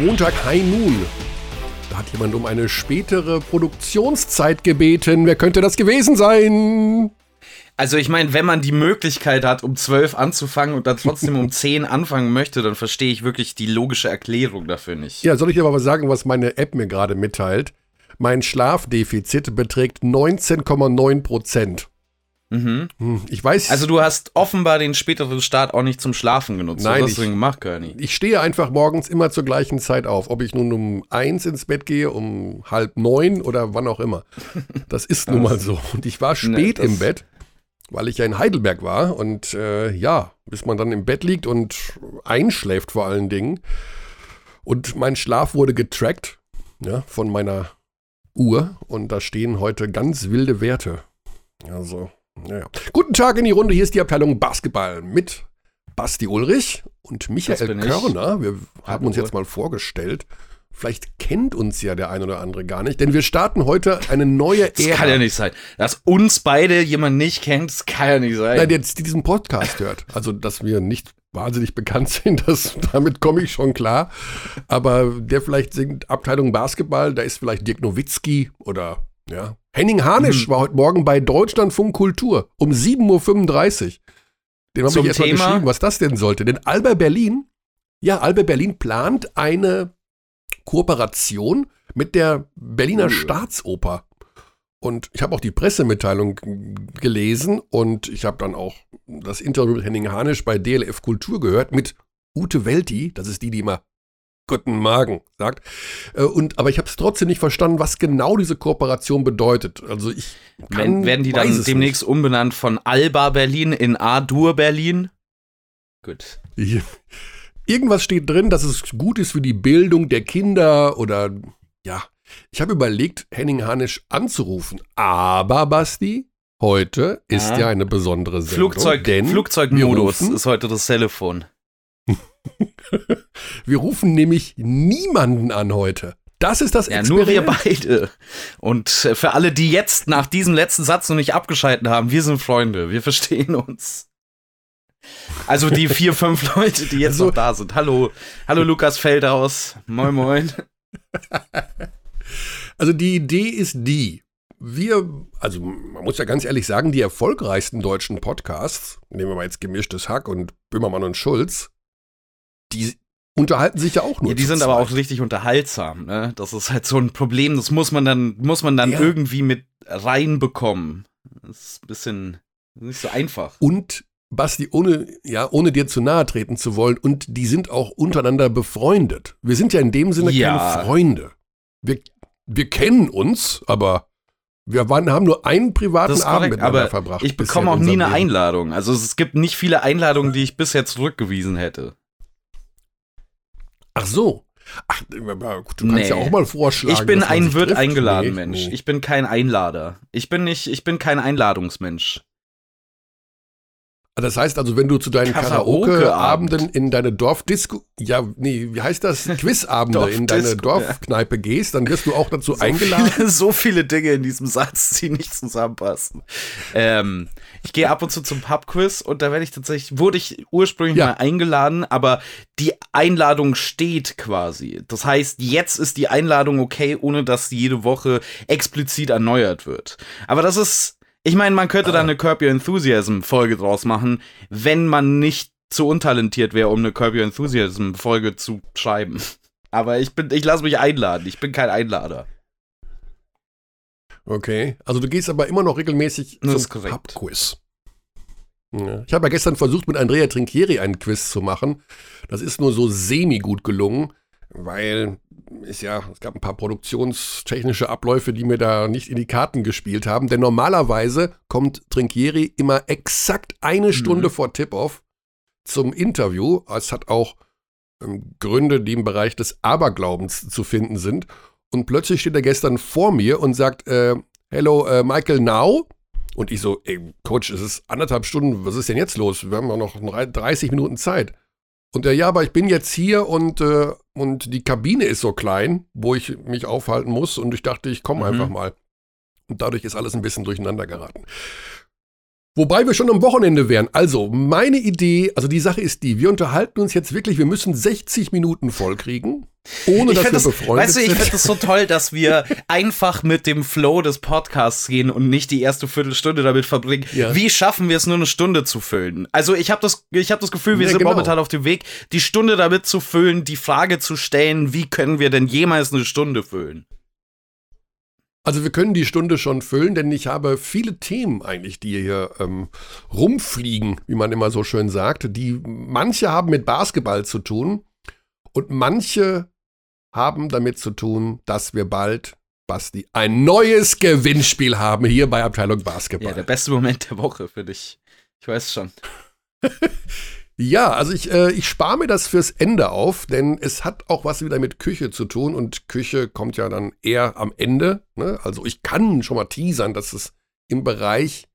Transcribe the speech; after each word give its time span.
Montag 0.00 0.32
High 0.46 0.62
Noon. 0.62 1.04
Da 1.90 1.98
hat 1.98 2.10
jemand 2.12 2.34
um 2.34 2.46
eine 2.46 2.70
spätere 2.70 3.40
Produktionszeit 3.40 4.64
gebeten. 4.64 5.26
Wer 5.26 5.36
könnte 5.36 5.60
das 5.60 5.76
gewesen 5.76 6.16
sein? 6.16 7.10
Also 7.76 7.98
ich 7.98 8.08
meine, 8.08 8.32
wenn 8.32 8.46
man 8.46 8.62
die 8.62 8.72
Möglichkeit 8.72 9.44
hat, 9.44 9.62
um 9.62 9.76
12 9.76 10.14
anzufangen 10.14 10.74
und 10.74 10.86
dann 10.86 10.96
trotzdem 10.96 11.38
um 11.38 11.50
10 11.52 11.84
anfangen 11.84 12.32
möchte, 12.32 12.62
dann 12.62 12.76
verstehe 12.76 13.12
ich 13.12 13.22
wirklich 13.22 13.54
die 13.54 13.66
logische 13.66 14.08
Erklärung 14.08 14.66
dafür 14.66 14.96
nicht. 14.96 15.22
Ja, 15.22 15.36
soll 15.36 15.50
ich 15.50 15.60
aber 15.60 15.70
mal 15.70 15.80
sagen, 15.80 16.08
was 16.08 16.24
meine 16.24 16.56
App 16.56 16.74
mir 16.74 16.86
gerade 16.86 17.14
mitteilt? 17.14 17.74
Mein 18.16 18.40
Schlafdefizit 18.40 19.54
beträgt 19.54 20.02
19,9 20.02 21.22
Prozent. 21.22 21.89
Mhm. 22.50 22.88
Hm, 22.98 23.22
Ich 23.28 23.42
weiß. 23.42 23.70
Also 23.70 23.86
du 23.86 24.00
hast 24.00 24.32
offenbar 24.34 24.78
den 24.80 24.94
späteren 24.94 25.40
Start 25.40 25.72
auch 25.72 25.82
nicht 25.84 26.00
zum 26.00 26.12
Schlafen 26.12 26.58
genutzt. 26.58 26.82
Nein, 26.84 27.02
Was 27.04 27.10
hast 27.10 27.18
du 27.18 27.22
ich- 27.22 27.28
stehe 28.14 28.40
einfach 28.40 28.70
morgens 28.70 29.08
immer 29.08 29.30
zur 29.30 29.44
gleichen 29.44 29.78
Zeit 29.78 30.06
auf. 30.06 30.28
Ob 30.30 30.42
ich 30.42 30.52
nun 30.54 30.72
um 30.72 31.04
eins 31.10 31.46
ins 31.46 31.64
Bett 31.64 31.86
gehe, 31.86 32.10
um 32.10 32.64
halb 32.68 32.96
neun 32.96 33.40
oder 33.40 33.72
wann 33.74 33.86
auch 33.86 34.00
immer. 34.00 34.24
Das 34.88 35.04
ist 35.04 35.30
nun 35.30 35.42
mal 35.44 35.60
so. 35.60 35.78
Und 35.92 36.06
ich 36.06 36.20
war 36.20 36.34
spät 36.34 36.78
das- 36.80 36.86
im 36.86 36.98
Bett, 36.98 37.24
weil 37.90 38.08
ich 38.08 38.18
ja 38.18 38.24
in 38.24 38.38
Heidelberg 38.38 38.82
war. 38.82 39.16
Und 39.16 39.54
äh, 39.54 39.90
ja, 39.92 40.32
bis 40.46 40.64
man 40.66 40.76
dann 40.76 40.90
im 40.90 41.04
Bett 41.04 41.22
liegt 41.22 41.46
und 41.46 41.76
einschläft 42.24 42.90
vor 42.90 43.06
allen 43.06 43.28
Dingen. 43.28 43.60
Und 44.64 44.96
mein 44.96 45.14
Schlaf 45.14 45.54
wurde 45.54 45.72
getrackt 45.72 46.38
ja, 46.84 47.02
von 47.06 47.30
meiner 47.30 47.70
Uhr. 48.34 48.76
Und 48.88 49.08
da 49.12 49.20
stehen 49.20 49.60
heute 49.60 49.88
ganz 49.90 50.30
wilde 50.30 50.60
Werte. 50.60 51.04
Also, 51.70 52.10
naja. 52.46 52.66
Guten 52.92 53.12
Tag 53.12 53.38
in 53.38 53.44
die 53.44 53.50
Runde. 53.50 53.74
Hier 53.74 53.82
ist 53.82 53.94
die 53.94 54.00
Abteilung 54.00 54.38
Basketball 54.38 55.02
mit 55.02 55.44
Basti 55.96 56.26
Ulrich 56.26 56.84
und 57.02 57.28
Michael. 57.30 57.78
Körner. 57.78 58.40
Wir 58.40 58.58
haben 58.84 59.06
uns 59.06 59.16
jetzt 59.16 59.34
mal 59.34 59.44
vorgestellt. 59.44 60.26
Vielleicht 60.72 61.18
kennt 61.18 61.54
uns 61.54 61.82
ja 61.82 61.94
der 61.94 62.10
ein 62.10 62.22
oder 62.22 62.40
andere 62.40 62.64
gar 62.64 62.82
nicht, 62.82 63.00
denn 63.00 63.12
wir 63.12 63.22
starten 63.22 63.66
heute 63.66 64.00
eine 64.08 64.24
neue 64.24 64.70
Das 64.70 64.86
Ära. 64.86 64.96
kann 64.96 65.08
ja 65.08 65.18
nicht 65.18 65.34
sein. 65.34 65.50
Dass 65.76 66.00
uns 66.04 66.40
beide 66.40 66.80
jemand 66.80 67.16
nicht 67.16 67.42
kennt, 67.42 67.70
das 67.70 67.84
kann 67.86 68.08
ja 68.08 68.18
nicht 68.20 68.36
sein. 68.36 68.56
Nein, 68.56 68.68
der 68.68 68.78
jetzt 68.78 68.98
diesen 68.98 69.22
Podcast 69.22 69.80
hört. 69.80 70.06
Also, 70.14 70.32
dass 70.32 70.64
wir 70.64 70.80
nicht 70.80 71.10
wahnsinnig 71.32 71.74
bekannt 71.74 72.08
sind, 72.08 72.44
das, 72.46 72.76
damit 72.92 73.20
komme 73.20 73.42
ich 73.42 73.52
schon 73.52 73.74
klar. 73.74 74.10
Aber 74.68 75.12
der 75.18 75.42
vielleicht 75.42 75.74
singt 75.74 76.08
Abteilung 76.08 76.52
Basketball, 76.52 77.12
da 77.14 77.22
ist 77.22 77.38
vielleicht 77.38 77.66
Dirk 77.66 77.82
Nowitzki 77.82 78.50
oder 78.58 79.04
ja. 79.28 79.56
Henning 79.72 80.04
Harnisch 80.04 80.46
Mhm. 80.46 80.50
war 80.50 80.58
heute 80.60 80.74
Morgen 80.74 81.04
bei 81.04 81.20
Deutschlandfunk 81.20 81.94
Kultur 81.94 82.50
um 82.58 82.70
7.35 82.72 83.98
Uhr. 83.98 84.14
Den 84.76 84.84
habe 84.86 85.00
ich 85.00 85.06
erstmal 85.06 85.30
geschrieben, 85.30 85.66
was 85.66 85.78
das 85.78 85.98
denn 85.98 86.16
sollte. 86.16 86.44
Denn 86.44 86.58
Alba 86.66 86.94
Berlin, 86.94 87.46
ja, 88.02 88.18
Alba 88.20 88.42
Berlin 88.42 88.78
plant 88.78 89.36
eine 89.36 89.94
Kooperation 90.64 91.66
mit 91.94 92.14
der 92.14 92.48
Berliner 92.54 93.04
Cool. 93.04 93.10
Staatsoper. 93.10 94.06
Und 94.82 95.10
ich 95.12 95.22
habe 95.22 95.34
auch 95.34 95.40
die 95.40 95.50
Pressemitteilung 95.50 96.36
gelesen 97.00 97.60
und 97.70 98.08
ich 98.08 98.24
habe 98.24 98.38
dann 98.38 98.54
auch 98.54 98.74
das 99.06 99.40
Interview 99.40 99.74
mit 99.74 99.84
Henning 99.84 100.10
Hanisch 100.10 100.44
bei 100.44 100.56
DLF 100.58 101.02
Kultur 101.02 101.40
gehört 101.40 101.72
mit 101.72 101.94
Ute 102.34 102.64
Welti, 102.64 103.12
das 103.12 103.26
ist 103.26 103.42
die, 103.42 103.50
die 103.50 103.58
immer 103.58 103.82
Guten 104.50 104.78
Morgen 104.78 105.20
sagt. 105.38 105.64
Äh, 106.14 106.24
Und, 106.24 106.58
aber 106.58 106.70
ich 106.70 106.78
habe 106.78 106.88
es 106.88 106.96
trotzdem 106.96 107.28
nicht 107.28 107.38
verstanden, 107.38 107.78
was 107.78 107.98
genau 107.98 108.36
diese 108.36 108.56
Kooperation 108.56 109.22
bedeutet. 109.22 109.80
Also 109.88 110.10
ich 110.10 110.34
kann, 110.70 110.78
Wenn, 110.78 111.06
werden 111.06 111.22
die 111.22 111.30
dann 111.32 111.62
demnächst 111.64 112.02
umbenannt 112.02 112.52
von 112.52 112.78
Alba 112.82 113.30
Berlin 113.30 113.72
in 113.72 113.96
A-Dur 113.96 114.56
Berlin? 114.56 115.10
Gut. 116.04 116.40
nicht. 116.56 116.82
Irgendwas 117.66 118.02
steht 118.02 118.28
drin, 118.28 118.50
dass 118.50 118.64
es 118.64 118.82
gut 118.98 119.20
ist 119.20 119.30
für 119.32 119.40
die 119.40 119.52
Bildung 119.52 120.08
der 120.08 120.22
Kinder 120.22 120.98
oder 120.98 121.30
ja. 121.86 122.02
Ich 122.50 122.60
habe 122.60 122.72
überlegt, 122.72 123.28
Henning 123.32 123.64
Hanisch 123.64 124.02
anzurufen. 124.08 124.80
Aber 124.96 125.66
Basti, 125.66 126.28
heute 126.60 127.22
ist 127.28 127.50
Ja. 127.50 127.58
ja 127.60 127.68
eine 127.68 127.86
besondere 127.86 128.42
Sendung. 128.42 128.72
Flugzeug, 128.72 129.04
denn 129.04 129.26
Flugzeugmodus 129.28 130.22
ist 130.22 130.46
heute 130.46 130.66
das 130.66 130.86
Telefon. 130.86 131.44
Wir 133.66 133.78
rufen 133.78 134.14
nämlich 134.14 134.54
niemanden 134.56 135.52
an 135.52 135.72
heute. 135.74 136.14
Das 136.38 136.62
ist 136.62 136.74
das 136.74 136.86
Ja, 136.88 137.02
nur 137.02 137.26
wir 137.26 137.42
beide. 137.42 138.08
Und 138.58 138.88
für 138.88 139.34
alle, 139.34 139.52
die 139.52 139.70
jetzt 139.70 140.08
nach 140.08 140.26
diesem 140.26 140.54
letzten 140.54 140.84
Satz 140.84 141.08
noch 141.10 141.16
nicht 141.16 141.34
abgeschalten 141.34 141.90
haben, 141.90 142.10
wir 142.10 142.22
sind 142.22 142.38
Freunde, 142.40 142.90
wir 142.90 143.02
verstehen 143.02 143.54
uns. 143.54 144.08
Also 145.46 145.68
die 145.68 145.88
vier, 145.88 146.12
fünf 146.14 146.54
Leute, 146.56 146.86
die 146.86 146.98
jetzt 147.00 147.12
Also- 147.12 147.26
noch 147.26 147.34
da 147.34 147.52
sind. 147.52 147.74
Hallo, 147.74 148.10
hallo 148.48 148.62
Lukas 148.62 148.96
Feldhaus. 148.96 149.76
Moin, 149.86 150.14
moin. 150.14 150.52
Also 152.78 152.92
die 152.94 153.16
Idee 153.16 153.48
ist 153.48 153.74
die. 153.80 154.22
Wir, 154.58 155.08
also 155.40 155.60
man 155.60 156.04
muss 156.04 156.16
ja 156.18 156.24
ganz 156.24 156.44
ehrlich 156.44 156.66
sagen, 156.66 156.92
die 156.92 157.00
erfolgreichsten 157.00 157.80
deutschen 157.82 158.20
Podcasts, 158.20 158.98
nehmen 159.10 159.30
wir 159.30 159.34
mal 159.36 159.42
jetzt 159.44 159.60
gemischtes 159.60 160.08
Hack 160.08 160.28
und 160.28 160.54
Böhmermann 160.70 161.02
und 161.02 161.16
Schulz, 161.16 161.70
die 162.72 162.96
unterhalten 163.36 163.78
sich 163.78 163.94
ja 163.94 164.02
auch 164.02 164.20
nur. 164.20 164.30
Ja, 164.32 164.34
die 164.34 164.42
sind 164.44 164.62
aber 164.62 164.76
auch 164.78 164.88
zweit. 164.88 164.98
richtig 164.98 165.20
unterhaltsam, 165.20 166.04
ne? 166.06 166.32
Das 166.36 166.52
ist 166.52 166.70
halt 166.70 166.86
so 166.86 166.98
ein 166.98 167.10
Problem, 167.10 167.56
das 167.56 167.70
muss 167.70 167.92
man 167.92 168.04
dann, 168.04 168.36
muss 168.38 168.62
man 168.62 168.76
dann 168.76 168.90
Ja. 168.92 169.00
irgendwie 169.00 169.42
mit 169.42 169.64
reinbekommen. 169.86 171.04
Das 171.42 171.60
ist 171.60 171.84
ein 171.84 171.86
bisschen 171.86 172.36
nicht 172.74 173.00
so 173.00 173.08
einfach. 173.08 173.54
Und 173.60 174.04
Basti, 174.32 174.68
ohne, 174.70 175.06
ja, 175.24 175.48
ohne 175.50 175.72
dir 175.72 175.86
zu 175.88 176.00
nahe 176.00 176.24
treten 176.24 176.56
zu 176.56 176.76
wollen, 176.76 176.98
und 176.98 177.26
die 177.28 177.46
sind 177.46 177.70
auch 177.70 177.90
untereinander 177.90 178.48
befreundet. 178.48 179.36
Wir 179.42 179.56
sind 179.56 179.72
ja 179.72 179.80
in 179.80 179.90
dem 179.90 180.12
Sinne 180.12 180.30
Ja. 180.30 180.56
keine 180.56 180.84
Freunde. 180.86 181.32
Wir, 181.82 181.98
wir 182.46 182.70
kennen 182.70 183.08
uns, 183.08 183.62
aber 183.66 184.06
wir 184.66 184.88
waren, 184.88 185.10
haben 185.10 185.24
nur 185.24 185.46
einen 185.46 185.74
privaten 185.74 186.12
ist 186.12 186.22
Abend 186.22 186.36
korrekt, 186.38 186.50
miteinander 186.56 186.80
aber 186.82 186.90
verbracht. 186.90 187.24
ich 187.24 187.36
bekomme 187.36 187.70
auch 187.72 187.78
nie 187.78 187.92
eine 187.94 188.04
Leben. 188.04 188.14
Einladung. 188.14 188.72
Also 188.72 188.92
es 188.92 189.16
gibt 189.16 189.34
nicht 189.34 189.56
viele 189.56 189.82
Einladungen, 189.82 190.32
die 190.32 190.44
ich 190.44 190.56
bisher 190.56 190.84
zurückgewiesen 190.86 191.56
hätte. 191.56 191.96
Ach 193.94 194.06
so. 194.06 194.44
Ach, 194.86 195.02
du 195.08 195.24
kannst 195.24 195.82
Nee. 195.82 196.08
ja 196.08 196.14
auch 196.14 196.30
mal 196.30 196.46
vorschlagen. 196.46 196.96
Ich 196.96 197.04
bin 197.06 197.22
ein 197.24 197.54
wird 197.54 197.68
trifft. 197.70 197.80
eingeladen 197.80 198.28
Nee, 198.28 198.34
Mensch. 198.34 198.66
nee. 198.68 198.74
Ich 198.74 198.84
bin 198.84 199.00
kein 199.00 199.26
Einlader. 199.26 199.98
Ich 200.12 200.28
bin 200.28 200.44
nicht, 200.44 200.68
ich 200.68 200.84
bin 200.84 200.98
kein 200.98 201.18
Einladungsmensch. 201.18 202.20
Das 204.16 204.36
heißt 204.36 204.58
also, 204.58 204.76
wenn 204.76 204.86
du 204.86 204.98
zu 204.98 205.08
deinen 205.08 205.32
Karaoke-Abend. 205.32 206.50
Karaoke-Abenden 206.50 206.68
in 206.70 206.90
deine 206.90 207.10
Dorfdisco, 207.12 207.84
ja, 207.98 208.22
nee, 208.36 208.68
wie 208.72 208.82
heißt 208.82 209.02
das? 209.02 209.24
Quizabende 209.38 210.10
in 210.10 210.26
deine 210.26 210.56
Dorfdisco, 210.56 210.68
ja. 210.80 210.86
Dorfkneipe 210.88 211.38
gehst, 211.38 211.74
dann 211.74 211.88
wirst 211.88 212.04
du 212.06 212.14
auch 212.14 212.28
dazu 212.28 212.54
So 212.54 212.60
eingeladen. 212.60 213.06
Viele, 213.06 213.28
so 213.30 213.52
viele 213.52 213.84
Dinge 213.84 214.12
in 214.12 214.22
diesem 214.22 214.46
Satz, 214.46 215.00
die 215.00 215.10
nicht 215.10 215.32
zusammenpassen. 215.34 216.22
Ähm, 216.74 217.28
ich 217.62 217.72
gehe 217.72 217.88
ab 217.90 218.02
und 218.02 218.10
zu 218.10 218.22
zum 218.22 218.40
Pubquiz 218.40 219.00
und 219.00 219.22
da 219.22 219.30
werde 219.32 219.44
ich 219.44 219.50
tatsächlich, 219.50 219.98
wurde 219.98 220.16
ich 220.18 220.44
ursprünglich 220.50 220.96
Ja. 220.96 221.06
mal 221.06 221.12
eingeladen, 221.14 221.84
aber 221.84 222.20
die 222.58 222.72
Einladung 222.92 223.54
steht 223.54 224.16
quasi. 224.18 224.82
Das 224.88 225.04
heißt, 225.04 225.40
jetzt 225.40 225.78
ist 225.78 225.96
die 225.96 226.08
Einladung 226.08 226.60
okay, 226.60 226.96
ohne 227.00 227.24
dass 227.24 227.48
sie 227.48 227.58
jede 227.58 227.84
Woche 227.84 228.20
explizit 228.46 229.10
erneuert 229.10 229.66
wird. 229.66 229.96
Aber 230.26 230.42
das 230.42 230.56
ist, 230.56 230.96
ich 231.22 231.34
meine, 231.34 231.54
man 231.54 231.68
könnte 231.68 231.92
da 231.92 231.98
Ah. 231.98 232.02
eine 232.02 232.16
Curb 232.16 232.42
Your 232.42 232.48
Enthusiasm 232.50 233.20
Folge 233.22 233.56
draus 233.56 233.84
machen, 233.84 234.22
wenn 234.48 234.86
man 234.86 235.18
nicht 235.18 235.52
zu 235.68 235.86
untalentiert 235.86 236.52
wäre, 236.54 236.68
um 236.68 236.78
eine 236.80 236.92
Curb 236.92 237.14
Your 237.14 237.22
Enthusiasm 237.22 237.94
Folge 237.94 238.36
zu 238.36 238.60
schreiben. 238.76 239.20
Aber 239.70 240.00
ich 240.00 240.14
bin, 240.14 240.30
ich 240.32 240.44
lasse 240.44 240.64
mich 240.64 240.78
einladen. 240.80 241.26
Ich 241.28 241.38
bin 241.38 241.52
kein 241.52 241.70
Einlader. 241.70 242.26
Okay. 244.30 244.76
Also 244.84 245.00
du 245.00 245.08
gehst 245.08 245.28
aber 245.28 245.48
immer 245.48 245.64
noch 245.64 245.76
regelmäßig 245.76 246.38
Das 246.40 246.54
ist 246.54 246.68
zum. 246.68 246.92
Pubquiz. 246.92 247.56
Ja. 248.72 249.02
Ich 249.04 249.12
habe 249.12 249.26
ja 249.26 249.30
gestern 249.30 249.56
versucht, 249.56 249.88
mit 249.88 249.96
Andrea 249.96 250.28
Trinchieri 250.28 250.78
einen 250.78 251.00
Quiz 251.00 251.30
zu 251.30 251.40
machen. 251.40 251.82
Das 252.28 252.40
ist 252.40 252.60
nur 252.60 252.72
so 252.72 252.88
semi-gut 252.88 253.64
gelungen, 253.64 254.12
weil 254.50 255.18
es 255.62 255.80
ja, 255.80 256.04
es 256.12 256.20
gab 256.20 256.36
ein 256.36 256.40
paar 256.40 256.56
produktionstechnische 256.56 257.88
Abläufe, 257.88 258.32
die 258.32 258.44
mir 258.44 258.56
da 258.56 258.86
nicht 258.86 259.08
in 259.08 259.16
die 259.16 259.26
Karten 259.26 259.64
gespielt 259.64 260.06
haben. 260.06 260.28
Denn 260.28 260.38
normalerweise 260.38 261.34
kommt 261.48 261.82
Trinchieri 261.90 262.54
immer 262.56 262.84
exakt 262.86 263.54
eine 263.60 263.92
Stunde 263.92 264.30
vor 264.30 264.52
Tip-Off 264.52 265.02
zum 265.64 265.92
Interview. 265.92 266.62
Es 266.68 266.92
hat 266.92 267.08
auch 267.08 267.34
ähm, 268.00 268.36
Gründe, 268.38 268.80
die 268.80 268.92
im 268.92 269.02
Bereich 269.02 269.34
des 269.34 269.58
Aberglaubens 269.62 270.48
zu 270.48 270.62
finden 270.62 270.98
sind. 270.98 271.26
Und 271.72 271.86
plötzlich 271.86 272.20
steht 272.20 272.34
er 272.34 272.42
gestern 272.42 272.78
vor 272.78 273.12
mir 273.12 273.40
und 273.40 273.54
sagt, 273.54 273.86
äh, 273.86 274.16
Hello, 274.50 274.86
äh, 274.86 275.04
Michael 275.04 275.40
Now. 275.40 275.86
Und 276.34 276.50
ich 276.50 276.60
so, 276.60 276.80
ey, 276.84 277.14
Coach, 277.22 277.50
es 277.50 277.60
ist 277.60 277.84
anderthalb 277.88 278.24
Stunden, 278.26 278.64
was 278.64 278.74
ist 278.74 278.88
denn 278.88 278.96
jetzt 278.96 279.16
los? 279.16 279.48
Wir 279.50 279.58
haben 279.58 279.68
noch 279.68 280.00
drei- 280.00 280.26
30 280.26 280.70
Minuten 280.70 280.96
Zeit. 280.96 281.32
Und 281.92 282.06
er, 282.06 282.12
ja, 282.12 282.28
aber 282.28 282.42
ich 282.42 282.52
bin 282.52 282.68
jetzt 282.68 282.92
hier 282.92 283.28
und, 283.28 283.60
äh, 283.60 283.92
und 284.14 284.52
die 284.52 284.62
Kabine 284.62 285.04
ist 285.04 285.20
so 285.20 285.32
klein, 285.32 285.86
wo 285.92 286.14
ich 286.14 286.36
mich 286.38 286.66
aufhalten 286.66 287.10
muss. 287.10 287.36
Und 287.38 287.52
ich 287.54 287.62
dachte, 287.62 287.90
ich 287.90 288.02
komme 288.02 288.20
Mhm. 288.20 288.26
einfach 288.26 288.48
mal. 288.48 288.74
Und 289.48 289.60
dadurch 289.62 289.84
ist 289.84 289.96
alles 289.96 290.14
ein 290.14 290.22
bisschen 290.22 290.44
durcheinander 290.44 290.86
geraten. 290.86 291.24
Wobei 292.56 292.84
wir 292.84 292.94
schon 292.94 293.08
am 293.10 293.22
Wochenende 293.22 293.68
wären. 293.68 293.88
Also, 293.92 294.28
meine 294.28 294.76
Idee, 294.78 295.30
also 295.36 295.46
die 295.46 295.60
Sache 295.60 295.80
ist 295.80 296.02
die, 296.02 296.18
wir 296.18 296.28
unterhalten 296.28 296.80
uns 296.80 296.94
jetzt 296.94 297.12
wirklich, 297.14 297.38
wir 297.38 297.46
müssen 297.46 297.74
60 297.74 298.32
Minuten 298.32 298.72
vollkriegen, 298.72 299.46
ohne 299.86 300.10
Ich 300.10 300.16
dass 300.16 300.24
wir 300.24 300.32
das, 300.32 300.42
befreundet 300.44 300.84
weißt 300.86 300.96
du, 300.96 301.00
ich 301.00 301.06
sind. 301.10 301.18
finde 301.20 301.36
es 301.36 301.42
so 301.44 301.54
toll, 301.54 301.86
dass 301.86 302.12
wir 302.12 302.44
einfach 302.68 303.22
mit 303.22 303.46
dem 303.46 303.62
Flow 303.62 304.02
des 304.02 304.18
Podcasts 304.18 304.88
gehen 304.88 305.10
und 305.10 305.30
nicht 305.30 305.52
die 305.52 305.62
erste 305.62 305.86
Viertelstunde 305.86 306.42
damit 306.42 306.66
verbringen. 306.66 307.06
Ja. 307.12 307.36
Wie 307.36 307.50
schaffen 307.50 307.88
wir 307.88 307.96
es, 307.96 308.06
nur 308.08 308.16
eine 308.16 308.26
Stunde 308.26 308.64
zu 308.64 308.80
füllen? 308.80 309.28
Also 309.30 309.54
ich 309.54 309.70
habe 309.70 309.80
das, 309.80 310.06
ich 310.10 310.32
hab 310.32 310.40
das 310.40 310.50
Gefühl, 310.50 310.80
wir 310.80 310.86
Ja, 310.86 310.90
sind 310.90 310.98
genau. 310.98 311.10
momentan 311.12 311.38
auf 311.38 311.46
dem 311.48 311.62
Weg, 311.64 311.84
die 312.10 312.20
Stunde 312.20 312.56
damit 312.56 312.84
zu 312.84 312.98
füllen, 312.98 313.44
die 313.44 313.56
Frage 313.56 314.00
zu 314.00 314.16
stellen, 314.16 314.72
wie 314.74 314.90
können 314.90 315.20
wir 315.20 315.30
denn 315.30 315.46
jemals 315.46 315.92
eine 315.92 316.04
Stunde 316.04 316.42
füllen? 316.42 316.84
Also 318.42 318.62
wir 318.62 318.70
können 318.70 318.94
die 318.94 319.04
Stunde 319.04 319.36
schon 319.36 319.60
füllen, 319.60 319.94
denn 319.94 320.10
ich 320.10 320.26
habe 320.26 320.56
viele 320.56 320.98
Themen 320.98 321.42
eigentlich, 321.42 321.78
die 321.78 322.00
hier 322.00 322.30
ähm, 322.38 322.68
rumfliegen, 323.12 324.00
wie 324.06 324.14
man 324.14 324.32
immer 324.32 324.50
so 324.50 324.64
schön 324.64 324.88
sagt. 324.88 325.36
Die 325.36 325.60
manche 325.64 326.30
haben 326.30 326.50
mit 326.50 326.64
Basketball 326.64 327.24
zu 327.24 327.40
tun 327.40 327.84
und 328.52 328.70
manche 328.70 329.50
haben 330.14 330.48
damit 330.48 330.78
zu 330.78 330.90
tun, 330.90 331.40
dass 331.44 331.74
wir 331.74 331.84
bald, 331.84 332.36
Basti, 332.66 333.06
ein 333.12 333.44
neues 333.44 333.98
Gewinnspiel 333.98 334.78
haben 334.78 335.04
hier 335.04 335.28
bei 335.28 335.42
Abteilung 335.42 335.82
Basketball. 335.82 336.30
Ja, 336.30 336.34
der 336.34 336.44
beste 336.44 336.70
Moment 336.70 337.10
der 337.10 337.18
Woche 337.18 337.48
für 337.48 337.64
dich. 337.64 337.98
Ich 338.40 338.48
weiß 338.48 338.72
schon. 338.72 338.92
Ja, 340.60 340.90
also 340.90 341.14
ich, 341.14 341.32
äh, 341.32 341.50
ich 341.52 341.66
spare 341.66 341.96
mir 341.96 342.06
das 342.06 342.26
fürs 342.26 342.50
Ende 342.50 342.90
auf, 342.90 343.24
denn 343.24 343.56
es 343.58 343.82
hat 343.82 344.10
auch 344.10 344.26
was 344.26 344.44
wieder 344.44 344.58
mit 344.58 344.78
Küche 344.78 345.10
zu 345.10 345.24
tun 345.24 345.54
und 345.54 345.88
Küche 345.88 346.28
kommt 346.28 346.58
ja 346.58 346.68
dann 346.68 346.92
eher 347.00 347.38
am 347.38 347.54
Ende. 347.56 348.04
Ne? 348.14 348.38
Also 348.42 348.66
ich 348.66 348.82
kann 348.82 349.22
schon 349.22 349.38
mal 349.38 349.46
teasern, 349.46 349.94
dass 349.94 350.12
es 350.12 350.34
im 350.68 350.84
Bereich, 350.84 351.48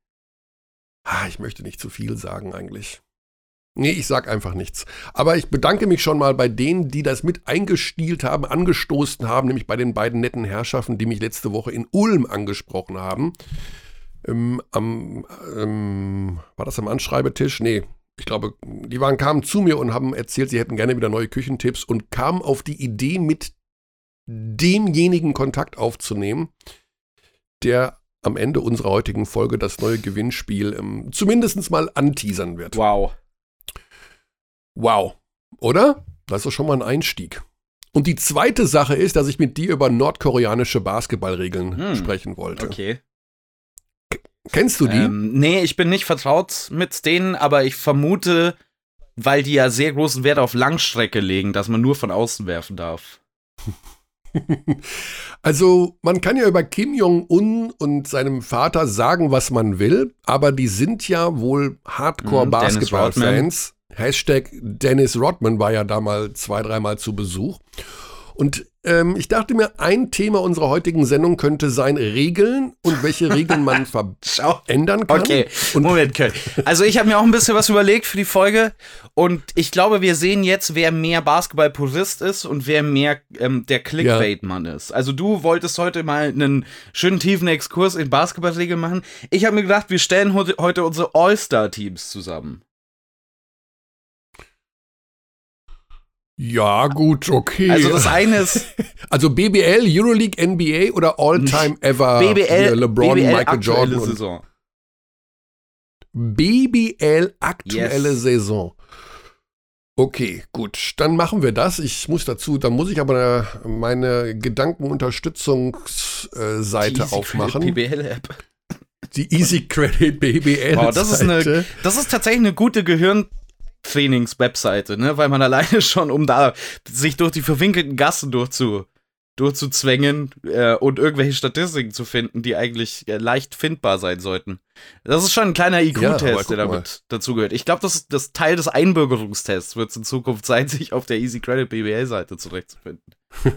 ah, 1.04 1.28
ich 1.28 1.38
möchte 1.38 1.62
nicht 1.62 1.80
zu 1.80 1.92
viel 1.92 2.18
sagen 2.18 2.56
eigentlich. 2.56 3.04
Nee, 3.78 3.92
ich 3.92 4.08
sag 4.08 4.28
einfach 4.28 4.56
nichts. 4.56 4.88
Aber 5.14 5.38
ich 5.38 5.50
bedanke 5.50 5.86
mich 5.86 6.02
schon 6.02 6.18
mal 6.18 6.34
bei 6.34 6.48
denen, 6.48 6.90
die 6.90 7.04
das 7.04 7.22
mit 7.22 7.46
eingestielt 7.46 8.24
haben, 8.24 8.44
angestoßen 8.44 9.28
haben, 9.28 9.50
nämlich 9.50 9.68
bei 9.68 9.76
den 9.76 9.94
beiden 9.94 10.20
netten 10.20 10.46
Herrschaften, 10.46 10.98
die 10.98 11.06
mich 11.06 11.20
letzte 11.20 11.52
Woche 11.52 11.72
in 11.72 11.86
Ulm 11.92 12.26
angesprochen 12.26 12.98
haben. 12.98 13.34
Ähm, 14.28 14.64
am, 14.72 15.28
ähm, 15.56 16.40
war 16.56 16.66
das 16.66 16.80
am 16.80 16.88
Anschreibetisch? 16.88 17.60
Nee, 17.60 17.84
ich 18.18 18.26
glaube, 18.26 18.54
die 18.64 19.00
waren, 19.00 19.18
kamen 19.18 19.44
zu 19.44 19.62
mir 19.62 19.78
und 19.78 19.94
haben 19.94 20.14
erzählt, 20.14 20.50
sie 20.50 20.60
hätten 20.60 20.78
gerne 20.78 20.96
wieder 20.96 21.10
neue 21.10 21.28
Küchentipps 21.28 21.84
und 21.84 22.12
kamen 22.12 22.42
auf 22.42 22.64
die 22.64 22.82
Idee, 22.82 23.20
mit 23.20 23.54
demjenigen 24.28 25.34
Kontakt 25.34 25.78
aufzunehmen, 25.78 26.50
der 27.64 28.00
am 28.24 28.38
Ende 28.38 28.62
unserer 28.62 28.90
heutigen 28.90 29.26
Folge 29.26 29.60
das 29.60 29.80
neue 29.80 30.00
Gewinnspiel 30.00 30.74
ähm, 30.74 31.12
zumindest 31.12 31.70
mal 31.70 31.92
anteasern 31.94 32.58
wird. 32.58 32.76
Wow. 32.76 33.16
Wow, 34.76 35.18
oder? 35.60 36.06
Das 36.26 36.38
ist 36.38 36.46
doch 36.48 36.52
schon 36.52 36.68
mal 36.68 36.74
ein 36.74 36.82
Einstieg. 36.82 37.44
Und 37.94 38.08
die 38.08 38.16
zweite 38.16 38.68
Sache 38.68 38.96
ist, 38.96 39.16
dass 39.16 39.28
ich 39.28 39.40
mit 39.40 39.58
dir 39.58 39.72
über 39.72 39.90
nordkoreanische 39.90 40.82
Basketballregeln 40.82 41.78
Hm, 41.78 41.96
sprechen 41.96 42.36
wollte. 42.36 42.66
Okay. 42.66 43.00
Kennst 44.52 44.80
du 44.80 44.88
die? 44.88 44.98
Ähm, 44.98 45.34
nee, 45.34 45.62
ich 45.62 45.76
bin 45.76 45.90
nicht 45.90 46.06
vertraut 46.06 46.70
mit 46.72 47.06
denen, 47.06 47.36
aber 47.36 47.64
ich 47.64 47.76
vermute, 47.76 48.56
weil 49.16 49.44
die 49.44 49.54
ja 49.54 49.70
sehr 49.70 49.94
großen 49.94 50.24
Wert 50.24 50.40
auf 50.40 50.54
Langstrecke 50.54 51.20
legen, 51.20 51.54
dass 51.54 51.68
man 51.68 51.82
nur 51.82 51.96
von 51.96 52.12
außen 52.12 52.46
werfen 52.46 52.76
darf. 52.76 53.20
Also, 55.42 55.98
man 56.02 56.20
kann 56.20 56.36
ja 56.36 56.46
über 56.46 56.64
Kim 56.64 56.94
Jong-un 56.94 57.72
und 57.78 58.08
seinem 58.08 58.42
Vater 58.42 58.86
sagen, 58.88 59.32
was 59.32 59.52
man 59.52 59.80
will, 59.80 60.14
aber 60.26 60.52
die 60.52 60.68
sind 60.68 61.08
ja 61.08 61.38
wohl 61.38 61.70
Mhm, 61.70 61.78
Hardcore-Basketball-Fans. 61.88 63.76
Hashtag 63.94 64.50
Dennis 64.62 65.18
Rodman 65.18 65.60
war 65.60 65.72
ja 65.72 65.84
da 65.84 66.02
mal 66.02 66.34
zwei, 66.34 66.62
dreimal 66.64 66.98
zu 66.98 67.16
Besuch. 67.16 67.60
Und 68.34 68.66
ähm, 68.86 69.16
ich 69.18 69.28
dachte 69.28 69.54
mir, 69.54 69.80
ein 69.80 70.12
Thema 70.12 70.42
unserer 70.42 70.70
heutigen 70.70 71.06
Sendung 71.06 71.38
könnte 71.38 71.70
sein 71.70 71.98
Regeln 71.98 72.74
und 72.82 73.04
welche 73.04 73.34
Regeln 73.34 73.64
man 73.64 73.86
verändern 74.22 75.08
kann. 75.08 75.20
Okay, 75.20 75.48
Und 75.74 75.84
Moment, 75.84 76.14
Köln. 76.14 76.34
Also 76.66 76.84
ich 76.84 76.98
habe 76.98 77.10
mir 77.10 77.18
auch 77.18 77.24
ein 77.24 77.32
bisschen 77.32 77.56
was 77.56 77.70
überlegt 77.70 78.06
für 78.06 78.18
die 78.18 78.26
Folge 78.26 78.74
und 79.14 79.44
ich 79.56 79.72
glaube, 79.72 80.02
wir 80.02 80.16
sehen 80.16 80.44
jetzt, 80.44 80.76
wer 80.76 80.92
mehr 80.92 81.22
Basketball-Purist 81.22 82.22
ist 82.22 82.46
und 82.46 82.68
wer 82.68 82.84
mehr 82.84 83.20
ähm, 83.40 83.66
der 83.66 83.80
Clickbait-Mann 83.80 84.66
ist. 84.66 84.92
Also 84.92 85.12
du 85.12 85.44
wolltest 85.44 85.78
heute 85.78 86.04
mal 86.04 86.30
einen 86.30 86.66
schönen 86.94 87.20
tiefen 87.20 87.48
Exkurs 87.48 87.96
in 87.96 88.10
Basketballregeln 88.10 88.80
machen. 88.80 89.02
Ich 89.30 89.46
habe 89.46 89.56
mir 89.56 89.64
gedacht, 89.64 89.90
wir 89.90 90.00
stellen 90.00 90.34
heute, 90.34 90.56
heute 90.60 90.84
unsere 90.84 91.12
All-Star-Teams 91.14 92.10
zusammen. 92.10 92.65
Ja, 96.38 96.88
gut, 96.88 97.30
okay. 97.30 97.70
Also 97.72 97.90
das 97.90 98.08
eine 98.08 98.38
ist 98.38 98.66
Also 99.10 99.30
BBL, 99.30 99.84
Euroleague, 99.88 100.42
NBA 100.46 100.92
oder 100.94 101.20
All-Time 101.20 101.78
Ever 101.82 102.20
BBL, 102.20 102.76
LeBron, 102.80 103.16
BBL 103.16 103.28
Michael 103.28 103.48
aktuelle 103.48 103.96
Jordan 103.96 104.10
Saison. 104.10 104.44
BBL 106.14 107.36
aktuelle 107.40 108.10
Yes. 108.10 108.22
Saison. 108.22 108.76
Okay, 109.98 110.44
gut, 110.52 110.94
dann 110.98 111.16
machen 111.16 111.42
wir 111.42 111.54
das. 111.54 111.80
Ich 111.80 112.10
muss 112.10 112.26
dazu, 112.26 112.58
dann 112.58 112.74
muss 112.74 112.92
ich 112.92 113.00
aber 113.00 113.48
meine 113.64 114.38
Gedankenunterstützungsseite 114.38 116.94
Die 116.96 117.02
Easy 117.02 117.16
aufmachen. 117.16 117.62
Credit 117.62 117.76
BBL-App. 117.76 118.28
Die 119.16 119.34
Easy 119.34 119.68
Credit 119.68 120.20
BBL. 120.20 120.76
Wow, 120.76 120.94
das 120.94 121.14
ist, 121.14 121.22
eine, 121.22 121.42
Seite. 121.42 121.64
das 121.84 121.96
ist 121.98 122.12
tatsächlich 122.12 122.42
eine 122.42 122.54
gute 122.54 122.84
Gehirntrainings-Webseite, 123.86 124.98
ne? 124.98 125.18
Weil 125.18 125.30
man 125.30 125.42
alleine 125.42 125.82
schon, 125.82 126.12
um 126.12 126.26
da 126.26 126.54
sich 126.88 127.18
durch 127.18 127.32
die 127.32 127.42
verwinkelten 127.42 127.96
Gassen 127.96 128.32
durchzu, 128.32 128.86
durchzuzwängen 129.38 130.32
äh, 130.44 130.76
und 130.76 130.98
irgendwelche 130.98 131.34
Statistiken 131.34 131.92
zu 131.92 132.06
finden, 132.06 132.42
die 132.42 132.56
eigentlich 132.56 133.08
äh, 133.08 133.18
leicht 133.18 133.56
findbar 133.56 134.00
sein 134.00 134.20
sollten. 134.20 134.60
Das 135.04 135.24
ist 135.24 135.34
schon 135.34 135.50
ein 135.50 135.54
kleiner 135.54 135.80
Ja, 135.80 135.90
IQ-Test, 135.90 136.38
guck 136.38 136.48
der 136.48 136.58
damit 136.58 137.04
dazugehört. 137.10 137.54
Ich 137.54 137.66
glaube, 137.66 137.82
das, 137.82 138.08
das 138.08 138.32
Teil 138.32 138.56
des 138.56 138.68
Einbürgerungstests 138.68 139.76
wird 139.76 139.90
es 139.90 139.96
in 139.96 140.04
Zukunft 140.04 140.46
sein, 140.46 140.68
sich 140.70 140.94
auf 140.94 141.06
der 141.06 141.20
Easy 141.20 141.40
Credit 141.40 141.70
BBL-Seite 141.70 142.38
zurechtzufinden. 142.38 143.04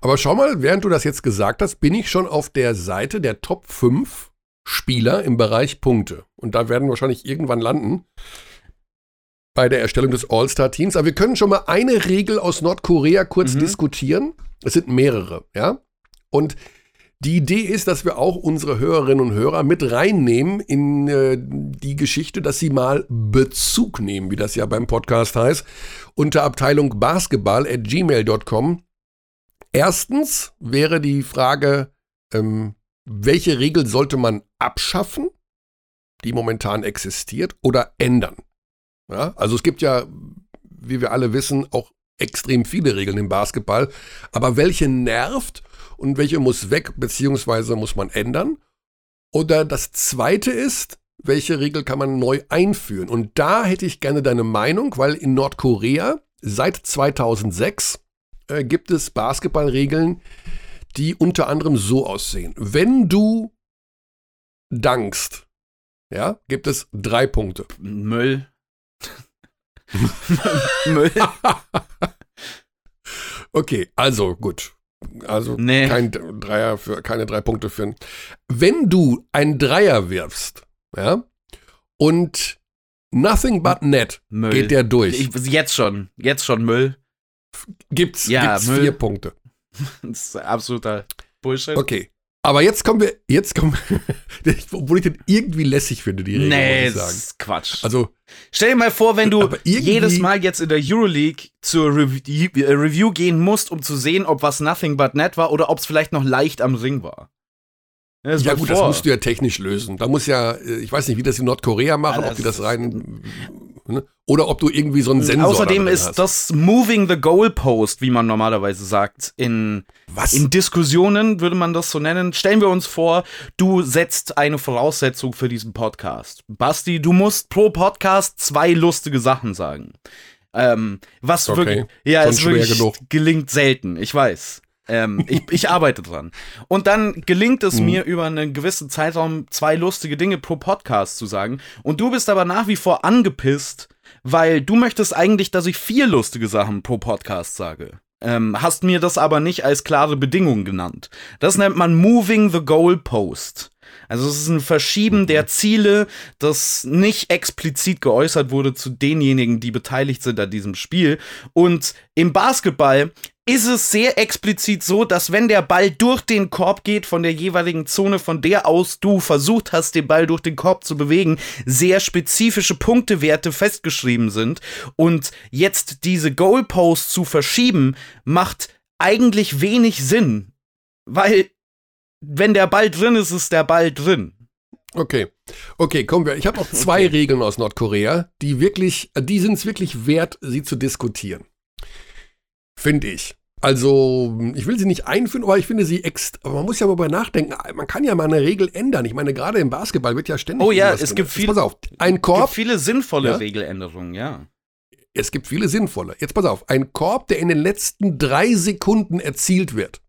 Aber 0.00 0.16
schau 0.16 0.34
mal, 0.34 0.60
während 0.62 0.84
du 0.84 0.88
das 0.88 1.04
jetzt 1.04 1.22
gesagt 1.22 1.62
hast, 1.62 1.76
bin 1.76 1.94
ich 1.94 2.10
schon 2.10 2.26
auf 2.26 2.50
der 2.50 2.74
Seite 2.74 3.20
der 3.20 3.40
Top 3.40 3.66
5 3.66 4.30
Spieler 4.66 5.22
im 5.22 5.36
Bereich 5.36 5.80
Punkte. 5.80 6.24
Und 6.36 6.54
da 6.54 6.68
werden 6.68 6.84
wir 6.84 6.90
wahrscheinlich 6.90 7.24
irgendwann 7.24 7.60
landen 7.60 8.04
bei 9.58 9.68
der 9.68 9.80
Erstellung 9.80 10.12
des 10.12 10.30
All-Star-Teams. 10.30 10.94
Aber 10.94 11.06
wir 11.06 11.16
können 11.16 11.34
schon 11.34 11.50
mal 11.50 11.64
eine 11.66 12.04
Regel 12.06 12.38
aus 12.38 12.62
Nordkorea 12.62 13.24
kurz 13.24 13.54
Mhm. 13.54 13.58
diskutieren. 13.58 14.34
Es 14.62 14.74
sind 14.74 14.86
mehrere, 14.86 15.46
ja. 15.52 15.80
Und 16.30 16.54
die 17.18 17.38
Idee 17.38 17.62
ist, 17.62 17.88
dass 17.88 18.04
wir 18.04 18.18
auch 18.18 18.36
unsere 18.36 18.78
Hörerinnen 18.78 19.18
und 19.18 19.32
Hörer 19.32 19.64
mit 19.64 19.90
reinnehmen 19.90 20.60
in 20.60 21.08
äh, 21.08 21.36
die 21.40 21.96
Geschichte, 21.96 22.40
dass 22.40 22.60
sie 22.60 22.70
mal 22.70 23.04
Bezug 23.08 23.98
nehmen, 23.98 24.30
wie 24.30 24.36
das 24.36 24.54
ja 24.54 24.64
beim 24.64 24.86
Podcast 24.86 25.34
heißt, 25.34 25.64
unter 26.14 26.44
Abteilung 26.44 27.00
Basketball 27.00 27.66
at 27.66 27.82
gmail.com. 27.82 28.84
Erstens 29.72 30.52
wäre 30.60 31.00
die 31.00 31.22
Frage, 31.24 31.90
ähm, 32.32 32.76
welche 33.04 33.58
Regel 33.58 33.88
sollte 33.88 34.18
man 34.18 34.42
abschaffen, 34.60 35.30
die 36.22 36.32
momentan 36.32 36.84
existiert, 36.84 37.56
oder 37.60 37.92
ändern? 37.98 38.36
Ja, 39.10 39.32
also 39.36 39.56
es 39.56 39.62
gibt 39.62 39.80
ja, 39.80 40.06
wie 40.62 41.00
wir 41.00 41.12
alle 41.12 41.32
wissen, 41.32 41.66
auch 41.70 41.92
extrem 42.18 42.64
viele 42.64 42.96
Regeln 42.96 43.16
im 43.16 43.28
Basketball, 43.28 43.88
aber 44.32 44.56
welche 44.56 44.88
nervt 44.88 45.62
und 45.96 46.18
welche 46.18 46.40
muss 46.40 46.70
weg, 46.70 46.92
beziehungsweise 46.96 47.76
muss 47.76 47.96
man 47.96 48.10
ändern? 48.10 48.58
Oder 49.32 49.64
das 49.64 49.92
zweite 49.92 50.50
ist, 50.50 50.98
welche 51.22 51.60
Regel 51.60 51.84
kann 51.84 51.98
man 51.98 52.18
neu 52.18 52.42
einführen? 52.48 53.08
Und 53.08 53.38
da 53.38 53.64
hätte 53.64 53.86
ich 53.86 54.00
gerne 54.00 54.22
deine 54.22 54.44
Meinung, 54.44 54.96
weil 54.96 55.14
in 55.14 55.34
Nordkorea 55.34 56.20
seit 56.40 56.76
2006 56.76 58.00
äh, 58.48 58.64
gibt 58.64 58.90
es 58.90 59.10
Basketballregeln, 59.10 60.22
die 60.96 61.14
unter 61.14 61.48
anderem 61.48 61.76
so 61.76 62.06
aussehen. 62.06 62.54
Wenn 62.56 63.08
du 63.08 63.52
dankst, 64.70 65.46
ja, 66.12 66.40
gibt 66.48 66.66
es 66.66 66.88
drei 66.92 67.26
Punkte. 67.26 67.66
Müll. 67.78 68.48
Müll. 70.86 71.10
Okay, 73.52 73.90
also 73.96 74.36
gut. 74.36 74.74
Also 75.26 75.56
Nee. 75.58 75.88
kein 75.88 76.10
Dreier 76.40 76.76
für, 76.76 77.02
keine 77.02 77.24
drei 77.26 77.40
Punkte 77.40 77.70
für. 77.70 77.94
Wenn 78.48 78.88
du 78.90 79.26
einen 79.32 79.58
Dreier 79.58 80.10
wirfst, 80.10 80.62
ja, 80.96 81.22
und 81.98 82.58
nothing 83.12 83.62
but 83.62 83.82
net 83.82 84.20
Müll. 84.28 84.50
geht 84.50 84.70
der 84.70 84.84
durch, 84.84 85.18
Ich, 85.20 85.34
jetzt 85.46 85.74
schon. 85.74 86.10
Jetzt 86.16 86.44
schon 86.44 86.64
Müll. 86.64 86.96
gibt's, 87.90 88.26
Ja, 88.26 88.52
gibt's 88.54 88.66
Müll. 88.68 88.80
vier 88.82 88.92
Punkte. 88.92 89.34
Das 90.02 90.26
ist 90.34 90.36
absoluter 90.36 91.06
Bullshit. 91.40 91.76
Okay. 91.76 92.10
Aber 92.48 92.62
jetzt 92.62 92.82
kommen 92.82 93.02
wir, 93.02 93.12
jetzt 93.28 93.54
kommen, 93.54 93.76
obwohl 94.72 94.96
ich 94.96 95.02
den 95.02 95.18
irgendwie 95.26 95.64
lässig 95.64 96.02
finde, 96.02 96.24
die 96.24 96.36
Regel, 96.36 96.48
nee, 96.48 96.84
muss 96.84 96.88
ich 96.88 96.94
das 96.94 97.02
sagen. 97.02 97.18
ist 97.18 97.38
Quatsch. 97.38 97.84
Also, 97.84 98.08
Stell 98.50 98.70
dir 98.70 98.76
mal 98.76 98.90
vor, 98.90 99.18
wenn 99.18 99.30
du 99.30 99.50
jedes 99.64 100.18
Mal 100.18 100.42
jetzt 100.42 100.60
in 100.60 100.70
der 100.70 100.80
Euroleague 100.82 101.50
zur 101.60 101.94
Rev 101.94 102.22
äh, 102.26 102.72
Review 102.72 103.12
gehen 103.12 103.38
musst, 103.38 103.70
um 103.70 103.82
zu 103.82 103.98
sehen, 103.98 104.24
ob 104.24 104.40
was 104.40 104.60
Nothing 104.60 104.96
but 104.96 105.14
Net 105.14 105.36
war 105.36 105.52
oder 105.52 105.68
ob 105.68 105.78
es 105.78 105.84
vielleicht 105.84 106.12
noch 106.12 106.24
leicht 106.24 106.62
am 106.62 106.74
Ring 106.74 107.02
war. 107.02 107.30
Ja 108.24 108.32
mal 108.38 108.56
gut, 108.56 108.68
vor. 108.68 108.76
das 108.76 108.86
musst 108.86 109.04
du 109.04 109.10
ja 109.10 109.18
technisch 109.18 109.58
lösen. 109.58 109.98
Da 109.98 110.08
muss 110.08 110.24
ja, 110.24 110.52
äh, 110.52 110.78
ich 110.78 110.90
weiß 110.90 111.06
nicht, 111.08 111.18
wie 111.18 111.22
das 111.22 111.38
in 111.38 111.44
Nordkorea 111.44 111.98
machen, 111.98 112.24
Ja, 112.24 112.30
ob 112.30 112.36
die 112.36 112.42
das 112.42 112.56
das 112.56 112.64
rein, 112.64 113.22
ne? 113.86 114.06
Oder 114.28 114.46
ob 114.48 114.60
du 114.60 114.68
irgendwie 114.68 115.00
so 115.00 115.10
einen 115.10 115.22
Sensor 115.22 115.48
Außerdem 115.48 115.88
ist 115.88 116.08
hast. 116.08 116.18
das 116.18 116.52
Moving 116.52 117.08
the 117.08 117.16
Goalpost, 117.20 118.02
wie 118.02 118.10
man 118.10 118.26
normalerweise 118.26 118.84
sagt, 118.84 119.32
in, 119.36 119.84
Was? 120.12 120.34
in 120.34 120.50
Diskussionen 120.50 121.40
würde 121.40 121.56
man 121.56 121.72
das 121.72 121.90
so 121.90 121.98
nennen. 121.98 122.34
Stellen 122.34 122.60
wir 122.60 122.68
uns 122.68 122.86
vor, 122.86 123.24
du 123.56 123.80
setzt 123.82 124.36
eine 124.36 124.58
Voraussetzung 124.58 125.32
für 125.32 125.48
diesen 125.48 125.72
Podcast. 125.72 126.44
Basti, 126.46 127.00
du 127.00 127.12
musst 127.14 127.48
pro 127.48 127.70
Podcast 127.70 128.38
zwei 128.38 128.72
lustige 128.74 129.18
Sachen 129.18 129.54
sagen. 129.54 129.92
Ähm, 130.52 131.00
was 131.22 131.48
Okay. 131.48 131.58
wirklich, 131.58 131.84
ja, 132.04 132.22
Schon 132.24 132.30
es 132.30 132.44
wirklich 132.44 132.72
genug. 132.78 132.96
gelingt 133.08 133.50
selten, 133.50 133.96
ich 133.96 134.14
weiß. 134.14 134.60
Ähm, 134.90 135.24
ich, 135.28 135.42
ich 135.50 135.68
arbeite 135.70 136.00
dran. 136.02 136.32
Und 136.68 136.86
dann 136.86 137.22
gelingt 137.26 137.62
Mhm. 137.62 137.68
es 137.68 137.80
mir 137.80 138.04
über 138.04 138.24
einen 138.24 138.54
gewissen 138.54 138.88
Zeitraum 138.90 139.46
zwei 139.50 139.74
lustige 139.76 140.16
Dinge 140.16 140.38
pro 140.38 140.56
Podcast 140.56 141.18
zu 141.18 141.26
sagen. 141.26 141.60
Und 141.82 142.00
du 142.00 142.10
bist 142.10 142.28
aber 142.30 142.44
nach 142.46 142.66
wie 142.66 142.76
vor 142.76 143.04
angepisst, 143.04 143.88
weil 144.22 144.60
du 144.60 144.76
möchtest 144.76 145.14
eigentlich, 145.14 145.50
dass 145.50 145.66
ich 145.66 145.76
vier 145.76 146.06
lustige 146.06 146.48
Sachen 146.48 146.82
pro 146.82 146.98
Podcast 146.98 147.56
sage. 147.56 148.00
Ähm, 148.20 148.60
hast 148.60 148.82
mir 148.82 148.98
das 148.98 149.16
aber 149.16 149.38
nicht 149.38 149.64
als 149.64 149.84
klare 149.84 150.16
Bedingung 150.16 150.64
genannt. 150.64 151.08
Das 151.38 151.56
nennt 151.56 151.76
man 151.76 151.94
Moving 151.94 152.50
the 152.50 152.64
Goalpost. 152.64 153.70
Also 154.08 154.28
es 154.28 154.40
ist 154.40 154.48
ein 154.48 154.60
Verschieben 154.60 155.26
der 155.26 155.46
Ziele, 155.46 156.06
das 156.38 156.84
nicht 156.84 157.30
explizit 157.30 158.00
geäußert 158.00 158.50
wurde 158.50 158.74
zu 158.74 158.90
denjenigen, 158.90 159.60
die 159.60 159.70
beteiligt 159.70 160.22
sind 160.22 160.40
an 160.40 160.50
diesem 160.50 160.74
Spiel. 160.74 161.18
Und 161.52 161.94
im 162.14 162.32
Basketball 162.32 163.12
ist 163.48 163.66
es 163.66 163.90
sehr 163.90 164.18
explizit 164.18 164.82
so, 164.82 165.06
dass 165.06 165.32
wenn 165.32 165.48
der 165.48 165.62
Ball 165.62 165.90
durch 165.90 166.20
den 166.20 166.50
Korb 166.50 166.84
geht 166.84 167.06
von 167.06 167.22
der 167.22 167.32
jeweiligen 167.32 167.86
Zone, 167.86 168.18
von 168.18 168.42
der 168.42 168.66
aus 168.66 169.00
du 169.00 169.20
versucht 169.20 169.72
hast, 169.72 169.94
den 169.94 170.06
Ball 170.06 170.26
durch 170.26 170.42
den 170.42 170.54
Korb 170.54 170.84
zu 170.84 170.98
bewegen, 170.98 171.38
sehr 171.64 172.00
spezifische 172.00 172.74
Punktewerte 172.74 173.50
festgeschrieben 173.50 174.28
sind. 174.28 174.60
Und 174.96 175.30
jetzt 175.50 176.04
diese 176.04 176.34
Goalposts 176.34 177.10
zu 177.10 177.24
verschieben, 177.24 177.96
macht 178.24 178.68
eigentlich 178.98 179.62
wenig 179.62 180.04
Sinn. 180.04 180.52
Weil, 181.06 181.48
wenn 182.20 182.52
der 182.52 182.66
Ball 182.66 182.90
drin 182.90 183.16
ist, 183.16 183.30
ist 183.30 183.50
der 183.50 183.64
Ball 183.64 183.90
drin. 183.90 184.34
Okay. 184.92 185.28
Okay, 185.78 186.04
kommen 186.04 186.26
wir. 186.26 186.36
Ich 186.36 186.46
habe 186.46 186.58
noch 186.58 186.70
zwei 186.70 187.06
Regeln 187.08 187.40
aus 187.40 187.56
Nordkorea, 187.56 188.30
die 188.42 188.60
wirklich, 188.60 189.10
die 189.18 189.40
sind 189.40 189.54
es 189.54 189.64
wirklich 189.64 190.06
wert, 190.06 190.38
sie 190.42 190.62
zu 190.62 190.76
diskutieren. 190.76 191.46
Finde 192.78 193.08
ich. 193.08 193.37
Also, 193.60 194.38
ich 194.54 194.66
will 194.66 194.78
sie 194.78 194.86
nicht 194.86 195.06
einführen, 195.06 195.42
aber 195.44 195.58
ich 195.58 195.66
finde 195.66 195.84
sie 195.84 196.04
extra. 196.04 196.38
Aber 196.44 196.54
man 196.56 196.66
muss 196.66 196.78
ja 196.78 196.86
darüber 196.86 197.08
nachdenken. 197.08 197.54
Man 197.74 197.86
kann 197.86 198.04
ja 198.04 198.14
mal 198.14 198.24
eine 198.24 198.40
Regel 198.40 198.70
ändern. 198.72 199.04
Ich 199.04 199.14
meine, 199.14 199.34
gerade 199.34 199.58
im 199.58 199.68
Basketball 199.70 200.14
wird 200.16 200.28
ja 200.28 200.38
ständig. 200.38 200.66
Oh 200.66 200.70
ja, 200.70 200.92
es 200.92 201.14
gibt 201.14 201.28
viel- 201.30 201.50
auf. 201.58 201.76
Es 201.98 202.06
gibt 202.06 202.22
Korb. 202.22 202.50
viele 202.50 202.78
sinnvolle 202.78 203.30
Ja? 203.30 203.36
Regeländerungen, 203.36 204.14
ja. 204.14 204.46
Es 205.14 205.30
gibt 205.32 205.48
viele 205.48 205.68
sinnvolle. 205.68 206.14
Jetzt 206.20 206.34
pass 206.34 206.44
auf. 206.44 206.68
Ein 206.68 206.92
Korb, 206.92 207.26
der 207.28 207.40
in 207.40 207.48
den 207.48 207.58
letzten 207.58 208.18
drei 208.18 208.54
Sekunden 208.54 209.18
erzielt 209.18 209.74
wird, 209.74 210.00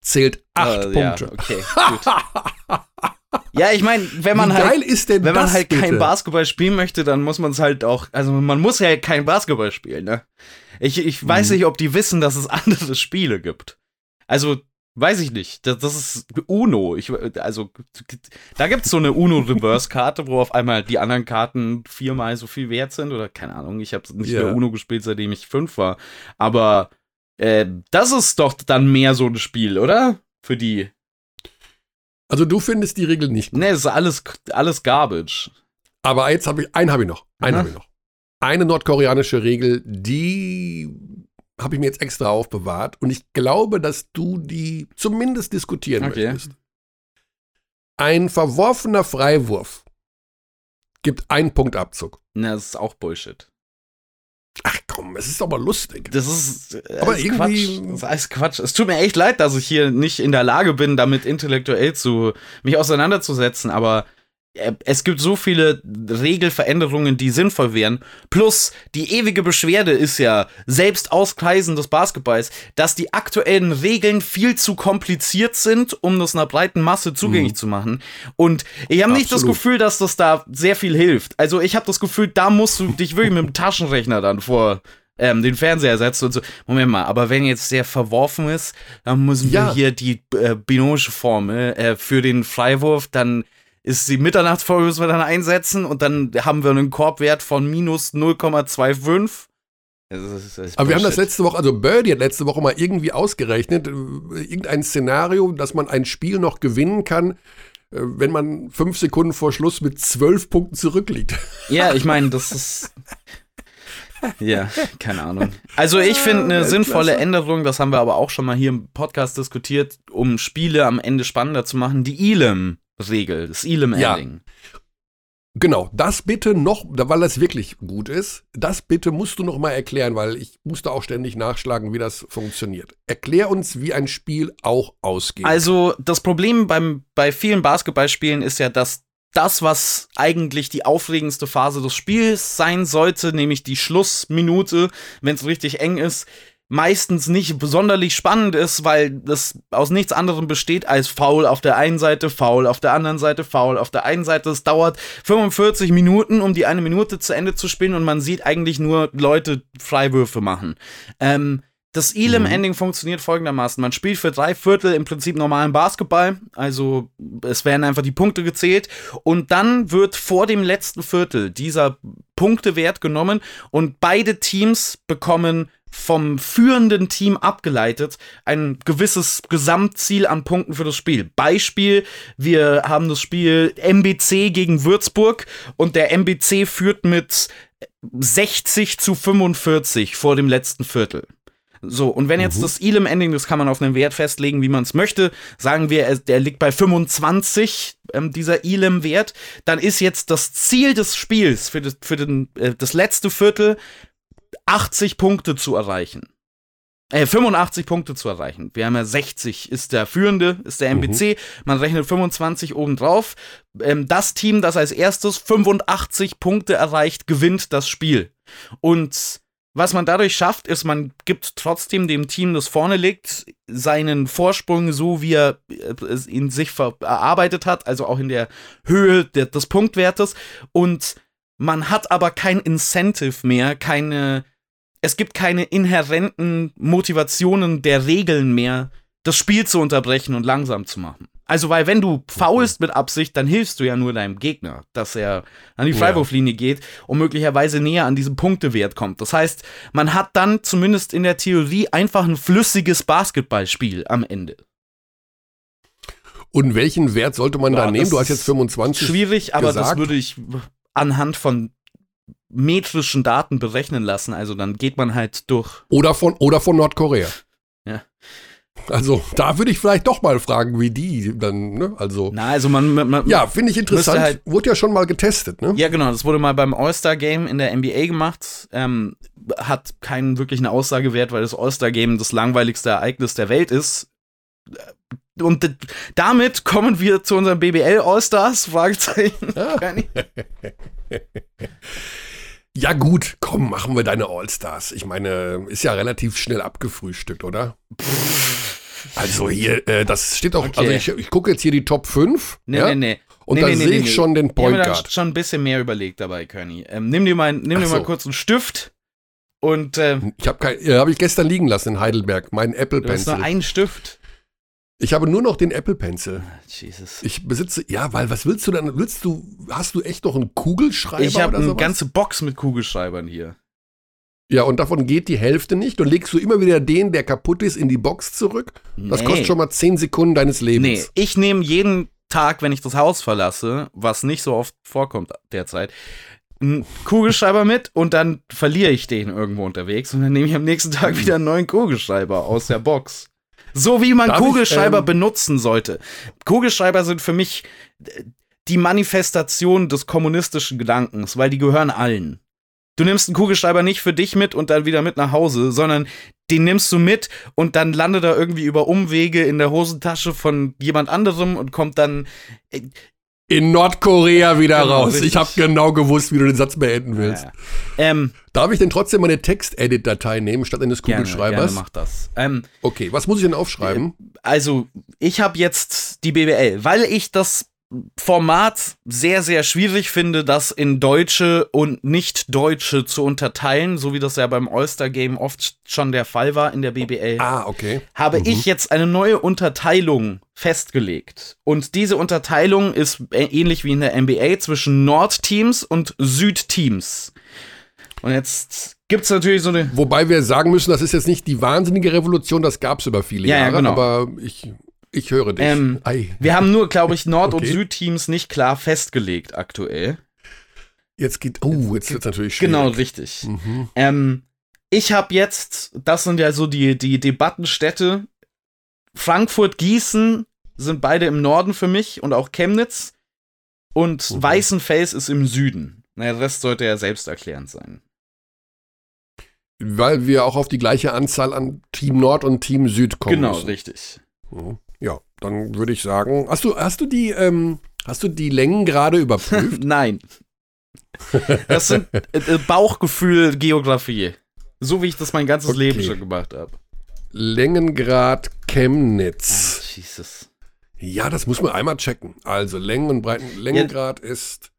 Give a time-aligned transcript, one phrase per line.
[0.00, 1.24] zählt acht Äh, Punkte.
[1.26, 2.00] Ja, okay, gut.
[3.52, 5.80] Ja, ich meine, wenn man Wie halt geil ist denn wenn man das halt bitte?
[5.82, 9.24] kein Basketball spielen möchte, dann muss man es halt auch, also man muss ja kein
[9.24, 10.22] Basketball spielen, ne?
[10.80, 11.54] Ich, ich weiß Mhm.
[11.56, 13.78] nicht, ob die wissen, dass es andere Spiele gibt.
[14.26, 14.58] Also,
[14.94, 15.66] weiß ich nicht.
[15.66, 16.96] Das, das ist Uno.
[16.96, 17.70] Ich, also,
[18.56, 22.68] da gibt es so eine Uno-Reverse-Karte, wo auf einmal die anderen Karten viermal so viel
[22.70, 23.80] wert sind oder keine Ahnung.
[23.80, 24.44] Ich habe nicht Ja.
[24.44, 25.96] mehr Uno gespielt, seitdem ich fünf war.
[26.36, 26.90] Aber
[27.38, 30.18] äh, das ist doch dann mehr so ein Spiel, oder?
[30.44, 30.90] Für die.
[32.28, 33.60] Also du findest die Regel nicht gut.
[33.60, 35.50] Ne, das ist alles, alles Garbage.
[36.02, 37.26] Aber jetzt habe ich, einen habe ich noch.
[37.38, 37.58] Einen Aha.
[37.60, 37.88] habe ich noch.
[38.40, 40.88] Eine nordkoreanische Regel, die
[41.60, 46.32] habe ich mir jetzt extra aufbewahrt und ich glaube, dass du die zumindest diskutieren Okay.
[46.32, 46.52] möchtest.
[47.96, 49.84] Ein verworfener Freiwurf
[51.02, 52.20] gibt einen Punkt Abzug.
[52.34, 53.50] Ne, das ist auch Bullshit.
[54.62, 56.10] Ach komm, es ist mal lustig.
[56.10, 58.02] Das ist äh, Aber alles irgendwie- Quatsch.
[58.02, 58.58] Das ist Quatsch.
[58.60, 61.94] Es tut mir echt leid, dass ich hier nicht in der Lage bin, damit intellektuell
[61.94, 64.04] zu mich auseinanderzusetzen, aber
[64.84, 68.00] es gibt so viele Regelveränderungen, die sinnvoll wären.
[68.30, 74.20] Plus, die ewige Beschwerde ist ja, selbst aus Kreisen des Basketballs, dass die aktuellen Regeln
[74.20, 78.02] viel zu kompliziert sind, um das einer breiten Masse zugänglich zu machen.
[78.36, 79.38] Und ich habe nicht das.
[79.48, 81.38] Gefühl, dass das da sehr viel hilft.
[81.38, 84.82] Also ich habe das Gefühl, da musst du dich wirklich mit dem Taschenrechner dann vor
[85.18, 86.40] ähm, den Fernseher setzen und so.
[86.66, 88.74] Moment mal, aber wenn jetzt der verworfen ist,
[89.04, 89.74] dann müssen wir Ja.
[89.74, 93.44] hier die äh, binomische Formel äh, für den Freiwurf, dann
[93.82, 98.12] ist die Mitternachtsformel müssen wir dann einsetzen und dann haben wir einen Korbwert von minus
[98.14, 99.46] 0,25.
[100.10, 102.60] Das ist- das ist Aber wir haben das letzte Woche, also Birdie hat letzte Woche
[102.62, 107.36] mal irgendwie ausgerechnet, äh, irgendein Szenario, dass man ein Spiel noch gewinnen kann, äh,
[108.00, 111.34] wenn man fünf Sekunden vor Schluss mit zwölf Punkten zurückliegt.
[111.68, 112.92] Ja, ich meine, das ist.
[114.40, 114.68] Ja,
[114.98, 115.50] keine Ahnung.
[115.76, 118.88] Also ich finde eine sinnvolle Änderung, das haben wir aber auch schon mal hier im
[118.88, 122.16] Podcast diskutiert, um Spiele am Ende spannender zu machen, die
[122.98, 124.40] Elam-Regel, das Elam-Ending.
[125.54, 129.72] Genau, das bitte noch, weil das wirklich gut ist, das bitte musst du noch mal
[129.72, 132.94] erklären, weil ich musste auch ständig nachschlagen, wie das funktioniert.
[133.06, 135.46] Erklär uns, wie ein Spiel auch ausgeht.
[135.46, 139.02] Also das Problem beim, bei vielen Basketballspielen ist ja, dass
[139.32, 144.90] das, was eigentlich die aufregendste Phase des Spiels sein sollte, nämlich die Schlussminute,
[145.22, 146.26] wenn es richtig eng ist,
[146.68, 151.76] meistens nicht sonderlich spannend ist, weil das aus nichts anderem besteht als Foul auf der
[151.76, 154.50] einen Seite, Foul auf der anderen Seite, Foul auf der einen Seite.
[154.50, 158.44] Es dauert 45 Minuten, um die eine Minute zu Ende zu spielen und man sieht
[158.44, 160.74] eigentlich nur Leute Freiwürfe machen.
[161.20, 163.80] Ähm, das Elam-Ending funktioniert folgendermaßen.
[163.80, 166.38] Man spielt für drei Viertel im Prinzip normalen Basketball.
[166.54, 167.10] Also
[167.42, 168.88] es werden einfach die Punkte gezählt.
[169.24, 171.96] Und dann wird vor dem letzten Viertel dieser
[172.36, 180.74] Punktewert genommen und beide Teams bekommen vom führenden Team abgeleitet ein gewisses Gesamtziel an Punkten
[180.74, 181.30] für das Spiel.
[181.36, 182.04] Beispiel,
[182.36, 187.48] wir haben das Spiel MBC gegen Würzburg und der MBC führt mit
[188.12, 191.26] 60 zu 45 vor dem letzten Viertel.
[191.82, 192.62] So, und wenn jetzt mhm.
[192.62, 196.16] das Elam-Ending, das kann man auf einen Wert festlegen, wie man es möchte, sagen wir,
[196.16, 201.80] der liegt bei 25, ähm, dieser Elam-Wert, dann ist jetzt das Ziel des Spiels für
[201.80, 203.76] das, für den, äh, das letzte Viertel
[204.68, 206.28] 80 Punkte zu erreichen.
[207.10, 208.70] Äh, 85 Punkte zu erreichen.
[208.74, 211.36] Wir haben ja 60 ist der Führende, ist der MBC.
[211.36, 211.62] Mhm.
[211.64, 213.34] Man rechnet 25 obendrauf.
[213.80, 218.30] Ähm, das Team, das als erstes 85 Punkte erreicht, gewinnt das Spiel.
[218.80, 219.40] Und
[219.72, 224.92] was man dadurch schafft, ist, man gibt trotzdem dem Team, das vorne liegt, seinen Vorsprung
[224.92, 225.60] so, wie er
[226.08, 228.48] es in sich erarbeitet hat, also auch in der
[228.84, 230.34] Höhe des Punktwertes.
[230.72, 231.14] Und
[231.58, 234.44] man hat aber kein Incentive mehr, keine,
[235.00, 238.90] es gibt keine inhärenten Motivationen der Regeln mehr,
[239.22, 241.28] das Spiel zu unterbrechen und langsam zu machen.
[241.44, 245.16] Also, weil wenn du faulst mit Absicht, dann hilfst du ja nur deinem Gegner, dass
[245.16, 245.44] er
[245.76, 249.22] an die Freiwurflinie geht und möglicherweise näher an diesen Punktewert kommt.
[249.22, 249.62] Das heißt,
[249.94, 254.58] man hat dann zumindest in der Theorie einfach ein flüssiges Basketballspiel am Ende.
[256.50, 258.10] Und welchen Wert sollte man ja, da nehmen?
[258.10, 259.06] Du hast jetzt 25.
[259.06, 259.92] Schwierig, aber gesagt.
[259.92, 260.36] das würde ich
[260.92, 261.70] anhand von
[262.48, 264.32] metrischen Daten berechnen lassen.
[264.32, 265.82] Also dann geht man halt durch.
[265.88, 267.28] Oder von, oder von Nordkorea.
[267.86, 268.02] Ja.
[268.88, 271.94] Also da würde ich vielleicht doch mal fragen, wie die dann, ne?
[271.98, 272.30] Also.
[272.32, 274.20] Na, also man, man, man ja, finde ich interessant.
[274.20, 275.74] Halt, wurde ja schon mal getestet, ne?
[275.76, 276.10] Ja, genau.
[276.10, 278.68] Das wurde mal beim All-Star Game in der NBA gemacht.
[278.72, 279.16] Ähm,
[279.58, 284.10] hat keinen wirklichen Aussagewert, weil das All-Star Game das langweiligste Ereignis der Welt ist.
[285.40, 285.76] Und
[286.14, 288.66] damit kommen wir zu unserem BBL All-Stars?
[288.66, 289.52] Fragezeichen.
[289.54, 289.76] Ja.
[292.80, 294.92] Ja, gut, komm, machen wir deine All-Stars.
[294.92, 297.76] Ich meine, ist ja relativ schnell abgefrühstückt, oder?
[299.16, 300.94] Also hier, äh, das steht auch, also okay.
[300.94, 302.60] also ich, ich gucke jetzt hier die Top 5.
[302.66, 302.86] Nee, ja?
[302.86, 303.20] nee, nee.
[303.46, 305.08] Und nee, da nee, sehe nee, ich schon den Point ich Guard.
[305.08, 306.84] Ich schon ein bisschen mehr überlegt dabei, Körny.
[306.88, 307.96] Ähm, nimm dir mal, nimm dir so.
[307.96, 308.92] mal kurz einen Stift
[309.58, 309.98] und.
[309.98, 313.24] Äh, ich habe ja, habe ich gestern liegen lassen in Heidelberg, meinen Apple Pencil.
[313.24, 314.20] Du hast nur einen Stift.
[315.00, 316.42] Ich habe nur noch den Apple Pencil.
[316.44, 317.22] Ah, Jesus.
[317.22, 318.98] Ich besitze, ja, weil was willst du dann?
[318.98, 321.22] Willst du, hast du echt noch einen Kugelschreiber?
[321.22, 323.54] Ich habe eine ganze Box mit Kugelschreibern hier.
[324.50, 326.00] Ja, und davon geht die Hälfte nicht.
[326.00, 328.72] Und legst du immer wieder den, der kaputt ist, in die Box zurück.
[328.96, 329.10] Nee.
[329.10, 330.88] Das kostet schon mal 10 Sekunden deines Lebens.
[331.14, 335.30] Nee, ich nehme jeden Tag, wenn ich das Haus verlasse, was nicht so oft vorkommt
[335.52, 335.92] derzeit,
[336.60, 340.64] einen Kugelschreiber mit und dann verliere ich den irgendwo unterwegs und dann nehme ich am
[340.64, 343.28] nächsten Tag wieder einen neuen Kugelschreiber aus der Box.
[343.78, 345.98] So wie man Darf Kugelschreiber ich, ähm, benutzen sollte.
[346.44, 347.64] Kugelschreiber sind für mich
[348.68, 352.40] die Manifestation des kommunistischen Gedankens, weil die gehören allen.
[352.96, 356.08] Du nimmst einen Kugelschreiber nicht für dich mit und dann wieder mit nach Hause, sondern
[356.50, 360.74] den nimmst du mit und dann landet er irgendwie über Umwege in der Hosentasche von
[360.80, 362.26] jemand anderem und kommt dann
[362.70, 362.82] äh,
[363.48, 365.14] in Nordkorea wieder genau, raus.
[365.14, 365.30] Richtig.
[365.30, 367.44] Ich habe genau gewusst, wie du den Satz beenden willst.
[367.44, 367.52] Ja,
[368.04, 368.10] ja.
[368.10, 371.50] Ähm, Darf ich denn trotzdem meine Text-Edit-Datei nehmen statt eines Kugelschreibers?
[371.50, 372.30] Gerne, gerne mach das.
[372.36, 374.14] Ähm, okay, was muss ich denn aufschreiben?
[374.42, 377.66] Also, ich habe jetzt die BWL, weil ich das
[378.18, 384.36] Format sehr, sehr schwierig finde, das in Deutsche und Nicht-Deutsche zu unterteilen, so wie das
[384.36, 387.36] ja beim All-Star-Game oft schon der Fall war in der BBL.
[387.38, 388.02] Ah, okay.
[388.14, 388.46] Habe mhm.
[388.46, 391.56] ich jetzt eine neue Unterteilung festgelegt.
[391.64, 397.32] Und diese Unterteilung ist ähnlich wie in der NBA zwischen Nord-Teams und Süd-Teams.
[398.20, 399.90] Und jetzt gibt es natürlich so eine.
[399.94, 403.22] Wobei wir sagen müssen, das ist jetzt nicht die wahnsinnige Revolution, das gab es über
[403.22, 403.90] viele ja, Jahre, ja, genau.
[403.92, 404.72] aber ich
[405.12, 405.64] ich höre dich.
[405.64, 406.00] Ähm,
[406.38, 407.66] wir haben nur, glaube ich, Nord- okay.
[407.66, 410.18] und Südteams nicht klar festgelegt aktuell.
[411.16, 412.72] Jetzt geht, oh, jetzt wird es natürlich schwierig.
[412.72, 413.44] Genau, richtig.
[413.44, 413.88] Mhm.
[413.96, 414.42] Ähm,
[414.90, 418.26] ich habe jetzt, das sind ja so die, die Debattenstädte.
[419.14, 423.14] Frankfurt, Gießen sind beide im Norden für mich und auch Chemnitz.
[423.94, 424.42] Und mhm.
[424.42, 426.04] Weißenfels ist im Süden.
[426.14, 428.00] Naja, der Rest sollte ja selbsterklärend sein.
[429.80, 433.36] Weil wir auch auf die gleiche Anzahl an Team Nord und Team Süd kommen.
[433.36, 433.66] Genau, müssen.
[433.66, 434.20] richtig.
[434.50, 434.78] Mhm.
[435.40, 439.18] Dann würde ich sagen, hast du, hast du die, ähm, hast du die Längen gerade
[439.18, 439.84] überprüft?
[439.84, 440.18] Nein.
[441.68, 444.34] Das sind äh, äh, Bauchgefühl Geografie.
[444.80, 445.78] So wie ich das mein ganzes okay.
[445.78, 446.72] Leben schon gemacht habe.
[447.32, 449.80] Längengrad Chemnitz.
[449.80, 450.50] Ah, Jesus.
[450.98, 452.34] Ja, das muss man einmal checken.
[452.44, 453.58] Also Längen und Breiten.
[453.58, 454.30] Längengrad ja.
[454.30, 454.70] ist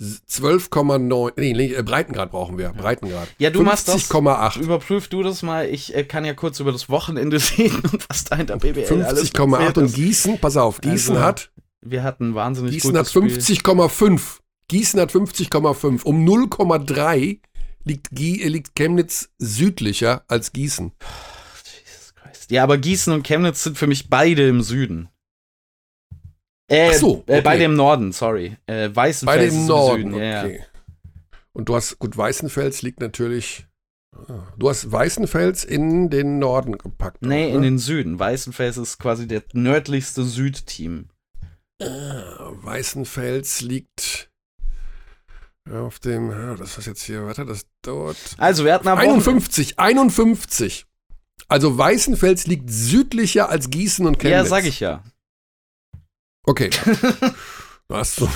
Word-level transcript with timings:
12,9, 0.00 1.32
nee, 1.36 1.74
äh, 1.74 1.82
Breitengrad 1.82 2.30
brauchen 2.30 2.56
wir, 2.56 2.72
Breitengrad. 2.72 3.28
Ja, 3.38 3.50
du 3.50 3.64
50, 3.64 3.66
machst 3.66 3.88
das. 3.88 4.10
50,8. 4.10 4.60
Überprüf 4.60 5.08
du 5.08 5.24
das 5.24 5.42
mal. 5.42 5.68
Ich 5.68 5.94
äh, 5.94 6.04
kann 6.04 6.24
ja 6.24 6.34
kurz 6.34 6.60
über 6.60 6.70
das 6.70 6.88
Wochenende 6.88 7.38
sehen 7.40 7.74
und 7.92 8.08
was 8.08 8.24
da 8.24 8.36
hinter 8.36 8.58
BBL 8.58 8.84
50, 8.84 9.06
alles 9.06 9.34
50,8 9.34 9.78
und 9.78 9.92
Gießen, 9.92 10.38
pass 10.38 10.56
auf, 10.56 10.80
Gießen 10.80 11.16
also, 11.16 11.26
hat. 11.26 11.50
Wir 11.80 12.04
hatten 12.04 12.34
wahnsinnig 12.34 12.74
Gießen 12.74 12.96
hat 12.96 13.06
50,5. 13.06 14.20
Gießen 14.68 15.00
hat 15.00 15.10
50,5. 15.10 16.04
Um 16.04 16.24
0,3 16.24 17.40
liegt, 17.84 18.10
liegt 18.12 18.76
Chemnitz 18.76 19.30
südlicher 19.38 20.24
als 20.28 20.52
Gießen. 20.52 20.92
Jesus 21.64 22.14
Christ. 22.14 22.50
Ja, 22.50 22.62
aber 22.62 22.78
Gießen 22.78 23.12
und 23.12 23.26
Chemnitz 23.26 23.64
sind 23.64 23.78
für 23.78 23.86
mich 23.88 24.08
beide 24.08 24.46
im 24.46 24.62
Süden. 24.62 25.08
Äh, 26.70 26.90
Ach 26.90 26.94
so, 26.94 27.24
äh, 27.26 27.32
okay. 27.32 27.40
beide 27.42 27.64
im 27.64 27.74
Norden, 27.74 28.12
sorry. 28.12 28.56
Äh, 28.66 28.90
Weißenfels 28.92 29.24
Beide 29.36 29.44
ist 29.46 29.54
im 29.54 29.66
Norden, 29.66 30.12
Süden. 30.12 30.22
Ja, 30.22 30.44
okay. 30.44 30.64
Und 31.54 31.68
du 31.68 31.74
hast, 31.74 31.98
gut, 31.98 32.16
Weißenfels 32.16 32.82
liegt 32.82 33.00
natürlich. 33.00 33.66
ah, 34.14 34.46
Du 34.58 34.68
hast 34.68 34.92
Weißenfels 34.92 35.64
in 35.64 36.10
den 36.10 36.38
Norden 36.38 36.76
gepackt. 36.78 37.22
Nee, 37.22 37.50
auch, 37.50 37.56
in 37.56 37.62
den 37.62 37.78
Süden. 37.78 38.18
Weißenfels 38.18 38.76
ist 38.76 38.98
quasi 38.98 39.26
der 39.26 39.42
nördlichste 39.54 40.24
Südteam. 40.24 41.08
Ah, 41.82 42.50
Weißenfels 42.62 43.62
liegt 43.62 44.30
auf 45.72 45.98
dem, 45.98 46.30
ah, 46.30 46.54
das 46.58 46.76
ist 46.78 46.86
jetzt 46.86 47.02
hier, 47.02 47.24
warte, 47.26 47.44
das 47.44 47.66
dort. 47.82 48.16
Also, 48.36 48.64
wir 48.64 48.72
hatten 48.74 48.88
am 48.88 48.98
Wochenende- 48.98 49.14
51, 49.30 49.78
51. 49.78 50.84
Also 51.48 51.78
Weißenfels 51.78 52.46
liegt 52.46 52.68
südlicher 52.70 53.48
als 53.48 53.70
Gießen 53.70 54.06
und 54.06 54.18
Chemnitz. 54.18 54.32
Ja, 54.36 54.44
sag 54.44 54.64
ich 54.66 54.80
ja. 54.80 55.02
Okay. 56.48 56.70
So. 58.02 58.28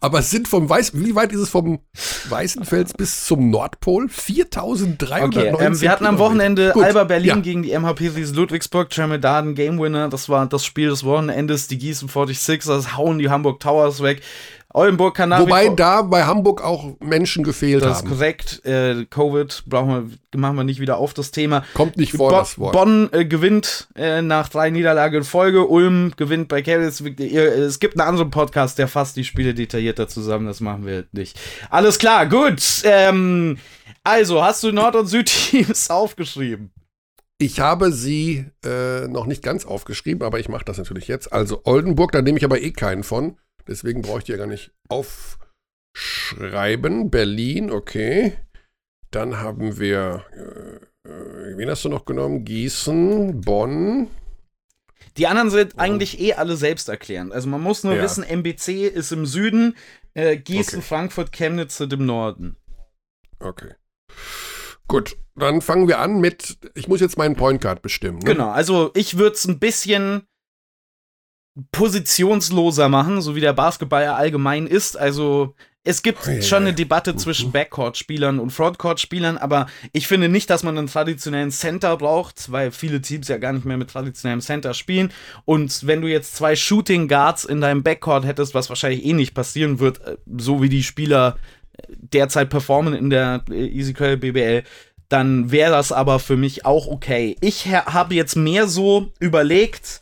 Aber 0.00 0.18
es 0.18 0.32
sind 0.32 0.48
vom 0.48 0.68
Weiß, 0.68 0.90
wie 0.94 1.14
weit 1.14 1.32
ist 1.32 1.38
es 1.38 1.48
vom 1.48 1.78
Weißenfels 2.28 2.92
bis 2.94 3.24
zum 3.24 3.50
Nordpol? 3.50 4.08
4390 4.08 5.22
Okay, 5.22 5.64
ähm, 5.64 5.80
wir 5.80 5.90
hatten 5.92 6.06
am. 6.06 6.18
Wochenende 6.18 6.72
Gut, 6.72 6.82
Alba 6.82 7.04
Berlin 7.04 7.28
ja. 7.28 7.36
gegen 7.36 7.62
die 7.62 7.78
MHP 7.78 8.16
Ries 8.16 8.34
Ludwigsburg, 8.34 8.90
Tremedaden 8.90 9.54
Game 9.54 9.78
Winner. 9.78 10.08
Das 10.08 10.28
war 10.28 10.44
das 10.46 10.64
Spiel 10.64 10.88
des 10.88 11.04
Wochenendes. 11.04 11.68
Die 11.68 11.78
Gießen 11.78 12.08
46ers 12.08 12.96
hauen 12.96 13.20
die 13.20 13.30
Hamburg 13.30 13.60
Towers 13.60 14.02
weg. 14.02 14.22
Oldenburg 14.74 15.18
wie 15.18 15.22
Wobei 15.40 15.68
da 15.70 16.02
bei 16.02 16.24
Hamburg 16.24 16.62
auch 16.62 16.94
Menschen 17.00 17.42
gefehlt 17.42 17.82
Das 17.82 17.98
ist 17.98 18.04
haben. 18.04 18.10
korrekt. 18.10 18.64
Äh, 18.66 19.06
Covid 19.08 19.62
brauchen 19.66 20.10
wir, 20.32 20.38
machen 20.40 20.56
wir 20.56 20.64
nicht 20.64 20.78
wieder 20.78 20.98
auf 20.98 21.14
das 21.14 21.30
Thema. 21.30 21.64
Kommt 21.72 21.96
nicht 21.96 22.12
vor, 22.12 22.28
Bo 22.30 22.36
das 22.36 22.58
Wort. 22.58 22.72
Bonn 22.74 23.08
äh, 23.12 23.24
gewinnt 23.24 23.88
äh, 23.96 24.20
nach 24.20 24.50
drei 24.50 24.68
Niederlagen 24.68 25.16
in 25.16 25.24
Folge. 25.24 25.66
Ulm 25.66 26.12
gewinnt 26.16 26.48
bei. 26.48 26.60
Ihr- 26.60 27.52
Es 27.56 27.80
gibt 27.80 27.98
einen 27.98 28.06
anderen 28.08 28.30
Podcast, 28.30 28.78
der 28.78 28.88
fasst 28.88 29.16
die 29.16 29.24
Spiele 29.24 29.54
detaillierter 29.54 30.06
zusammen. 30.06 30.46
Das 30.46 30.60
machen 30.60 30.84
wir 30.84 31.06
nicht. 31.12 31.40
Alles 31.70 31.98
klar, 31.98 32.26
gut. 32.26 32.62
Ähm, 32.84 33.56
also, 34.04 34.42
hast 34.42 34.62
du 34.64 34.70
Nord- 34.72 34.96
und 34.96 35.06
Südteams 35.06 35.88
aufgeschrieben? 35.90 36.72
Ich 37.38 37.60
habe 37.60 37.92
sie 37.92 38.44
äh, 38.66 39.06
noch 39.08 39.24
nicht 39.26 39.42
ganz 39.42 39.64
aufgeschrieben, 39.64 40.24
aber 40.26 40.40
ich 40.40 40.48
mache 40.48 40.64
das 40.64 40.76
natürlich 40.76 41.08
jetzt. 41.08 41.32
Also 41.32 41.62
Oldenburg, 41.64 42.12
da 42.12 42.20
nehme 42.20 42.36
ich 42.36 42.44
aber 42.44 42.60
eh 42.60 42.72
keinen 42.72 43.02
von. 43.04 43.36
Deswegen 43.68 44.02
brauche 44.02 44.18
ich 44.18 44.24
die 44.24 44.32
ja 44.32 44.38
gar 44.38 44.46
nicht 44.46 44.72
aufschreiben. 45.94 47.10
Berlin, 47.10 47.70
okay. 47.70 48.32
Dann 49.10 49.38
haben 49.38 49.78
wir, 49.78 50.24
äh, 50.32 50.76
äh, 51.08 51.56
wen 51.56 51.70
hast 51.70 51.84
du 51.84 51.88
noch 51.88 52.04
genommen? 52.04 52.44
Gießen, 52.44 53.40
Bonn. 53.40 54.08
Die 55.16 55.26
anderen 55.26 55.50
sind 55.50 55.78
eigentlich 55.78 56.20
eh 56.20 56.34
alle 56.34 56.56
selbsterklärend. 56.56 57.32
Also 57.32 57.48
man 57.48 57.60
muss 57.62 57.82
nur 57.84 57.94
Ja. 57.94 58.02
wissen, 58.02 58.22
MBC 58.22 58.86
ist 58.86 59.10
im 59.12 59.26
Süden, 59.26 59.74
äh, 60.14 60.36
Gießen, 60.36 60.78
Okay. 60.78 60.86
Frankfurt, 60.86 61.32
Chemnitz 61.32 61.76
sind 61.78 61.92
im 61.92 62.06
Norden. 62.06 62.56
Okay. 63.40 63.74
Gut, 64.86 65.16
dann 65.34 65.60
fangen 65.60 65.88
wir 65.88 65.98
an 65.98 66.20
mit, 66.20 66.58
ich 66.74 66.86
muss 66.88 67.00
jetzt 67.00 67.18
meinen 67.18 67.34
Point 67.36 67.60
Guard 67.60 67.82
bestimmen. 67.82 68.18
Ne? 68.18 68.24
Genau, 68.24 68.50
also 68.50 68.90
ich 68.94 69.18
würde 69.18 69.34
es 69.34 69.44
ein 69.46 69.58
bisschen 69.58 70.27
positionsloser 71.72 72.88
machen, 72.88 73.20
so 73.20 73.34
wie 73.34 73.40
der 73.40 73.52
Basketball 73.52 74.02
ja 74.04 74.14
allgemein 74.14 74.66
ist. 74.66 74.96
Also 74.96 75.54
es 75.84 76.02
gibt 76.02 76.18
Oh, 76.26 76.30
ja, 76.30 76.42
schon 76.42 76.64
eine. 76.64 76.74
Debatte 76.74 77.16
zwischen 77.16 77.50
Backcourt-Spielern 77.50 78.38
und 78.40 78.50
Frontcourt-Spielern, 78.50 79.38
aber 79.38 79.68
ich 79.92 80.06
finde 80.06 80.28
nicht, 80.28 80.50
dass 80.50 80.62
man 80.62 80.76
einen 80.76 80.86
traditionellen 80.88 81.50
Center 81.50 81.96
braucht, 81.96 82.52
weil 82.52 82.72
viele 82.72 83.00
Teams 83.00 83.28
ja 83.28 83.38
gar 83.38 83.52
nicht 83.54 83.64
mehr 83.64 83.78
mit 83.78 83.90
traditionellem 83.90 84.40
Center 84.40 84.74
spielen. 84.74 85.10
Und 85.46 85.86
wenn 85.86 86.02
du 86.02 86.08
jetzt 86.08 86.36
zwei 86.36 86.56
Shooting 86.56 87.08
Guards 87.08 87.44
in 87.44 87.60
deinem 87.62 87.82
Backcourt 87.82 88.24
hättest, 88.26 88.54
was 88.54 88.68
wahrscheinlich 88.68 89.04
eh 89.04 89.14
nicht 89.14 89.32
passieren 89.34 89.80
wird, 89.80 90.04
äh, 90.04 90.16
so 90.36 90.60
wie 90.60 90.68
die 90.68 90.82
Spieler 90.82 91.38
äh, 91.78 91.82
derzeit 91.88 92.50
performen 92.50 92.92
in 92.92 93.08
der 93.08 93.44
äh, 93.50 93.66
EasyQL 93.78 94.18
BBL, 94.18 94.64
dann 95.08 95.50
wäre 95.50 95.70
das 95.70 95.90
aber 95.90 96.18
für 96.18 96.36
mich 96.36 96.66
auch 96.66 96.86
okay. 96.86 97.36
Ich 97.40 97.66
ha- 97.66 97.86
habe 97.94 98.14
jetzt 98.14 98.36
mehr 98.36 98.66
so 98.68 99.10
überlegt, 99.20 100.00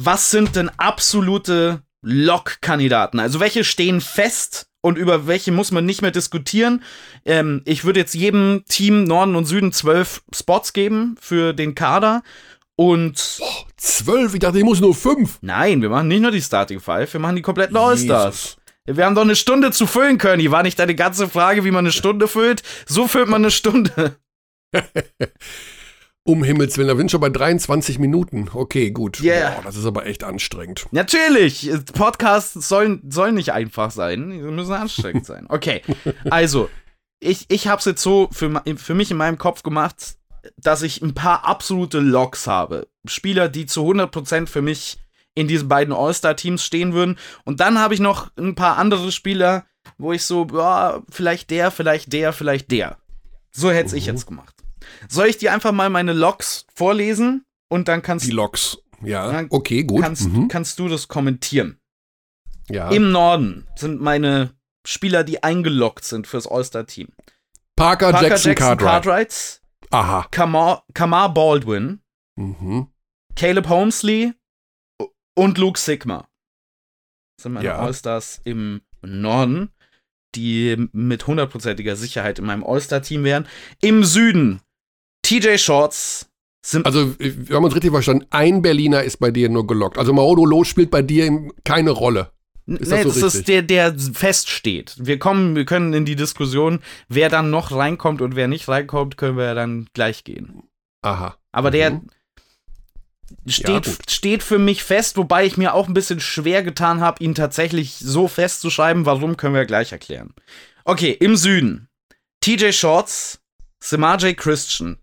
was 0.00 0.30
sind 0.30 0.54
denn 0.54 0.70
absolute 0.76 1.82
Lock-Kandidaten? 2.02 3.18
Also 3.18 3.40
welche 3.40 3.64
stehen 3.64 4.00
fest 4.00 4.68
und 4.80 4.96
über 4.96 5.26
welche 5.26 5.50
muss 5.50 5.72
man 5.72 5.84
nicht 5.84 6.02
mehr 6.02 6.12
diskutieren? 6.12 6.84
Ähm, 7.24 7.62
ich 7.64 7.84
würde 7.84 7.98
jetzt 7.98 8.14
jedem 8.14 8.62
Team 8.68 9.02
Norden 9.04 9.34
und 9.34 9.46
Süden 9.46 9.72
zwölf 9.72 10.22
Spots 10.32 10.72
geben 10.72 11.16
für 11.20 11.52
den 11.52 11.74
Kader. 11.74 12.22
Und 12.76 13.38
Oh, 13.40 13.64
zwölf, 13.76 14.34
ich 14.34 14.40
dachte, 14.40 14.58
ich 14.58 14.64
muss 14.64 14.78
nur 14.80 14.94
fünf. 14.94 15.38
nein, 15.40 15.82
wir 15.82 15.88
machen 15.88 16.06
nicht 16.06 16.20
nur 16.20 16.30
die 16.30 16.40
Starting 16.40 16.78
Five, 16.78 17.12
wir 17.12 17.18
machen 17.20 17.34
die 17.34 17.42
kompletten 17.42 17.76
All-Stars. 17.76 18.56
Wir 18.86 19.04
haben 19.04 19.16
doch 19.16 19.22
eine 19.22 19.34
Stunde 19.36 19.72
zu 19.72 19.86
füllen 19.88 20.16
können. 20.16 20.38
Die 20.38 20.52
war 20.52 20.62
nicht 20.62 20.78
deine 20.78 20.94
ganze 20.94 21.28
Frage, 21.28 21.64
wie 21.64 21.72
man 21.72 21.80
eine 21.84 21.92
Stunde 21.92 22.28
füllt. 22.28 22.62
So 22.86 23.08
füllt 23.08 23.28
man 23.28 23.42
eine 23.42 23.50
Stunde. 23.50 24.16
Um 26.28 26.44
Himmels 26.44 26.76
Willen, 26.76 26.88
da 26.88 26.96
sind 26.96 27.10
schon 27.10 27.22
bei 27.22 27.30
23 27.30 27.98
Minuten. 27.98 28.50
Okay, 28.52 28.90
gut. 28.90 29.18
Yeah. 29.22 29.52
Boah, 29.52 29.62
das 29.62 29.76
ist 29.76 29.86
aber 29.86 30.04
echt 30.04 30.24
anstrengend. 30.24 30.84
Natürlich, 30.90 31.70
Podcasts 31.94 32.68
sollen, 32.68 33.00
sollen 33.08 33.34
nicht 33.34 33.52
einfach 33.54 33.90
sein, 33.90 34.30
sie 34.30 34.38
müssen 34.50 34.74
anstrengend 34.74 35.24
sein. 35.24 35.46
Okay, 35.48 35.80
also, 36.28 36.68
ich, 37.18 37.46
ich 37.48 37.66
habe 37.66 37.78
es 37.78 37.86
jetzt 37.86 38.02
so 38.02 38.28
für, 38.30 38.62
für 38.76 38.92
mich 38.94 39.10
in 39.10 39.16
meinem 39.16 39.38
Kopf 39.38 39.62
gemacht, 39.62 40.16
dass 40.58 40.82
ich 40.82 41.00
ein 41.00 41.14
paar 41.14 41.46
absolute 41.46 41.98
Loks 42.00 42.46
habe. 42.46 42.88
Spieler, 43.06 43.48
die 43.48 43.64
zu 43.64 43.80
100% 43.90 44.48
für 44.48 44.60
mich 44.60 44.98
in 45.34 45.48
diesen 45.48 45.68
beiden 45.68 45.94
All-Star-Teams 45.94 46.62
stehen 46.62 46.92
würden. 46.92 47.16
Und 47.44 47.60
dann 47.60 47.78
habe 47.78 47.94
ich 47.94 48.00
noch 48.00 48.30
ein 48.36 48.54
paar 48.54 48.76
andere 48.76 49.12
Spieler, 49.12 49.64
wo 49.96 50.12
ich 50.12 50.24
so, 50.24 50.46
ja, 50.52 51.02
vielleicht 51.08 51.48
der, 51.48 51.70
vielleicht 51.70 52.12
der, 52.12 52.34
vielleicht 52.34 52.70
der. 52.70 52.98
So 53.50 53.70
hätte 53.70 53.96
ich 53.96 54.06
Mhm. 54.06 54.12
jetzt 54.12 54.26
gemacht. 54.26 54.54
Soll 55.08 55.26
ich 55.28 55.38
dir 55.38 55.52
einfach 55.52 55.72
mal 55.72 55.90
meine 55.90 56.12
Loks 56.12 56.66
vorlesen? 56.74 57.44
Und 57.70 57.88
dann 57.88 58.02
kannst 58.02 58.26
Die 58.26 58.30
Loks. 58.30 58.78
Ja, 59.02 59.44
okay, 59.50 59.84
gut. 59.84 60.02
kannst, 60.02 60.28
Mhm. 60.28 60.48
kannst 60.48 60.78
du 60.78 60.88
das 60.88 61.06
kommentieren. 61.08 61.78
Ja. 62.68 62.90
Im 62.90 63.12
Norden 63.12 63.66
sind 63.76 64.00
meine 64.00 64.54
Spieler, 64.86 65.22
die 65.24 65.42
eingeloggt 65.42 66.04
sind 66.04 66.26
fürs 66.26 66.46
All-Star-Team. 66.46 67.08
Parker, 67.76 68.10
Parker 68.10 68.28
Jackson, 68.28 68.54
Cartwright. 68.54 68.88
Cartwright, 68.90 69.60
Aha. 69.90 70.26
Kamar, 70.30 70.84
Kamar 70.94 71.32
Baldwin, 71.32 72.00
Mhm. 72.36 72.88
Caleb 73.36 73.68
Holmesley 73.68 74.32
und 75.36 75.58
Luke 75.58 75.78
Sigma. 75.78 76.28
Das 77.36 77.44
sind 77.44 77.52
meine 77.52 77.66
Ja. 77.66 77.78
All-Stars 77.78 78.40
im 78.44 78.80
Norden, 79.02 79.70
die 80.34 80.88
mit 80.92 81.26
hundertprozentiger 81.26 81.94
Sicherheit 81.96 82.38
in 82.40 82.46
meinem 82.46 82.64
All-Star-Team 82.64 83.22
wären. 83.24 83.46
Im 83.80 84.02
Süden 84.04 84.60
TJ 85.28 85.58
Shorts 85.58 86.26
sind 86.64 86.86
Also, 86.86 87.14
wir 87.18 87.54
haben 87.56 87.64
uns 87.64 87.74
richtig 87.74 87.90
verstanden. 87.90 88.24
Ein 88.30 88.62
Berliner 88.62 89.02
ist 89.02 89.18
bei 89.18 89.30
dir 89.30 89.50
nur 89.50 89.66
gelockt. 89.66 89.98
Also, 89.98 90.14
Maodo 90.14 90.46
Loh 90.46 90.64
spielt 90.64 90.90
bei 90.90 91.02
dir 91.02 91.50
keine 91.64 91.90
Rolle. 91.90 92.32
Ist 92.66 92.90
nee, 92.90 93.04
das 93.04 93.14
so 93.14 93.20
das 93.20 93.34
ist 93.34 93.48
der, 93.48 93.62
der 93.62 93.94
feststeht. 93.98 94.94
Wir 94.98 95.18
kommen, 95.18 95.54
wir 95.54 95.66
können 95.66 95.92
in 95.92 96.06
die 96.06 96.16
Diskussion, 96.16 96.80
wer 97.08 97.28
dann 97.28 97.50
noch 97.50 97.72
reinkommt 97.72 98.22
und 98.22 98.36
wer 98.36 98.48
nicht 98.48 98.68
reinkommt, 98.68 99.18
können 99.18 99.36
wir 99.36 99.44
ja 99.44 99.54
dann 99.54 99.86
gleich 99.92 100.24
gehen. 100.24 100.62
Aha. 101.02 101.36
Aber 101.52 101.70
der 101.70 101.90
Mhm. 101.92 102.08
steht, 103.46 103.86
Ja, 103.86 103.92
steht 104.08 104.42
für 104.42 104.58
mich 104.58 104.82
fest, 104.82 105.18
wobei 105.18 105.44
ich 105.44 105.58
mir 105.58 105.74
auch 105.74 105.88
ein 105.88 105.94
bisschen 105.94 106.20
schwer 106.20 106.62
getan 106.62 107.00
habe, 107.00 107.22
ihn 107.22 107.34
tatsächlich 107.34 107.96
so 107.96 108.28
festzuschreiben. 108.28 109.04
Warum, 109.04 109.36
können 109.36 109.54
wir 109.54 109.66
gleich 109.66 109.92
erklären. 109.92 110.34
Okay, 110.84 111.10
im 111.12 111.36
Süden. 111.36 111.88
TJ 112.40 112.72
Shorts, 112.72 113.40
Samaj 113.80 114.34
Christian, 114.34 114.98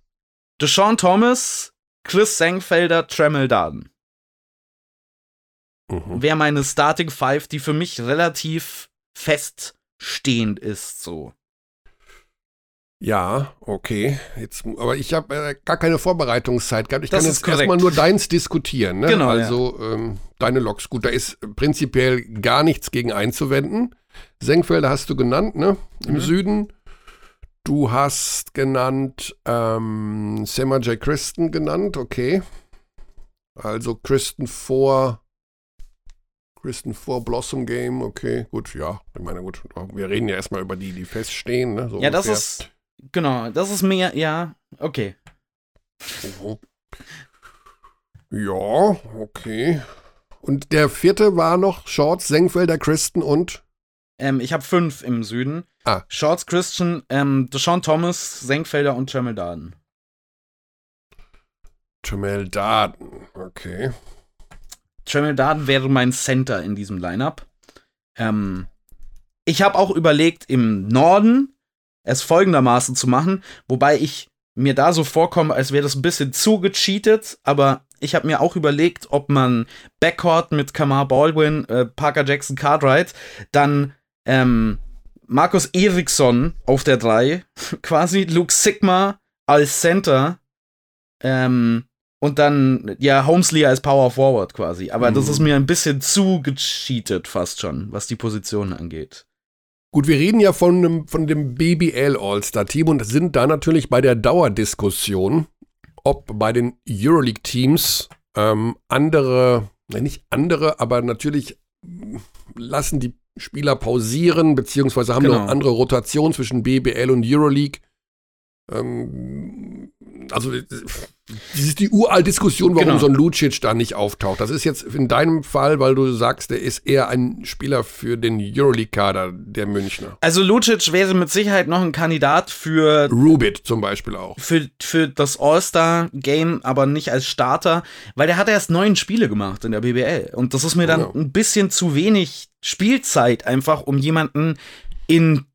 Deshaun 0.61 0.97
Thomas, 0.97 1.73
Chris 2.03 2.37
Sengfelder, 2.37 3.07
Tremel 3.07 3.47
Darden. 3.47 3.89
Mhm. 5.91 6.21
Wäre 6.21 6.35
meine 6.35 6.63
Starting 6.63 7.09
Five, 7.09 7.47
die 7.47 7.59
für 7.59 7.73
mich 7.73 7.99
relativ 8.01 8.89
feststehend 9.17 10.59
ist, 10.59 11.03
so. 11.03 11.33
Ja, 13.01 13.53
okay. 13.59 14.19
Jetzt, 14.39 14.65
aber 14.65 14.95
ich 14.95 15.13
habe 15.13 15.35
äh, 15.35 15.55
gar 15.65 15.77
keine 15.77 15.99
Vorbereitungszeit 15.99 16.89
gehabt. 16.89 17.03
Ich 17.03 17.11
Das 17.11 17.23
kann 17.23 17.31
jetzt 17.33 17.47
erstmal 17.47 17.77
nur 17.77 17.91
deins 17.91 18.29
diskutieren. 18.29 18.99
Ne? 18.99 19.07
Genau, 19.07 19.29
Also 19.29 19.77
ähm, 19.81 20.17
deine 20.39 20.59
Loks. 20.59 20.89
Gut, 20.89 21.05
da 21.05 21.09
ist 21.09 21.37
prinzipiell 21.55 22.21
gar 22.23 22.63
nichts 22.63 22.91
gegen 22.91 23.11
einzuwenden. 23.11 23.93
Senkfelder 24.41 24.89
hast 24.89 25.09
du 25.09 25.15
genannt, 25.15 25.55
ne? 25.55 25.75
Im 26.07 26.13
Mhm. 26.15 26.19
Süden. 26.21 26.73
Du 27.65 27.91
hast 27.91 28.53
genannt 28.53 29.35
ähm, 29.43 30.45
Sema 30.45 30.77
J. 30.77 31.01
Christen 31.01 31.51
genannt, 31.51 31.97
okay. 31.97 32.43
Also 33.55 33.95
Christen 33.95 34.45
vor 34.45 35.25
Kristen 36.61 36.93
vor 36.93 37.25
Blossom 37.25 37.65
Game, 37.65 38.03
okay, 38.03 38.45
gut, 38.51 38.75
ja. 38.75 39.01
Ich 39.17 39.23
meine, 39.23 39.41
gut, 39.41 39.63
wir 39.93 40.09
reden 40.09 40.29
ja 40.29 40.35
erstmal 40.35 40.61
über 40.61 40.75
die, 40.75 40.91
die 40.91 41.05
feststehen, 41.05 41.73
ne? 41.73 41.89
So 41.89 42.01
ja, 42.01 42.09
ungefähr. 42.09 42.11
das 42.11 42.27
ist, 42.27 42.71
genau, 43.11 43.49
das 43.49 43.71
ist 43.71 43.81
mehr, 43.81 44.15
ja, 44.15 44.53
okay. 44.77 45.15
Mhm. 46.21 46.59
Ja, 48.29 48.95
okay. 49.19 49.81
Und 50.41 50.71
der 50.71 50.89
vierte 50.89 51.35
war 51.35 51.57
noch 51.57 51.87
Shorts, 51.87 52.27
Senkfelder, 52.27 52.77
Christen 52.77 53.23
und? 53.23 53.64
Ähm, 54.17 54.39
ich 54.39 54.53
habe 54.53 54.63
fünf 54.63 55.03
im 55.03 55.23
Süden. 55.23 55.65
Ah. 55.83 56.03
Shorts, 56.07 56.45
Christian, 56.45 57.03
ähm, 57.09 57.49
Deshaun 57.51 57.81
Thomas, 57.81 58.39
Senkfelder 58.39 58.95
und 58.95 59.09
Tremel 59.09 59.35
Darden. 59.35 59.75
Tremel 62.01 62.47
Darden, 62.49 63.27
okay. 63.33 63.91
Tremel 65.05 65.35
Darden 65.35 65.67
wäre 65.67 65.89
mein 65.89 66.11
Center 66.11 66.61
in 66.63 66.75
diesem 66.75 66.97
Lineup. 66.97 67.45
Ähm, 68.17 68.67
ich 69.45 69.61
habe 69.61 69.77
auch 69.77 69.91
überlegt, 69.91 70.45
im 70.49 70.87
Norden 70.87 71.55
es 72.03 72.21
folgendermaßen 72.21 72.95
zu 72.95 73.07
machen, 73.07 73.43
wobei 73.67 73.97
ich 73.97 74.27
mir 74.55 74.73
da 74.73 74.93
so 74.93 75.03
vorkomme, 75.03 75.53
als 75.53 75.71
wäre 75.71 75.83
das 75.83 75.95
ein 75.95 76.01
bisschen 76.01 76.31
zu 76.31 76.59
gecheatet, 76.59 77.39
aber 77.43 77.85
ich 77.99 78.15
habe 78.15 78.27
mir 78.27 78.41
auch 78.41 78.55
überlegt, 78.55 79.07
ob 79.11 79.29
man 79.29 79.65
Backcourt 79.99 80.51
mit 80.51 80.73
Kamar 80.73 81.07
Baldwin, 81.07 81.65
äh, 81.65 81.85
Parker 81.85 82.25
Jackson 82.25 82.55
Cartwright, 82.55 83.13
dann 83.51 83.93
ähm, 84.25 84.79
Markus 85.27 85.67
Eriksson 85.67 86.53
auf 86.65 86.83
der 86.83 86.97
3, 86.97 87.43
quasi 87.81 88.23
Luke 88.23 88.53
Sigma 88.53 89.19
als 89.47 89.81
Center 89.81 90.39
ähm, 91.23 91.85
und 92.19 92.39
dann, 92.39 92.95
ja, 92.99 93.25
Homesley 93.27 93.65
als 93.65 93.81
Power 93.81 94.09
Forward 94.11 94.53
quasi. 94.53 94.91
Aber 94.91 95.11
mhm. 95.11 95.15
das 95.15 95.29
ist 95.29 95.39
mhm. 95.39 95.45
mir 95.45 95.55
ein 95.55 95.65
bisschen 95.65 96.01
zu 96.01 96.41
gecheatet 96.41 97.27
fast 97.27 97.59
schon, 97.59 97.91
was 97.91 98.07
die 98.07 98.15
Position 98.15 98.73
angeht. 98.73 99.25
Gut, 99.91 100.07
wir 100.07 100.17
reden 100.17 100.41
ja 100.41 100.51
von 100.51 100.81
dem, 100.81 101.07
von 101.07 101.25
dem 101.25 101.55
BBL 101.55 102.17
All-Star-Team 102.19 102.89
und 102.89 103.05
sind 103.05 103.35
da 103.35 103.47
natürlich 103.47 103.89
bei 103.89 104.01
der 104.01 104.15
Dauerdiskussion, 104.15 105.47
ob 106.03 106.37
bei 106.37 106.51
den 106.51 106.77
Euroleague-Teams 106.89 108.09
ähm, 108.35 108.75
andere, 108.89 109.69
nicht 109.87 110.25
andere, 110.29 110.79
aber 110.81 111.01
natürlich 111.01 111.57
lassen 112.55 112.99
die 112.99 113.13
Spieler 113.37 113.75
pausieren, 113.75 114.55
beziehungsweise 114.55 115.13
haben 115.13 115.23
genau. 115.23 115.39
noch 115.39 115.47
andere 115.49 115.71
Rotation 115.71 116.33
zwischen 116.33 116.63
BBL 116.63 117.09
und 117.09 117.25
Euroleague. 117.25 117.81
Ähm, 118.71 119.91
also 120.31 120.51
das 120.51 121.59
ist 121.59 121.79
die 121.79 121.89
uralte 121.89 122.25
Diskussion, 122.25 122.75
warum 122.75 122.87
genau. 122.87 122.99
so 122.99 123.07
ein 123.07 123.13
Lucic 123.13 123.59
da 123.61 123.73
nicht 123.73 123.95
auftaucht. 123.95 124.39
Das 124.39 124.49
ist 124.49 124.63
jetzt 124.63 124.83
in 124.83 125.07
deinem 125.07 125.43
Fall, 125.43 125.79
weil 125.79 125.95
du 125.95 126.11
sagst, 126.11 126.51
der 126.51 126.61
ist 126.61 126.79
eher 126.79 127.09
ein 127.09 127.45
Spieler 127.45 127.83
für 127.83 128.17
den 128.17 128.39
Euroleague-Kader 128.39 129.31
der 129.33 129.65
Münchner. 129.65 130.17
Also 130.21 130.43
Lucic 130.43 130.91
wäre 130.91 131.13
mit 131.13 131.31
Sicherheit 131.31 131.67
noch 131.67 131.81
ein 131.81 131.91
Kandidat 131.91 132.51
für 132.51 133.09
Rubit 133.11 133.61
zum 133.63 133.81
Beispiel 133.81 134.15
auch. 134.15 134.37
Für, 134.39 134.67
für 134.79 135.07
das 135.07 135.39
All-Star-Game, 135.39 136.61
aber 136.63 136.85
nicht 136.85 137.11
als 137.11 137.25
Starter, 137.25 137.83
weil 138.15 138.27
der 138.27 138.37
hat 138.37 138.47
erst 138.47 138.69
neun 138.69 138.95
Spiele 138.95 139.27
gemacht 139.27 139.65
in 139.65 139.71
der 139.71 139.81
BBL. 139.81 140.31
Und 140.35 140.53
das 140.53 140.63
ist 140.63 140.75
mir 140.75 140.87
dann 140.87 141.01
ja. 141.01 141.11
ein 141.13 141.31
bisschen 141.31 141.71
zu 141.71 141.95
wenig 141.95 142.49
Spielzeit 142.65 143.45
einfach, 143.45 143.83
um 143.83 143.99
jemanden 143.99 144.57
in 145.05 145.45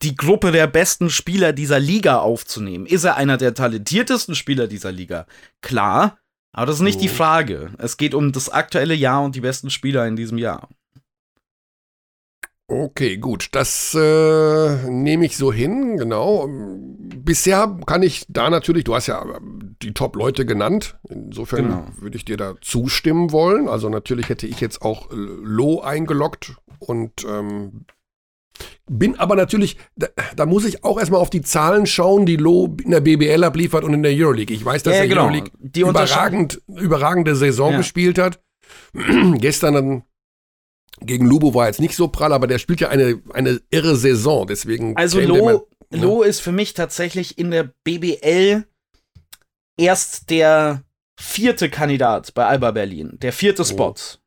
die 0.00 0.16
Gruppe 0.16 0.50
der 0.50 0.66
besten 0.66 1.10
Spieler 1.10 1.52
dieser 1.52 1.78
Liga 1.78 2.20
aufzunehmen. 2.20 2.86
Ist 2.86 3.04
er 3.04 3.16
einer 3.16 3.36
der 3.36 3.52
talentiertesten 3.52 4.34
Spieler 4.34 4.66
dieser 4.66 4.90
Liga? 4.90 5.26
Klar, 5.60 6.18
aber 6.52 6.64
das 6.64 6.76
ist 6.76 6.82
nicht 6.82 6.98
oh. 6.98 7.02
die 7.02 7.08
Frage. 7.08 7.72
Es 7.76 7.98
geht 7.98 8.14
um 8.14 8.32
das 8.32 8.48
aktuelle 8.48 8.94
Jahr 8.94 9.22
und 9.22 9.34
die 9.34 9.42
besten 9.42 9.68
Spieler 9.68 10.06
in 10.06 10.16
diesem 10.16 10.38
Jahr. 10.38 10.70
Okay, 12.66 13.18
gut. 13.18 13.48
Das 13.52 13.94
äh, 13.94 14.90
nehme 14.90 15.26
ich 15.26 15.36
so 15.36 15.52
hin, 15.52 15.98
genau. 15.98 16.48
Bisher 16.48 17.78
kann 17.86 18.02
ich 18.02 18.24
da 18.28 18.48
natürlich, 18.48 18.84
du 18.84 18.94
hast 18.94 19.06
ja 19.06 19.22
die 19.82 19.92
Top-Leute 19.92 20.46
genannt. 20.46 20.98
Insofern 21.08 21.64
genau. 21.64 21.86
würde 21.98 22.16
ich 22.16 22.24
dir 22.24 22.38
da 22.38 22.54
zustimmen 22.62 23.32
wollen. 23.32 23.68
Also 23.68 23.90
natürlich 23.90 24.30
hätte 24.30 24.46
ich 24.46 24.60
jetzt 24.60 24.80
auch 24.80 25.08
Low 25.10 25.80
eingeloggt 25.82 26.54
und 26.78 27.24
ähm, 27.28 27.84
bin 28.88 29.18
aber 29.18 29.36
natürlich, 29.36 29.76
da, 29.96 30.06
da, 30.36 30.46
muss 30.46 30.64
ich 30.64 30.84
auch 30.84 30.98
erstmal 30.98 31.20
auf 31.20 31.30
die 31.30 31.42
Zahlen 31.42 31.86
schauen, 31.86 32.24
die 32.24 32.36
Lo 32.36 32.76
in 32.82 32.92
der 32.92 33.00
BBL 33.00 33.44
abliefert 33.44 33.84
und 33.84 33.92
in 33.92 34.02
der 34.02 34.12
Euroleague. 34.12 34.54
Ich 34.54 34.64
weiß, 34.64 34.82
dass 34.84 34.94
ja, 34.94 35.00
der 35.00 35.08
genau. 35.08 35.22
Euroleague 35.24 35.50
die 35.58 35.80
überragend, 35.80 36.62
überragende 36.68 37.36
Saison 37.36 37.72
ja. 37.72 37.78
gespielt 37.78 38.18
hat. 38.18 38.40
Gestern 39.38 39.74
dann 39.74 40.02
gegen 41.00 41.26
Lubo 41.26 41.54
war 41.54 41.66
jetzt 41.66 41.80
nicht 41.80 41.96
so 41.96 42.08
prall, 42.08 42.32
aber 42.32 42.46
der 42.46 42.58
spielt 42.58 42.80
ja 42.80 42.88
eine, 42.88 43.20
eine 43.32 43.60
irre 43.70 43.96
Saison. 43.96 44.46
Deswegen 44.46 44.96
also 44.96 45.20
Lo, 45.20 45.44
man, 45.44 45.60
ja. 45.90 46.02
Lo 46.02 46.22
ist 46.22 46.40
für 46.40 46.52
mich 46.52 46.74
tatsächlich 46.74 47.38
in 47.38 47.50
der 47.50 47.70
BBL 47.84 48.64
erst 49.76 50.30
der 50.30 50.82
vierte 51.20 51.70
Kandidat 51.70 52.34
bei 52.34 52.46
Alba 52.46 52.70
Berlin. 52.70 53.18
Der 53.20 53.32
vierte 53.32 53.62
oh. 53.62 53.64
Spot. 53.64 53.94
Oh. 53.96 54.18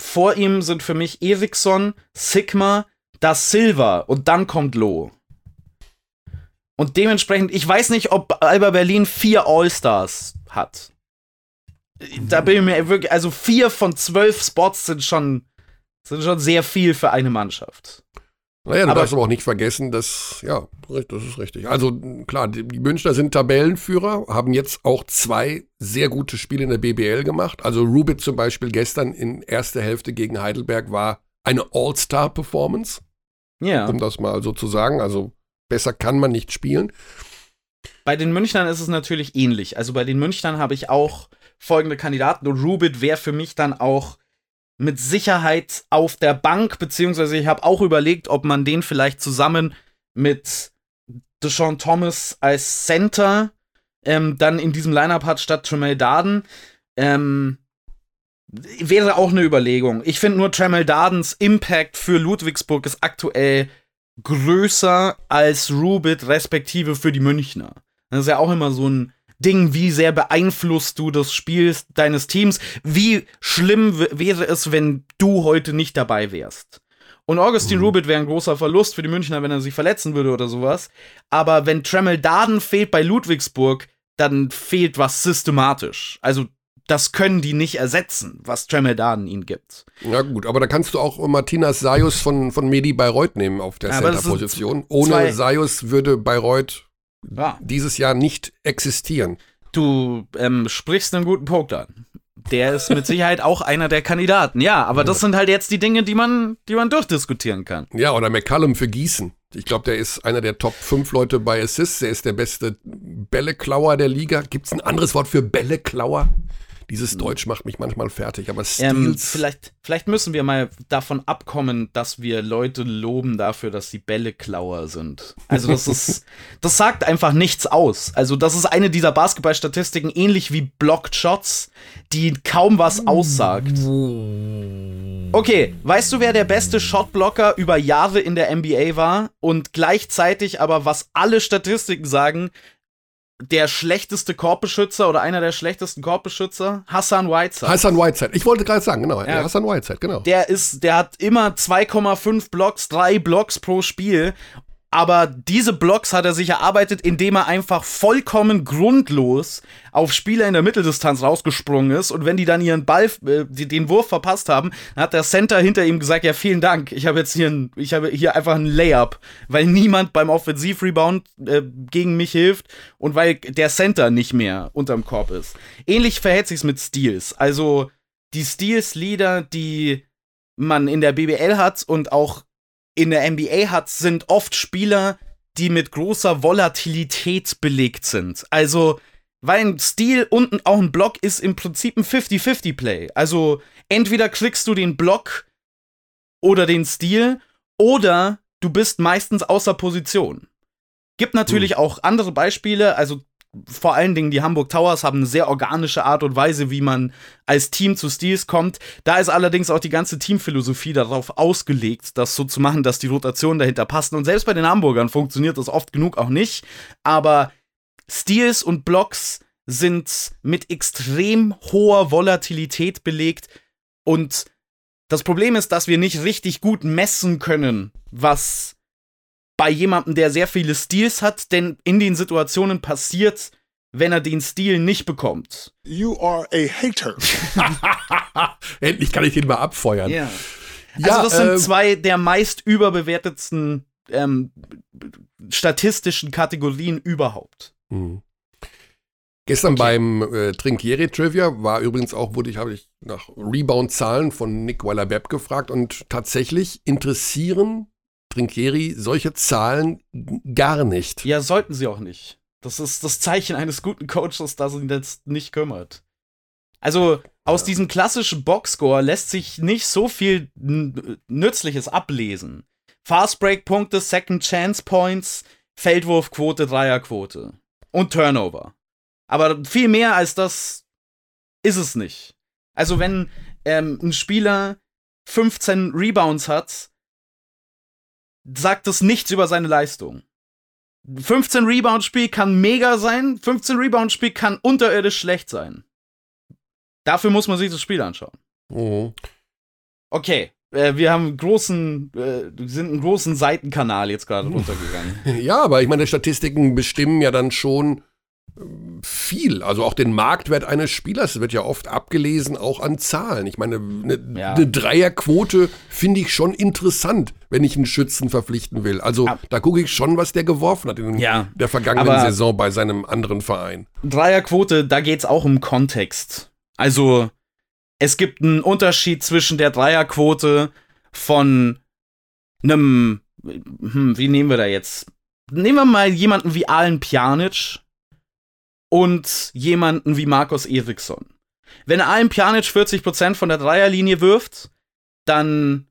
Vor 0.00 0.36
ihm 0.36 0.62
sind 0.62 0.82
für 0.82 0.94
mich 0.94 1.22
Eriksson, 1.22 1.94
Sigma, 2.12 2.86
das 3.20 3.50
Silver 3.50 4.08
und 4.08 4.28
dann 4.28 4.46
kommt 4.46 4.74
Lo. 4.74 5.10
Und 6.78 6.98
dementsprechend, 6.98 7.52
ich 7.52 7.66
weiß 7.66 7.90
nicht, 7.90 8.12
ob 8.12 8.42
Alba 8.42 8.70
Berlin 8.70 9.06
vier 9.06 9.46
All-Stars 9.46 10.34
hat. 10.50 10.92
Da 12.20 12.42
bin 12.42 12.56
ich 12.56 12.62
mir 12.62 12.88
wirklich, 12.88 13.10
also 13.10 13.30
vier 13.30 13.70
von 13.70 13.96
zwölf 13.96 14.42
Spots 14.42 14.84
sind 14.84 15.02
schon, 15.02 15.46
sind 16.08 16.22
schon 16.22 16.38
sehr 16.38 16.62
viel 16.62 16.94
für 16.94 17.10
eine 17.10 17.30
Mannschaft. 17.30 18.04
Naja, 18.66 18.84
du 18.84 18.90
aber, 18.90 19.00
darfst 19.00 19.12
aber 19.12 19.22
auch 19.22 19.28
nicht 19.28 19.44
vergessen, 19.44 19.92
dass, 19.92 20.42
ja, 20.42 20.66
das 20.88 21.22
ist 21.22 21.38
richtig. 21.38 21.68
Also 21.68 22.00
klar, 22.26 22.48
die, 22.48 22.66
die 22.66 22.80
Münchner 22.80 23.14
sind 23.14 23.32
Tabellenführer, 23.32 24.26
haben 24.28 24.52
jetzt 24.52 24.80
auch 24.84 25.04
zwei 25.04 25.64
sehr 25.78 26.08
gute 26.08 26.36
Spiele 26.36 26.64
in 26.64 26.70
der 26.70 26.78
BBL 26.78 27.22
gemacht. 27.22 27.64
Also 27.64 27.84
Rubit 27.84 28.20
zum 28.20 28.34
Beispiel 28.34 28.70
gestern 28.72 29.12
in 29.12 29.42
erster 29.42 29.82
Hälfte 29.82 30.12
gegen 30.12 30.42
Heidelberg 30.42 30.90
war 30.90 31.20
eine 31.44 31.64
All-Star-Performance. 31.72 33.02
Ja. 33.60 33.86
Um 33.86 34.00
das 34.00 34.18
mal 34.18 34.42
so 34.42 34.52
zu 34.52 34.66
sagen. 34.66 35.00
Also 35.00 35.32
besser 35.68 35.92
kann 35.92 36.18
man 36.18 36.32
nicht 36.32 36.52
spielen. 36.52 36.92
Bei 38.04 38.16
den 38.16 38.32
Münchnern 38.32 38.66
ist 38.66 38.80
es 38.80 38.88
natürlich 38.88 39.36
ähnlich. 39.36 39.78
Also 39.78 39.92
bei 39.92 40.02
den 40.02 40.18
Münchnern 40.18 40.58
habe 40.58 40.74
ich 40.74 40.90
auch 40.90 41.28
folgende 41.58 41.96
Kandidaten 41.96 42.48
und 42.48 42.62
Rubit 42.62 43.00
wäre 43.00 43.16
für 43.16 43.32
mich 43.32 43.54
dann 43.54 43.72
auch 43.72 44.18
mit 44.78 44.98
Sicherheit 45.00 45.84
auf 45.90 46.16
der 46.16 46.34
Bank, 46.34 46.78
beziehungsweise 46.78 47.36
ich 47.36 47.46
habe 47.46 47.64
auch 47.64 47.80
überlegt, 47.80 48.28
ob 48.28 48.44
man 48.44 48.64
den 48.64 48.82
vielleicht 48.82 49.20
zusammen 49.20 49.74
mit 50.14 50.72
Deshaun 51.42 51.78
Thomas 51.78 52.36
als 52.40 52.86
Center 52.86 53.52
ähm, 54.04 54.38
dann 54.38 54.58
in 54.58 54.72
diesem 54.72 54.92
Lineup 54.92 55.24
hat 55.24 55.40
statt 55.40 55.66
Tremel 55.66 55.96
Darden. 55.96 56.44
Ähm, 56.96 57.58
wäre 58.48 59.16
auch 59.16 59.30
eine 59.30 59.42
Überlegung. 59.42 60.02
Ich 60.04 60.20
finde 60.20 60.38
nur 60.38 60.52
Tremel 60.52 60.84
Dardens 60.84 61.32
Impact 61.32 61.96
für 61.96 62.18
Ludwigsburg 62.18 62.86
ist 62.86 62.98
aktuell 63.02 63.68
größer 64.22 65.16
als 65.28 65.70
Rubit 65.70 66.26
respektive 66.26 66.94
für 66.94 67.12
die 67.12 67.20
Münchner. 67.20 67.74
Das 68.08 68.20
ist 68.20 68.28
ja 68.28 68.38
auch 68.38 68.50
immer 68.50 68.70
so 68.70 68.88
ein 68.88 69.12
Ding, 69.38 69.74
wie 69.74 69.90
sehr 69.90 70.12
beeinflusst 70.12 70.98
du 70.98 71.10
das 71.10 71.32
Spiel 71.32 71.74
deines 71.94 72.26
Teams? 72.26 72.58
Wie 72.82 73.26
schlimm 73.40 73.98
wäre 74.10 74.46
es, 74.46 74.72
wenn 74.72 75.04
du 75.18 75.44
heute 75.44 75.72
nicht 75.72 75.96
dabei 75.96 76.32
wärst? 76.32 76.80
Und 77.26 77.40
Augustin 77.40 77.78
mhm. 77.78 77.84
Rubit 77.84 78.06
wäre 78.06 78.20
ein 78.20 78.26
großer 78.26 78.56
Verlust 78.56 78.94
für 78.94 79.02
die 79.02 79.08
Münchner, 79.08 79.42
wenn 79.42 79.50
er 79.50 79.60
sich 79.60 79.74
verletzen 79.74 80.14
würde 80.14 80.30
oder 80.30 80.48
sowas. 80.48 80.88
Aber 81.28 81.66
wenn 81.66 81.82
Tremel 81.82 82.18
Darden 82.18 82.60
fehlt 82.60 82.92
bei 82.92 83.02
Ludwigsburg, 83.02 83.88
dann 84.16 84.50
fehlt 84.50 84.96
was 84.96 85.22
systematisch. 85.22 86.18
Also 86.22 86.46
das 86.86 87.10
können 87.10 87.42
die 87.42 87.52
nicht 87.52 87.76
ersetzen, 87.76 88.38
was 88.44 88.68
Tremeldaden 88.68 89.26
ihnen 89.26 89.44
gibt. 89.44 89.86
Ja 90.02 90.22
gut, 90.22 90.46
aber 90.46 90.60
da 90.60 90.68
kannst 90.68 90.94
du 90.94 91.00
auch 91.00 91.26
Martinas 91.26 91.80
Sayus 91.80 92.20
von, 92.20 92.52
von 92.52 92.68
Medi 92.68 92.92
Bayreuth 92.92 93.34
nehmen 93.34 93.60
auf 93.60 93.80
der 93.80 93.90
ja, 93.90 94.00
Center-Position. 94.00 94.84
Ohne 94.88 95.32
Sayus 95.32 95.90
würde 95.90 96.16
Bayreuth 96.16 96.85
ja. 97.34 97.58
dieses 97.60 97.98
Jahr 97.98 98.14
nicht 98.14 98.52
existieren. 98.62 99.38
Du 99.72 100.26
ähm, 100.38 100.68
sprichst 100.68 101.14
einen 101.14 101.24
guten 101.24 101.44
Punkt 101.44 101.72
an. 101.72 102.06
Der 102.50 102.74
ist 102.74 102.90
mit 102.90 103.06
Sicherheit 103.06 103.40
auch 103.40 103.60
einer 103.60 103.88
der 103.88 104.02
Kandidaten. 104.02 104.60
Ja, 104.60 104.84
aber 104.84 105.02
das 105.02 105.20
sind 105.20 105.34
halt 105.34 105.48
jetzt 105.48 105.70
die 105.70 105.78
Dinge, 105.78 106.04
die 106.04 106.14
man, 106.14 106.56
die 106.68 106.76
man 106.76 106.90
durchdiskutieren 106.90 107.64
kann. 107.64 107.86
Ja, 107.92 108.12
oder 108.12 108.30
McCallum 108.30 108.76
für 108.76 108.86
Gießen. 108.86 109.32
Ich 109.54 109.64
glaube, 109.64 109.84
der 109.84 109.96
ist 109.96 110.24
einer 110.24 110.40
der 110.40 110.58
Top 110.58 110.74
5 110.74 111.12
Leute 111.12 111.40
bei 111.40 111.62
Assists. 111.62 112.02
Er 112.02 112.10
ist 112.10 112.24
der 112.24 112.34
beste 112.34 112.76
Bälleklauer 112.84 113.96
der 113.96 114.08
Liga. 114.08 114.42
Gibt 114.42 114.66
es 114.66 114.72
ein 114.72 114.80
anderes 114.80 115.14
Wort 115.14 115.28
für 115.28 115.42
Bälleklauer? 115.42 116.28
Dieses 116.88 117.12
hm. 117.12 117.18
Deutsch 117.18 117.46
macht 117.46 117.64
mich 117.64 117.78
manchmal 117.78 118.10
fertig, 118.10 118.48
aber 118.48 118.64
Stils. 118.64 118.92
Ähm, 118.92 119.18
vielleicht, 119.18 119.72
vielleicht 119.82 120.06
müssen 120.06 120.32
wir 120.32 120.42
mal 120.42 120.70
davon 120.88 121.22
abkommen, 121.26 121.90
dass 121.92 122.20
wir 122.20 122.42
Leute 122.42 122.82
loben 122.82 123.38
dafür, 123.38 123.70
dass 123.70 123.90
sie 123.90 123.98
Bälleklauer 123.98 124.86
sind. 124.86 125.34
Also 125.48 125.68
das 125.68 125.88
ist, 125.88 126.24
das 126.60 126.76
sagt 126.76 127.04
einfach 127.04 127.32
nichts 127.32 127.66
aus. 127.66 128.12
Also 128.14 128.36
das 128.36 128.54
ist 128.54 128.66
eine 128.66 128.88
dieser 128.88 129.12
Basketballstatistiken, 129.12 130.10
ähnlich 130.10 130.52
wie 130.52 130.70
Blocked 130.78 131.16
Shots, 131.16 131.70
die 132.12 132.34
kaum 132.44 132.78
was 132.78 133.06
aussagt. 133.06 133.78
Okay, 135.32 135.74
weißt 135.82 136.12
du, 136.12 136.20
wer 136.20 136.32
der 136.32 136.44
beste 136.44 136.78
Shotblocker 136.78 137.56
über 137.56 137.76
Jahre 137.76 138.20
in 138.20 138.36
der 138.36 138.54
NBA 138.54 138.96
war 138.96 139.30
und 139.40 139.72
gleichzeitig 139.72 140.60
aber, 140.60 140.84
was 140.84 141.10
alle 141.12 141.40
Statistiken 141.40 142.04
sagen, 142.04 142.50
der 143.40 143.68
schlechteste 143.68 144.34
Korbbeschützer 144.34 145.08
oder 145.08 145.20
einer 145.20 145.40
der 145.40 145.52
schlechtesten 145.52 146.02
Korbbeschützer, 146.02 146.84
Hassan 146.86 147.28
Whiteside. 147.30 147.70
Hassan 147.70 147.96
Whiteside. 147.96 148.30
Ich 148.32 148.46
wollte 148.46 148.64
gerade 148.64 148.80
sagen, 148.80 149.02
genau. 149.02 149.22
Ja. 149.22 149.42
Hassan 149.42 149.64
Whiteside, 149.64 149.98
genau. 149.98 150.20
Der 150.20 150.48
ist, 150.48 150.82
der 150.82 150.96
hat 150.96 151.16
immer 151.18 151.48
2,5 151.48 152.50
Blocks, 152.50 152.88
3 152.88 153.18
Blocks 153.18 153.58
pro 153.58 153.82
Spiel 153.82 154.32
aber 154.96 155.26
diese 155.26 155.74
Blocks 155.74 156.14
hat 156.14 156.24
er 156.24 156.32
sich 156.32 156.48
erarbeitet, 156.48 157.02
indem 157.02 157.36
er 157.36 157.46
einfach 157.46 157.84
vollkommen 157.84 158.64
grundlos 158.64 159.60
auf 159.92 160.10
Spieler 160.10 160.48
in 160.48 160.54
der 160.54 160.62
Mitteldistanz 160.62 161.22
rausgesprungen 161.22 161.90
ist. 161.90 162.10
Und 162.10 162.24
wenn 162.24 162.38
die 162.38 162.46
dann 162.46 162.62
ihren 162.62 162.86
Ball, 162.86 163.10
äh, 163.26 163.44
den 163.44 163.90
Wurf 163.90 164.08
verpasst 164.08 164.48
haben, 164.48 164.70
hat 164.96 165.12
der 165.12 165.22
Center 165.22 165.58
hinter 165.58 165.84
ihm 165.84 165.98
gesagt: 165.98 166.24
Ja, 166.24 166.32
vielen 166.32 166.62
Dank, 166.62 166.92
ich 166.92 167.04
habe 167.04 167.18
jetzt 167.18 167.34
hier, 167.34 167.50
ein, 167.50 167.70
ich 167.76 167.92
habe 167.92 168.08
hier 168.08 168.36
einfach 168.36 168.54
ein 168.54 168.64
Layup, 168.64 169.20
weil 169.48 169.66
niemand 169.66 170.14
beim 170.14 170.30
Offensivrebound 170.30 171.28
äh, 171.44 171.60
gegen 171.90 172.16
mich 172.16 172.32
hilft 172.32 172.66
und 172.96 173.14
weil 173.14 173.34
der 173.34 173.68
Center 173.68 174.08
nicht 174.08 174.32
mehr 174.32 174.70
unterm 174.72 175.04
Korb 175.04 175.30
ist. 175.30 175.56
Ähnlich 175.86 176.20
verhält 176.20 176.48
sich's 176.48 176.64
mit 176.64 176.80
Steals. 176.80 177.34
Also 177.34 177.90
die 178.32 178.46
Steals-Leader, 178.46 179.42
die 179.42 180.06
man 180.56 180.88
in 180.88 181.02
der 181.02 181.12
BBL 181.12 181.58
hat 181.58 181.84
und 181.86 182.12
auch 182.12 182.45
in 182.96 183.10
der 183.10 183.30
NBA 183.30 183.70
hat, 183.70 183.88
sind 183.88 184.28
oft 184.28 184.56
Spieler, 184.56 185.18
die 185.58 185.70
mit 185.70 185.92
großer 185.92 186.42
Volatilität 186.42 187.60
belegt 187.60 188.04
sind. 188.04 188.44
Also, 188.50 189.00
weil 189.42 189.60
ein 189.60 189.78
Stil 189.78 190.26
und 190.28 190.66
auch 190.66 190.78
ein 190.78 190.90
Block 190.90 191.22
ist 191.22 191.38
im 191.38 191.54
Prinzip 191.54 191.96
ein 191.96 192.04
50-50-Play. 192.04 193.10
Also, 193.14 193.62
entweder 193.88 194.28
kriegst 194.28 194.66
du 194.66 194.74
den 194.74 194.96
Block 194.96 195.46
oder 196.42 196.66
den 196.66 196.84
Stil 196.84 197.40
oder 197.78 198.38
du 198.60 198.70
bist 198.70 198.98
meistens 198.98 199.42
außer 199.42 199.74
Position. 199.74 200.48
Gibt 201.18 201.34
natürlich 201.34 201.72
hm. 201.72 201.78
auch 201.78 202.02
andere 202.02 202.32
Beispiele, 202.32 202.96
also 202.96 203.22
vor 203.68 203.94
allen 203.94 204.14
Dingen 204.14 204.30
die 204.30 204.42
Hamburg 204.42 204.68
Towers 204.68 205.04
haben 205.04 205.18
eine 205.18 205.26
sehr 205.26 205.48
organische 205.48 206.04
Art 206.04 206.22
und 206.22 206.36
Weise, 206.36 206.70
wie 206.70 206.80
man 206.80 207.12
als 207.46 207.70
Team 207.70 207.96
zu 207.96 208.08
Steals 208.08 208.46
kommt. 208.46 208.78
Da 209.04 209.16
ist 209.16 209.28
allerdings 209.28 209.70
auch 209.70 209.78
die 209.78 209.88
ganze 209.88 210.18
Teamphilosophie 210.18 210.92
darauf 210.92 211.38
ausgelegt, 211.38 212.18
das 212.18 212.34
so 212.34 212.44
zu 212.44 212.60
machen, 212.60 212.82
dass 212.82 212.98
die 212.98 213.06
Rotationen 213.06 213.58
dahinter 213.58 213.86
passen. 213.86 214.16
Und 214.16 214.24
selbst 214.24 214.46
bei 214.46 214.54
den 214.54 214.66
Hamburgern 214.66 215.08
funktioniert 215.08 215.58
das 215.58 215.68
oft 215.68 215.92
genug 215.92 216.18
auch 216.18 216.28
nicht. 216.28 216.64
Aber 217.02 217.52
Steals 218.08 218.62
und 218.62 218.84
Blocks 218.84 219.40
sind 219.66 220.32
mit 220.42 220.70
extrem 220.70 221.54
hoher 221.72 222.10
Volatilität 222.10 223.02
belegt. 223.04 223.48
Und 224.04 224.46
das 225.08 225.22
Problem 225.22 225.56
ist, 225.56 225.72
dass 225.72 225.88
wir 225.88 225.98
nicht 225.98 226.22
richtig 226.22 226.60
gut 226.60 226.84
messen 226.84 227.38
können, 227.38 227.92
was 228.10 228.75
bei 229.56 229.70
jemandem, 229.70 230.14
der 230.14 230.30
sehr 230.30 230.46
viele 230.46 230.74
Steals 230.74 231.22
hat, 231.22 231.52
denn 231.52 231.78
in 231.84 231.98
den 231.98 232.14
Situationen 232.14 232.80
passiert, 232.80 233.52
wenn 233.92 234.12
er 234.12 234.20
den 234.20 234.40
Stil 234.40 234.78
nicht 234.78 235.06
bekommt. 235.06 235.74
You 235.84 236.18
are 236.20 236.46
a 236.52 236.68
hater. 236.68 237.16
Endlich 238.80 239.12
kann 239.12 239.24
ich 239.24 239.34
den 239.34 239.46
mal 239.46 239.56
abfeuern. 239.56 240.10
Ja. 240.10 240.30
Also 241.02 241.22
das 241.22 241.36
sind 241.36 241.48
äh, 241.48 241.56
zwei 241.56 241.94
der 241.94 242.18
meist 242.18 242.62
überbewertetsten 242.64 243.84
ähm, 244.10 244.52
statistischen 245.50 246.30
Kategorien 246.30 246.98
überhaupt. 246.98 247.74
Mhm. 247.90 248.22
Gestern 249.46 249.74
okay. 249.74 249.82
beim 249.82 250.22
äh, 250.34 250.52
Trinkieri 250.52 251.08
Trivia 251.08 251.62
war 251.62 251.80
übrigens 251.80 252.12
auch, 252.12 252.34
wurde 252.34 252.50
ich, 252.50 252.56
habe 252.56 252.74
ich 252.74 252.88
nach 253.00 253.28
Rebound-Zahlen 253.36 254.32
von 254.32 254.64
Nick 254.64 254.84
Weiler-Bepp 254.84 255.28
gefragt 255.28 255.70
und 255.70 256.08
tatsächlich 256.10 256.80
interessieren 256.84 257.86
Trinkieri 258.36 258.94
solche 258.96 259.32
Zahlen 259.32 260.02
gar 260.54 260.84
nicht. 260.84 261.24
Ja, 261.24 261.40
sollten 261.40 261.72
sie 261.72 261.86
auch 261.86 262.00
nicht. 262.00 262.38
Das 262.62 262.80
ist 262.80 263.02
das 263.02 263.18
Zeichen 263.18 263.56
eines 263.56 263.80
guten 263.80 264.06
Coaches, 264.06 264.56
dass 264.56 264.74
ihn 264.74 264.90
jetzt 264.90 265.26
nicht 265.26 265.52
kümmert. 265.52 266.04
Also 266.80 267.22
aus 267.44 267.62
ja. 267.62 267.66
diesem 267.68 267.88
klassischen 267.88 268.44
Boxscore 268.44 269.00
lässt 269.00 269.30
sich 269.30 269.58
nicht 269.58 269.86
so 269.86 270.08
viel 270.08 270.50
Nützliches 270.54 271.88
ablesen. 271.88 272.64
Fastbreak-Punkte, 273.08 274.02
Second 274.02 274.42
Chance 274.42 274.82
Points, 274.84 275.44
Feldwurfquote, 275.78 276.66
Dreierquote 276.66 277.54
und 277.90 278.12
Turnover. 278.12 278.74
Aber 279.28 279.64
viel 279.64 279.88
mehr 279.88 280.14
als 280.14 280.34
das 280.34 280.84
ist 281.62 281.76
es 281.76 281.94
nicht. 281.94 282.36
Also 282.74 282.98
wenn 282.98 283.30
ähm, 283.64 283.98
ein 284.02 284.12
Spieler 284.12 284.76
15 285.26 285.92
Rebounds 285.94 286.48
hat, 286.48 286.90
sagt 288.54 288.86
es 288.86 289.00
nichts 289.00 289.30
über 289.30 289.46
seine 289.46 289.68
Leistung. 289.68 290.22
15 291.14 291.64
Rebound-Spiel 291.64 292.28
kann 292.28 292.60
mega 292.60 292.98
sein, 292.98 293.38
15 293.38 293.76
Rebound-Spiel 293.76 294.32
kann 294.32 294.58
unterirdisch 294.62 295.18
schlecht 295.18 295.48
sein. 295.48 295.84
Dafür 297.04 297.30
muss 297.30 297.46
man 297.46 297.58
sich 297.58 297.70
das 297.70 297.80
Spiel 297.80 298.00
anschauen. 298.00 298.36
Mhm. 298.68 299.14
Okay, 300.10 300.50
äh, 300.72 300.96
wir 300.96 301.12
haben 301.12 301.26
einen 301.26 301.36
großen, 301.36 302.10
äh, 302.14 302.50
sind 302.66 302.88
einen 302.90 303.00
großen 303.00 303.36
Seitenkanal 303.36 304.10
jetzt 304.10 304.26
gerade 304.26 304.48
runtergegangen. 304.52 305.40
Ja, 305.40 305.62
aber 305.62 305.82
ich 305.82 305.88
meine, 305.88 306.06
Statistiken 306.06 306.74
bestimmen 306.74 307.22
ja 307.22 307.30
dann 307.30 307.50
schon 307.50 308.02
viel. 309.02 309.62
Also 309.62 309.84
auch 309.84 309.94
den 309.94 310.12
Marktwert 310.12 310.64
eines 310.64 310.90
Spielers 310.90 311.40
wird 311.40 311.52
ja 311.52 311.62
oft 311.62 311.88
abgelesen, 311.88 312.56
auch 312.56 312.80
an 312.80 312.98
Zahlen. 312.98 313.46
Ich 313.46 313.58
meine, 313.58 313.76
eine, 313.76 314.18
ja. 314.38 314.54
eine 314.54 314.66
Dreierquote 314.66 315.68
finde 315.90 316.20
ich 316.20 316.32
schon 316.32 316.54
interessant, 316.54 317.34
wenn 317.50 317.64
ich 317.64 317.76
einen 317.76 317.86
Schützen 317.86 318.30
verpflichten 318.30 318.84
will. 318.84 319.00
Also 319.00 319.26
ja. 319.26 319.38
da 319.50 319.60
gucke 319.60 319.80
ich 319.80 319.92
schon, 319.92 320.16
was 320.16 320.32
der 320.32 320.44
geworfen 320.44 320.90
hat 320.90 320.98
in 320.98 321.18
ja. 321.18 321.48
der 321.54 321.68
vergangenen 321.68 322.08
Aber 322.08 322.20
Saison 322.20 322.56
bei 322.56 322.70
seinem 322.70 323.04
anderen 323.04 323.42
Verein. 323.42 323.86
Dreierquote, 324.02 324.84
da 324.84 325.00
geht 325.00 325.20
es 325.20 325.24
auch 325.24 325.44
um 325.44 325.60
Kontext. 325.60 326.50
Also 326.76 327.30
es 327.98 328.16
gibt 328.16 328.42
einen 328.42 328.60
Unterschied 328.60 329.22
zwischen 329.22 329.58
der 329.58 329.70
Dreierquote 329.70 330.70
von 331.12 331.78
einem, 332.62 333.20
hm, 333.44 334.16
wie 334.16 334.28
nehmen 334.28 334.50
wir 334.50 334.56
da 334.56 334.66
jetzt? 334.66 335.12
Nehmen 335.50 335.76
wir 335.76 335.84
mal 335.84 336.08
jemanden 336.08 336.54
wie 336.54 336.68
Alan 336.68 337.00
Pjanic, 337.00 337.80
und 338.88 339.50
jemanden 339.52 340.16
wie 340.16 340.26
Markus 340.26 340.66
Eriksson. 340.66 341.26
Wenn 341.84 342.00
Alm 342.00 342.28
Pjanic 342.28 342.64
40% 342.64 343.34
von 343.34 343.48
der 343.48 343.58
Dreierlinie 343.58 344.20
wirft, 344.20 344.70
dann 345.24 345.86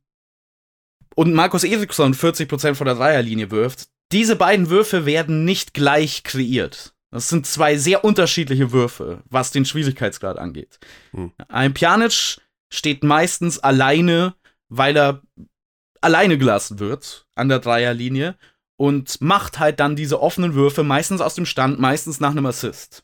und 1.15 1.33
Markus 1.33 1.63
Eriksson 1.63 2.13
40% 2.13 2.75
von 2.75 2.85
der 2.85 2.95
Dreierlinie 2.95 3.49
wirft, 3.51 3.87
diese 4.11 4.35
beiden 4.35 4.69
Würfe 4.69 5.05
werden 5.05 5.45
nicht 5.45 5.73
gleich 5.73 6.23
kreiert. 6.23 6.93
Das 7.11 7.29
sind 7.29 7.47
zwei 7.47 7.77
sehr 7.77 8.03
unterschiedliche 8.03 8.71
Würfe, 8.73 9.23
was 9.29 9.51
den 9.51 9.65
Schwierigkeitsgrad 9.65 10.37
angeht. 10.37 10.79
Hm. 11.11 11.31
Ein 11.47 11.73
Pjanic 11.73 12.41
steht 12.69 13.03
meistens 13.03 13.59
alleine, 13.59 14.35
weil 14.67 14.97
er 14.97 15.21
alleine 16.01 16.37
gelassen 16.37 16.79
wird 16.79 17.25
an 17.35 17.49
der 17.49 17.59
Dreierlinie 17.59 18.37
und 18.77 19.21
macht 19.21 19.59
halt 19.59 19.79
dann 19.79 19.95
diese 19.95 20.21
offenen 20.21 20.53
Würfe, 20.53 20.83
meistens 20.83 21.21
aus 21.21 21.35
dem 21.35 21.45
Stand, 21.45 21.79
meistens 21.79 22.19
nach 22.19 22.31
einem 22.31 22.45
Assist. 22.45 23.03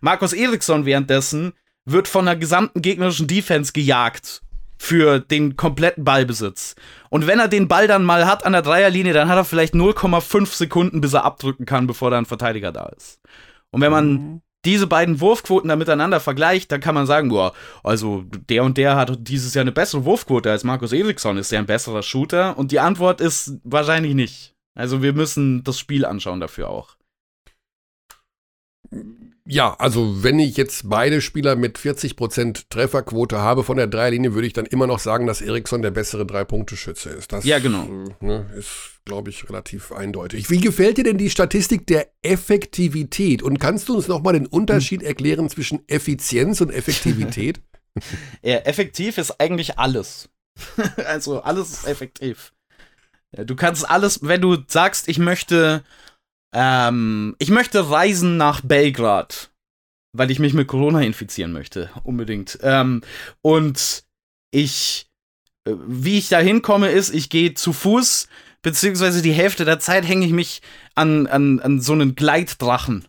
Markus 0.00 0.32
Eriksson 0.32 0.84
währenddessen 0.86 1.52
wird 1.84 2.08
von 2.08 2.26
der 2.26 2.36
gesamten 2.36 2.82
gegnerischen 2.82 3.26
Defense 3.26 3.72
gejagt 3.72 4.42
für 4.78 5.20
den 5.20 5.56
kompletten 5.56 6.04
Ballbesitz. 6.04 6.74
Und 7.08 7.28
wenn 7.28 7.38
er 7.38 7.48
den 7.48 7.68
Ball 7.68 7.86
dann 7.86 8.04
mal 8.04 8.26
hat 8.26 8.44
an 8.44 8.52
der 8.52 8.62
Dreierlinie, 8.62 9.12
dann 9.12 9.28
hat 9.28 9.36
er 9.36 9.44
vielleicht 9.44 9.74
0,5 9.74 10.46
Sekunden, 10.46 11.00
bis 11.00 11.12
er 11.12 11.24
abdrücken 11.24 11.66
kann, 11.66 11.86
bevor 11.86 12.10
da 12.10 12.18
ein 12.18 12.26
Verteidiger 12.26 12.72
da 12.72 12.86
ist. 12.96 13.20
Und 13.70 13.80
wenn 13.80 13.92
man 13.92 14.12
mhm. 14.12 14.42
diese 14.64 14.88
beiden 14.88 15.20
Wurfquoten 15.20 15.68
dann 15.68 15.78
miteinander 15.78 16.18
vergleicht, 16.18 16.72
dann 16.72 16.80
kann 16.80 16.96
man 16.96 17.06
sagen, 17.06 17.28
boah, 17.28 17.52
also 17.84 18.24
der 18.48 18.64
und 18.64 18.76
der 18.76 18.96
hat 18.96 19.16
dieses 19.20 19.54
Jahr 19.54 19.62
eine 19.62 19.72
bessere 19.72 20.04
Wurfquote 20.04 20.50
als 20.50 20.64
Markus 20.64 20.92
Eriksson. 20.92 21.36
Ist 21.36 21.52
der 21.52 21.60
ein 21.60 21.66
besserer 21.66 22.02
Shooter? 22.02 22.58
Und 22.58 22.72
die 22.72 22.80
Antwort 22.80 23.20
ist 23.20 23.60
wahrscheinlich 23.62 24.14
nicht. 24.14 24.51
Also 24.74 25.02
wir 25.02 25.12
müssen 25.12 25.64
das 25.64 25.78
Spiel 25.78 26.04
anschauen 26.04 26.40
dafür 26.40 26.68
auch. 26.68 26.96
Ja, 29.44 29.74
also 29.74 30.22
wenn 30.22 30.38
ich 30.38 30.56
jetzt 30.56 30.88
beide 30.88 31.20
Spieler 31.20 31.56
mit 31.56 31.76
40% 31.76 32.64
Trefferquote 32.70 33.38
habe 33.38 33.64
von 33.64 33.76
der 33.76 33.88
Dreierlinie, 33.88 34.34
würde 34.34 34.46
ich 34.46 34.52
dann 34.52 34.66
immer 34.66 34.86
noch 34.86 35.00
sagen, 35.00 35.26
dass 35.26 35.40
Eriksson 35.40 35.82
der 35.82 35.90
bessere 35.90 36.24
Drei-Punkte-Schütze 36.24 37.10
ist. 37.10 37.32
Das 37.32 37.44
ja, 37.44 37.58
genau. 37.58 37.84
Äh, 37.84 38.24
ne, 38.24 38.50
ist, 38.56 39.00
glaube 39.04 39.30
ich, 39.30 39.48
relativ 39.48 39.90
eindeutig. 39.90 40.48
Wie 40.48 40.60
gefällt 40.60 40.98
dir 40.98 41.04
denn 41.04 41.18
die 41.18 41.30
Statistik 41.30 41.86
der 41.88 42.12
Effektivität? 42.22 43.42
Und 43.42 43.58
kannst 43.58 43.88
du 43.88 43.96
uns 43.96 44.06
nochmal 44.06 44.34
den 44.34 44.46
Unterschied 44.46 45.00
hm. 45.00 45.08
erklären 45.08 45.50
zwischen 45.50 45.80
Effizienz 45.88 46.60
und 46.60 46.70
Effektivität? 46.70 47.60
ja, 48.42 48.58
effektiv 48.58 49.18
ist 49.18 49.40
eigentlich 49.40 49.78
alles. 49.78 50.28
also 51.06 51.40
alles 51.42 51.72
ist 51.72 51.86
effektiv. 51.88 52.52
Du 53.32 53.56
kannst 53.56 53.88
alles, 53.88 54.20
wenn 54.22 54.40
du 54.40 54.58
sagst, 54.66 55.08
ich 55.08 55.18
möchte, 55.18 55.82
ähm, 56.54 57.34
ich 57.38 57.50
möchte 57.50 57.90
reisen 57.90 58.36
nach 58.36 58.60
Belgrad, 58.60 59.50
weil 60.12 60.30
ich 60.30 60.38
mich 60.38 60.52
mit 60.52 60.68
Corona 60.68 61.00
infizieren 61.00 61.52
möchte, 61.52 61.90
unbedingt. 62.04 62.58
Ähm, 62.62 63.02
und 63.40 64.04
ich 64.50 65.08
äh, 65.64 65.74
wie 65.86 66.18
ich 66.18 66.28
da 66.28 66.38
hinkomme, 66.38 66.90
ist, 66.90 67.14
ich 67.14 67.28
gehe 67.28 67.54
zu 67.54 67.72
Fuß, 67.72 68.28
beziehungsweise 68.62 69.22
die 69.22 69.32
Hälfte 69.32 69.64
der 69.64 69.78
Zeit 69.78 70.06
hänge 70.06 70.26
ich 70.26 70.32
mich 70.32 70.62
an, 70.94 71.26
an, 71.26 71.60
an 71.60 71.80
so 71.80 71.92
einen 71.92 72.14
Gleitdrachen, 72.14 73.06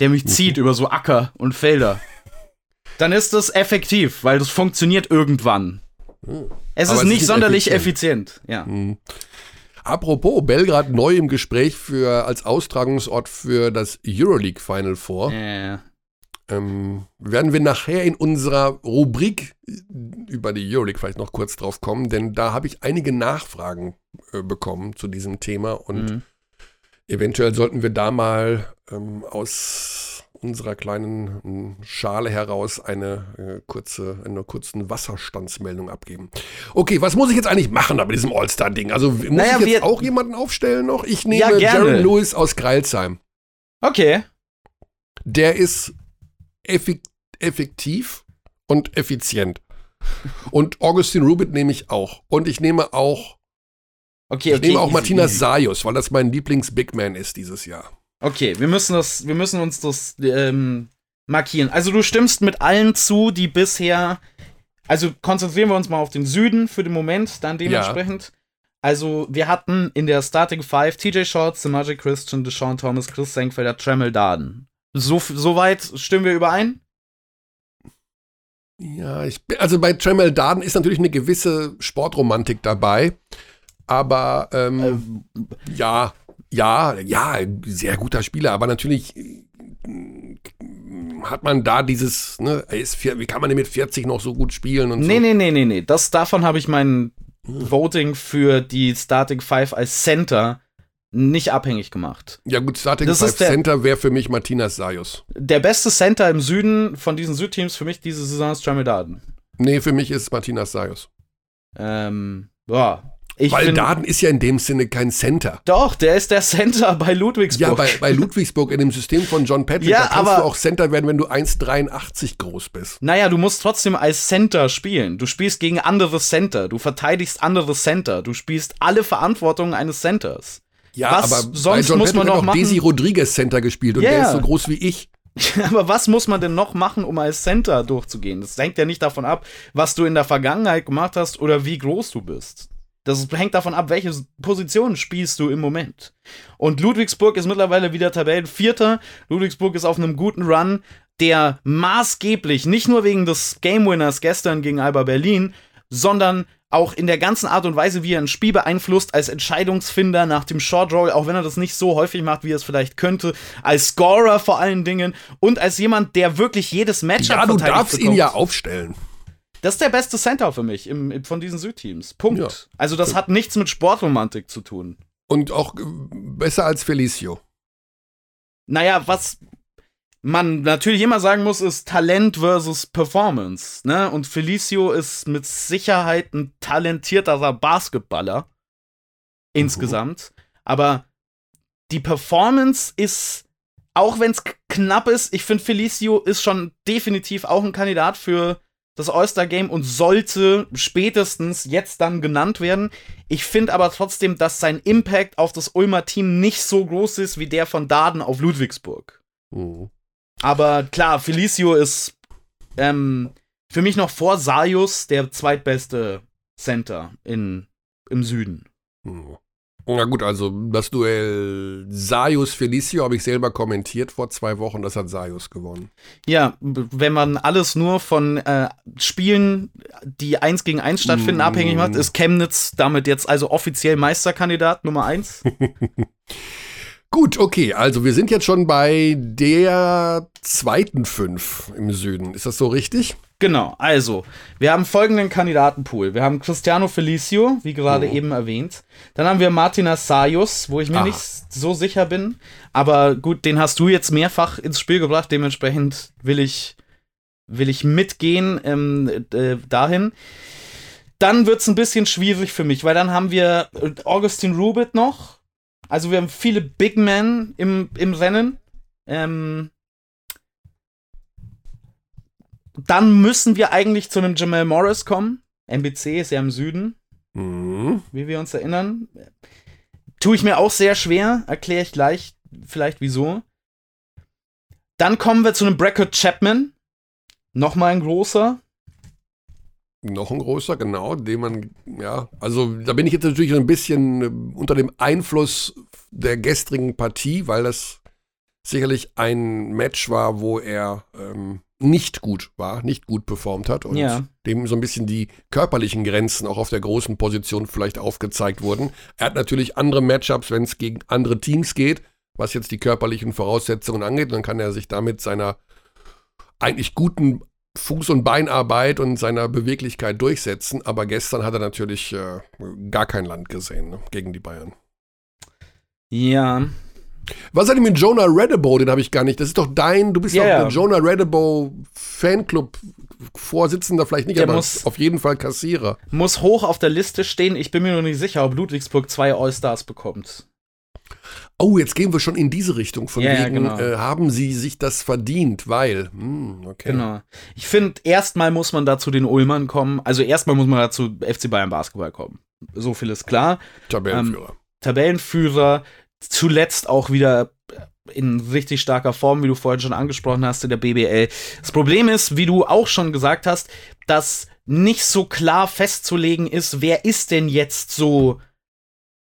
der 0.00 0.08
mich 0.08 0.26
zieht 0.26 0.56
mhm. 0.56 0.62
über 0.62 0.74
so 0.74 0.88
Acker 0.88 1.32
und 1.36 1.54
Felder. 1.54 2.00
Dann 2.98 3.12
ist 3.12 3.32
das 3.32 3.50
effektiv, 3.50 4.24
weil 4.24 4.38
das 4.38 4.48
funktioniert 4.48 5.10
irgendwann. 5.10 5.80
Mhm. 6.26 6.50
Es 6.74 6.90
ist 6.90 7.04
nicht 7.04 7.26
sonderlich 7.26 7.72
effizient. 7.72 8.30
effizient. 8.30 8.40
ja. 8.48 8.64
Mhm. 8.64 8.98
Apropos, 9.88 10.42
Belgrad 10.44 10.90
neu 10.90 11.16
im 11.16 11.28
Gespräch 11.28 11.74
für 11.74 12.26
als 12.26 12.44
Austragungsort 12.44 13.26
für 13.26 13.70
das 13.70 13.98
Euroleague 14.06 14.60
Final 14.60 14.96
Four. 14.96 15.32
Ja. 15.32 15.82
Ähm, 16.50 17.06
werden 17.18 17.54
wir 17.54 17.60
nachher 17.60 18.04
in 18.04 18.14
unserer 18.14 18.80
Rubrik 18.84 19.54
über 20.28 20.52
die 20.52 20.76
Euroleague 20.76 20.98
vielleicht 20.98 21.16
noch 21.16 21.32
kurz 21.32 21.56
drauf 21.56 21.80
kommen, 21.80 22.10
denn 22.10 22.34
da 22.34 22.52
habe 22.52 22.66
ich 22.66 22.82
einige 22.82 23.12
Nachfragen 23.12 23.94
äh, 24.32 24.42
bekommen 24.42 24.94
zu 24.94 25.08
diesem 25.08 25.40
Thema 25.40 25.72
und 25.72 26.10
mhm. 26.10 26.22
eventuell 27.06 27.54
sollten 27.54 27.82
wir 27.82 27.90
da 27.90 28.10
mal 28.10 28.66
ähm, 28.90 29.24
aus 29.24 29.97
unserer 30.42 30.74
kleinen 30.74 31.40
hm, 31.42 31.76
Schale 31.82 32.30
heraus 32.30 32.80
eine 32.80 33.24
äh, 33.38 33.60
kurze, 33.66 34.18
eine 34.24 34.44
kurzen 34.44 34.90
Wasserstandsmeldung 34.90 35.90
abgeben. 35.90 36.30
Okay, 36.74 37.00
was 37.00 37.16
muss 37.16 37.30
ich 37.30 37.36
jetzt 37.36 37.46
eigentlich 37.46 37.70
machen 37.70 37.98
da 37.98 38.04
bei 38.04 38.12
diesem 38.12 38.32
All-Star-Ding? 38.32 38.92
Also 38.92 39.10
muss 39.10 39.30
naja, 39.30 39.58
ich 39.60 39.66
jetzt 39.66 39.82
auch 39.82 40.02
jemanden 40.02 40.34
aufstellen 40.34 40.86
noch? 40.86 41.04
Ich 41.04 41.24
nehme 41.26 41.58
ja, 41.60 41.74
Jaron 41.74 41.96
Lewis 41.96 42.34
aus 42.34 42.56
Greilsheim. 42.56 43.18
Okay. 43.80 44.24
Der 45.24 45.56
ist 45.56 45.94
effektiv 47.38 48.24
und 48.66 48.96
effizient. 48.96 49.60
Und 50.50 50.80
Augustin 50.80 51.22
Rubit 51.22 51.52
nehme 51.52 51.72
ich 51.72 51.90
auch. 51.90 52.22
Und 52.28 52.48
ich 52.48 52.60
nehme 52.60 52.92
auch. 52.92 53.36
Okay, 54.30 54.50
okay, 54.50 54.54
ich 54.54 54.60
nehme 54.60 54.80
auch 54.80 54.90
Martina 54.90 55.26
Sayus, 55.26 55.84
weil 55.84 55.94
das 55.94 56.10
mein 56.10 56.30
Lieblings-Big 56.30 56.94
Man 56.94 57.14
ist 57.14 57.36
dieses 57.36 57.64
Jahr. 57.64 57.97
Okay, 58.20 58.58
wir 58.58 58.68
müssen 58.68 58.94
das, 58.94 59.26
wir 59.26 59.34
müssen 59.34 59.60
uns 59.60 59.80
das 59.80 60.16
ähm, 60.20 60.88
markieren. 61.26 61.70
Also 61.70 61.90
du 61.92 62.02
stimmst 62.02 62.40
mit 62.40 62.60
allen 62.60 62.94
zu, 62.94 63.30
die 63.30 63.48
bisher. 63.48 64.20
Also 64.86 65.12
konzentrieren 65.22 65.68
wir 65.68 65.76
uns 65.76 65.88
mal 65.88 65.98
auf 65.98 66.10
den 66.10 66.26
Süden 66.26 66.66
für 66.66 66.82
den 66.82 66.92
Moment, 66.92 67.44
dann 67.44 67.58
dementsprechend. 67.58 68.22
Ja. 68.24 68.38
Also, 68.80 69.26
wir 69.28 69.48
hatten 69.48 69.90
in 69.94 70.06
der 70.06 70.22
Starting 70.22 70.62
Five 70.62 70.96
TJ 70.96 71.24
Shorts, 71.24 71.62
The 71.62 71.68
Magic 71.68 72.00
Christian, 72.00 72.44
Deshaun 72.44 72.78
Thomas, 72.78 73.08
Chris 73.08 73.34
Senkfelder, 73.34 73.76
Tremel 73.76 74.12
Darden. 74.12 74.68
So, 74.94 75.18
so 75.18 75.56
weit 75.56 75.82
stimmen 75.96 76.24
wir 76.24 76.34
überein? 76.34 76.80
Ja, 78.80 79.24
ich 79.24 79.44
bin, 79.44 79.58
also 79.58 79.80
bei 79.80 79.92
Tremel 79.94 80.30
Darden 80.30 80.62
ist 80.62 80.74
natürlich 80.74 81.00
eine 81.00 81.10
gewisse 81.10 81.74
Sportromantik 81.80 82.62
dabei. 82.62 83.18
Aber 83.88 84.48
ähm, 84.52 85.24
ähm, 85.34 85.48
ja, 85.74 86.14
ja, 86.52 86.98
ja, 86.98 87.38
sehr 87.64 87.96
guter 87.96 88.22
Spieler, 88.22 88.52
aber 88.52 88.66
natürlich 88.66 89.16
äh, 89.16 89.44
hat 91.22 91.42
man 91.42 91.64
da 91.64 91.82
dieses, 91.82 92.38
ne, 92.40 92.64
wie 92.68 93.26
kann 93.26 93.40
man 93.40 93.50
denn 93.50 93.56
mit 93.58 93.68
40 93.68 94.06
noch 94.06 94.20
so 94.20 94.34
gut 94.34 94.52
spielen 94.52 94.92
und 94.92 95.00
nee, 95.00 95.14
so? 95.14 95.20
Nee, 95.20 95.34
nee, 95.34 95.50
nee, 95.50 95.64
nee, 95.64 95.82
das, 95.82 96.10
davon 96.10 96.44
habe 96.44 96.58
ich 96.58 96.68
mein 96.68 97.12
hm. 97.46 97.70
Voting 97.70 98.14
für 98.14 98.60
die 98.60 98.94
Starting 98.94 99.40
Five 99.40 99.74
als 99.74 100.02
Center 100.02 100.60
nicht 101.10 101.52
abhängig 101.52 101.90
gemacht. 101.90 102.40
Ja 102.44 102.60
gut, 102.60 102.78
Starting 102.78 103.06
das 103.06 103.20
Five 103.20 103.36
Center 103.36 103.82
wäre 103.82 103.96
für 103.96 104.10
mich 104.10 104.28
Martinas 104.28 104.76
Sayus. 104.76 105.24
Der 105.34 105.60
beste 105.60 105.90
Center 105.90 106.28
im 106.28 106.40
Süden 106.40 106.96
von 106.96 107.16
diesen 107.16 107.34
Südteams 107.34 107.76
für 107.76 107.84
mich 107.84 108.00
diese 108.00 108.24
Saison 108.26 108.52
ist 108.52 108.64
Tramidaden. 108.64 109.22
Nee, 109.56 109.80
für 109.80 109.92
mich 109.92 110.10
ist 110.10 110.30
Martinas 110.30 110.72
Sayus. 110.72 111.08
Ähm, 111.78 112.50
ja. 112.68 113.17
Ich 113.38 113.52
Weil 113.52 113.72
Daden 113.72 114.04
ist 114.04 114.20
ja 114.20 114.30
in 114.30 114.40
dem 114.40 114.58
Sinne 114.58 114.88
kein 114.88 115.10
Center. 115.10 115.60
Doch, 115.64 115.94
der 115.94 116.16
ist 116.16 116.30
der 116.30 116.40
Center 116.40 116.94
bei 116.94 117.14
Ludwigsburg. 117.14 117.68
Ja, 117.68 117.74
bei, 117.74 117.88
bei 118.00 118.10
Ludwigsburg 118.10 118.72
in 118.72 118.80
dem 118.80 118.90
System 118.90 119.22
von 119.22 119.44
John 119.44 119.64
Patrick, 119.64 119.90
ja, 119.90 120.02
da 120.02 120.08
kannst 120.08 120.30
aber, 120.30 120.36
du 120.38 120.44
auch 120.44 120.56
Center 120.56 120.90
werden, 120.90 121.06
wenn 121.06 121.18
du 121.18 121.28
1,83 121.28 122.38
groß 122.38 122.70
bist. 122.70 123.00
Naja, 123.00 123.28
du 123.28 123.38
musst 123.38 123.62
trotzdem 123.62 123.94
als 123.94 124.26
Center 124.26 124.68
spielen. 124.68 125.18
Du 125.18 125.26
spielst 125.26 125.60
gegen 125.60 125.78
andere 125.78 126.18
Center, 126.18 126.68
du 126.68 126.78
verteidigst 126.78 127.42
andere 127.42 127.74
Center, 127.74 128.22
du 128.22 128.34
spielst 128.34 128.74
alle 128.80 129.04
Verantwortungen 129.04 129.74
eines 129.74 130.00
Centers. 130.00 130.62
Ja, 130.94 131.12
was 131.12 131.32
aber 131.32 131.54
sonst 131.54 131.94
muss 131.94 132.12
man 132.14 132.26
noch 132.26 132.42
machen? 132.42 132.58
Daisy 132.58 132.78
Rodriguez 132.78 133.34
Center 133.34 133.60
gespielt 133.60 133.96
und 133.96 134.02
yeah. 134.02 134.12
der 134.12 134.22
ist 134.22 134.32
so 134.32 134.40
groß 134.40 134.68
wie 134.68 134.74
ich. 134.74 135.08
aber 135.64 135.86
was 135.86 136.08
muss 136.08 136.26
man 136.26 136.40
denn 136.40 136.54
noch 136.54 136.74
machen, 136.74 137.04
um 137.04 137.18
als 137.18 137.42
Center 137.42 137.84
durchzugehen? 137.84 138.40
Das 138.40 138.58
hängt 138.58 138.78
ja 138.78 138.84
nicht 138.84 139.02
davon 139.02 139.24
ab, 139.24 139.46
was 139.72 139.94
du 139.94 140.04
in 140.04 140.14
der 140.14 140.24
Vergangenheit 140.24 140.86
gemacht 140.86 141.16
hast 141.16 141.40
oder 141.40 141.64
wie 141.64 141.78
groß 141.78 142.10
du 142.10 142.22
bist. 142.22 142.68
Das 143.08 143.26
hängt 143.32 143.54
davon 143.54 143.72
ab, 143.72 143.88
welche 143.88 144.12
Position 144.42 144.94
spielst 144.94 145.40
du 145.40 145.48
im 145.48 145.60
Moment. 145.60 146.12
Und 146.58 146.80
Ludwigsburg 146.80 147.38
ist 147.38 147.46
mittlerweile 147.46 147.94
wieder 147.94 148.12
Tabellenvierter. 148.12 149.00
Ludwigsburg 149.30 149.74
ist 149.74 149.86
auf 149.86 149.96
einem 149.96 150.14
guten 150.14 150.42
Run, 150.42 150.82
der 151.18 151.58
maßgeblich, 151.64 152.66
nicht 152.66 152.86
nur 152.86 153.04
wegen 153.04 153.24
des 153.24 153.58
Game 153.62 153.86
Winners 153.86 154.20
gestern 154.20 154.60
gegen 154.60 154.78
Alba 154.78 155.04
Berlin, 155.04 155.54
sondern 155.88 156.44
auch 156.70 156.92
in 156.92 157.06
der 157.06 157.16
ganzen 157.16 157.46
Art 157.46 157.64
und 157.64 157.76
Weise, 157.76 158.02
wie 158.02 158.12
er 158.12 158.20
ein 158.20 158.28
Spiel 158.28 158.52
beeinflusst, 158.52 159.14
als 159.14 159.30
Entscheidungsfinder 159.30 160.26
nach 160.26 160.44
dem 160.44 160.60
Short 160.60 160.92
Roll, 160.92 161.10
auch 161.10 161.26
wenn 161.26 161.34
er 161.34 161.42
das 161.42 161.56
nicht 161.56 161.74
so 161.74 161.94
häufig 161.94 162.20
macht, 162.22 162.44
wie 162.44 162.52
er 162.52 162.56
es 162.56 162.62
vielleicht 162.62 162.98
könnte, 162.98 163.32
als 163.62 163.88
Scorer 163.88 164.38
vor 164.38 164.60
allen 164.60 164.84
Dingen 164.84 165.14
und 165.40 165.58
als 165.58 165.78
jemand, 165.78 166.14
der 166.14 166.36
wirklich 166.36 166.70
jedes 166.70 167.02
Matchup 167.02 167.36
Ja, 167.36 167.46
du 167.46 167.56
darfst 167.56 167.92
bekommt. 167.92 168.10
ihn 168.10 168.18
ja 168.18 168.32
aufstellen. 168.32 168.94
Das 169.60 169.74
ist 169.74 169.80
der 169.80 169.88
beste 169.88 170.18
Center 170.18 170.52
für 170.52 170.62
mich 170.62 170.86
im, 170.86 171.10
im 171.10 171.24
von 171.24 171.40
diesen 171.40 171.58
Südteams. 171.58 172.14
Punkt. 172.14 172.40
Ja. 172.40 172.48
Also 172.76 172.96
das 172.96 173.14
hat 173.14 173.28
nichts 173.28 173.56
mit 173.56 173.68
Sportromantik 173.68 174.50
zu 174.50 174.60
tun. 174.60 174.96
Und 175.28 175.50
auch 175.50 175.74
äh, 175.76 175.82
besser 176.12 176.64
als 176.64 176.84
Felicio. 176.84 177.40
Naja, 178.66 179.06
was 179.06 179.38
man 180.22 180.62
natürlich 180.62 181.02
immer 181.02 181.20
sagen 181.20 181.44
muss, 181.44 181.60
ist 181.60 181.88
Talent 181.88 182.38
versus 182.38 182.86
Performance. 182.86 183.86
Ne? 183.86 184.10
Und 184.10 184.26
Felicio 184.26 184.92
ist 184.92 185.28
mit 185.28 185.46
Sicherheit 185.46 186.34
ein 186.34 186.52
talentierterer 186.60 187.52
Basketballer. 187.52 188.50
Insgesamt. 189.54 190.32
Mhm. 190.36 190.42
Aber 190.64 191.04
die 191.90 192.00
Performance 192.00 192.92
ist, 192.96 193.46
auch 193.94 194.20
wenn 194.20 194.32
es 194.32 194.42
knapp 194.68 195.08
ist, 195.08 195.32
ich 195.32 195.44
finde, 195.44 195.64
Felicio 195.64 196.20
ist 196.20 196.42
schon 196.42 196.72
definitiv 196.86 197.44
auch 197.44 197.64
ein 197.64 197.72
Kandidat 197.72 198.16
für 198.16 198.60
das 198.98 199.08
All-Star-Game 199.08 199.70
und 199.70 199.84
sollte 199.84 200.66
spätestens 200.74 201.64
jetzt 201.64 202.00
dann 202.00 202.20
genannt 202.20 202.60
werden. 202.60 202.90
Ich 203.28 203.44
finde 203.44 203.72
aber 203.72 203.90
trotzdem, 203.90 204.36
dass 204.36 204.60
sein 204.60 204.80
Impact 204.80 205.38
auf 205.38 205.52
das 205.52 205.68
Ulmer 205.68 206.04
Team 206.04 206.40
nicht 206.40 206.62
so 206.62 206.84
groß 206.84 207.18
ist 207.18 207.38
wie 207.38 207.46
der 207.46 207.66
von 207.66 207.86
Daden 207.86 208.22
auf 208.22 208.40
Ludwigsburg. 208.40 209.22
Mhm. 209.50 209.90
Aber 210.42 210.84
klar, 210.84 211.20
Felicio 211.20 211.74
ist 211.74 212.16
ähm, 212.76 213.30
für 213.72 213.82
mich 213.82 213.96
noch 213.96 214.10
vor 214.10 214.38
Sayus 214.38 215.06
der 215.06 215.30
zweitbeste 215.30 216.22
Center 216.60 217.12
in, 217.24 217.66
im 218.10 218.24
Süden. 218.24 218.64
Hm. 219.06 219.36
Na 219.96 220.04
gut, 220.04 220.22
also 220.22 220.50
das 220.70 220.90
Duell 220.90 221.86
Sayus 221.88 222.52
Felicio 222.52 223.04
habe 223.04 223.16
ich 223.16 223.22
selber 223.22 223.50
kommentiert 223.50 224.12
vor 224.12 224.28
zwei 224.28 224.58
Wochen, 224.58 224.82
das 224.82 224.96
hat 224.96 225.08
Sayus 225.08 225.48
gewonnen. 225.48 225.90
Ja, 226.26 226.58
wenn 226.60 227.14
man 227.14 227.38
alles 227.38 227.74
nur 227.74 227.98
von 227.98 228.36
äh, 228.36 228.68
Spielen, 228.98 229.70
die 230.04 230.38
eins 230.38 230.64
gegen 230.64 230.80
eins 230.80 231.02
stattfinden, 231.02 231.38
mm. 231.38 231.40
abhängig 231.40 231.76
macht, 231.76 231.94
ist 231.94 232.12
Chemnitz 232.12 232.72
damit 232.76 233.06
jetzt 233.06 233.28
also 233.28 233.50
offiziell 233.50 233.96
Meisterkandidat 233.96 234.84
Nummer 234.84 235.06
eins. 235.06 235.42
Gut, 237.10 237.38
okay, 237.38 237.72
also 237.72 238.04
wir 238.04 238.12
sind 238.12 238.30
jetzt 238.30 238.44
schon 238.44 238.66
bei 238.66 239.16
der 239.18 240.28
zweiten 240.42 241.06
fünf 241.06 241.72
im 241.74 241.90
Süden. 241.92 242.34
Ist 242.34 242.44
das 242.44 242.58
so 242.58 242.66
richtig? 242.66 243.16
Genau, 243.40 243.76
also, 243.78 244.24
wir 244.58 244.72
haben 244.72 244.84
folgenden 244.84 245.28
Kandidatenpool. 245.28 246.12
Wir 246.12 246.22
haben 246.22 246.40
Cristiano 246.40 246.88
Felicio, 246.88 247.58
wie 247.62 247.72
gerade 247.72 248.08
oh. 248.08 248.12
eben 248.12 248.32
erwähnt. 248.32 248.82
Dann 249.14 249.26
haben 249.26 249.38
wir 249.38 249.50
Martina 249.50 249.96
Sayus, 249.96 250.70
wo 250.70 250.80
ich 250.80 250.90
mir 250.90 251.00
ah. 251.00 251.04
nicht 251.04 251.18
so 251.18 251.72
sicher 251.72 252.04
bin. 252.06 252.36
Aber 252.72 253.14
gut, 253.14 253.44
den 253.44 253.58
hast 253.60 253.78
du 253.78 253.88
jetzt 253.88 254.10
mehrfach 254.10 254.58
ins 254.58 254.80
Spiel 254.80 254.98
gebracht. 254.98 255.30
Dementsprechend 255.30 256.12
will 256.22 256.40
ich, 256.40 256.76
will 257.46 257.68
ich 257.68 257.84
mitgehen 257.84 258.60
ähm, 258.64 259.26
äh, 259.32 259.56
dahin. 259.68 260.12
Dann 261.20 261.46
wird 261.46 261.60
es 261.60 261.68
ein 261.68 261.74
bisschen 261.76 262.06
schwierig 262.06 262.52
für 262.52 262.64
mich, 262.64 262.82
weil 262.82 262.94
dann 262.94 263.10
haben 263.10 263.30
wir 263.30 263.68
Augustin 264.04 264.54
Rubit 264.54 264.94
noch 264.94 265.38
also 265.88 266.10
wir 266.10 266.18
haben 266.18 266.28
viele 266.28 266.60
Big 266.60 266.96
Men 266.96 267.54
im, 267.56 267.90
im 267.96 268.14
Rennen. 268.14 268.58
Ähm, 269.06 269.70
dann 272.86 273.20
müssen 273.20 273.56
wir 273.56 273.72
eigentlich 273.72 274.10
zu 274.10 274.18
einem 274.18 274.34
Jamal 274.36 274.64
Morris 274.64 275.04
kommen. 275.04 275.42
MBC 275.66 276.20
ist 276.20 276.30
ja 276.30 276.40
im 276.40 276.50
Süden. 276.50 276.94
Mhm. 277.34 278.02
Wie 278.12 278.26
wir 278.26 278.40
uns 278.40 278.54
erinnern. 278.54 279.08
Tue 280.20 280.36
ich 280.36 280.42
mir 280.42 280.58
auch 280.58 280.70
sehr 280.70 280.94
schwer. 280.94 281.44
Erkläre 281.46 281.82
ich 281.82 281.92
gleich 281.92 282.34
vielleicht 282.66 283.00
wieso. 283.00 283.42
Dann 284.96 285.18
kommen 285.18 285.44
wir 285.44 285.54
zu 285.54 285.66
einem 285.66 285.76
Bracket 285.76 286.12
Chapman. 286.12 286.72
Nochmal 287.52 287.92
ein 287.92 288.00
großer. 288.00 288.60
Noch 290.02 290.30
ein 290.30 290.38
großer, 290.38 290.76
genau, 290.76 291.16
den 291.16 291.40
man, 291.40 291.70
ja, 291.84 292.28
also 292.38 292.72
da 292.78 292.92
bin 292.92 293.08
ich 293.08 293.12
jetzt 293.12 293.24
natürlich 293.24 293.52
ein 293.52 293.66
bisschen 293.66 294.22
äh, 294.22 294.56
unter 294.56 294.76
dem 294.76 294.92
Einfluss 294.96 295.74
der 296.12 296.36
gestrigen 296.36 296.96
Partie, 296.96 297.48
weil 297.48 297.64
das 297.64 298.00
sicherlich 298.64 299.10
ein 299.16 299.72
Match 299.72 300.08
war, 300.08 300.40
wo 300.40 300.60
er 300.60 301.04
ähm, 301.18 301.62
nicht 301.80 302.20
gut 302.20 302.50
war, 302.56 302.82
nicht 302.82 303.06
gut 303.06 303.24
performt 303.26 303.68
hat 303.68 303.84
und 303.84 303.96
ja. 303.96 304.26
dem 304.46 304.66
so 304.66 304.74
ein 304.74 304.80
bisschen 304.80 305.06
die 305.06 305.28
körperlichen 305.50 306.02
Grenzen 306.02 306.46
auch 306.46 306.58
auf 306.58 306.70
der 306.70 306.80
großen 306.80 307.16
Position 307.16 307.66
vielleicht 307.66 307.98
aufgezeigt 307.98 308.62
wurden. 308.62 308.90
Er 309.16 309.26
hat 309.26 309.34
natürlich 309.36 309.76
andere 309.76 310.00
Matchups, 310.00 310.50
wenn 310.50 310.64
es 310.64 310.78
gegen 310.78 311.00
andere 311.06 311.40
Teams 311.40 311.74
geht, 311.74 312.02
was 312.34 312.54
jetzt 312.54 312.70
die 312.70 312.78
körperlichen 312.78 313.32
Voraussetzungen 313.32 314.02
angeht, 314.02 314.32
dann 314.32 314.42
kann 314.42 314.60
er 314.60 314.72
sich 314.72 314.88
damit 314.88 315.20
seiner 315.20 315.58
eigentlich 316.58 316.94
guten 316.94 317.42
Fuß- 317.76 318.10
und 318.10 318.24
Beinarbeit 318.24 318.98
und 319.00 319.16
seiner 319.18 319.48
Beweglichkeit 319.48 320.20
durchsetzen. 320.20 320.84
Aber 320.84 321.06
gestern 321.06 321.44
hat 321.44 321.54
er 321.54 321.60
natürlich 321.60 322.12
äh, 322.12 322.40
gar 322.90 323.06
kein 323.06 323.24
Land 323.24 323.48
gesehen 323.48 323.90
ne, 323.90 324.00
gegen 324.10 324.32
die 324.32 324.40
Bayern. 324.40 324.72
Ja. 326.10 326.66
Was 327.52 327.68
hat 327.68 327.76
denn 327.76 327.82
mit 327.82 327.98
Jonah 327.98 328.24
Redebow? 328.24 328.78
Den 328.78 328.90
habe 328.90 329.00
ich 329.00 329.10
gar 329.10 329.24
nicht. 329.24 329.40
Das 329.40 329.48
ist 329.48 329.58
doch 329.58 329.68
dein, 329.72 330.12
du 330.12 330.20
bist 330.20 330.34
ja 330.34 330.44
yeah. 330.44 330.58
der 330.60 330.68
Jonah 330.68 330.98
Redebow 330.98 331.72
Fanclub 331.92 332.78
Vorsitzender, 333.34 334.06
vielleicht 334.06 334.28
nicht, 334.28 334.36
der 334.38 334.44
aber 334.44 334.54
muss, 334.54 334.86
auf 334.86 334.98
jeden 334.98 335.18
Fall 335.18 335.36
Kassierer. 335.36 335.98
Muss 336.10 336.40
hoch 336.40 336.62
auf 336.62 336.78
der 336.78 336.88
Liste 336.88 337.24
stehen. 337.24 337.56
Ich 337.56 337.70
bin 337.70 337.82
mir 337.82 337.92
noch 337.92 338.02
nicht 338.02 338.18
sicher, 338.18 338.44
ob 338.44 338.54
Ludwigsburg 338.54 339.10
zwei 339.10 339.34
All-Stars 339.34 339.84
bekommt. 339.84 340.46
Oh, 341.58 341.78
jetzt 341.78 341.96
gehen 341.96 342.12
wir 342.12 342.20
schon 342.20 342.36
in 342.36 342.50
diese 342.50 342.76
Richtung. 342.76 343.08
Von 343.08 343.24
ja, 343.24 343.44
wegen, 343.44 343.54
genau. 343.54 343.78
äh, 343.78 343.96
haben 343.96 344.30
sie 344.30 344.52
sich 344.52 344.78
das 344.78 345.02
verdient, 345.02 345.66
weil. 345.66 346.10
Hm, 346.12 346.66
okay. 346.66 346.92
Genau. 346.92 347.20
Ich 347.56 347.66
finde, 347.66 348.00
erstmal 348.04 348.52
muss 348.52 348.72
man 348.72 348.86
dazu 348.86 349.10
den 349.10 349.24
Ulmern 349.24 349.66
kommen. 349.66 350.00
Also 350.04 350.22
erstmal 350.22 350.54
muss 350.54 350.68
man 350.68 350.78
dazu 350.78 351.16
FC 351.20 351.50
Bayern 351.50 351.70
Basketball 351.70 352.12
kommen. 352.12 352.38
So 352.74 352.94
viel 352.94 353.10
ist 353.10 353.26
klar. 353.26 353.58
Tabellenführer. 353.88 354.50
Ähm, 354.50 354.56
Tabellenführer. 354.80 355.82
Zuletzt 356.20 356.88
auch 356.88 357.10
wieder 357.10 357.50
in 358.12 358.40
richtig 358.40 358.80
starker 358.80 359.12
Form, 359.12 359.42
wie 359.42 359.48
du 359.48 359.54
vorhin 359.54 359.80
schon 359.80 359.92
angesprochen 359.92 360.44
hast, 360.44 360.64
in 360.64 360.70
der 360.70 360.76
BBL. 360.76 361.28
Das 361.60 361.72
Problem 361.72 362.08
ist, 362.08 362.36
wie 362.36 362.46
du 362.46 362.64
auch 362.64 362.86
schon 362.86 363.12
gesagt 363.12 363.46
hast, 363.46 363.68
dass 364.06 364.46
nicht 364.64 365.04
so 365.04 365.24
klar 365.24 365.68
festzulegen 365.68 366.46
ist, 366.46 366.80
wer 366.80 367.04
ist 367.04 367.30
denn 367.30 367.48
jetzt 367.48 367.90
so 367.90 368.40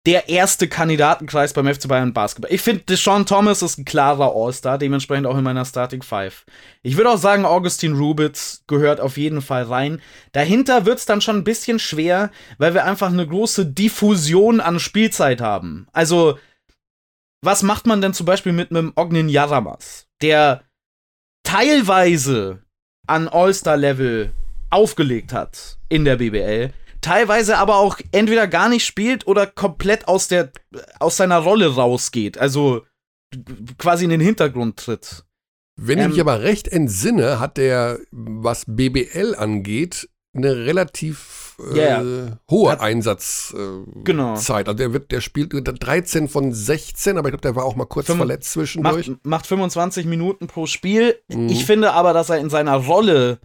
der 0.06 0.30
erste 0.30 0.66
Kandidatenkreis 0.66 1.52
beim 1.52 1.72
FC 1.72 1.86
Bayern 1.86 2.14
Basketball. 2.14 2.52
Ich 2.52 2.62
finde, 2.62 2.84
Deshaun 2.84 3.26
Thomas 3.26 3.60
ist 3.60 3.76
ein 3.76 3.84
klarer 3.84 4.34
All-Star, 4.34 4.78
dementsprechend 4.78 5.26
auch 5.26 5.36
in 5.36 5.44
meiner 5.44 5.66
Starting 5.66 6.02
Five. 6.02 6.46
Ich 6.82 6.96
würde 6.96 7.10
auch 7.10 7.18
sagen, 7.18 7.44
Augustin 7.44 7.94
Rubitz 7.94 8.64
gehört 8.66 8.98
auf 8.98 9.18
jeden 9.18 9.42
Fall 9.42 9.64
rein. 9.64 10.00
Dahinter 10.32 10.86
wird 10.86 10.98
es 10.98 11.06
dann 11.06 11.20
schon 11.20 11.36
ein 11.36 11.44
bisschen 11.44 11.78
schwer, 11.78 12.30
weil 12.56 12.72
wir 12.72 12.86
einfach 12.86 13.12
eine 13.12 13.26
große 13.26 13.66
Diffusion 13.66 14.60
an 14.60 14.80
Spielzeit 14.80 15.42
haben. 15.42 15.86
Also, 15.92 16.38
was 17.42 17.62
macht 17.62 17.86
man 17.86 18.00
denn 18.00 18.14
zum 18.14 18.26
Beispiel 18.26 18.52
mit 18.52 18.70
einem 18.70 18.92
Ognin 18.96 19.28
Yaramas, 19.28 20.06
der 20.22 20.64
teilweise 21.42 22.62
an 23.06 23.28
All-Star-Level 23.28 24.32
aufgelegt 24.70 25.32
hat 25.32 25.78
in 25.88 26.04
der 26.04 26.16
BBL, 26.16 26.72
teilweise 27.00 27.58
aber 27.58 27.76
auch 27.76 27.98
entweder 28.12 28.46
gar 28.46 28.68
nicht 28.68 28.84
spielt 28.84 29.26
oder 29.26 29.46
komplett 29.46 30.06
aus 30.06 30.28
der 30.28 30.52
aus 30.98 31.16
seiner 31.16 31.38
Rolle 31.38 31.74
rausgeht, 31.74 32.38
also 32.38 32.84
quasi 33.78 34.04
in 34.04 34.10
den 34.10 34.20
Hintergrund 34.20 34.76
tritt. 34.76 35.24
Wenn 35.76 35.98
ähm, 35.98 36.04
ich 36.04 36.10
mich 36.12 36.20
aber 36.20 36.42
recht 36.42 36.68
entsinne, 36.68 37.40
hat 37.40 37.56
der, 37.56 37.98
was 38.10 38.64
BBL 38.66 39.34
angeht, 39.36 40.08
eine 40.32 40.56
relativ 40.56 41.56
äh, 41.72 41.76
yeah. 41.76 42.38
hohe 42.50 42.70
hat, 42.70 42.80
Einsatzzeit. 42.80 43.60
Äh, 43.60 44.00
genau. 44.04 44.36
Zeit. 44.36 44.68
Also 44.68 44.76
der 44.76 44.92
wird, 44.92 45.10
der 45.10 45.20
spielt 45.20 45.52
13 45.52 46.28
von 46.28 46.52
16, 46.52 47.18
aber 47.18 47.28
ich 47.28 47.32
glaube, 47.32 47.42
der 47.42 47.56
war 47.56 47.64
auch 47.64 47.76
mal 47.76 47.86
kurz 47.86 48.06
Fünf, 48.06 48.18
verletzt 48.18 48.52
zwischendurch. 48.52 49.08
Macht, 49.08 49.26
macht 49.26 49.46
25 49.46 50.06
Minuten 50.06 50.46
pro 50.46 50.66
Spiel. 50.66 51.16
Mhm. 51.28 51.48
Ich 51.48 51.64
finde 51.64 51.92
aber, 51.92 52.12
dass 52.12 52.30
er 52.30 52.38
in 52.38 52.50
seiner 52.50 52.76
Rolle 52.76 53.40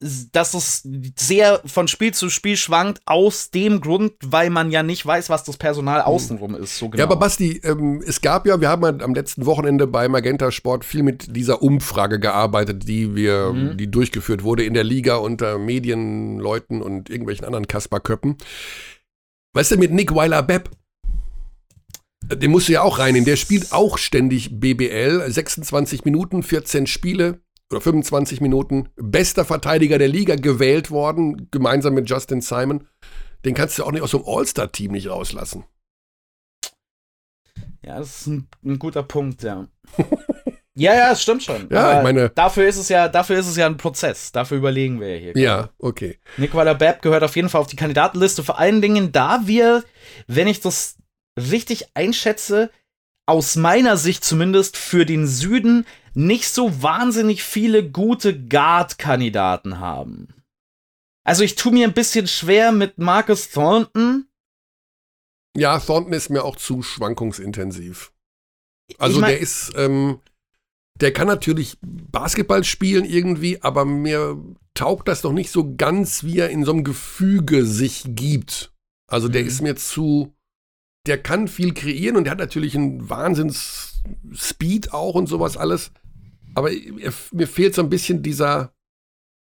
dass 0.00 0.54
es 0.54 0.88
sehr 1.18 1.60
von 1.64 1.88
Spiel 1.88 2.14
zu 2.14 2.30
Spiel 2.30 2.56
schwankt, 2.56 3.00
aus 3.04 3.50
dem 3.50 3.80
Grund, 3.80 4.12
weil 4.24 4.48
man 4.48 4.70
ja 4.70 4.84
nicht 4.84 5.04
weiß, 5.04 5.28
was 5.28 5.42
das 5.42 5.56
Personal 5.56 6.00
hm. 6.00 6.06
außenrum 6.06 6.54
ist. 6.54 6.78
So 6.78 6.88
genau. 6.88 7.00
Ja, 7.00 7.04
aber 7.04 7.16
Basti, 7.16 7.60
ähm, 7.64 8.02
es 8.06 8.20
gab 8.20 8.46
ja, 8.46 8.60
wir 8.60 8.68
haben 8.68 8.82
ja 8.82 9.04
am 9.04 9.14
letzten 9.14 9.44
Wochenende 9.44 9.88
bei 9.88 10.08
Magenta 10.08 10.52
Sport 10.52 10.84
viel 10.84 11.02
mit 11.02 11.34
dieser 11.34 11.62
Umfrage 11.62 12.20
gearbeitet, 12.20 12.86
die 12.86 13.16
wir, 13.16 13.52
mhm. 13.52 13.76
die 13.76 13.90
durchgeführt 13.90 14.44
wurde 14.44 14.64
in 14.64 14.74
der 14.74 14.84
Liga 14.84 15.16
unter 15.16 15.58
Medienleuten 15.58 16.80
und 16.80 17.10
irgendwelchen 17.10 17.44
anderen 17.44 17.66
Kasperköppen. 17.66 18.36
Weißt 19.54 19.72
du, 19.72 19.78
mit 19.78 19.90
Nick 19.90 20.14
Weiler-Bepp, 20.14 20.70
den 22.32 22.50
musst 22.50 22.68
du 22.68 22.72
ja 22.72 22.82
auch 22.82 22.98
reinnehmen. 22.98 23.24
Der 23.24 23.36
spielt 23.36 23.72
auch 23.72 23.98
ständig 23.98 24.60
BBL, 24.60 25.24
26 25.28 26.04
Minuten, 26.04 26.42
14 26.42 26.86
Spiele, 26.86 27.40
oder 27.70 27.80
25 27.80 28.40
Minuten 28.40 28.88
bester 28.96 29.44
Verteidiger 29.44 29.98
der 29.98 30.08
Liga 30.08 30.36
gewählt 30.36 30.90
worden, 30.90 31.48
gemeinsam 31.50 31.94
mit 31.94 32.08
Justin 32.08 32.40
Simon. 32.40 32.86
Den 33.44 33.54
kannst 33.54 33.78
du 33.78 33.84
auch 33.84 33.92
nicht 33.92 34.02
aus 34.02 34.12
dem 34.12 34.22
All-Star-Team 34.26 34.92
nicht 34.92 35.08
rauslassen. 35.08 35.64
Ja, 37.84 37.98
das 37.98 38.20
ist 38.20 38.26
ein, 38.26 38.48
ein 38.64 38.78
guter 38.78 39.02
Punkt, 39.02 39.42
ja. 39.42 39.66
ja, 40.74 40.94
ja, 40.94 41.12
es 41.12 41.22
stimmt 41.22 41.42
schon. 41.42 41.68
Ja, 41.70 41.90
Aber 41.90 41.98
ich 41.98 42.02
meine. 42.02 42.30
Dafür 42.30 42.66
ist 42.66 42.76
es 42.76 42.88
ja, 42.88 43.08
dafür 43.08 43.38
ist 43.38 43.46
es 43.46 43.56
ja 43.56 43.66
ein 43.66 43.76
Prozess. 43.76 44.32
Dafür 44.32 44.58
überlegen 44.58 45.00
wir 45.00 45.16
hier. 45.16 45.36
Ja, 45.36 45.70
okay. 45.78 46.18
Nicola 46.36 46.74
Babb 46.74 47.02
gehört 47.02 47.22
auf 47.22 47.36
jeden 47.36 47.48
Fall 47.48 47.60
auf 47.60 47.66
die 47.68 47.76
Kandidatenliste. 47.76 48.42
Vor 48.42 48.58
allen 48.58 48.82
Dingen, 48.82 49.12
da 49.12 49.42
wir, 49.46 49.84
wenn 50.26 50.48
ich 50.48 50.60
das 50.60 50.96
richtig 51.38 51.86
einschätze, 51.94 52.70
aus 53.26 53.56
meiner 53.56 53.96
Sicht 53.98 54.24
zumindest 54.24 54.76
für 54.76 55.04
den 55.04 55.26
Süden 55.26 55.86
nicht 56.18 56.48
so 56.48 56.82
wahnsinnig 56.82 57.44
viele 57.44 57.88
gute 57.88 58.36
Guard-Kandidaten 58.36 59.78
haben. 59.78 60.26
Also 61.22 61.44
ich 61.44 61.54
tue 61.54 61.72
mir 61.72 61.86
ein 61.86 61.94
bisschen 61.94 62.26
schwer 62.26 62.72
mit 62.72 62.98
Marcus 62.98 63.50
Thornton. 63.50 64.26
Ja, 65.56 65.78
Thornton 65.78 66.12
ist 66.12 66.28
mir 66.28 66.44
auch 66.44 66.56
zu 66.56 66.82
schwankungsintensiv. 66.82 68.12
Also 68.98 69.16
ich 69.16 69.20
mein, 69.20 69.30
der 69.30 69.38
ist, 69.38 69.72
ähm, 69.76 70.18
der 71.00 71.12
kann 71.12 71.28
natürlich 71.28 71.78
Basketball 71.82 72.64
spielen 72.64 73.04
irgendwie, 73.04 73.62
aber 73.62 73.84
mir 73.84 74.42
taugt 74.74 75.06
das 75.06 75.22
doch 75.22 75.32
nicht 75.32 75.52
so 75.52 75.76
ganz, 75.76 76.24
wie 76.24 76.40
er 76.40 76.50
in 76.50 76.64
so 76.64 76.72
einem 76.72 76.82
Gefüge 76.82 77.64
sich 77.64 78.02
gibt. 78.08 78.72
Also 79.06 79.28
der 79.28 79.42
mhm. 79.42 79.48
ist 79.48 79.62
mir 79.62 79.76
zu, 79.76 80.34
der 81.06 81.22
kann 81.22 81.46
viel 81.46 81.74
kreieren 81.74 82.16
und 82.16 82.24
der 82.24 82.32
hat 82.32 82.40
natürlich 82.40 82.74
einen 82.74 83.08
Wahnsinns-Speed 83.08 84.92
auch 84.92 85.14
und 85.14 85.28
sowas 85.28 85.56
alles. 85.56 85.92
Aber 86.58 86.70
mir 87.32 87.46
fehlt 87.46 87.74
so 87.74 87.82
ein 87.82 87.88
bisschen 87.88 88.22
dieser, 88.22 88.72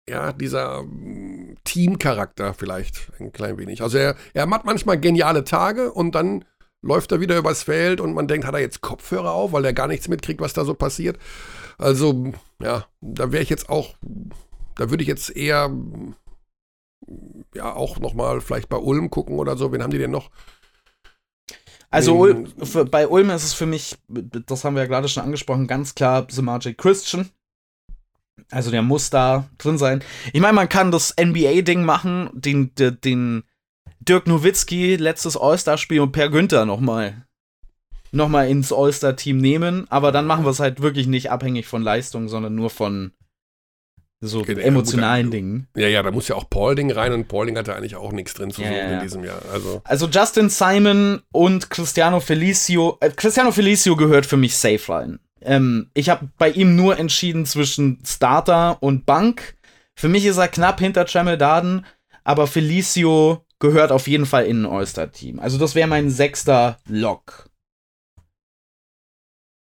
ja, 0.10 0.34
dieser 0.34 0.84
mm, 0.84 1.56
Teamcharakter 1.64 2.54
vielleicht 2.54 3.12
ein 3.20 3.32
klein 3.32 3.58
wenig. 3.58 3.82
Also 3.82 3.98
er, 3.98 4.16
er 4.34 4.50
hat 4.50 4.66
manchmal 4.66 5.00
geniale 5.00 5.44
Tage 5.44 5.92
und 5.92 6.16
dann 6.16 6.46
läuft 6.82 7.12
er 7.12 7.20
wieder 7.20 7.38
übers 7.38 7.64
Feld 7.64 8.02
und 8.02 8.14
man 8.14 8.28
denkt, 8.28 8.46
hat 8.48 8.54
er 8.54 8.60
jetzt 8.60 8.82
Kopfhörer 8.82 9.32
auf, 9.32 9.52
weil 9.54 9.66
er 9.66 9.74
gar 9.74 9.88
nichts 9.88 10.08
mitkriegt, 10.08 10.42
was 10.42 10.54
da 10.54 10.66
so 10.66 10.74
passiert. 10.74 11.18
Also, 11.78 12.34
ja, 12.62 12.86
da 13.02 13.32
wäre 13.32 13.44
ich 13.44 13.50
jetzt 13.50 13.70
auch, 13.70 13.96
da 14.76 14.90
würde 14.90 15.04
ich 15.04 15.08
jetzt 15.08 15.36
eher, 15.36 15.72
ja, 17.54 17.74
auch 17.74 18.00
nochmal 18.00 18.42
vielleicht 18.42 18.70
bei 18.70 18.78
Ulm 18.78 19.10
gucken 19.10 19.40
oder 19.40 19.58
so. 19.58 19.72
Wen 19.72 19.84
haben 19.84 19.92
die 19.92 19.98
denn 19.98 20.12
noch? 20.12 20.32
Also 21.96 22.18
Ul 22.18 22.48
für, 22.62 22.86
bei 22.86 23.08
Ulm 23.08 23.30
ist 23.30 23.44
es 23.44 23.54
für 23.54 23.66
mich, 23.66 23.96
das 24.08 24.64
haben 24.64 24.76
wir 24.76 24.84
ja 24.84 24.88
gerade 24.88 25.08
schon 25.08 25.24
angesprochen, 25.24 25.68
ganz 25.68 25.96
klar 25.96 26.28
The 26.30 26.42
Magic 26.42 26.78
Christian. 26.78 27.30
Also 28.52 28.70
der 28.70 28.82
muss 28.82 29.10
da 29.10 29.50
drin 29.58 29.78
sein. 29.78 30.04
Ich 30.34 30.42
meine, 30.42 30.54
man 30.54 30.70
kann 30.70 30.92
das 30.92 31.16
NBA-Ding 31.20 31.84
machen, 31.86 32.30
den, 32.34 32.76
den, 32.76 33.00
den 33.02 33.44
Dirk 34.00 34.28
Nowitzki 34.28 34.98
letztes 34.98 35.38
All-Star-Spiel 35.38 36.02
und 36.02 36.12
Per 36.12 36.30
Günther 36.30 36.66
nochmal 36.66 37.26
noch 38.12 38.30
mal 38.30 38.48
ins 38.48 38.72
All-Star-Team 38.72 39.38
nehmen, 39.38 39.88
aber 39.90 40.12
dann 40.12 40.26
machen 40.26 40.46
wir 40.46 40.50
es 40.50 40.60
halt 40.60 40.82
wirklich 40.82 41.08
nicht 41.08 41.32
abhängig 41.32 41.68
von 41.68 41.82
Leistung, 41.82 42.30
sondern 42.30 42.56
nur 42.56 42.70
von 42.70 43.12
so 44.28 44.40
okay, 44.40 44.60
emotionalen 44.62 45.28
ja, 45.28 45.32
Dingen. 45.32 45.68
Ja, 45.76 45.88
ja, 45.88 46.04
da 46.04 46.12
muss 46.12 46.28
ja 46.28 46.36
auch 46.36 46.50
Paulding 46.50 46.92
rein 46.92 47.14
und 47.14 47.28
Paulding 47.28 47.58
hatte 47.58 47.76
eigentlich 47.76 47.96
auch 47.96 48.12
nichts 48.12 48.34
drin 48.34 48.52
zu 48.52 48.62
suchen 48.62 48.74
ja, 48.74 48.78
ja. 48.78 48.98
in 48.98 49.00
diesem 49.02 49.24
Jahr. 49.24 49.42
Also. 49.52 49.82
also 49.84 50.08
Justin 50.08 50.50
Simon 50.50 51.22
und 51.32 51.70
Cristiano 51.70 52.20
Felicio. 52.20 52.98
Äh, 53.02 53.10
Cristiano 53.10 53.52
Felicio 53.52 53.96
gehört 53.96 54.26
für 54.26 54.38
mich 54.38 54.58
safe 54.58 54.92
rein. 54.92 55.20
Ähm, 55.42 55.90
ich 55.94 56.10
habe 56.10 56.30
bei 56.38 56.50
ihm 56.50 56.76
nur 56.76 56.98
entschieden 56.98 57.46
zwischen 57.46 58.00
Starter 58.06 58.82
und 58.82 59.06
Bank. 59.06 59.56
Für 59.96 60.10
mich 60.10 60.26
ist 60.26 60.38
er 60.38 60.48
knapp 60.48 60.80
hinter 60.80 61.06
Tremel 61.06 61.38
Darden, 61.38 61.86
aber 62.24 62.48
Felicio 62.48 63.46
gehört 63.60 63.92
auf 63.92 64.08
jeden 64.08 64.26
Fall 64.26 64.46
in 64.46 64.64
ein 64.64 64.72
All-Star-Team. 64.72 65.40
Also 65.40 65.58
das 65.58 65.76
wäre 65.76 65.88
mein 65.88 66.10
sechster 66.10 66.78
Lock. 66.88 67.50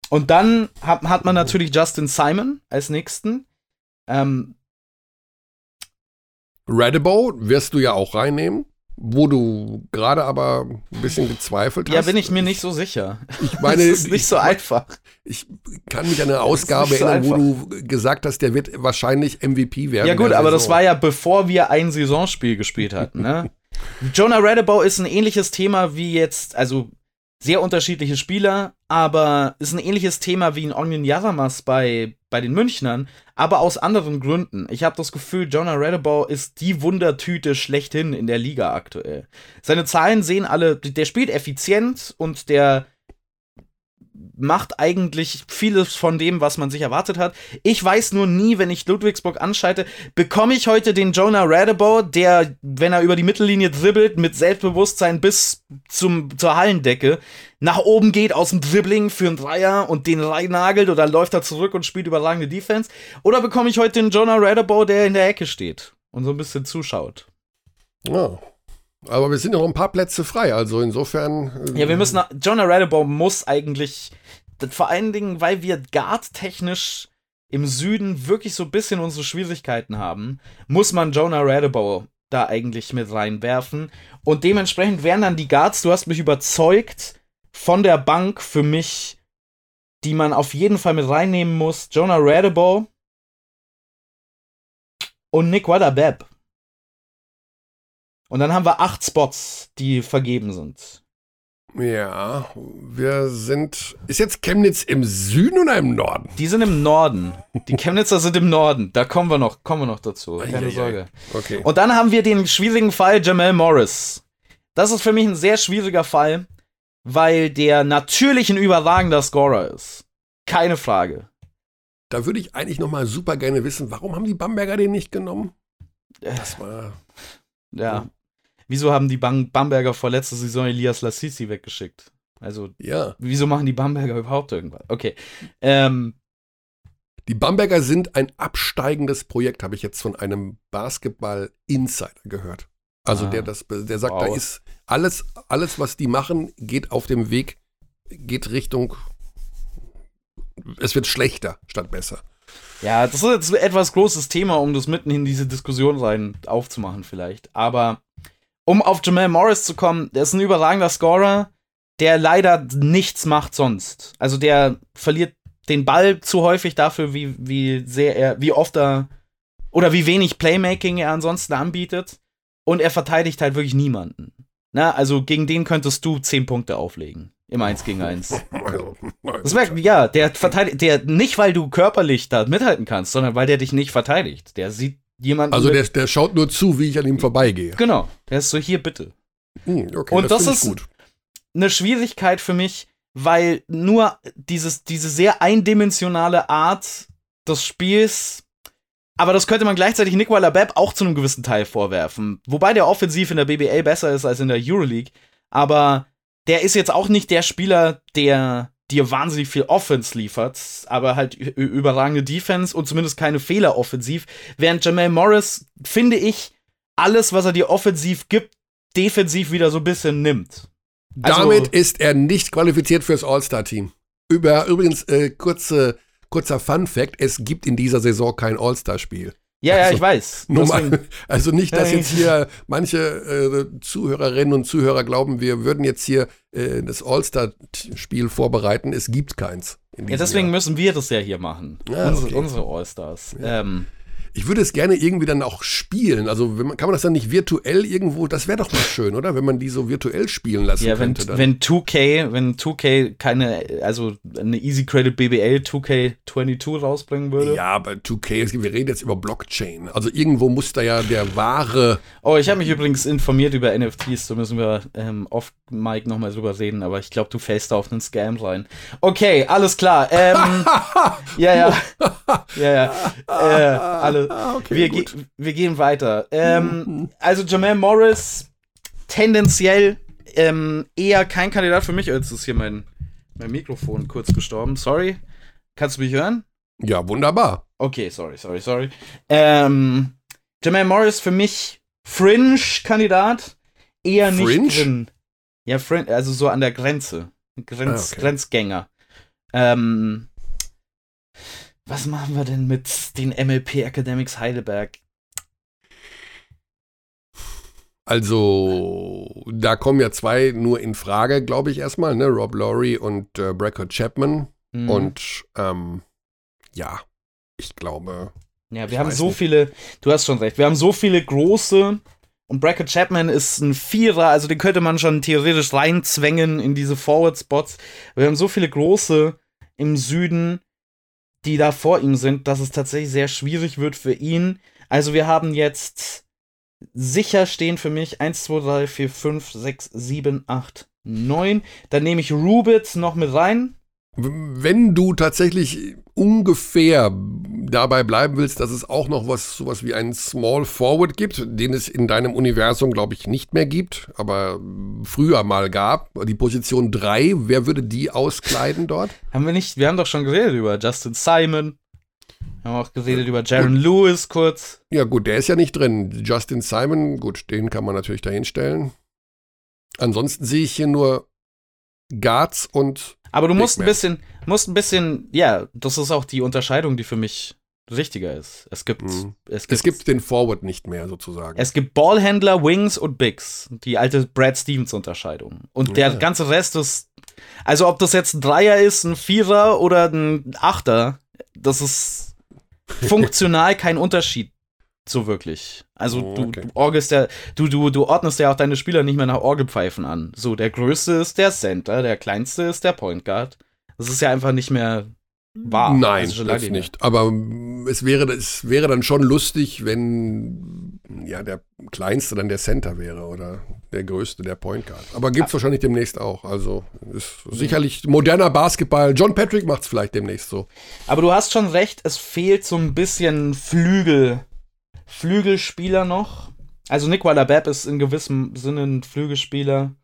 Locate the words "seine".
39.62-39.86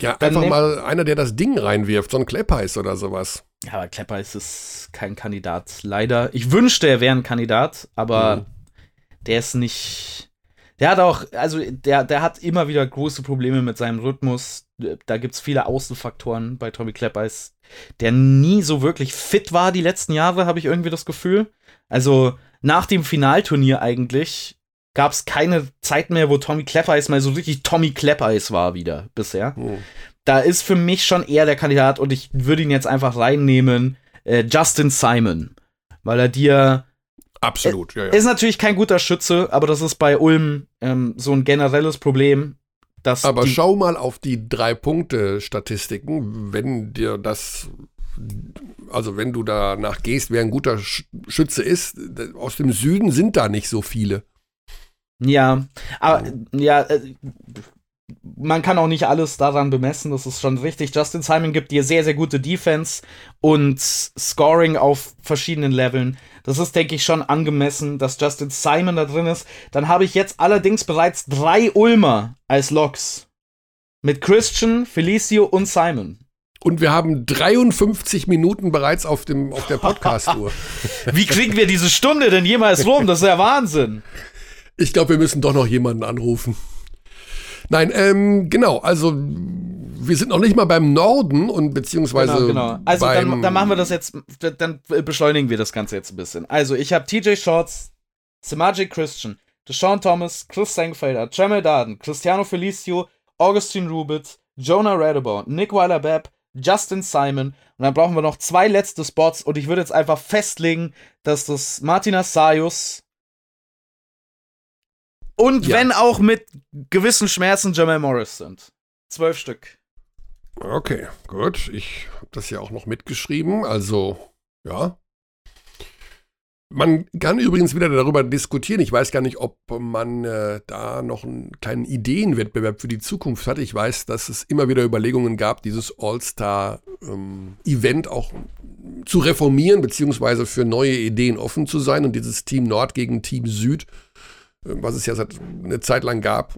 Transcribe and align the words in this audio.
Ja, 0.00 0.16
Dann 0.18 0.36
einfach 0.36 0.48
mal 0.48 0.78
einer, 0.80 1.04
der 1.04 1.16
das 1.16 1.36
Ding 1.36 1.58
reinwirft, 1.58 2.10
so 2.10 2.18
ein 2.18 2.24
Kleppeis 2.24 2.78
oder 2.78 2.96
sowas. 2.96 3.44
Ja, 3.64 3.74
aber 3.74 3.88
Kleppeis 3.88 4.34
ist 4.34 4.88
kein 4.92 5.16
Kandidat, 5.16 5.82
leider. 5.82 6.34
Ich 6.34 6.50
wünschte, 6.50 6.88
er 6.88 7.00
wäre 7.00 7.14
ein 7.14 7.22
Kandidat, 7.22 7.88
aber 7.94 8.36
mhm. 8.36 8.46
der 9.20 9.38
ist 9.38 9.54
nicht. 9.54 10.30
Der 10.78 10.88
hat 10.88 10.98
auch, 10.98 11.30
also 11.32 11.60
der, 11.62 12.04
der 12.04 12.22
hat 12.22 12.38
immer 12.38 12.68
wieder 12.68 12.86
große 12.86 13.22
Probleme 13.22 13.60
mit 13.60 13.76
seinem 13.76 13.98
Rhythmus. 13.98 14.66
Da 15.04 15.18
gibt 15.18 15.34
es 15.34 15.40
viele 15.40 15.66
Außenfaktoren 15.66 16.56
bei 16.56 16.70
Tommy 16.70 16.94
Kleppeis, 16.94 17.54
der 18.00 18.12
nie 18.12 18.62
so 18.62 18.80
wirklich 18.80 19.12
fit 19.12 19.52
war 19.52 19.72
die 19.72 19.82
letzten 19.82 20.14
Jahre, 20.14 20.46
habe 20.46 20.58
ich 20.58 20.64
irgendwie 20.64 20.88
das 20.88 21.04
Gefühl. 21.04 21.52
Also 21.90 22.38
nach 22.62 22.86
dem 22.86 23.04
Finalturnier 23.04 23.82
eigentlich 23.82 24.56
gab 24.94 25.12
es 25.12 25.24
keine 25.24 25.68
Zeit 25.80 26.10
mehr, 26.10 26.28
wo 26.28 26.38
Tommy 26.38 26.64
Kleppeis 26.64 27.08
mal 27.08 27.20
so 27.20 27.30
richtig 27.30 27.62
Tommy 27.62 27.92
Kleppeis 27.92 28.50
war 28.50 28.74
wieder 28.74 29.08
bisher. 29.14 29.54
Oh. 29.56 29.78
Da 30.24 30.40
ist 30.40 30.62
für 30.62 30.76
mich 30.76 31.04
schon 31.04 31.22
eher 31.22 31.46
der 31.46 31.56
Kandidat 31.56 31.98
und 31.98 32.12
ich 32.12 32.30
würde 32.32 32.62
ihn 32.62 32.70
jetzt 32.70 32.86
einfach 32.86 33.16
reinnehmen, 33.16 33.96
äh, 34.24 34.44
Justin 34.44 34.90
Simon, 34.90 35.54
weil 36.02 36.20
er 36.20 36.28
dir 36.28 36.84
Absolut, 37.40 37.94
ja, 37.94 38.04
ja. 38.04 38.12
Ist 38.12 38.24
natürlich 38.24 38.58
kein 38.58 38.76
guter 38.76 38.98
Schütze, 38.98 39.48
aber 39.50 39.66
das 39.66 39.80
ist 39.80 39.94
bei 39.94 40.18
Ulm 40.18 40.66
ähm, 40.82 41.14
so 41.16 41.32
ein 41.32 41.44
generelles 41.44 41.96
Problem. 41.96 42.56
Dass 43.02 43.24
aber 43.24 43.46
schau 43.46 43.76
mal 43.76 43.96
auf 43.96 44.18
die 44.18 44.46
drei 44.46 44.74
Punkte 44.74 45.40
Statistiken, 45.40 46.52
wenn 46.52 46.92
dir 46.92 47.16
das 47.16 47.70
also 48.90 49.16
wenn 49.16 49.32
du 49.32 49.42
danach 49.42 50.02
gehst, 50.02 50.30
wer 50.30 50.40
ein 50.40 50.50
guter 50.50 50.78
Schütze 50.78 51.62
ist, 51.62 51.96
aus 52.34 52.56
dem 52.56 52.72
Süden 52.72 53.10
sind 53.10 53.36
da 53.36 53.48
nicht 53.48 53.68
so 53.68 53.82
viele. 53.82 54.24
Ja, 55.22 55.66
aber 56.00 56.32
ja, 56.52 56.82
äh, 56.82 57.14
man 58.22 58.62
kann 58.62 58.78
auch 58.78 58.86
nicht 58.86 59.06
alles 59.06 59.36
daran 59.36 59.70
bemessen, 59.70 60.10
das 60.10 60.26
ist 60.26 60.40
schon 60.40 60.58
richtig. 60.58 60.94
Justin 60.94 61.22
Simon 61.22 61.52
gibt 61.52 61.70
dir 61.70 61.84
sehr, 61.84 62.04
sehr 62.04 62.14
gute 62.14 62.40
Defense 62.40 63.02
und 63.40 63.80
Scoring 63.80 64.76
auf 64.76 65.14
verschiedenen 65.20 65.72
Leveln. 65.72 66.16
Das 66.42 66.58
ist, 66.58 66.74
denke 66.74 66.94
ich, 66.94 67.04
schon 67.04 67.22
angemessen, 67.22 67.98
dass 67.98 68.18
Justin 68.20 68.50
Simon 68.50 68.96
da 68.96 69.04
drin 69.04 69.26
ist. 69.26 69.46
Dann 69.70 69.88
habe 69.88 70.04
ich 70.04 70.14
jetzt 70.14 70.40
allerdings 70.40 70.84
bereits 70.84 71.26
drei 71.26 71.70
Ulmer 71.72 72.34
als 72.48 72.70
Loks. 72.70 73.28
Mit 74.02 74.22
Christian, 74.22 74.86
Felicio 74.86 75.44
und 75.44 75.66
Simon. 75.66 76.18
Und 76.62 76.80
wir 76.80 76.92
haben 76.92 77.24
53 77.24 78.26
Minuten 78.26 78.70
bereits 78.70 79.06
auf, 79.06 79.24
dem, 79.24 79.52
auf 79.52 79.66
der 79.66 79.78
Podcast-Uhr. 79.78 80.52
Wie 81.12 81.24
kriegen 81.24 81.56
wir 81.56 81.66
diese 81.66 81.88
Stunde 81.88 82.28
denn 82.28 82.44
jemals 82.44 82.84
rum? 82.84 83.06
Das 83.06 83.22
ist 83.22 83.26
ja 83.26 83.38
Wahnsinn. 83.38 84.02
Ich 84.76 84.92
glaube, 84.92 85.10
wir 85.10 85.18
müssen 85.18 85.40
doch 85.40 85.54
noch 85.54 85.66
jemanden 85.66 86.04
anrufen. 86.04 86.56
Nein, 87.70 87.90
ähm, 87.94 88.50
genau, 88.50 88.78
also 88.78 89.14
wir 89.14 90.16
sind 90.16 90.28
noch 90.28 90.38
nicht 90.38 90.56
mal 90.56 90.64
beim 90.64 90.92
Norden 90.92 91.48
und 91.48 91.72
beziehungsweise. 91.72 92.32
Genau, 92.32 92.46
genau. 92.46 92.78
Also 92.84 93.06
dann, 93.06 93.42
dann, 93.42 93.52
machen 93.52 93.68
wir 93.68 93.76
das 93.76 93.90
jetzt, 93.90 94.16
dann 94.58 94.80
beschleunigen 95.04 95.50
wir 95.50 95.56
das 95.56 95.72
Ganze 95.72 95.96
jetzt 95.96 96.12
ein 96.12 96.16
bisschen. 96.16 96.48
Also 96.50 96.74
ich 96.74 96.92
habe 96.92 97.06
TJ 97.06 97.36
Shorts, 97.36 97.92
Samaji 98.40 98.88
Christian, 98.88 99.38
Deshaun 99.68 100.00
Thomas, 100.00 100.48
Chris 100.48 100.74
Sengfelder, 100.74 101.28
Jamel 101.30 101.62
Darden, 101.62 101.98
Cristiano 101.98 102.44
Felicio, 102.44 103.08
Augustin 103.38 103.88
Rubitz, 103.88 104.38
Jonah 104.56 104.94
Radebaugh, 104.94 105.44
Nick 105.46 105.72
Weiler-Bepp, 105.72 106.28
Justin 106.54 107.02
Simon. 107.02 107.48
Und 107.48 107.84
dann 107.84 107.94
brauchen 107.94 108.14
wir 108.14 108.22
noch 108.22 108.36
zwei 108.36 108.68
letzte 108.68 109.04
Spots. 109.04 109.42
Und 109.42 109.56
ich 109.56 109.66
würde 109.66 109.80
jetzt 109.80 109.92
einfach 109.92 110.18
festlegen, 110.18 110.94
dass 111.22 111.46
das 111.46 111.80
Martina 111.80 112.22
Sayus 112.22 113.02
und 115.40 115.66
ja. 115.66 115.76
wenn 115.76 115.90
auch 115.90 116.18
mit 116.18 116.46
gewissen 116.90 117.26
Schmerzen 117.26 117.72
Jamal 117.72 117.98
Morris 117.98 118.36
sind. 118.36 118.72
Zwölf 119.08 119.38
Stück. 119.38 119.78
Okay, 120.56 121.08
gut. 121.26 121.68
Ich 121.72 122.08
habe 122.16 122.28
das 122.32 122.50
ja 122.50 122.60
auch 122.60 122.70
noch 122.70 122.84
mitgeschrieben. 122.84 123.64
Also, 123.64 124.34
ja, 124.64 124.98
man 126.72 127.06
kann 127.18 127.40
übrigens 127.40 127.74
wieder 127.74 127.88
darüber 127.88 128.22
diskutieren. 128.22 128.80
Ich 128.80 128.92
weiß 128.92 129.10
gar 129.10 129.20
nicht, 129.20 129.38
ob 129.38 129.58
man 129.68 130.24
äh, 130.24 130.60
da 130.66 131.02
noch 131.02 131.24
einen 131.24 131.50
kleinen 131.60 131.84
Ideenwettbewerb 131.84 132.80
für 132.80 132.86
die 132.86 133.00
Zukunft 133.00 133.48
hat. 133.48 133.58
Ich 133.58 133.74
weiß, 133.74 134.06
dass 134.06 134.28
es 134.28 134.44
immer 134.44 134.68
wieder 134.68 134.84
Überlegungen 134.84 135.36
gab, 135.36 135.62
dieses 135.62 135.92
All-Star-Event 135.98 138.06
ähm, 138.06 138.12
auch 138.12 138.32
zu 139.04 139.18
reformieren, 139.18 139.80
beziehungsweise 139.80 140.46
für 140.46 140.64
neue 140.64 140.96
Ideen 140.96 141.38
offen 141.38 141.66
zu 141.66 141.80
sein. 141.80 142.04
Und 142.04 142.14
dieses 142.14 142.44
Team 142.44 142.62
Nord 142.64 142.94
gegen 142.94 143.22
Team 143.22 143.46
Süd, 143.46 143.86
äh, 144.64 144.76
was 144.76 144.94
es 144.94 145.06
ja 145.06 145.16
seit 145.16 145.40
eine 145.64 145.80
Zeit 145.80 146.04
lang 146.04 146.20
gab, 146.20 146.56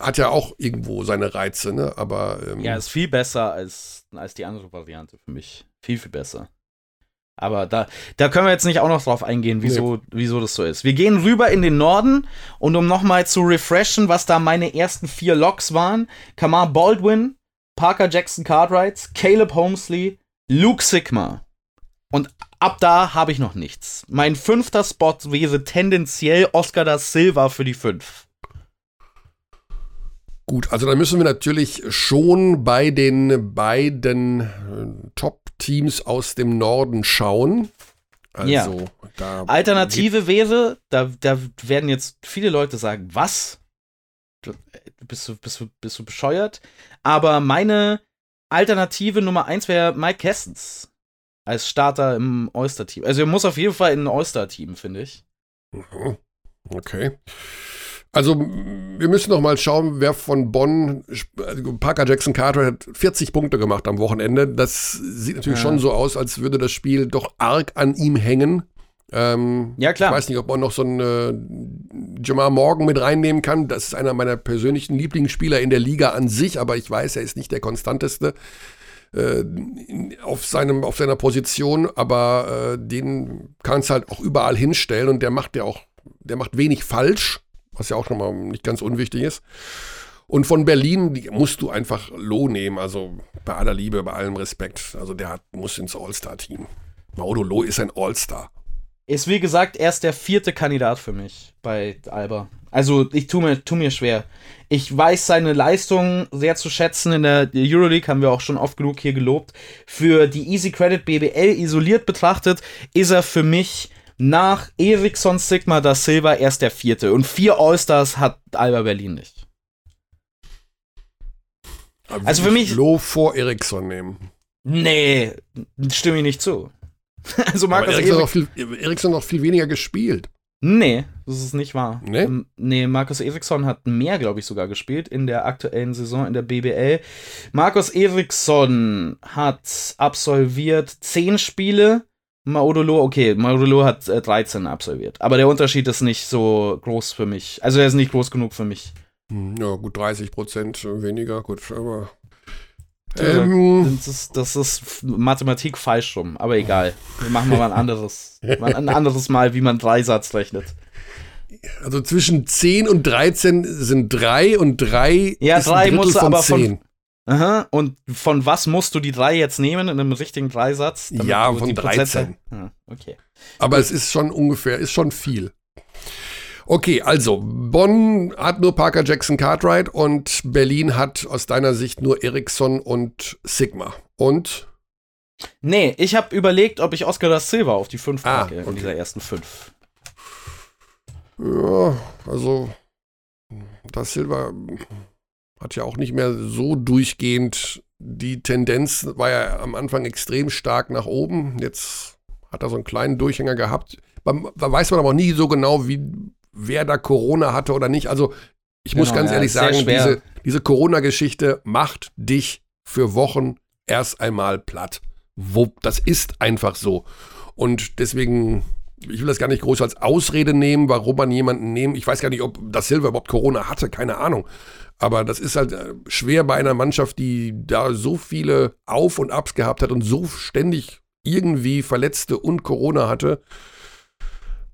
hat 0.00 0.16
ja 0.16 0.30
auch 0.30 0.54
irgendwo 0.56 1.04
seine 1.04 1.34
Reize, 1.34 1.74
ne? 1.74 1.92
Aber. 1.96 2.40
Ähm, 2.50 2.60
ja, 2.60 2.76
ist 2.76 2.88
viel 2.88 3.08
besser 3.08 3.52
als, 3.52 4.06
als 4.12 4.32
die 4.32 4.46
andere 4.46 4.72
Variante 4.72 5.18
für 5.18 5.30
mich. 5.30 5.66
Viel, 5.82 5.98
viel 5.98 6.10
besser. 6.10 6.48
Aber 7.36 7.66
da, 7.66 7.86
da 8.18 8.28
können 8.28 8.46
wir 8.46 8.52
jetzt 8.52 8.66
nicht 8.66 8.80
auch 8.80 8.88
noch 8.88 9.02
drauf 9.02 9.24
eingehen, 9.24 9.62
wieso, 9.62 9.96
nee. 9.96 10.02
wieso 10.12 10.40
das 10.40 10.54
so 10.54 10.64
ist. 10.64 10.84
Wir 10.84 10.92
gehen 10.92 11.22
rüber 11.22 11.50
in 11.50 11.62
den 11.62 11.78
Norden 11.78 12.26
und 12.58 12.76
um 12.76 12.86
nochmal 12.86 13.26
zu 13.26 13.40
refreshen, 13.42 14.08
was 14.08 14.26
da 14.26 14.38
meine 14.38 14.74
ersten 14.74 15.08
vier 15.08 15.34
Loks 15.34 15.72
waren: 15.72 16.08
Kamar 16.36 16.72
Baldwin, 16.72 17.36
Parker 17.76 18.08
Jackson 18.08 18.44
Cartwright, 18.44 19.10
Caleb 19.14 19.54
Holmesley, 19.54 20.18
Luke 20.48 20.82
Sigma. 20.82 21.44
Und 22.12 22.28
ab 22.58 22.76
da 22.80 23.14
habe 23.14 23.32
ich 23.32 23.38
noch 23.38 23.54
nichts. 23.54 24.04
Mein 24.08 24.36
fünfter 24.36 24.84
Spot 24.84 25.16
wäre 25.24 25.64
tendenziell 25.64 26.48
Oscar 26.52 26.84
da 26.84 26.98
Silva 26.98 27.48
für 27.48 27.64
die 27.64 27.74
fünf. 27.74 28.28
Gut, 30.52 30.70
also 30.70 30.84
dann 30.84 30.98
müssen 30.98 31.18
wir 31.18 31.24
natürlich 31.24 31.82
schon 31.88 32.62
bei 32.62 32.90
den 32.90 33.54
beiden 33.54 34.40
äh, 34.42 35.10
Top-Teams 35.14 36.04
aus 36.04 36.34
dem 36.34 36.58
Norden 36.58 37.04
schauen. 37.04 37.70
Also, 38.34 38.84
ja. 39.18 39.44
Alternative 39.46 40.26
wäre, 40.26 40.76
da, 40.90 41.10
da 41.20 41.38
werden 41.62 41.88
jetzt 41.88 42.18
viele 42.22 42.50
Leute 42.50 42.76
sagen, 42.76 43.08
was? 43.14 43.60
Bist 45.00 45.26
du, 45.26 45.36
bist, 45.36 45.58
du, 45.58 45.70
bist 45.80 45.98
du 45.98 46.04
bescheuert? 46.04 46.60
Aber 47.02 47.40
meine 47.40 48.02
Alternative 48.50 49.22
Nummer 49.22 49.46
eins 49.46 49.68
wäre 49.68 49.94
Mike 49.94 50.18
Kessens 50.18 50.92
als 51.46 51.66
Starter 51.66 52.14
im 52.14 52.50
Oyster-Team. 52.52 53.06
Also 53.06 53.22
er 53.22 53.26
muss 53.26 53.46
auf 53.46 53.56
jeden 53.56 53.72
Fall 53.72 53.94
in 53.94 54.00
ein 54.00 54.06
Oyster-Team, 54.06 54.76
finde 54.76 55.00
ich. 55.00 55.24
Mhm. 55.74 56.18
Okay. 56.68 57.18
Also 58.14 58.38
wir 58.38 59.08
müssen 59.08 59.30
noch 59.30 59.40
mal 59.40 59.56
schauen, 59.56 60.00
wer 60.00 60.12
von 60.12 60.52
Bonn, 60.52 61.02
also 61.46 61.76
Parker 61.78 62.06
Jackson 62.06 62.34
Carter 62.34 62.66
hat 62.66 62.86
40 62.92 63.32
Punkte 63.32 63.58
gemacht 63.58 63.88
am 63.88 63.98
Wochenende. 63.98 64.46
Das 64.46 64.92
sieht 64.92 65.36
natürlich 65.36 65.58
ja. 65.58 65.62
schon 65.62 65.78
so 65.78 65.92
aus, 65.92 66.18
als 66.18 66.40
würde 66.40 66.58
das 66.58 66.72
Spiel 66.72 67.06
doch 67.06 67.32
arg 67.38 67.72
an 67.74 67.94
ihm 67.94 68.16
hängen. 68.16 68.64
Ähm, 69.12 69.74
ja, 69.78 69.94
klar. 69.94 70.10
Ich 70.10 70.16
weiß 70.16 70.28
nicht, 70.28 70.36
ob 70.36 70.46
man 70.48 70.60
noch 70.60 70.72
so 70.72 70.82
einen 70.82 71.00
äh, 71.00 72.22
Jamar 72.22 72.50
Morgan 72.50 72.86
mit 72.86 73.00
reinnehmen 73.00 73.40
kann. 73.40 73.66
Das 73.66 73.84
ist 73.84 73.94
einer 73.94 74.12
meiner 74.12 74.36
persönlichen 74.36 74.98
Lieblingsspieler 74.98 75.60
in 75.60 75.70
der 75.70 75.80
Liga 75.80 76.10
an 76.10 76.28
sich, 76.28 76.60
aber 76.60 76.76
ich 76.76 76.90
weiß, 76.90 77.16
er 77.16 77.22
ist 77.22 77.36
nicht 77.38 77.50
der 77.50 77.60
konstanteste 77.60 78.34
äh, 79.14 79.42
auf, 80.22 80.44
seinem, 80.44 80.84
auf 80.84 80.98
seiner 80.98 81.16
Position, 81.16 81.88
aber 81.94 82.74
äh, 82.74 82.78
den 82.78 83.54
kannst 83.62 83.88
du 83.88 83.94
halt 83.94 84.10
auch 84.10 84.20
überall 84.20 84.56
hinstellen 84.56 85.08
und 85.08 85.22
der 85.22 85.30
macht 85.30 85.56
ja 85.56 85.64
auch, 85.64 85.80
der 86.20 86.36
macht 86.36 86.58
wenig 86.58 86.84
falsch 86.84 87.40
was 87.72 87.88
ja 87.88 87.96
auch 87.96 88.06
schon 88.06 88.18
mal 88.18 88.32
nicht 88.32 88.64
ganz 88.64 88.82
unwichtig 88.82 89.22
ist. 89.22 89.42
Und 90.26 90.46
von 90.46 90.64
Berlin 90.64 91.28
musst 91.30 91.60
du 91.60 91.70
einfach 91.70 92.10
Loh 92.16 92.48
nehmen, 92.48 92.78
also 92.78 93.18
bei 93.44 93.54
aller 93.54 93.74
Liebe, 93.74 94.02
bei 94.02 94.12
allem 94.12 94.36
Respekt. 94.36 94.96
Also 94.98 95.14
der 95.14 95.28
hat, 95.28 95.42
muss 95.52 95.78
ins 95.78 95.96
All-Star-Team. 95.96 96.66
Mauro 97.16 97.42
Loh 97.42 97.62
ist 97.62 97.80
ein 97.80 97.90
All-Star. 97.94 98.50
Ist 99.06 99.28
wie 99.28 99.40
gesagt 99.40 99.76
erst 99.76 100.04
der 100.04 100.12
vierte 100.12 100.52
Kandidat 100.52 100.98
für 100.98 101.12
mich 101.12 101.52
bei 101.60 101.98
Alba. 102.08 102.48
Also 102.70 103.10
ich 103.12 103.26
tue 103.26 103.42
mir, 103.42 103.62
tu 103.62 103.76
mir 103.76 103.90
schwer. 103.90 104.24
Ich 104.70 104.96
weiß 104.96 105.26
seine 105.26 105.52
Leistung 105.52 106.26
sehr 106.30 106.54
zu 106.54 106.70
schätzen. 106.70 107.12
In 107.12 107.24
der 107.24 107.50
Euroleague 107.54 108.08
haben 108.08 108.22
wir 108.22 108.30
auch 108.30 108.40
schon 108.40 108.56
oft 108.56 108.78
genug 108.78 109.00
hier 109.00 109.12
gelobt. 109.12 109.52
Für 109.86 110.26
die 110.26 110.48
Easy 110.48 110.70
Credit 110.70 111.04
BBL 111.04 111.60
isoliert 111.60 112.06
betrachtet 112.06 112.62
ist 112.94 113.10
er 113.10 113.22
für 113.22 113.42
mich 113.42 113.90
nach 114.18 114.70
Eriksson 114.78 115.38
Sigma 115.38 115.80
da 115.80 115.94
Silva 115.94 116.34
erst 116.34 116.62
der 116.62 116.70
vierte. 116.70 117.12
Und 117.12 117.26
vier 117.26 117.58
All-Stars 117.58 118.18
hat 118.18 118.40
Alba 118.52 118.82
Berlin 118.82 119.14
nicht. 119.14 119.46
Aber 122.08 122.26
also 122.26 122.42
für 122.42 122.50
mich. 122.50 122.74
Low 122.74 122.98
vor 122.98 123.34
Eriksson 123.34 123.88
nehmen. 123.88 124.30
Nee, 124.64 125.34
stimme 125.90 126.18
ich 126.18 126.22
nicht 126.22 126.42
zu. 126.42 126.70
also 127.52 127.68
Markus 127.68 127.94
Eriksson, 127.94 128.48
Erik 128.56 129.04
noch 129.04 129.22
viel, 129.22 129.38
viel 129.38 129.42
weniger 129.42 129.66
gespielt. 129.66 130.28
Nee, 130.64 131.06
das 131.26 131.42
ist 131.42 131.54
nicht 131.54 131.74
wahr. 131.74 132.00
Nee, 132.04 132.28
nee 132.56 132.86
Markus 132.86 133.20
Eriksson 133.20 133.66
hat 133.66 133.84
mehr, 133.84 134.20
glaube 134.20 134.38
ich, 134.38 134.46
sogar 134.46 134.68
gespielt 134.68 135.08
in 135.08 135.26
der 135.26 135.44
aktuellen 135.44 135.92
Saison 135.92 136.24
in 136.24 136.32
der 136.32 136.42
BBL. 136.42 137.00
Markus 137.50 137.88
Eriksson 137.90 139.16
hat 139.22 139.94
absolviert 139.98 140.88
zehn 140.88 141.38
Spiele, 141.38 142.04
Maudolo, 142.44 143.00
okay, 143.02 143.34
Maudolo 143.34 143.84
hat 143.84 144.08
äh, 144.08 144.20
13 144.20 144.66
absolviert. 144.66 145.20
Aber 145.20 145.36
der 145.36 145.48
Unterschied 145.48 145.86
ist 145.86 146.00
nicht 146.00 146.26
so 146.26 146.78
groß 146.82 147.12
für 147.12 147.26
mich. 147.26 147.62
Also 147.62 147.80
er 147.80 147.86
ist 147.86 147.94
nicht 147.94 148.10
groß 148.10 148.30
genug 148.30 148.52
für 148.52 148.64
mich. 148.64 148.92
Hm, 149.30 149.54
ja, 149.58 149.76
gut, 149.76 149.96
30 149.96 150.30
Prozent 150.32 150.84
weniger, 150.84 151.42
gut, 151.42 151.60
aber. 151.70 152.10
Ähm, 153.18 153.98
das, 153.98 154.08
ist, 154.08 154.36
das 154.36 154.56
ist 154.56 155.02
Mathematik 155.02 155.76
falsch 155.76 156.16
rum, 156.16 156.36
aber 156.38 156.56
egal. 156.56 156.94
Wir 157.20 157.30
machen 157.30 157.50
mal 157.50 157.70
ein 157.70 157.72
anderes, 157.72 158.40
mal 158.58 158.74
ein 158.74 158.88
anderes 158.88 159.28
Mal, 159.28 159.54
wie 159.54 159.60
man 159.60 159.78
Dreisatz 159.78 160.34
rechnet. 160.34 160.64
Also 161.84 162.00
zwischen 162.00 162.46
10 162.46 162.88
und 162.88 163.06
13 163.06 163.64
sind 163.64 164.08
3 164.08 164.58
und 164.58 164.78
3 164.78 165.36
ja, 165.40 165.58
ist 165.58 165.66
3 165.66 165.74
ein 165.74 165.96
Drittel 165.96 166.12
von 166.12 166.34
aber 166.34 166.42
10. 166.42 166.78
Von, 166.78 166.78
Aha, 167.24 167.68
und 167.70 167.96
von 168.12 168.44
was 168.46 168.66
musst 168.66 168.94
du 168.94 169.00
die 169.00 169.12
drei 169.12 169.36
jetzt 169.36 169.60
nehmen 169.60 169.88
in 169.88 170.00
einem 170.00 170.12
richtigen 170.12 170.48
Dreisatz? 170.48 171.12
Ja, 171.12 171.52
von 171.52 171.72
13. 171.72 172.36
Ah, 172.50 172.70
okay. 172.86 173.16
Aber 173.58 173.76
Gut. 173.76 173.86
es 173.86 173.90
ist 173.92 174.10
schon 174.10 174.32
ungefähr, 174.32 174.78
ist 174.78 174.90
schon 174.90 175.12
viel. 175.12 175.52
Okay, 176.66 177.02
also 177.02 177.40
Bonn 177.42 178.34
hat 178.36 178.60
nur 178.60 178.74
Parker 178.74 179.04
Jackson 179.04 179.36
Cartwright 179.36 179.88
und 179.88 180.40
Berlin 180.44 180.96
hat 180.96 181.26
aus 181.26 181.46
deiner 181.46 181.74
Sicht 181.74 182.00
nur 182.00 182.22
Ericsson 182.22 182.80
und 182.80 183.38
Sigma. 183.44 183.94
Und? 184.16 184.68
Nee, 185.60 185.94
ich 185.98 186.14
habe 186.14 186.34
überlegt, 186.34 186.80
ob 186.80 186.92
ich 186.92 187.04
Oscar 187.04 187.28
da 187.28 187.40
Silva 187.40 187.72
auf 187.72 187.88
die 187.88 187.98
5 187.98 188.24
ah, 188.24 188.44
packe 188.44 188.60
okay. 188.60 188.68
in 188.68 188.76
dieser 188.76 188.94
ersten 188.94 189.20
5. 189.20 189.72
Ja, 191.38 191.96
also 192.26 192.72
da 193.90 194.04
Silva 194.04 194.52
hat 195.62 195.76
ja 195.76 195.84
auch 195.84 195.96
nicht 195.96 196.12
mehr 196.12 196.34
so 196.34 196.74
durchgehend. 196.74 197.82
Die 197.98 198.42
Tendenz 198.42 199.06
war 199.16 199.30
ja 199.30 199.60
am 199.60 199.74
Anfang 199.74 200.04
extrem 200.04 200.50
stark 200.50 200.90
nach 200.90 201.06
oben. 201.06 201.58
Jetzt 201.60 202.18
hat 202.50 202.62
er 202.62 202.68
so 202.68 202.74
einen 202.74 202.84
kleinen 202.84 203.18
Durchhänger 203.18 203.54
gehabt. 203.54 203.96
Da 204.24 204.72
weiß 204.72 204.90
man 204.90 205.00
aber 205.00 205.10
auch 205.10 205.14
nie 205.14 205.32
so 205.32 205.48
genau, 205.48 205.88
wie, 205.88 206.00
wer 206.52 206.84
da 206.84 206.98
Corona 206.98 207.52
hatte 207.52 207.72
oder 207.72 207.88
nicht. 207.88 208.08
Also 208.08 208.32
ich 208.84 208.92
genau, 208.92 209.04
muss 209.04 209.14
ganz 209.14 209.30
ja, 209.30 209.36
ehrlich 209.36 209.52
sagen, 209.52 209.86
diese, 209.86 210.22
diese 210.44 210.60
Corona-Geschichte 210.60 211.60
macht 211.64 212.12
dich 212.16 212.62
für 212.84 213.14
Wochen 213.14 213.56
erst 213.86 214.20
einmal 214.20 214.58
platt. 214.58 215.00
Wo, 215.36 215.72
das 215.82 215.98
ist 215.98 216.40
einfach 216.40 216.74
so. 216.74 217.04
Und 217.54 217.98
deswegen, 217.98 218.64
ich 219.00 219.20
will 219.20 219.26
das 219.26 219.38
gar 219.38 219.48
nicht 219.48 219.62
groß 219.62 219.82
als 219.82 219.96
Ausrede 219.96 220.54
nehmen, 220.54 220.88
warum 220.88 221.16
man 221.16 221.30
jemanden 221.30 221.72
nehmen. 221.72 221.94
Ich 221.94 222.06
weiß 222.06 222.20
gar 222.20 222.28
nicht, 222.28 222.42
ob 222.42 222.58
das 222.62 222.88
Silver 222.88 223.08
überhaupt 223.08 223.28
Corona 223.28 223.68
hatte, 223.68 223.88
keine 223.88 224.18
Ahnung. 224.18 224.46
Aber 225.02 225.24
das 225.24 225.40
ist 225.40 225.56
halt 225.56 225.72
äh, 225.72 225.94
schwer 226.06 226.44
bei 226.44 226.54
einer 226.54 226.74
Mannschaft, 226.74 227.18
die 227.18 227.52
da 227.54 227.92
so 227.92 228.16
viele 228.16 228.76
Auf 228.86 229.18
und 229.18 229.32
Abs 229.32 229.54
gehabt 229.54 229.82
hat 229.82 229.90
und 229.90 230.02
so 230.02 230.26
ständig 230.26 231.00
irgendwie 231.24 231.82
Verletzte 231.82 232.38
und 232.38 232.62
Corona 232.62 233.08
hatte. 233.08 233.42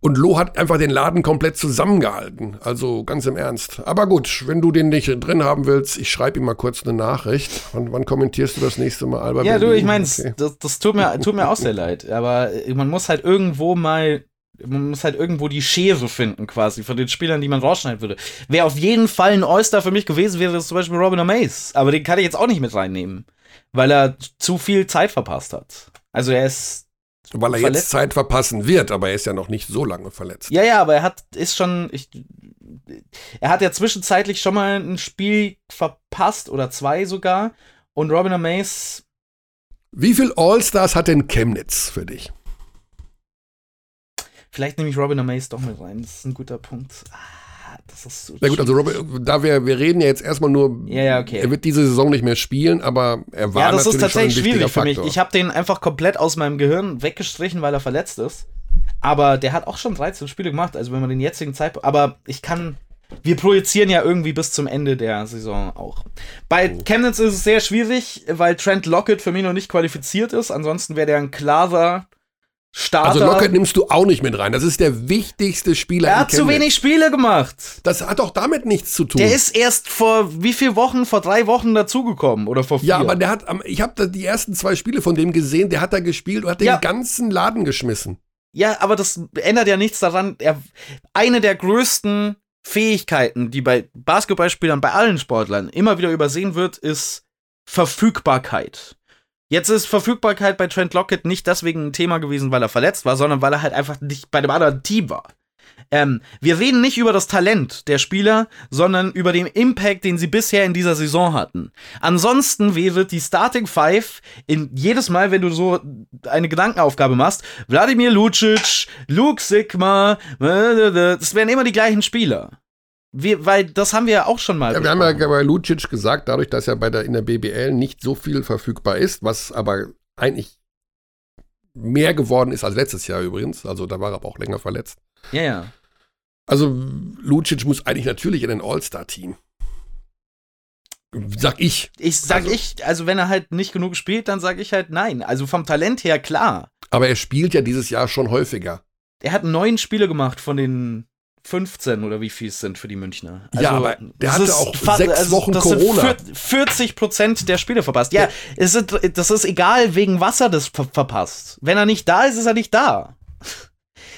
Und 0.01 0.17
Lo 0.19 0.39
hat 0.39 0.59
einfach 0.59 0.77
den 0.77 0.91
Laden 0.91 1.23
komplett 1.23 1.57
zusammengehalten. 1.57 2.59
Also 2.61 3.05
ganz 3.05 3.25
im 3.27 3.37
Ernst. 3.37 3.81
Aber 3.85 4.07
gut, 4.07 4.45
wenn 4.47 4.61
du 4.61 4.71
den 4.71 4.91
nicht 4.91 5.09
drin 5.09 5.43
haben 5.43 5.67
willst, 5.67 5.99
ich 5.99 6.11
schreibe 6.11 6.39
ihm 6.39 6.45
mal 6.45 6.55
kurz 6.55 6.85
eine 6.85 6.93
Nachricht. 6.93 7.63
Wann, 7.73 7.91
wann 7.91 8.05
kommentierst 8.05 8.59
du 8.59 8.61
das 8.61 8.77
nächste 8.77 9.07
Mal, 9.07 9.21
Albert? 9.21 9.47
Ja, 9.47 9.59
Berlin? 9.59 9.71
du, 9.71 9.77
ich 9.77 9.85
meine, 9.85 10.05
okay. 10.05 10.35
das, 10.37 10.59
das, 10.59 10.79
tut, 10.79 10.95
mir, 10.95 11.19
tut 11.21 11.35
mir 11.35 11.49
auch 11.49 11.57
sehr 11.57 11.73
leid. 11.73 12.09
Aber 12.11 12.51
man 12.75 12.89
muss 12.89 13.09
halt 13.09 13.25
irgendwo 13.25 13.75
mal 13.75 14.25
man 14.67 14.91
muss 14.91 15.05
halt 15.05 15.15
irgendwo 15.15 15.49
die 15.49 15.63
Schere 15.63 16.09
finden, 16.09 16.47
quasi, 16.47 16.83
von 16.83 16.97
den 16.97 17.09
Spielern, 17.09 17.41
die 17.41 17.49
man 17.49 17.61
rausschneiden 17.61 18.01
würde. 18.01 18.17
Wer 18.49 18.67
auf 18.67 18.77
jeden 18.77 19.09
Fall 19.09 19.33
ein 19.33 19.45
Oyster 19.45 19.83
für 19.83 19.91
mich 19.91 20.07
gewesen 20.07 20.41
wäre, 20.41 20.57
ist 20.57 20.69
zum 20.69 20.77
Beispiel 20.77 20.99
Robin 20.99 21.21
Amaze. 21.21 21.75
Aber 21.75 21.93
den 21.93 22.03
kann 22.03 22.19
ich 22.19 22.25
jetzt 22.25 22.37
auch 22.37 22.47
nicht 22.47 22.61
mit 22.61 22.75
reinnehmen, 22.75 23.27
weil 23.73 23.91
er 23.91 24.17
zu 24.39 24.59
viel 24.59 24.87
Zeit 24.87 25.11
verpasst 25.11 25.53
hat. 25.53 25.91
Also 26.13 26.33
er 26.33 26.47
ist. 26.47 26.87
Weil 27.33 27.55
er 27.55 27.61
verletzt. 27.61 27.85
jetzt 27.85 27.91
Zeit 27.91 28.15
verpassen 28.15 28.67
wird, 28.67 28.91
aber 28.91 29.11
er 29.11 29.15
ist 29.15 29.27
ja 29.27 29.35
noch 29.35 29.49
nicht 29.49 29.69
so 29.69 29.85
lange 29.85 30.11
verletzt. 30.11 30.51
Ja, 30.51 30.65
ja, 30.65 30.81
aber 30.81 30.95
er 30.95 31.03
hat, 31.03 31.25
ist 31.35 31.57
schon. 31.57 31.91
Ich, 31.93 32.09
er 33.41 33.51
hat 33.51 33.61
ja 33.61 33.71
zwischenzeitlich 33.71 34.41
schon 34.41 34.55
mal 34.55 34.81
ein 34.81 34.99
Spiel 34.99 35.57
verpasst 35.71 36.49
oder 36.49 36.71
zwei 36.71 37.05
sogar. 37.05 37.53
Und 37.93 38.11
Robin 38.11 38.33
Amaze. 38.33 39.03
Wie 39.93 40.15
viel 40.15 40.33
All-Stars 40.37 40.95
hat 40.95 41.09
denn 41.09 41.29
Chemnitz 41.29 41.91
für 41.91 42.07
dich? 42.07 42.31
Vielleicht 44.59 44.77
nehme 44.77 44.91
ich 44.91 44.99
Robin 44.99 45.21
Amaze 45.21 45.51
doch 45.51 45.61
mit 45.61 45.81
rein. 45.81 46.03
Das 46.03 46.17
ist 46.17 46.25
ein 46.25 46.35
guter 46.35 46.59
Punkt. 46.59 47.05
Ah, 47.13 47.79
das 47.87 48.07
ist 48.07 48.27
so 48.27 48.37
Na 48.41 48.49
gut, 48.49 48.59
also 48.59 48.73
Robin, 48.73 49.25
da 49.25 49.41
wir, 49.41 49.65
wir 49.65 49.79
reden 49.79 50.01
ja 50.01 50.09
jetzt 50.09 50.21
erstmal 50.21 50.51
nur, 50.51 50.81
ja, 50.87 51.05
ja, 51.05 51.21
okay. 51.21 51.39
er 51.39 51.49
wird 51.53 51.65
diese 51.65 51.87
Saison 51.87 52.11
nicht 52.11 52.25
mehr 52.25 52.35
spielen, 52.35 52.83
aber 52.83 53.23
er 53.31 53.55
war 53.55 53.63
Ja, 53.63 53.71
das 53.71 53.87
ist 53.87 54.01
tatsächlich 54.01 54.35
schwierig 54.45 54.73
für 54.73 54.83
mich. 54.83 54.99
Ich 54.99 55.17
habe 55.17 55.31
den 55.31 55.53
einfach 55.53 55.81
komplett 55.81 56.19
aus 56.19 56.35
meinem 56.35 56.59
Gehirn 56.59 57.03
weggestrichen, 57.03 57.63
weil 57.63 57.73
er 57.73 57.79
verletzt 57.79 58.19
ist. 58.19 58.49
Aber 59.01 59.39
der 59.39 59.53
hat 59.53 59.69
auch 59.69 59.79
schon 59.79 59.95
13 59.95 60.27
Spiele 60.27 60.51
gemacht, 60.51 60.77
also 60.77 60.91
wenn 60.91 60.99
man 60.99 61.09
den 61.09 61.21
jetzigen 61.21 61.55
Zeitpunkt. 61.55 61.87
Aber 61.87 62.19
ich 62.27 62.43
kann. 62.43 62.79
Wir 63.23 63.37
projizieren 63.37 63.91
ja 63.91 64.03
irgendwie 64.03 64.33
bis 64.33 64.51
zum 64.51 64.67
Ende 64.67 64.97
der 64.97 65.25
Saison 65.29 65.71
auch. 65.77 66.05
Bei 66.49 66.75
oh. 66.75 66.83
Chemnitz 66.83 67.21
ist 67.21 67.35
es 67.35 67.45
sehr 67.45 67.61
schwierig, 67.61 68.25
weil 68.29 68.57
Trent 68.57 68.87
Lockett 68.87 69.23
für 69.23 69.31
mich 69.31 69.45
noch 69.45 69.53
nicht 69.53 69.69
qualifiziert 69.69 70.33
ist. 70.33 70.51
Ansonsten 70.51 70.97
wäre 70.97 71.07
der 71.07 71.19
ein 71.19 71.31
klarer 71.31 72.09
Starter. 72.81 73.09
Also 73.09 73.25
Lockett 73.25 73.51
nimmst 73.51 73.77
du 73.77 73.87
auch 73.89 74.07
nicht 74.07 74.23
mit 74.23 74.39
rein. 74.39 74.53
Das 74.53 74.63
ist 74.63 74.79
der 74.79 75.09
wichtigste 75.09 75.75
Spieler. 75.75 76.11
Er 76.11 76.21
hat 76.21 76.31
zu 76.31 76.47
wenig 76.47 76.77
Spiele 76.77 77.11
gemacht. 77.11 77.81
Das 77.83 78.03
hat 78.03 78.21
doch 78.21 78.31
damit 78.31 78.67
nichts 78.67 78.93
zu 78.93 79.05
tun. 79.05 79.19
Der 79.19 79.35
ist 79.35 79.57
erst 79.57 79.89
vor 79.89 80.45
wie 80.45 80.53
viel 80.53 80.77
Wochen? 80.77 81.05
Vor 81.05 81.21
drei 81.21 81.49
Wochen 81.49 81.75
dazugekommen 81.75 82.47
oder 82.47 82.63
vor 82.63 82.79
vier? 82.79 82.91
Ja, 82.91 82.99
aber 82.99 83.17
der 83.17 83.31
hat, 83.31 83.45
ich 83.65 83.81
habe 83.81 84.09
die 84.09 84.25
ersten 84.25 84.55
zwei 84.55 84.77
Spiele 84.77 85.03
von 85.03 85.17
dem 85.17 85.33
gesehen. 85.33 85.71
Der 85.71 85.81
hat 85.81 85.93
da 85.93 85.99
gespielt 85.99 86.45
und 86.45 86.51
hat 86.51 86.63
ja. 86.63 86.77
den 86.77 86.81
ganzen 86.81 87.33
Laden 87.33 87.65
geschmissen. 87.65 88.19
Ja, 88.53 88.81
aber 88.81 88.95
das 88.95 89.21
ändert 89.41 89.67
ja 89.67 89.77
nichts 89.77 89.99
daran. 89.99 90.37
Er, 90.39 90.63
eine 91.15 91.41
der 91.41 91.57
größten 91.57 92.37
Fähigkeiten, 92.65 93.51
die 93.51 93.61
bei 93.61 93.89
Basketballspielern, 93.95 94.81
bei 94.81 94.93
allen 94.93 95.19
Sportlern 95.19 95.69
immer 95.69 95.99
wieder 95.99 96.13
übersehen 96.13 96.55
wird, 96.55 96.79
ist 96.79 97.25
Verfügbarkeit. 97.69 98.98
Jetzt 99.51 99.71
ist 99.71 99.87
Verfügbarkeit 99.87 100.59
bei 100.59 100.67
Trent 100.67 100.93
Lockett 100.93 101.25
nicht 101.25 101.47
deswegen 101.47 101.87
ein 101.87 101.93
Thema 101.93 102.19
gewesen, 102.19 102.51
weil 102.51 102.63
er 102.63 102.69
verletzt 102.69 103.05
war, 103.07 103.17
sondern 103.17 103.41
weil 103.41 103.53
er 103.53 103.63
halt 103.63 103.73
einfach 103.73 104.01
nicht 104.01 104.31
bei 104.31 104.43
dem 104.43 104.51
anderen 104.51 104.83
Team 104.83 105.09
war. 105.09 105.25
Ähm, 105.91 106.21
wir 106.41 106.59
reden 106.59 106.81
nicht 106.83 106.99
über 106.99 107.13
das 107.15 107.29
Talent 107.29 107.89
der 107.89 107.99
Spieler, 107.99 108.49
sondern 108.69 109.13
über 109.13 109.33
den 109.33 109.47
Impact, 109.47 110.05
den 110.05 110.19
sie 110.19 110.27
bisher 110.27 110.65
in 110.65 110.75
dieser 110.75 110.95
Saison 110.95 111.33
hatten. 111.33 111.73
Ansonsten 112.01 112.75
wäre 112.75 113.07
die 113.07 113.21
Starting 113.21 113.67
Five 113.67 114.21
in 114.47 114.71
jedes 114.75 115.09
Mal, 115.09 115.31
wenn 115.31 115.41
du 115.41 115.51
so 115.51 115.81
eine 116.29 116.49
Gedankenaufgabe 116.49 117.17
machst, 117.17 117.43
Wladimir 117.69 118.11
Lucic, 118.11 118.87
Luke 119.07 119.41
Sigma, 119.41 120.19
das 120.39 121.35
wären 121.35 121.49
immer 121.49 121.65
die 121.65 121.73
gleichen 121.73 122.03
Spieler. 122.03 122.51
Wir, 123.13 123.47
weil 123.47 123.65
das 123.65 123.95
haben 123.95 124.07
wir 124.07 124.13
ja 124.13 124.27
auch 124.27 124.39
schon 124.39 124.59
mal. 124.59 124.75
Ja, 124.75 124.83
wir 124.83 124.91
haben 124.91 125.01
ja 125.01 125.29
bei 125.29 125.43
Lucic 125.43 125.89
gesagt, 125.89 126.29
dadurch, 126.29 126.51
dass 126.51 126.69
er 126.69 126.77
bei 126.77 126.91
der, 126.91 127.05
in 127.05 127.15
der 127.15 127.23
BBL 127.23 127.73
nicht 127.73 128.03
so 128.03 128.15
viel 128.15 128.43
verfügbar 128.43 128.99
ist, 128.99 129.23
was 129.23 129.51
aber 129.51 129.89
eigentlich 130.17 130.59
mehr 131.75 132.13
geworden 132.13 132.53
ist 132.53 132.65
als 132.65 132.75
letztes 132.75 133.07
Jahr 133.07 133.23
übrigens. 133.23 133.65
Also 133.65 133.87
da 133.87 133.99
war 134.01 134.11
er 134.11 134.17
aber 134.17 134.29
auch 134.29 134.39
länger 134.39 134.59
verletzt. 134.59 134.99
Ja, 135.33 135.43
ja. 135.43 135.73
Also 136.47 136.69
Lucic 137.21 137.65
muss 137.65 137.87
eigentlich 137.87 138.07
natürlich 138.07 138.43
in 138.43 138.51
ein 138.51 138.63
All-Star-Team. 138.63 139.37
Sag 141.37 141.59
ich. 141.59 141.91
Ich 141.99 142.21
sag 142.21 142.43
also, 142.43 142.51
ich, 142.51 142.85
also 142.85 143.07
wenn 143.07 143.19
er 143.19 143.29
halt 143.29 143.51
nicht 143.53 143.73
genug 143.73 143.97
spielt, 143.97 144.29
dann 144.29 144.41
sag 144.41 144.59
ich 144.59 144.73
halt 144.73 144.91
nein. 144.91 145.23
Also 145.23 145.47
vom 145.47 145.65
Talent 145.65 146.05
her 146.05 146.19
klar. 146.19 146.71
Aber 146.91 147.09
er 147.09 147.17
spielt 147.17 147.55
ja 147.55 147.63
dieses 147.63 147.89
Jahr 147.91 148.09
schon 148.09 148.31
häufiger. 148.31 148.83
Er 149.23 149.33
hat 149.33 149.45
neun 149.45 149.79
Spiele 149.79 150.09
gemacht 150.09 150.41
von 150.41 150.57
den 150.57 151.07
15 151.45 152.05
oder 152.05 152.21
wie 152.21 152.31
viel 152.31 152.49
es 152.49 152.61
sind 152.61 152.79
für 152.79 152.89
die 152.89 152.97
Münchner. 152.97 153.49
Also, 153.53 153.63
ja, 153.63 153.71
aber 153.71 153.97
der 154.01 154.33
hatte 154.33 154.55
auch 154.55 154.75
sechs 154.75 155.13
also, 155.13 155.31
Wochen 155.31 155.53
das 155.53 155.63
Corona. 155.63 156.17
Sind 156.19 156.37
40 156.37 156.97
Prozent 156.97 157.49
der 157.49 157.59
Spiele 157.59 157.83
verpasst. 157.83 158.13
Ja, 158.13 158.29
es 158.57 158.75
ist, 158.75 158.95
das 159.15 159.31
ist 159.31 159.45
egal, 159.45 159.95
wegen 159.95 160.21
was 160.21 160.41
er 160.41 160.49
das 160.49 160.69
ver 160.69 160.87
verpasst. 160.93 161.59
Wenn 161.61 161.77
er 161.77 161.87
nicht 161.87 162.09
da 162.09 162.25
ist, 162.25 162.37
ist 162.37 162.47
er 162.47 162.55
nicht 162.55 162.73
da. 162.75 163.17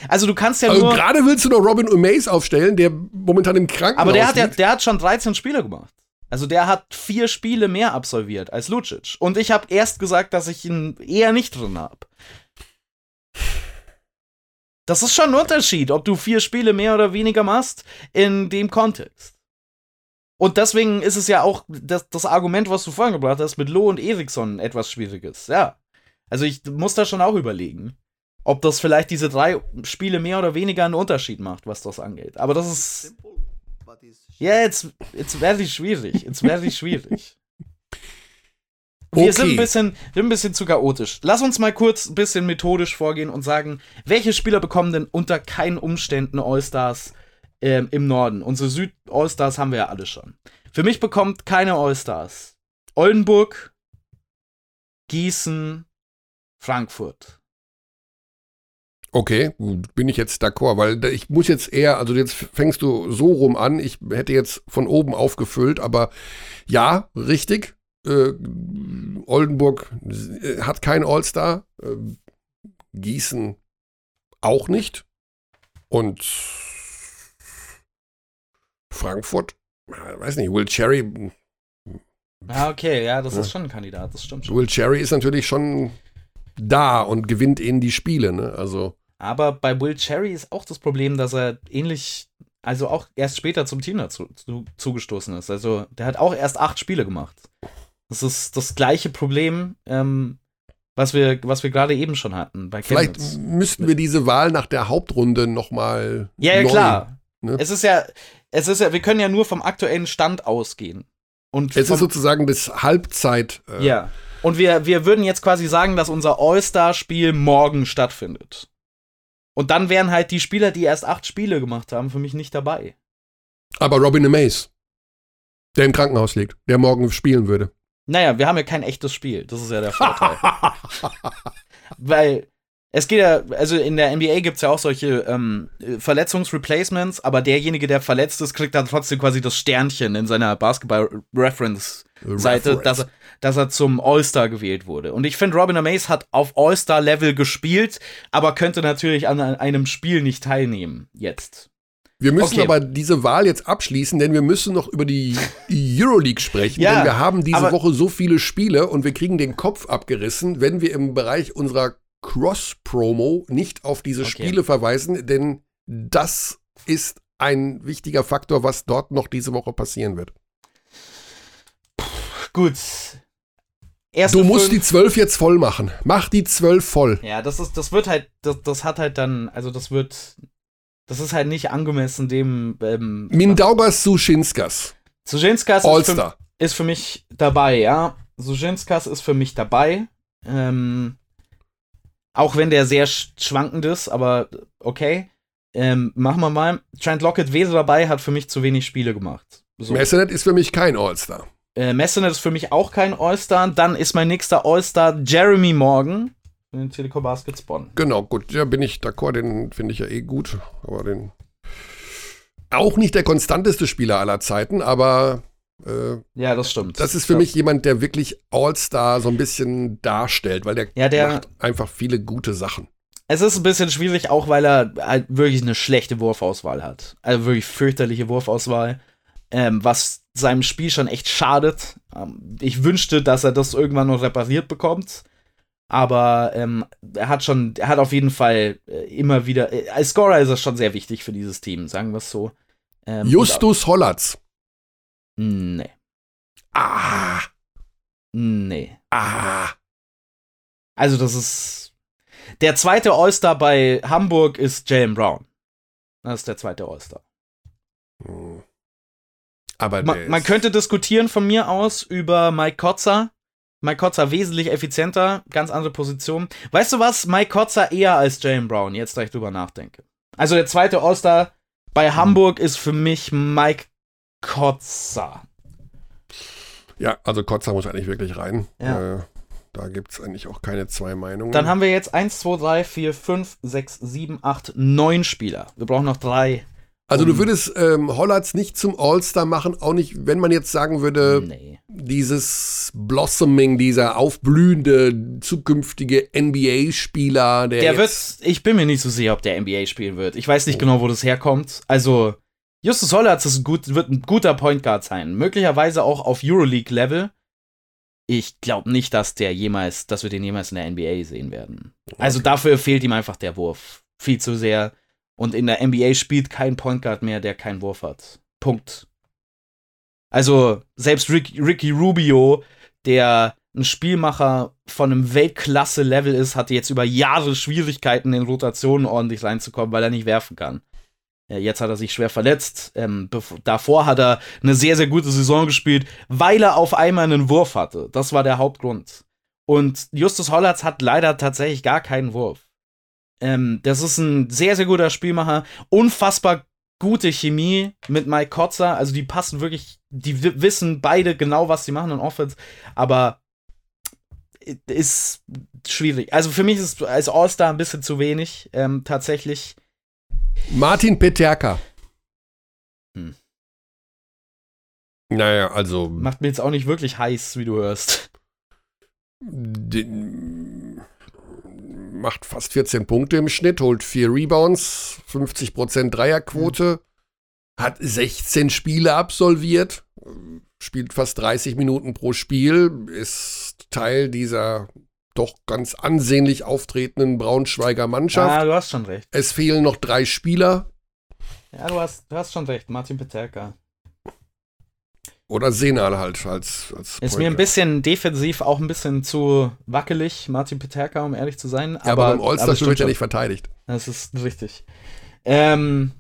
Also 0.09 0.27
du 0.27 0.35
kannst 0.35 0.63
ja 0.63 0.71
also 0.71 0.83
nur. 0.83 0.95
Gerade 0.95 1.25
willst 1.25 1.45
du 1.45 1.49
noch 1.49 1.65
Robin 1.65 1.89
Umays 1.89 2.27
aufstellen, 2.29 2.77
der 2.77 2.91
momentan 2.91 3.57
im 3.57 3.67
Krankenhaus 3.67 4.03
Aber 4.03 4.13
der 4.13 4.27
hat, 4.27 4.37
ja, 4.37 4.47
der 4.47 4.71
hat 4.71 4.83
schon 4.83 4.99
13 4.99 5.35
Spiele 5.35 5.63
gemacht. 5.63 5.93
Also 6.31 6.47
der 6.47 6.67
hat 6.69 6.87
vier 6.91 7.27
Spiele 7.27 7.69
mehr 7.69 7.93
absolviert 7.93 8.53
als 8.53 8.69
Lucic. 8.69 9.17
Und 9.19 9.37
ich 9.37 9.51
habe 9.51 9.67
erst 9.69 9.99
gesagt, 9.99 10.33
dass 10.33 10.47
ich 10.49 10.65
ihn 10.65 10.97
eher 11.01 11.33
nicht 11.33 11.59
drin 11.59 11.77
habe. 11.77 11.99
Das 14.91 15.05
ist 15.05 15.15
schon 15.15 15.33
ein 15.33 15.41
Unterschied, 15.41 15.93
ob 15.93 16.05
du 16.05 16.17
vier 16.17 16.41
Spiele 16.41 16.73
mehr 16.73 16.97
oder 16.97 17.13
weniger 17.13 17.45
machst 17.45 17.85
in 18.13 18.51
dem 18.51 18.71
Kontext. 18.71 19.39
Und 20.37 20.57
deswegen 20.57 21.01
ist 21.01 21.15
es 21.15 21.29
ja 21.29 21.43
auch 21.43 21.65
das, 21.69 22.09
das 22.09 22.27
Argument, 22.27 22.69
was 22.69 22.83
du 22.83 22.91
vorhin 22.91 23.13
gebracht 23.13 23.39
hast, 23.39 23.57
mit 23.57 23.69
Loh 23.69 23.89
und 23.89 24.01
Eriksson 24.01 24.59
etwas 24.59 24.91
Schwieriges. 24.91 25.47
Ja. 25.47 25.79
Also 26.29 26.45
ich 26.45 26.65
muss 26.65 26.95
da 26.95 27.05
schon 27.05 27.21
auch 27.21 27.37
überlegen, 27.37 27.97
ob 28.43 28.63
das 28.63 28.81
vielleicht 28.81 29.11
diese 29.11 29.29
drei 29.29 29.61
Spiele 29.85 30.19
mehr 30.19 30.41
oder 30.41 30.57
weniger 30.57 30.87
einen 30.87 30.95
Unterschied 30.95 31.39
macht, 31.39 31.69
was 31.69 31.83
das 31.83 32.01
angeht. 32.01 32.37
Aber 32.37 32.55
das 32.55 32.67
ist. 32.67 33.15
Ja, 34.39 34.61
jetzt, 34.61 34.89
jetzt 35.13 35.41
werde 35.41 35.63
ich 35.63 35.73
schwierig. 35.73 36.23
Jetzt 36.23 36.43
werde 36.43 36.67
ich 36.67 36.77
schwierig. 36.77 37.39
Wir 39.13 39.25
okay. 39.25 39.33
sind, 39.33 39.51
ein 39.51 39.57
bisschen, 39.57 39.97
sind 40.15 40.27
ein 40.27 40.29
bisschen 40.29 40.55
zu 40.55 40.65
chaotisch. 40.65 41.19
Lass 41.23 41.43
uns 41.43 41.59
mal 41.59 41.73
kurz 41.73 42.09
ein 42.09 42.15
bisschen 42.15 42.47
methodisch 42.47 42.97
vorgehen 42.97 43.29
und 43.29 43.43
sagen, 43.43 43.81
welche 44.05 44.33
Spieler 44.33 44.61
bekommen 44.61 44.93
denn 44.93 45.09
unter 45.11 45.41
keinen 45.41 45.79
Umständen 45.79 46.39
All-Stars 46.39 47.13
ähm, 47.61 47.89
im 47.91 48.07
Norden? 48.07 48.43
Unsere 48.43 48.71
Süd-All-Stars 48.71 49.59
haben 49.59 49.73
wir 49.73 49.79
ja 49.79 49.89
alle 49.89 50.07
schon. 50.07 50.35
Für 50.73 50.85
mich 50.85 51.01
bekommt 51.01 51.45
keine 51.45 51.75
All-Stars 51.75 52.57
Oldenburg, 52.95 53.75
Gießen, 55.09 55.87
Frankfurt. 56.63 57.41
Okay, 59.13 59.53
bin 59.95 60.09
ich 60.09 60.17
jetzt 60.17 60.43
d'accord, 60.45 60.77
weil 60.77 61.05
ich 61.07 61.29
muss 61.29 61.49
jetzt 61.49 61.73
eher, 61.73 61.99
also 61.99 62.15
jetzt 62.15 62.35
fängst 62.35 62.81
du 62.83 63.11
so 63.11 63.33
rum 63.33 63.57
an, 63.57 63.81
ich 63.81 63.99
hätte 64.11 64.33
jetzt 64.33 64.63
von 64.69 64.87
oben 64.87 65.15
aufgefüllt, 65.15 65.81
aber 65.81 66.11
ja, 66.67 67.11
richtig, 67.17 67.75
äh, 68.07 68.33
Oldenburg 69.27 69.93
äh, 70.03 70.63
hat 70.63 70.83
keinen 70.83 71.05
All-Star. 71.05 71.67
Äh, 71.83 71.97
Gießen 72.93 73.57
auch 74.41 74.69
nicht. 74.69 75.05
Und 75.89 76.23
Frankfurt, 78.93 79.57
weiß 79.87 80.37
nicht, 80.37 80.53
Will 80.53 80.65
Cherry. 80.67 81.33
Ah, 82.47 82.71
okay, 82.71 83.05
ja, 83.05 83.23
das 83.23 83.35
ja. 83.35 83.41
ist 83.41 83.51
schon 83.51 83.63
ein 83.65 83.69
Kandidat, 83.69 84.15
das 84.15 84.25
stimmt 84.25 84.47
schon. 84.47 84.57
Will 84.57 84.67
Cherry 84.67 85.01
ist 85.01 85.11
natürlich 85.11 85.47
schon 85.47 85.91
da 86.57 87.03
und 87.03 87.29
gewinnt 87.29 87.61
ihnen 87.61 87.81
die 87.81 87.93
Spiele, 87.93 88.33
ne? 88.33 88.53
Also. 88.53 88.97
Aber 89.19 89.53
bei 89.53 89.81
Will 89.81 89.95
Cherry 89.95 90.33
ist 90.33 90.51
auch 90.53 90.65
das 90.65 90.79
Problem, 90.79 91.17
dass 91.17 91.35
er 91.35 91.59
ähnlich, 91.69 92.29
also 92.63 92.89
auch 92.89 93.09
erst 93.17 93.37
später 93.37 93.67
zum 93.67 93.81
Team 93.81 93.99
dazu 93.99 94.27
zu, 94.35 94.65
zugestoßen 94.77 95.37
ist. 95.37 95.51
Also 95.51 95.87
der 95.91 96.07
hat 96.07 96.17
auch 96.17 96.35
erst 96.35 96.59
acht 96.59 96.79
Spiele 96.79 97.05
gemacht. 97.05 97.37
Das 98.11 98.23
ist 98.23 98.57
das 98.57 98.75
gleiche 98.75 99.09
Problem, 99.09 99.77
ähm, 99.87 100.39
was 100.97 101.15
wir, 101.15 101.39
was 101.45 101.63
wir 101.63 101.71
gerade 101.71 101.95
eben 101.95 102.17
schon 102.17 102.35
hatten. 102.35 102.71
Vielleicht 102.83 103.17
Chemnitz. 103.17 103.37
müssten 103.39 103.87
wir 103.87 103.95
diese 103.95 104.27
Wahl 104.27 104.51
nach 104.51 104.67
der 104.67 104.89
Hauptrunde 104.89 105.47
nochmal. 105.47 106.29
Ja, 106.37 106.55
ja, 106.55 106.63
neu, 106.63 106.69
klar. 106.69 107.19
Ne? 107.41 107.57
Es 107.59 107.71
ist 107.71 107.83
ja, 107.83 108.05
es 108.51 108.69
ist 108.69 108.81
ja, 108.81 108.93
wir 108.93 109.01
können 109.01 109.21
ja 109.21 109.29
nur 109.29 109.45
vom 109.45 109.63
aktuellen 109.63 110.07
Stand 110.07 110.47
ausgehen. 110.47 111.05
Und 111.53 111.77
es 111.77 111.89
ist 111.89 111.99
sozusagen 111.99 112.47
das 112.47 112.83
Halbzeit. 112.83 113.63
Äh, 113.69 113.85
ja. 113.85 114.11
Und 114.43 114.59
wir, 114.59 114.87
wir 114.87 115.05
würden 115.05 115.25
jetzt 115.25 115.43
quasi 115.43 115.69
sagen, 115.69 115.97
dass 115.97 116.09
unser 116.09 116.39
All-Star-Spiel 116.39 117.33
morgen 117.33 117.87
stattfindet. 117.87 118.69
Und 119.55 119.71
dann 119.71 119.89
wären 119.89 120.11
halt 120.11 120.31
die 120.33 120.41
Spieler, 120.41 120.71
die 120.71 120.85
erst 120.85 121.05
acht 121.05 121.27
Spiele 121.27 121.61
gemacht 121.61 121.93
haben, 121.93 122.11
für 122.11 122.19
mich 122.19 122.35
nicht 122.35 122.55
dabei. 122.55 122.97
Aber 123.79 123.99
Robin 123.99 124.27
Amaze, 124.27 124.69
der 125.77 125.85
im 125.85 125.93
Krankenhaus 125.93 126.35
liegt, 126.35 126.57
der 126.69 126.79
morgen 126.79 127.11
spielen 127.11 127.47
würde. 127.47 127.73
Naja, 128.07 128.39
wir 128.39 128.47
haben 128.47 128.57
ja 128.57 128.63
kein 128.63 128.83
echtes 128.83 129.13
Spiel. 129.13 129.45
Das 129.45 129.63
ist 129.63 129.71
ja 129.71 129.81
der 129.81 129.93
Vorteil. 129.93 130.37
Weil 131.99 132.47
es 132.93 133.07
geht 133.07 133.21
ja, 133.21 133.43
also 133.51 133.77
in 133.77 133.97
der 133.97 134.17
NBA 134.17 134.41
gibt 134.41 134.57
es 134.57 134.63
ja 134.63 134.69
auch 134.69 134.81
solche 134.81 135.21
ähm, 135.29 135.71
Verletzungsreplacements, 135.99 137.21
aber 137.21 137.41
derjenige, 137.41 137.87
der 137.87 138.01
verletzt 138.01 138.41
ist, 138.41 138.53
kriegt 138.53 138.75
dann 138.75 138.87
trotzdem 138.87 139.21
quasi 139.21 139.41
das 139.41 139.57
Sternchen 139.57 140.17
in 140.17 140.27
seiner 140.27 140.57
Basketball-Reference-Seite, 140.57 142.81
dass, 142.83 142.99
er, 143.01 143.09
dass 143.41 143.57
er 143.57 143.69
zum 143.69 144.01
All-Star 144.01 144.49
gewählt 144.49 144.89
wurde. 144.89 145.13
Und 145.13 145.25
ich 145.25 145.37
finde, 145.37 145.57
Robin 145.57 145.77
Amaze 145.77 146.09
hat 146.09 146.27
auf 146.33 146.55
All-Star-Level 146.57 147.37
gespielt, 147.37 148.01
aber 148.33 148.57
könnte 148.57 148.83
natürlich 148.83 149.29
an 149.29 149.41
einem 149.41 149.87
Spiel 149.87 150.21
nicht 150.21 150.43
teilnehmen 150.43 151.09
jetzt. 151.13 151.71
Wir 152.21 152.33
müssen 152.33 152.61
okay. 152.61 152.63
aber 152.63 152.81
diese 152.81 153.23
Wahl 153.23 153.47
jetzt 153.47 153.67
abschließen, 153.67 154.19
denn 154.19 154.35
wir 154.35 154.43
müssen 154.43 154.75
noch 154.75 154.89
über 154.89 155.07
die 155.07 155.37
Euroleague 155.71 156.41
sprechen. 156.41 156.81
ja, 156.83 156.97
denn 156.97 157.05
wir 157.05 157.19
haben 157.19 157.43
diese 157.45 157.73
Woche 157.73 157.93
so 157.93 158.09
viele 158.09 158.39
Spiele 158.39 158.89
und 158.89 159.05
wir 159.05 159.13
kriegen 159.13 159.39
den 159.39 159.57
Kopf 159.57 159.87
abgerissen, 159.87 160.61
wenn 160.61 160.83
wir 160.83 160.93
im 160.93 161.15
Bereich 161.15 161.57
unserer 161.57 161.95
Cross-Promo 162.21 163.47
nicht 163.49 163.85
auf 163.85 164.03
diese 164.03 164.23
okay. 164.23 164.31
Spiele 164.31 164.65
verweisen, 164.65 165.27
denn 165.27 165.63
das 165.87 166.59
ist 166.85 167.23
ein 167.39 167.85
wichtiger 167.87 168.23
Faktor, 168.23 168.63
was 168.63 168.85
dort 168.85 169.11
noch 169.13 169.27
diese 169.27 169.55
Woche 169.55 169.73
passieren 169.73 170.19
wird. 170.19 170.35
Gut. 172.53 172.75
Erste 174.13 174.39
du 174.39 174.45
musst 174.45 174.73
die 174.73 174.81
zwölf 174.81 175.17
jetzt 175.17 175.37
voll 175.37 175.57
machen. 175.57 175.91
Mach 176.05 176.29
die 176.29 176.45
zwölf 176.45 176.85
voll. 176.85 177.19
Ja, 177.23 177.41
das 177.41 177.61
ist, 177.61 177.77
das 177.77 177.93
wird 177.93 178.09
halt, 178.09 178.31
das, 178.43 178.61
das 178.63 178.85
hat 178.85 178.99
halt 178.99 179.17
dann, 179.17 179.49
also 179.49 179.71
das 179.71 179.91
wird 179.91 180.37
das 181.11 181.19
ist 181.19 181.33
halt 181.33 181.49
nicht 181.49 181.73
angemessen 181.73 182.29
dem. 182.29 182.79
Ähm, 182.81 183.27
Mindaugas 183.33 184.05
Suschinskas. 184.05 184.95
Suschinskas 185.29 185.85
ist 185.85 186.07
für, 186.13 186.37
ist 186.59 186.75
für, 186.75 186.85
mich 186.85 187.27
dabei, 187.37 187.79
ja. 187.79 188.17
Suschinskas 188.37 189.09
ist 189.09 189.21
für 189.21 189.35
mich 189.35 189.55
dabei. 189.57 190.07
Ähm, 190.47 191.17
auch 192.33 192.55
wenn 192.55 192.71
der 192.71 192.87
sehr 192.87 193.09
schwankend 193.09 193.87
ist, 193.87 194.09
aber 194.09 194.51
okay. 194.79 195.29
Ähm, 195.75 196.13
machen 196.15 196.41
wir 196.41 196.51
mal. 196.51 196.81
Trent 197.01 197.23
Lockett 197.23 197.53
wäre 197.53 197.73
dabei, 197.73 198.07
hat 198.07 198.21
für 198.21 198.31
mich 198.31 198.49
zu 198.49 198.63
wenig 198.63 198.87
Spiele 198.87 199.13
gemacht. 199.13 199.65
So. 199.79 199.95
Messenet 199.95 200.31
ist 200.31 200.45
für 200.45 200.53
mich 200.53 200.71
kein 200.71 200.97
All-Star. 200.97 201.49
Äh, 201.75 201.93
Messenet 201.93 202.31
ist 202.31 202.39
für 202.39 202.53
mich 202.53 202.71
auch 202.71 202.93
kein 202.93 203.15
All-Star. 203.15 203.67
Dann 203.67 203.97
ist 203.97 204.15
mein 204.15 204.29
nächster 204.29 204.65
All-Star 204.65 205.19
Jeremy 205.25 205.73
Morgan 205.73 206.37
den 206.73 206.91
Telekom 206.91 207.23
Baskets 207.23 207.63
Bonn. 207.63 207.91
Genau, 207.95 208.23
gut, 208.23 208.53
ja, 208.53 208.65
bin 208.65 208.83
ich 208.83 209.01
d'accord, 209.01 209.33
den 209.33 209.73
finde 209.73 209.93
ich 209.93 209.99
ja 209.99 210.07
eh 210.07 210.23
gut, 210.23 210.59
aber 210.83 211.05
den 211.05 211.33
auch 212.71 212.97
nicht 212.97 213.15
der 213.17 213.25
konstanteste 213.25 213.87
Spieler 213.89 214.21
aller 214.21 214.39
Zeiten, 214.39 214.81
aber 214.81 215.43
äh, 215.85 216.19
ja, 216.35 216.55
das 216.55 216.71
stimmt. 216.71 217.01
Das 217.01 217.15
ist 217.15 217.27
für 217.27 217.33
das 217.33 217.41
mich 217.41 217.55
jemand, 217.55 217.85
der 217.85 218.01
wirklich 218.01 218.41
All-Star 218.51 219.21
so 219.21 219.29
ein 219.29 219.37
bisschen 219.37 220.01
darstellt, 220.03 220.65
weil 220.65 220.77
der, 220.77 220.89
ja, 220.95 221.09
der 221.09 221.29
macht 221.29 221.49
einfach 221.59 221.89
viele 221.89 222.21
gute 222.21 222.55
Sachen. 222.55 222.87
Es 223.27 223.41
ist 223.41 223.57
ein 223.57 223.63
bisschen 223.63 223.91
schwierig, 223.91 224.31
auch 224.31 224.49
weil 224.49 224.65
er 224.65 224.93
halt 225.01 225.27
wirklich 225.29 225.63
eine 225.63 225.75
schlechte 225.75 226.21
Wurfauswahl 226.21 226.83
hat. 226.83 227.17
Also 227.23 227.45
wirklich 227.45 227.65
fürchterliche 227.65 228.29
Wurfauswahl, 228.29 229.01
ähm, 229.51 229.83
was 229.85 230.23
seinem 230.35 230.63
Spiel 230.63 230.91
schon 230.91 231.09
echt 231.09 231.29
schadet. 231.29 231.97
Ähm, 232.15 232.57
ich 232.61 232.85
wünschte, 232.85 233.23
dass 233.23 233.45
er 233.45 233.53
das 233.53 233.75
irgendwann 233.75 234.09
noch 234.09 234.23
repariert 234.23 234.69
bekommt. 234.69 235.25
Aber 235.91 236.53
ähm, 236.55 236.85
er 237.17 237.29
hat 237.29 237.43
schon, 237.43 237.75
er 237.77 237.89
hat 237.89 237.99
auf 237.99 238.13
jeden 238.13 238.31
Fall 238.31 238.79
äh, 238.87 239.13
immer 239.13 239.47
wieder, 239.47 239.73
äh, 239.73 239.89
als 239.89 240.11
Scorer 240.11 240.39
ist 240.39 240.49
er 240.49 240.57
schon 240.57 240.77
sehr 240.77 240.95
wichtig 240.95 241.25
für 241.25 241.33
dieses 241.33 241.61
Team, 241.61 241.89
sagen 241.89 242.13
wir 242.13 242.19
es 242.19 242.31
so. 242.31 242.53
Ähm, 243.07 243.27
Justus 243.27 243.89
Hollatz. 243.89 244.39
Nee. 245.37 245.91
Ah. 246.73 247.41
Nee. 248.33 248.97
Ah. 249.11 249.71
Also, 250.95 251.17
das 251.17 251.35
ist. 251.35 251.93
Der 252.61 252.77
zweite 252.77 253.13
All-Star 253.13 253.59
bei 253.59 254.01
Hamburg 254.05 254.59
ist 254.59 254.89
Jalen 254.89 255.15
Brown. 255.15 255.45
Das 256.23 256.41
ist 256.41 256.49
der 256.49 256.57
zweite 256.57 256.85
All-Star. 256.85 257.25
Hm. 258.25 258.63
Aber 259.79 260.05
man, 260.05 260.29
man 260.29 260.45
könnte 260.45 260.71
diskutieren 260.71 261.29
von 261.29 261.45
mir 261.47 261.69
aus 261.69 262.03
über 262.03 262.53
Mike 262.53 262.77
Kotzer. 262.77 263.33
Mike 263.81 263.97
Kotzer 263.97 264.31
wesentlich 264.31 264.71
effizienter, 264.71 265.43
ganz 265.51 265.71
andere 265.71 265.93
Position. 265.93 266.49
Weißt 266.71 266.93
du 266.93 266.99
was? 266.99 267.27
Mike 267.27 267.51
Kotzer 267.51 267.93
eher 267.93 268.17
als 268.17 268.43
Jalen 268.43 268.69
Brown, 268.69 268.95
jetzt 268.95 269.17
da 269.17 269.23
ich 269.23 269.31
drüber 269.31 269.51
nachdenke. 269.51 270.05
Also 270.37 270.55
der 270.55 270.67
zweite 270.67 271.03
All-Star 271.03 271.53
bei 271.95 272.13
Hamburg 272.13 272.59
ist 272.59 272.77
für 272.77 272.93
mich 272.93 273.33
Mike 273.33 273.87
Kotzer. 274.43 275.43
Ja, 276.99 277.19
also 277.25 277.43
Kotzer 277.43 277.73
muss 277.73 277.87
eigentlich 277.87 278.07
wirklich 278.07 278.37
rein. 278.37 278.69
Ja. 278.79 279.17
Äh, 279.17 279.21
da 279.73 279.89
gibt 279.89 280.13
es 280.13 280.21
eigentlich 280.21 280.49
auch 280.49 280.63
keine 280.63 280.87
zwei 280.89 281.15
Meinungen. 281.15 281.53
Dann 281.53 281.69
haben 281.69 281.81
wir 281.81 281.91
jetzt 281.91 282.13
1, 282.13 282.41
2, 282.41 282.57
3, 282.57 282.85
4, 282.85 283.15
5, 283.15 283.59
6, 283.63 283.99
7, 284.01 284.39
8, 284.43 284.73
9 284.75 285.25
Spieler. 285.25 285.69
Wir 285.77 285.87
brauchen 285.87 286.05
noch 286.05 286.17
drei. 286.17 286.67
Also 287.11 287.25
du 287.25 287.39
würdest 287.39 287.73
ähm, 287.75 288.17
Hollatz 288.17 288.55
nicht 288.55 288.77
zum 288.77 288.95
All-Star 288.97 289.45
machen, 289.45 289.77
auch 289.81 289.95
nicht, 289.95 290.27
wenn 290.27 290.39
man 290.39 290.53
jetzt 290.53 290.71
sagen 290.71 291.01
würde, 291.01 291.43
nee. 291.45 291.81
dieses 291.89 292.93
Blossoming, 292.95 293.79
dieser 293.79 294.17
aufblühende 294.17 295.41
zukünftige 295.41 296.29
NBA-Spieler, 296.33 297.67
der. 297.67 297.81
Der 297.81 297.97
wird, 297.97 298.13
ich 298.43 298.63
bin 298.63 298.77
mir 298.77 298.87
nicht 298.87 299.01
so 299.01 299.11
sicher, 299.11 299.33
ob 299.33 299.43
der 299.43 299.61
NBA 299.61 299.87
spielen 299.87 300.17
wird. 300.17 300.37
Ich 300.37 300.47
weiß 300.47 300.69
nicht 300.69 300.77
oh. 300.77 300.79
genau, 300.79 301.01
wo 301.01 301.09
das 301.09 301.25
herkommt. 301.25 301.81
Also, 301.89 302.37
Justus 302.83 303.13
Hollatz 303.13 303.45
ist 303.45 303.59
ein 303.59 303.65
gut, 303.65 303.93
wird 303.93 304.09
ein 304.09 304.23
guter 304.23 304.55
Point 304.55 304.85
Guard 304.85 305.03
sein. 305.03 305.35
Möglicherweise 305.35 306.05
auch 306.05 306.21
auf 306.21 306.43
Euroleague-Level. 306.45 307.33
Ich 308.29 308.61
glaube 308.61 308.89
nicht, 308.89 309.13
dass 309.15 309.35
der 309.35 309.53
jemals, 309.53 310.07
dass 310.07 310.23
wir 310.23 310.31
den 310.31 310.45
jemals 310.45 310.71
in 310.71 310.77
der 310.77 310.89
NBA 310.89 311.25
sehen 311.25 311.51
werden. 311.51 311.93
Also 312.19 312.39
dafür 312.39 312.79
fehlt 312.79 313.03
ihm 313.03 313.11
einfach 313.11 313.35
der 313.35 313.57
Wurf. 313.57 314.05
Viel 314.23 314.41
zu 314.41 314.57
sehr. 314.57 314.93
Und 315.41 315.55
in 315.55 315.67
der 315.67 315.83
NBA 315.83 316.13
spielt 316.13 316.51
kein 316.51 316.77
Point 316.77 317.01
Guard 317.01 317.23
mehr, 317.23 317.41
der 317.41 317.55
keinen 317.55 317.81
Wurf 317.81 318.03
hat. 318.03 318.41
Punkt. 318.61 319.09
Also, 320.29 320.83
selbst 320.97 321.31
Rick, 321.31 321.55
Ricky 321.57 321.93
Rubio, 321.93 322.63
der 323.07 323.55
ein 323.75 323.85
Spielmacher 323.85 324.75
von 324.87 325.11
einem 325.11 325.33
Weltklasse-Level 325.33 326.35
ist, 326.35 326.57
hatte 326.57 326.75
jetzt 326.75 326.91
über 326.91 327.05
Jahre 327.05 327.57
Schwierigkeiten, 327.57 328.35
in 328.35 328.43
Rotationen 328.43 329.07
ordentlich 329.07 329.43
reinzukommen, 329.43 329.93
weil 329.93 330.03
er 330.03 330.11
nicht 330.11 330.27
werfen 330.27 330.57
kann. 330.57 330.83
Jetzt 331.49 331.81
hat 331.81 331.89
er 331.89 331.97
sich 331.97 332.13
schwer 332.13 332.29
verletzt. 332.29 332.93
Ähm, 332.95 333.31
davor 333.65 334.05
hat 334.05 334.19
er 334.19 334.41
eine 334.63 334.75
sehr, 334.75 334.95
sehr 334.95 335.07
gute 335.07 335.31
Saison 335.31 335.65
gespielt, 335.65 336.07
weil 336.29 336.63
er 336.63 336.77
auf 336.77 336.93
einmal 336.93 337.25
einen 337.25 337.49
Wurf 337.49 337.77
hatte. 337.77 338.11
Das 338.13 338.35
war 338.35 338.43
der 338.43 338.59
Hauptgrund. 338.59 339.25
Und 339.67 340.07
Justus 340.13 340.51
Hollatz 340.51 340.85
hat 340.85 341.01
leider 341.01 341.39
tatsächlich 341.39 341.83
gar 341.83 342.03
keinen 342.03 342.35
Wurf. 342.35 342.70
Ähm, 343.41 343.81
das 343.83 344.03
ist 344.03 344.19
ein 344.19 344.51
sehr, 344.51 344.77
sehr 344.77 344.87
guter 344.87 345.11
Spielmacher. 345.11 345.65
Unfassbar 345.89 346.67
gute 347.01 347.33
Chemie 347.33 347.93
mit 348.09 348.27
Mike 348.27 348.51
Kotzer. 348.51 348.97
Also 348.97 349.13
die 349.13 349.23
passen 349.23 349.61
wirklich, 349.61 350.01
die 350.11 350.61
wissen 350.61 351.01
beide 351.01 351.37
genau, 351.37 351.69
was 351.69 351.85
sie 351.85 351.93
machen 351.93 352.13
in 352.13 352.21
Offense. 352.21 352.57
Aber 352.95 353.41
ist 354.87 355.43
schwierig. 355.87 356.33
Also 356.33 356.51
für 356.51 356.63
mich 356.63 356.79
ist 356.79 357.03
als 357.03 357.29
All-Star 357.29 357.71
ein 357.71 357.79
bisschen 357.79 358.03
zu 358.03 358.19
wenig, 358.19 358.69
ähm, 358.73 359.03
tatsächlich. 359.05 359.77
Martin 360.71 361.19
Peterka. 361.19 361.79
Hm. 363.17 363.35
Naja, 365.33 365.71
also. 365.71 366.09
Macht 366.09 366.41
mir 366.41 366.49
jetzt 366.49 366.61
auch 366.61 366.71
nicht 366.71 366.87
wirklich 366.87 367.19
heiß, 367.19 367.57
wie 367.57 367.65
du 367.65 367.77
hörst. 367.77 368.31
Den, 369.43 371.01
macht 372.21 372.45
fast 372.45 372.73
14 372.73 373.07
Punkte 373.07 373.37
im 373.39 373.49
Schnitt, 373.49 373.81
holt 373.81 374.05
vier 374.05 374.33
Rebounds, 374.33 375.21
50% 375.31 376.11
Dreierquote, 376.11 377.01
mhm. 377.01 377.83
hat 377.83 377.97
16 377.99 378.71
Spiele 378.71 379.15
absolviert, 379.15 380.05
spielt 380.81 381.13
fast 381.13 381.39
30 381.39 381.77
Minuten 381.77 382.15
pro 382.15 382.33
Spiel, 382.33 383.07
ist 383.11 383.87
Teil 383.91 384.29
dieser 384.29 384.89
doch 385.35 385.55
ganz 385.67 385.95
ansehnlich 385.95 386.65
auftretenden 386.65 387.39
Braunschweiger 387.39 388.07
Mannschaft. 388.07 388.51
Ja, 388.51 388.65
du 388.65 388.75
hast 388.75 388.91
schon 388.91 389.07
recht. 389.07 389.29
Es 389.31 389.53
fehlen 389.53 389.83
noch 389.83 389.97
drei 389.97 390.25
Spieler. 390.25 390.91
Ja, 391.73 391.87
du 391.87 392.01
hast, 392.01 392.31
du 392.31 392.37
hast 392.37 392.53
schon 392.53 392.67
recht, 392.67 392.91
Martin 392.91 393.17
Peterka. 393.17 393.75
Oder 395.51 395.73
Senal 395.73 396.17
halt 396.17 396.47
als, 396.47 396.95
als 396.97 397.19
Ist 397.19 397.37
mir 397.37 397.49
ein 397.49 397.57
bisschen 397.57 398.03
defensiv 398.03 398.61
auch 398.61 398.79
ein 398.79 398.87
bisschen 398.87 399.25
zu 399.25 399.73
wackelig, 399.87 400.49
Martin 400.49 400.79
Peterka, 400.79 401.25
um 401.25 401.35
ehrlich 401.35 401.59
zu 401.59 401.67
sein. 401.67 401.95
Ja, 402.05 402.13
aber, 402.13 402.27
aber 402.27 402.35
im 402.35 402.41
All-Star 402.41 402.87
wird 402.87 403.01
ja 403.01 403.07
nicht 403.07 403.19
verteidigt. 403.19 403.69
Das 403.89 404.07
ist 404.07 404.33
richtig. 404.45 404.85
Ähm, 405.45 406.13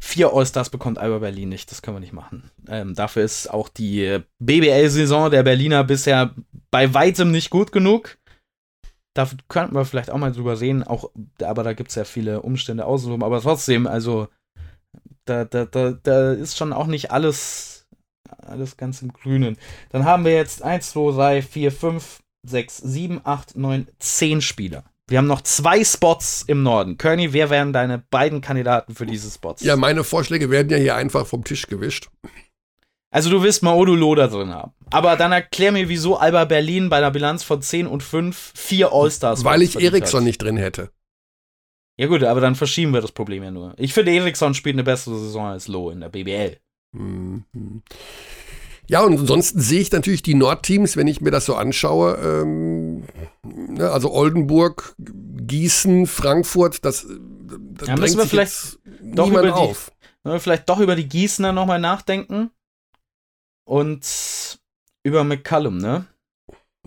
vier 0.00 0.32
All-Stars 0.34 0.70
bekommt 0.70 0.98
Alba 0.98 1.20
Berlin 1.20 1.48
nicht, 1.48 1.70
das 1.70 1.80
können 1.80 1.98
wir 1.98 2.00
nicht 2.00 2.12
machen. 2.12 2.50
Ähm, 2.66 2.96
dafür 2.96 3.22
ist 3.22 3.48
auch 3.48 3.68
die 3.68 4.18
BBL-Saison 4.40 5.30
der 5.30 5.44
Berliner 5.44 5.84
bisher 5.84 6.34
bei 6.72 6.92
weitem 6.92 7.30
nicht 7.30 7.50
gut 7.50 7.70
genug. 7.70 8.18
Da 9.14 9.30
könnten 9.46 9.76
wir 9.76 9.84
vielleicht 9.84 10.10
auch 10.10 10.18
mal 10.18 10.32
drüber 10.32 10.60
reden, 10.60 10.82
auch, 10.82 11.12
aber 11.40 11.62
da 11.62 11.72
gibt 11.72 11.90
es 11.90 11.94
ja 11.94 12.02
viele 12.02 12.42
Umstände 12.42 12.84
außenrum. 12.84 13.22
Aber 13.22 13.40
trotzdem, 13.40 13.86
also 13.86 14.26
da, 15.24 15.44
da, 15.44 15.66
da, 15.66 15.92
da 15.92 16.32
ist 16.32 16.58
schon 16.58 16.72
auch 16.72 16.88
nicht 16.88 17.12
alles 17.12 17.69
alles 18.38 18.76
ganz 18.76 19.02
im 19.02 19.12
Grünen. 19.12 19.56
Dann 19.90 20.04
haben 20.04 20.24
wir 20.24 20.34
jetzt 20.34 20.62
1, 20.62 20.90
2, 20.90 21.12
3, 21.12 21.42
4, 21.42 21.72
5, 21.72 22.18
6, 22.46 22.76
7, 22.78 23.20
8, 23.24 23.56
9, 23.56 23.88
10 23.98 24.40
Spieler. 24.40 24.84
Wir 25.08 25.18
haben 25.18 25.26
noch 25.26 25.40
zwei 25.40 25.82
Spots 25.82 26.44
im 26.46 26.62
Norden. 26.62 26.96
Kearney, 26.96 27.32
wer 27.32 27.50
wären 27.50 27.72
deine 27.72 27.98
beiden 27.98 28.40
Kandidaten 28.40 28.94
für 28.94 29.06
diese 29.06 29.28
Spots? 29.28 29.60
Ja, 29.60 29.74
meine 29.74 30.04
Vorschläge 30.04 30.50
werden 30.50 30.70
ja 30.70 30.76
hier 30.76 30.94
einfach 30.94 31.26
vom 31.26 31.42
Tisch 31.42 31.66
gewischt. 31.66 32.10
Also 33.12 33.28
du 33.28 33.42
willst 33.42 33.64
Maodo 33.64 33.96
Loda 33.96 34.28
drin 34.28 34.50
haben. 34.50 34.72
Aber 34.90 35.16
dann 35.16 35.32
erklär 35.32 35.72
mir, 35.72 35.88
wieso 35.88 36.16
Alba 36.16 36.44
Berlin 36.44 36.88
bei 36.88 36.98
einer 36.98 37.10
Bilanz 37.10 37.42
von 37.42 37.60
10 37.60 37.88
und 37.88 38.04
5 38.04 38.52
vier 38.54 38.92
All-Stars 38.92 39.42
Weil 39.42 39.62
ich 39.62 39.80
Eriksson 39.80 40.22
nicht 40.22 40.40
drin 40.42 40.56
hätte. 40.56 40.90
Ja 41.98 42.06
gut, 42.06 42.22
aber 42.22 42.40
dann 42.40 42.54
verschieben 42.54 42.94
wir 42.94 43.00
das 43.00 43.12
Problem 43.12 43.42
ja 43.42 43.50
nur. 43.50 43.74
Ich 43.78 43.92
finde, 43.92 44.12
Eriksson 44.12 44.54
spielt 44.54 44.76
eine 44.76 44.84
bessere 44.84 45.18
Saison 45.18 45.46
als 45.46 45.66
Loh 45.66 45.90
in 45.90 46.00
der 46.00 46.08
BBL. 46.08 46.56
Mhm. 46.92 47.82
Ja, 48.88 49.02
und 49.02 49.20
ansonsten 49.20 49.60
sehe 49.60 49.80
ich 49.80 49.92
natürlich 49.92 50.22
die 50.22 50.34
Nordteams, 50.34 50.96
wenn 50.96 51.06
ich 51.06 51.20
mir 51.20 51.30
das 51.30 51.44
so 51.44 51.54
anschaue. 51.54 52.16
Ähm, 52.16 53.04
ne, 53.44 53.88
also 53.90 54.12
Oldenburg, 54.12 54.96
Gießen, 54.98 56.08
Frankfurt, 56.08 56.84
das, 56.84 57.06
das 57.06 57.88
ja, 57.88 57.96
müssen 57.96 58.18
wir 58.18 58.26
vielleicht 58.26 58.80
doch 59.00 59.28
über 59.28 59.42
die, 59.42 59.50
auf. 59.50 59.92
vielleicht 60.38 60.68
doch 60.68 60.80
über 60.80 60.96
die 60.96 61.08
Gießener 61.08 61.52
nochmal 61.52 61.78
nachdenken. 61.78 62.50
Und 63.64 64.58
über 65.04 65.22
McCallum, 65.22 65.78
ne? 65.78 66.06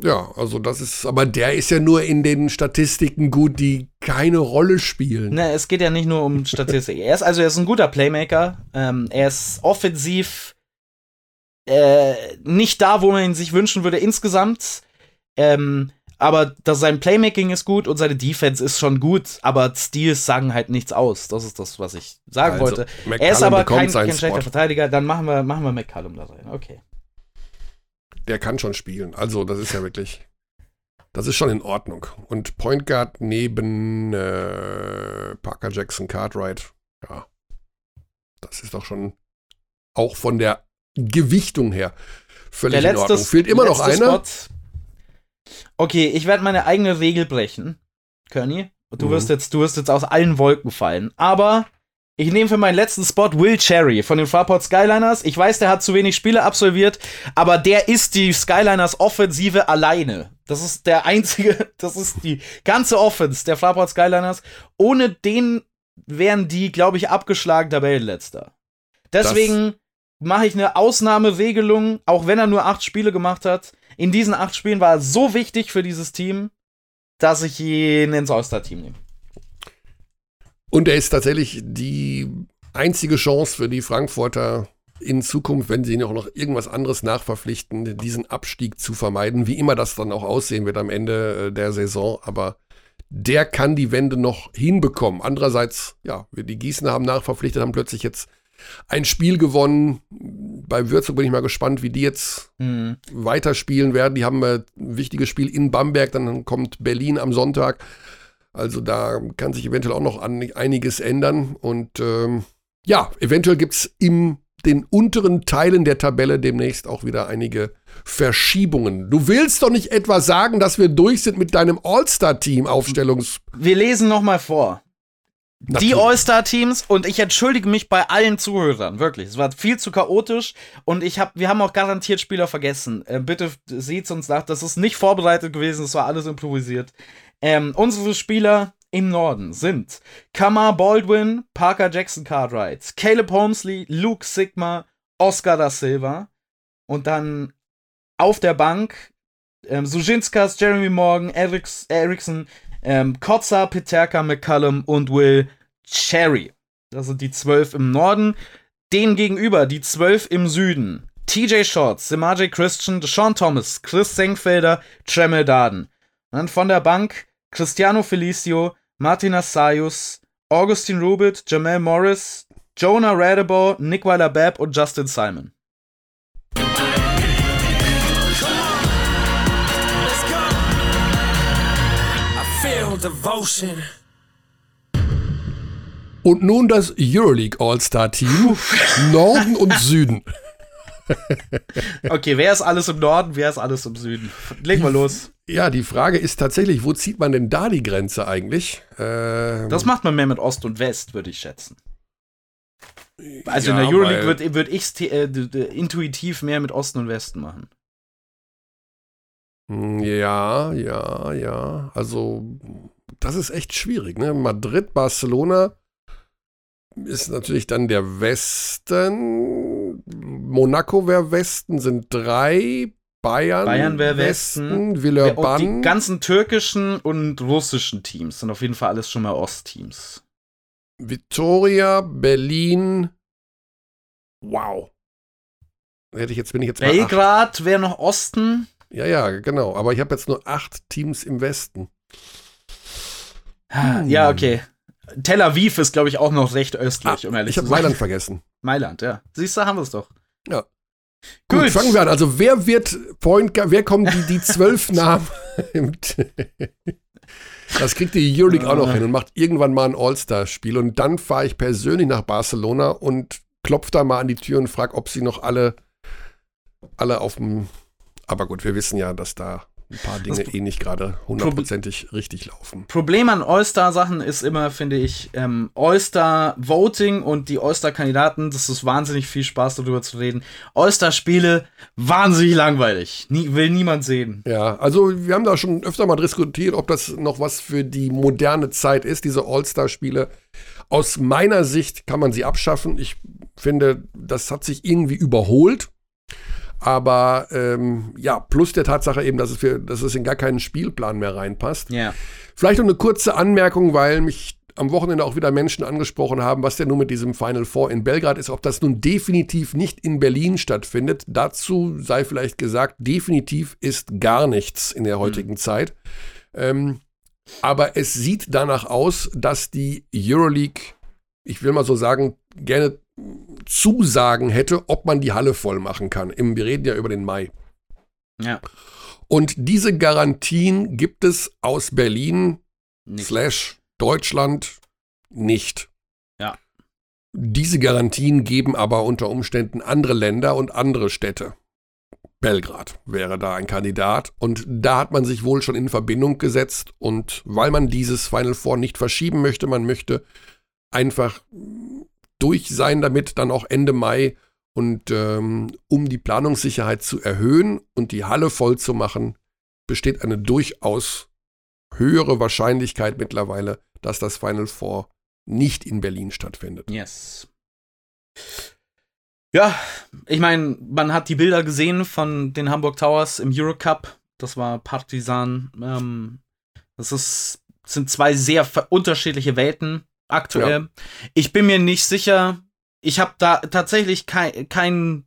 Ja, 0.01 0.31
also 0.35 0.57
das 0.57 0.81
ist, 0.81 1.05
aber 1.05 1.25
der 1.25 1.53
ist 1.53 1.69
ja 1.69 1.79
nur 1.79 2.01
in 2.01 2.23
den 2.23 2.49
Statistiken 2.49 3.29
gut, 3.29 3.59
die 3.59 3.89
keine 3.99 4.39
Rolle 4.39 4.79
spielen. 4.79 5.35
Ne, 5.35 5.51
es 5.51 5.67
geht 5.67 5.81
ja 5.81 5.91
nicht 5.91 6.07
nur 6.07 6.23
um 6.23 6.45
Statistiken. 6.45 7.01
er 7.01 7.13
ist 7.13 7.21
also 7.21 7.41
er 7.41 7.47
ist 7.47 7.57
ein 7.57 7.65
guter 7.65 7.87
Playmaker. 7.87 8.57
Ähm, 8.73 9.07
er 9.11 9.27
ist 9.27 9.59
offensiv 9.61 10.55
äh, 11.69 12.15
nicht 12.43 12.81
da, 12.81 13.01
wo 13.01 13.11
man 13.11 13.23
ihn 13.23 13.35
sich 13.35 13.53
wünschen 13.53 13.83
würde 13.83 13.97
insgesamt. 13.97 14.81
Ähm, 15.37 15.91
aber 16.17 16.55
das, 16.63 16.79
sein 16.79 16.99
Playmaking 16.99 17.51
ist 17.51 17.65
gut 17.65 17.87
und 17.87 17.97
seine 17.97 18.15
Defense 18.15 18.63
ist 18.63 18.79
schon 18.79 18.99
gut, 18.99 19.39
aber 19.41 19.73
Steals 19.75 20.25
sagen 20.25 20.53
halt 20.53 20.69
nichts 20.69 20.93
aus. 20.93 21.27
Das 21.27 21.43
ist 21.43 21.59
das, 21.59 21.79
was 21.79 21.93
ich 21.93 22.17
sagen 22.29 22.53
also, 22.53 22.65
wollte. 22.65 22.85
McCallum 23.05 23.21
er 23.21 23.31
ist 23.31 23.43
aber 23.43 23.63
kein, 23.63 23.91
kein 23.91 24.11
schlechter 24.13 24.41
Verteidiger. 24.41 24.89
Dann 24.89 25.05
machen 25.05 25.25
wir, 25.25 25.43
machen 25.43 25.63
wir 25.63 25.71
McCallum 25.71 26.15
da 26.15 26.23
rein. 26.23 26.47
Okay 26.49 26.81
der 28.27 28.39
kann 28.39 28.59
schon 28.59 28.73
spielen. 28.73 29.13
Also, 29.15 29.43
das 29.43 29.59
ist 29.59 29.73
ja 29.73 29.81
wirklich. 29.81 30.27
Das 31.13 31.27
ist 31.27 31.35
schon 31.35 31.49
in 31.49 31.61
Ordnung. 31.61 32.07
Und 32.27 32.57
Point 32.57 32.85
Guard 32.87 33.21
neben 33.21 34.13
äh, 34.13 35.35
Parker 35.35 35.69
Jackson 35.69 36.07
Cartwright, 36.07 36.73
ja, 37.07 37.27
das 38.41 38.61
ist 38.61 38.73
doch 38.73 38.83
schon 38.83 39.13
auch 39.95 40.15
von 40.15 40.39
der 40.39 40.65
Gewichtung 40.95 41.71
her 41.71 41.93
völlig 42.51 42.81
Der 42.81 42.91
in 42.91 42.97
Ordnung. 42.97 43.17
letzte, 43.17 43.29
Fehlt 43.29 43.47
immer 43.47 43.65
noch 43.65 43.79
einer. 43.79 44.23
Spot. 44.25 44.53
Okay, 45.77 46.07
ich 46.07 46.25
werde 46.25 46.43
meine 46.43 46.65
eigene 46.65 46.99
Regel 46.99 47.25
brechen, 47.25 47.79
Körny. 48.29 48.71
Du 48.97 49.07
Mhm. 49.07 49.11
wirst 49.11 49.29
jetzt, 49.29 49.53
du 49.53 49.59
wirst 49.59 49.77
jetzt 49.77 49.89
aus 49.89 50.03
allen 50.03 50.37
Wolken 50.37 50.71
fallen. 50.71 51.11
Aber 51.15 51.67
ich 52.15 52.31
nehme 52.31 52.47
für 52.47 52.57
meinen 52.57 52.75
letzten 52.75 53.03
Spot 53.03 53.31
Will 53.33 53.57
Cherry 53.57 54.03
von 54.03 54.19
den 54.19 54.27
Fraport 54.27 54.61
Skyliners. 54.61 55.25
Ich 55.25 55.35
weiß, 55.35 55.59
der 55.59 55.69
hat 55.69 55.81
zu 55.81 55.93
wenig 55.93 56.15
Spiele 56.15 56.43
absolviert, 56.43 56.99
aber 57.33 57.57
der 57.57 57.87
ist 57.87 58.13
die 58.13 58.31
Skyliners 58.31 58.99
Offensive 58.99 59.67
alleine. 59.67 60.29
Das 60.45 60.63
ist 60.63 60.85
der 60.85 61.05
einzige, 61.05 61.71
das 61.77 61.95
ist 61.95 62.23
die 62.23 62.39
ganze 62.65 62.99
Offense 62.99 63.45
der 63.45 63.57
Fraport 63.57 63.89
Skyliners. 63.89 64.43
Ohne 64.77 65.09
den 65.09 65.63
wären 66.05 66.47
die, 66.47 66.71
glaube 66.71 66.97
ich, 66.97 67.09
abgeschlagen 67.09 67.71
Tabellenletzter. 67.71 68.53
Deswegen 69.11 69.75
mache 70.19 70.45
ich 70.47 70.53
eine 70.53 70.75
Ausnahmeregelung, 70.75 71.99
auch 72.05 72.27
wenn 72.27 72.39
er 72.39 72.47
nur 72.47 72.65
acht 72.65 72.83
Spiele 72.83 73.11
gemacht 73.11 73.45
hat. 73.45 73.73
In 73.97 74.11
diesen 74.11 74.33
acht 74.33 74.55
Spielen 74.55 74.79
war 74.79 74.93
er 74.93 75.01
so 75.01 75.33
wichtig 75.33 75.71
für 75.71 75.83
dieses 75.83 76.11
Team, 76.11 76.51
dass 77.19 77.43
ich 77.43 77.59
ihn 77.59 78.13
ins 78.13 78.31
All-Star-Team 78.31 78.81
nehme. 78.81 79.02
Und 80.73 80.87
er 80.87 80.95
ist 80.95 81.11
tatsächlich 81.11 81.61
die 81.63 82.27
einzige 82.73 83.15
Chance 83.15 83.57
für 83.57 83.69
die 83.69 83.83
Frankfurter 83.83 84.67
in 84.99 85.21
Zukunft, 85.21 85.69
wenn 85.69 85.83
sie 85.83 85.97
noch 85.97 86.27
irgendwas 86.33 86.67
anderes 86.67 87.03
nachverpflichten, 87.03 87.95
diesen 87.95 88.25
Abstieg 88.25 88.79
zu 88.79 88.93
vermeiden, 88.95 89.45
wie 89.45 89.59
immer 89.59 89.75
das 89.75 89.93
dann 89.93 90.11
auch 90.11 90.23
aussehen 90.23 90.65
wird 90.65 90.77
am 90.79 90.89
Ende 90.89 91.49
äh, 91.49 91.51
der 91.51 91.73
Saison. 91.73 92.17
Aber 92.23 92.57
der 93.09 93.45
kann 93.45 93.75
die 93.75 93.91
Wende 93.91 94.17
noch 94.17 94.51
hinbekommen. 94.55 95.21
Andererseits, 95.21 95.95
ja, 96.01 96.25
die 96.31 96.57
Gießener 96.57 96.91
haben 96.91 97.05
nachverpflichtet, 97.05 97.61
haben 97.61 97.71
plötzlich 97.71 98.01
jetzt 98.01 98.27
ein 98.87 99.05
Spiel 99.05 99.37
gewonnen. 99.37 100.01
Bei 100.09 100.89
Würzburg 100.89 101.17
bin 101.17 101.25
ich 101.27 101.31
mal 101.31 101.43
gespannt, 101.43 101.83
wie 101.83 101.91
die 101.91 102.01
jetzt 102.01 102.49
Mhm. 102.57 102.97
weiterspielen 103.11 103.93
werden. 103.93 104.15
Die 104.15 104.25
haben 104.25 104.41
äh, 104.41 104.61
ein 104.75 104.97
wichtiges 104.97 105.29
Spiel 105.29 105.49
in 105.49 105.69
Bamberg, 105.69 106.13
dann 106.13 106.45
kommt 106.45 106.83
Berlin 106.83 107.19
am 107.19 107.31
Sonntag. 107.31 107.85
Also 108.53 108.81
da 108.81 109.19
kann 109.35 109.53
sich 109.53 109.65
eventuell 109.65 109.95
auch 109.95 109.99
noch 109.99 110.19
einiges 110.19 110.99
ändern. 110.99 111.55
Und 111.59 111.99
ähm, 111.99 112.43
ja, 112.85 113.11
eventuell 113.19 113.57
gibt 113.57 113.73
es 113.73 113.95
in 113.97 114.37
den 114.65 114.85
unteren 114.85 115.41
Teilen 115.45 115.83
der 115.83 115.97
Tabelle 115.97 116.39
demnächst 116.39 116.87
auch 116.87 117.03
wieder 117.03 117.27
einige 117.27 117.73
Verschiebungen. 118.05 119.09
Du 119.09 119.27
willst 119.27 119.61
doch 119.61 119.69
nicht 119.69 119.91
etwa 119.91 120.21
sagen, 120.21 120.59
dass 120.59 120.77
wir 120.77 120.87
durch 120.87 121.23
sind 121.23 121.37
mit 121.37 121.53
deinem 121.53 121.79
All-Star-Team 121.83 122.67
Aufstellungs. 122.67 123.39
Wir 123.55 123.75
lesen 123.75 124.07
noch 124.07 124.21
mal 124.21 124.39
vor. 124.39 124.81
Die 125.65 125.73
Natürlich. 125.73 125.95
All-Star-Teams 125.95 126.83
und 126.89 127.05
ich 127.05 127.19
entschuldige 127.19 127.69
mich 127.69 127.87
bei 127.87 128.09
allen 128.09 128.37
Zuhörern, 128.37 128.99
wirklich. 128.99 129.29
Es 129.29 129.37
war 129.37 129.49
viel 129.53 129.79
zu 129.79 129.91
chaotisch 129.91 130.55
und 130.83 131.03
ich 131.03 131.19
hab, 131.19 131.31
wir 131.35 131.47
haben 131.47 131.61
auch 131.61 131.71
garantiert 131.71 132.19
Spieler 132.19 132.47
vergessen. 132.47 133.05
Äh, 133.05 133.21
bitte 133.21 133.49
seht's 133.65 134.11
uns 134.11 134.27
nach, 134.27 134.43
das 134.43 134.61
ist 134.61 134.75
nicht 134.75 134.97
vorbereitet 134.97 135.53
gewesen, 135.53 135.83
das 135.83 135.95
war 135.95 136.05
alles 136.05 136.25
improvisiert. 136.25 136.91
Ähm, 137.43 137.73
unsere 137.75 138.13
Spieler 138.13 138.73
im 138.89 139.09
Norden 139.09 139.51
sind 139.51 139.99
Kamar 140.33 140.77
Baldwin, 140.77 141.43
Parker 141.53 141.91
Jackson 141.91 142.23
Cartwright, 142.23 142.95
Caleb 142.95 143.31
Holmesley, 143.31 143.85
Luke 143.89 144.25
Sigma, 144.25 144.85
Oscar 145.17 145.57
da 145.57 145.69
Silva 145.69 146.29
und 146.87 147.05
dann 147.05 147.51
auf 148.17 148.39
der 148.39 148.53
Bank 148.53 149.11
ähm, 149.67 149.85
Sujinskas, 149.85 150.57
Jeremy 150.57 150.89
Morgan, 150.89 151.31
Eriks, 151.31 151.85
Erickson, 151.89 152.47
ähm, 152.81 153.19
Kotza, 153.19 153.65
Peterka, 153.65 154.23
McCallum 154.23 154.85
und 154.85 155.09
Will 155.09 155.49
Cherry. 155.85 156.53
Das 156.91 157.07
sind 157.07 157.19
die 157.19 157.31
zwölf 157.31 157.73
im 157.73 157.91
Norden. 157.91 158.37
Denen 158.93 159.17
gegenüber 159.17 159.65
die 159.65 159.81
zwölf 159.81 160.27
im 160.31 160.47
Süden. 160.47 161.09
TJ 161.25 161.65
Shorts, 161.65 162.07
Semaje 162.07 162.47
Christian, 162.49 163.01
Deshaun 163.01 163.35
Thomas, 163.35 163.81
Chris 163.81 164.15
Senkfelder, 164.15 164.81
Tremel 165.05 165.43
Darden. 165.43 165.89
Und 166.31 166.37
dann 166.37 166.47
von 166.47 166.69
der 166.69 166.79
Bank 166.79 167.27
Cristiano 167.53 168.01
Felicio, 168.01 168.75
Martin 168.97 169.35
Assayus, 169.35 170.19
Augustin 170.49 170.99
Rubit, 170.99 171.43
Jamel 171.47 171.79
Morris, 171.79 172.47
Jonah 172.75 173.13
Radebo, 173.13 173.75
Nick 173.77 174.05
Weiler-Babb 174.05 174.59
und 174.59 174.75
Justin 174.75 175.05
Simon. 175.05 175.51
Und 186.23 186.41
nun 186.41 186.67
das 186.67 186.93
Euroleague 186.97 187.59
All-Star-Team. 187.59 188.57
Norden 189.11 189.55
und 189.57 189.73
Süden. 189.73 190.23
Okay, 192.09 192.37
wer 192.37 192.51
ist 192.51 192.61
alles 192.61 192.87
im 192.87 192.99
Norden, 192.99 193.35
wer 193.35 193.49
ist 193.49 193.57
alles 193.57 193.85
im 193.85 193.95
Süden? 193.95 194.31
Legen 194.63 194.83
wir 194.83 194.91
los. 194.91 195.31
Ja, 195.47 195.69
die 195.69 195.83
Frage 195.83 196.17
ist 196.17 196.37
tatsächlich, 196.39 196.83
wo 196.83 196.93
zieht 196.93 197.19
man 197.19 197.31
denn 197.31 197.49
da 197.49 197.69
die 197.69 197.83
Grenze 197.83 198.27
eigentlich? 198.27 198.81
Ähm, 198.97 199.69
Das 199.69 199.85
macht 199.85 200.03
man 200.03 200.15
mehr 200.15 200.27
mit 200.27 200.39
Ost 200.39 200.63
und 200.65 200.79
West, 200.79 201.13
würde 201.13 201.29
ich 201.29 201.39
schätzen. 201.39 201.75
Also 203.45 203.71
in 203.71 203.77
ja, 203.77 203.83
der 203.83 203.91
Euroleague 203.91 204.25
würde 204.25 204.53
würd 204.55 204.69
ich 204.69 204.99
äh, 205.11 205.23
intuitiv 205.25 206.41
mehr 206.41 206.59
mit 206.59 206.71
Osten 206.71 206.99
und 206.99 207.07
Westen 207.07 207.41
machen. 207.41 207.69
Hm, 209.69 209.99
Ja, 209.99 210.73
ja, 210.73 211.33
ja. 211.33 211.91
Also, 211.93 212.43
das 213.19 213.35
ist 213.35 213.49
echt 213.49 213.73
schwierig. 213.73 214.17
Ne? 214.17 214.33
Madrid, 214.33 214.93
Barcelona 214.93 215.73
ist 216.95 217.29
natürlich 217.29 217.67
dann 217.67 217.87
der 217.87 218.19
Westen. 218.19 219.82
Monaco 220.05 221.07
wäre 221.07 221.31
Westen, 221.31 221.79
sind 221.79 222.07
drei. 222.09 222.93
Bayern, 223.23 223.65
Bayern 223.65 223.97
wär 223.99 224.17
Westen. 224.17 224.95
Die 224.95 225.03
Villeurbanne. 225.03 225.79
ganzen 225.79 226.19
türkischen 226.19 226.97
und 226.97 227.39
russischen 227.39 228.03
Teams 228.03 228.41
sind 228.41 228.49
auf 228.49 228.61
jeden 228.61 228.73
Fall 228.73 228.89
alles 228.89 229.09
schon 229.09 229.21
mal 229.21 229.31
Ostteams. 229.31 230.25
Vitoria, 230.97 232.01
Berlin. 232.01 233.09
Wow. 234.43 234.91
Hätte 236.13 236.33
ich 236.33 236.37
jetzt, 236.37 236.51
bin 236.51 236.61
ich 236.63 236.67
jetzt. 236.67 236.81
Belgrad 236.81 237.63
wäre 237.63 237.79
noch 237.79 237.97
Osten. 237.97 238.67
Ja, 238.89 239.05
ja, 239.05 239.39
genau. 239.39 239.73
Aber 239.75 239.93
ich 239.93 240.01
habe 240.01 240.13
jetzt 240.13 240.27
nur 240.27 240.45
acht 240.45 240.87
Teams 240.89 241.23
im 241.23 241.39
Westen. 241.39 241.87
Ja, 244.05 244.29
okay. 244.29 244.61
Tel 245.21 245.41
Aviv 245.41 245.77
ist, 245.77 245.93
glaube 245.93 246.09
ich, 246.09 246.17
auch 246.17 246.31
noch 246.31 246.53
recht 246.55 246.75
östlich, 246.75 247.27
um 247.27 247.35
ehrlich 247.35 247.49
Ah, 247.49 247.49
ich 247.49 247.57
habe 247.57 247.67
zu 247.67 247.69
sein. 247.73 247.81
Mailand 247.81 247.97
vergessen. 247.97 248.41
Mailand, 248.61 249.01
ja. 249.01 249.21
Siehst 249.33 249.57
du, 249.57 249.65
haben 249.65 249.77
wir 249.77 249.81
es 249.83 249.91
doch. 249.91 250.09
Ja. 250.47 250.63
Gut, 251.47 251.61
Gut. 251.61 251.69
fangen 251.69 251.93
wir 251.93 252.01
an. 252.01 252.07
Also 252.09 252.37
wer 252.39 252.65
wird 252.65 252.97
Point 253.19 253.53
Guard, 253.53 253.71
wer 253.71 253.83
kommen 253.83 254.05
die, 254.05 254.33
die 254.33 254.41
zwölf 254.41 254.91
Namen? 254.91 255.27
das 257.79 257.95
kriegt 257.95 258.13
die 258.13 258.33
Euroleague 258.41 258.69
auch 258.69 258.75
noch 258.75 258.91
hin 258.91 259.03
und 259.03 259.11
macht 259.11 259.31
irgendwann 259.33 259.73
mal 259.73 259.85
ein 259.85 259.95
All-Star-Spiel. 259.95 260.77
Und 260.77 260.99
dann 260.99 261.17
fahre 261.17 261.45
ich 261.45 261.57
persönlich 261.57 262.07
nach 262.07 262.21
Barcelona 262.23 262.89
und 262.89 263.41
klopfe 263.63 263.91
da 263.91 264.03
mal 264.03 264.19
an 264.19 264.27
die 264.27 264.35
Tür 264.35 264.59
und 264.59 264.67
frage, 264.67 264.95
ob 264.95 265.07
sie 265.09 265.21
noch 265.21 265.41
alle, 265.43 265.75
alle 266.97 267.21
auf 267.21 267.35
dem. 267.35 267.67
Aber 268.27 268.45
gut, 268.47 268.63
wir 268.63 268.75
wissen 268.75 268.97
ja, 268.97 269.13
dass 269.13 269.35
da 269.35 269.65
ein 269.93 269.99
paar 270.03 270.19
Dinge 270.19 270.41
eh 270.53 270.59
nicht 270.59 270.79
gerade 270.79 271.19
hundertprozentig 271.27 272.07
richtig 272.13 272.45
laufen. 272.45 272.85
Problem 272.87 273.29
an 273.29 273.43
All-Star-Sachen 273.43 274.21
ist 274.21 274.41
immer, 274.41 274.71
finde 274.71 274.97
ich, 274.97 275.29
ähm, 275.33 275.69
All-Star-Voting 275.75 277.21
und 277.21 277.49
die 277.49 277.59
All-Star-Kandidaten, 277.59 278.49
das 278.49 278.69
ist 278.69 278.83
wahnsinnig 278.83 279.27
viel 279.27 279.43
Spaß, 279.43 279.75
darüber 279.75 280.01
zu 280.01 280.17
reden. 280.17 280.43
All-Star-Spiele, 280.73 281.65
wahnsinnig 281.95 282.55
langweilig. 282.55 283.27
Nie, 283.29 283.53
will 283.53 283.69
niemand 283.69 284.03
sehen. 284.03 284.43
Ja, 284.47 284.77
also 284.77 285.27
wir 285.27 285.35
haben 285.35 285.43
da 285.43 285.57
schon 285.57 285.83
öfter 285.83 286.07
mal 286.07 286.15
diskutiert, 286.15 286.73
ob 286.73 286.87
das 286.87 287.09
noch 287.09 287.39
was 287.39 287.61
für 287.61 287.83
die 287.83 288.09
moderne 288.09 288.71
Zeit 288.71 289.05
ist, 289.05 289.23
diese 289.25 289.45
All-Star-Spiele. 289.45 290.29
Aus 290.89 291.17
meiner 291.17 291.63
Sicht 291.63 292.07
kann 292.07 292.19
man 292.19 292.33
sie 292.33 292.45
abschaffen. 292.45 292.97
Ich 292.97 293.17
finde, 293.55 294.03
das 294.13 294.51
hat 294.51 294.63
sich 294.63 294.85
irgendwie 294.85 295.15
überholt. 295.15 295.89
Aber 296.83 297.47
ähm, 297.51 298.13
ja, 298.17 298.39
plus 298.39 298.73
der 298.73 298.83
Tatsache 298.83 299.23
eben, 299.23 299.37
dass 299.37 299.51
es, 299.51 299.57
für, 299.57 299.79
dass 299.79 300.01
es 300.01 300.15
in 300.15 300.23
gar 300.23 300.35
keinen 300.35 300.59
Spielplan 300.59 301.17
mehr 301.17 301.35
reinpasst. 301.35 301.89
Ja. 301.91 302.13
Vielleicht 302.55 302.79
noch 302.79 302.85
eine 302.85 302.95
kurze 302.95 303.35
Anmerkung, 303.35 303.93
weil 303.93 304.21
mich 304.21 304.59
am 304.75 304.91
Wochenende 304.91 305.23
auch 305.23 305.35
wieder 305.35 305.51
Menschen 305.51 305.83
angesprochen 305.83 306.41
haben, 306.41 306.63
was 306.63 306.77
denn 306.77 306.87
nun 306.87 306.97
mit 306.97 307.11
diesem 307.11 307.33
Final 307.33 307.65
Four 307.65 307.91
in 307.91 308.03
Belgrad 308.03 308.37
ist, 308.37 308.49
ob 308.49 308.61
das 308.61 308.81
nun 308.81 309.01
definitiv 309.01 309.73
nicht 309.75 309.99
in 309.99 310.19
Berlin 310.19 310.57
stattfindet. 310.57 311.23
Dazu 311.27 311.97
sei 311.99 312.25
vielleicht 312.25 312.57
gesagt, 312.57 312.95
definitiv 312.97 313.77
ist 313.81 314.19
gar 314.19 314.47
nichts 314.47 314.91
in 314.91 315.03
der 315.03 315.19
heutigen 315.19 315.57
Zeit. 315.57 315.93
Ähm, 316.53 317.01
aber 317.61 317.97
es 317.97 318.13
sieht 318.13 318.47
danach 318.49 318.85
aus, 318.85 319.29
dass 319.33 319.69
die 319.69 320.05
Euroleague, 320.15 320.81
ich 321.43 321.61
will 321.61 321.71
mal 321.71 321.85
so 321.85 321.95
sagen, 321.95 322.35
gerne 322.55 322.97
Zusagen 323.65 324.49
hätte, 324.49 324.89
ob 324.89 325.05
man 325.05 325.21
die 325.21 325.33
Halle 325.33 325.53
voll 325.53 325.79
machen 325.79 326.09
kann. 326.09 326.29
Im, 326.29 326.55
wir 326.55 326.65
reden 326.65 326.85
ja 326.85 326.95
über 326.95 327.09
den 327.09 327.25
Mai. 327.25 327.51
Ja. 328.41 328.59
Und 329.27 329.53
diese 329.57 329.97
Garantien 329.97 330.97
gibt 330.97 331.23
es 331.23 331.55
aus 331.61 331.91
Berlin 331.91 332.59
Nicht. 333.05 333.27
slash 333.27 333.79
Deutschland 333.97 334.79
nicht. 335.29 335.89
Ja. 336.39 336.57
Diese 337.35 337.79
Garantien 337.79 338.43
geben 338.43 338.75
aber 338.75 339.03
unter 339.03 339.29
Umständen 339.29 339.81
andere 339.81 340.13
Länder 340.13 340.55
und 340.55 340.73
andere 340.73 341.09
Städte. 341.09 341.53
Belgrad 342.41 342.99
wäre 343.05 343.39
da 343.39 343.55
ein 343.55 343.67
Kandidat 343.67 344.33
und 344.37 344.65
da 344.67 344.99
hat 344.99 345.11
man 345.11 345.23
sich 345.23 345.43
wohl 345.43 345.61
schon 345.61 345.75
in 345.75 345.87
Verbindung 345.87 346.37
gesetzt 346.37 346.93
und 346.99 347.41
weil 347.45 347.71
man 347.71 347.87
dieses 347.87 348.27
Final 348.27 348.53
Four 348.53 348.75
nicht 348.75 348.97
verschieben 348.97 349.41
möchte, 349.41 349.65
man 349.65 349.85
möchte 349.85 350.25
einfach 350.91 351.41
durch 352.43 352.67
sein 352.67 353.01
damit 353.01 353.37
dann 353.37 353.51
auch 353.51 353.65
Ende 353.69 353.93
Mai 353.93 354.35
und 354.75 355.11
ähm, 355.11 355.71
um 355.87 356.09
die 356.09 356.17
Planungssicherheit 356.17 357.01
zu 357.01 357.21
erhöhen 357.21 357.79
und 357.95 358.11
die 358.11 358.25
Halle 358.25 358.49
voll 358.49 358.77
zu 358.77 358.93
machen, 358.93 359.37
besteht 359.87 360.21
eine 360.21 360.37
durchaus 360.37 361.29
höhere 361.95 362.39
Wahrscheinlichkeit 362.39 363.17
mittlerweile, 363.17 363.79
dass 364.01 364.19
das 364.19 364.37
Final 364.37 364.67
Four 364.67 365.09
nicht 365.45 365.85
in 365.85 366.01
Berlin 366.01 366.31
stattfindet. 366.31 366.89
Yes. 366.91 367.47
Ja, 369.53 369.79
ich 370.25 370.39
meine, 370.39 370.77
man 370.81 371.13
hat 371.13 371.29
die 371.29 371.35
Bilder 371.35 371.63
gesehen 371.63 372.03
von 372.03 372.53
den 372.53 372.69
Hamburg 372.69 372.97
Towers 372.97 373.39
im 373.39 373.51
Eurocup. 373.53 374.19
Das 374.39 374.57
war 374.57 374.79
Partisan. 374.79 375.71
Ähm, 375.81 376.39
das 376.97 377.11
ist, 377.11 377.63
sind 377.85 378.09
zwei 378.09 378.33
sehr 378.33 378.67
unterschiedliche 378.89 379.55
Welten 379.55 380.03
aktuell. 380.33 380.89
Ich 381.33 381.53
bin 381.53 381.65
mir 381.65 381.79
nicht 381.79 382.03
sicher. 382.05 382.59
Ich 383.01 383.19
habe 383.19 383.33
da 383.37 383.57
tatsächlich 383.57 384.25
kein, 384.25 384.67
kein 384.69 385.25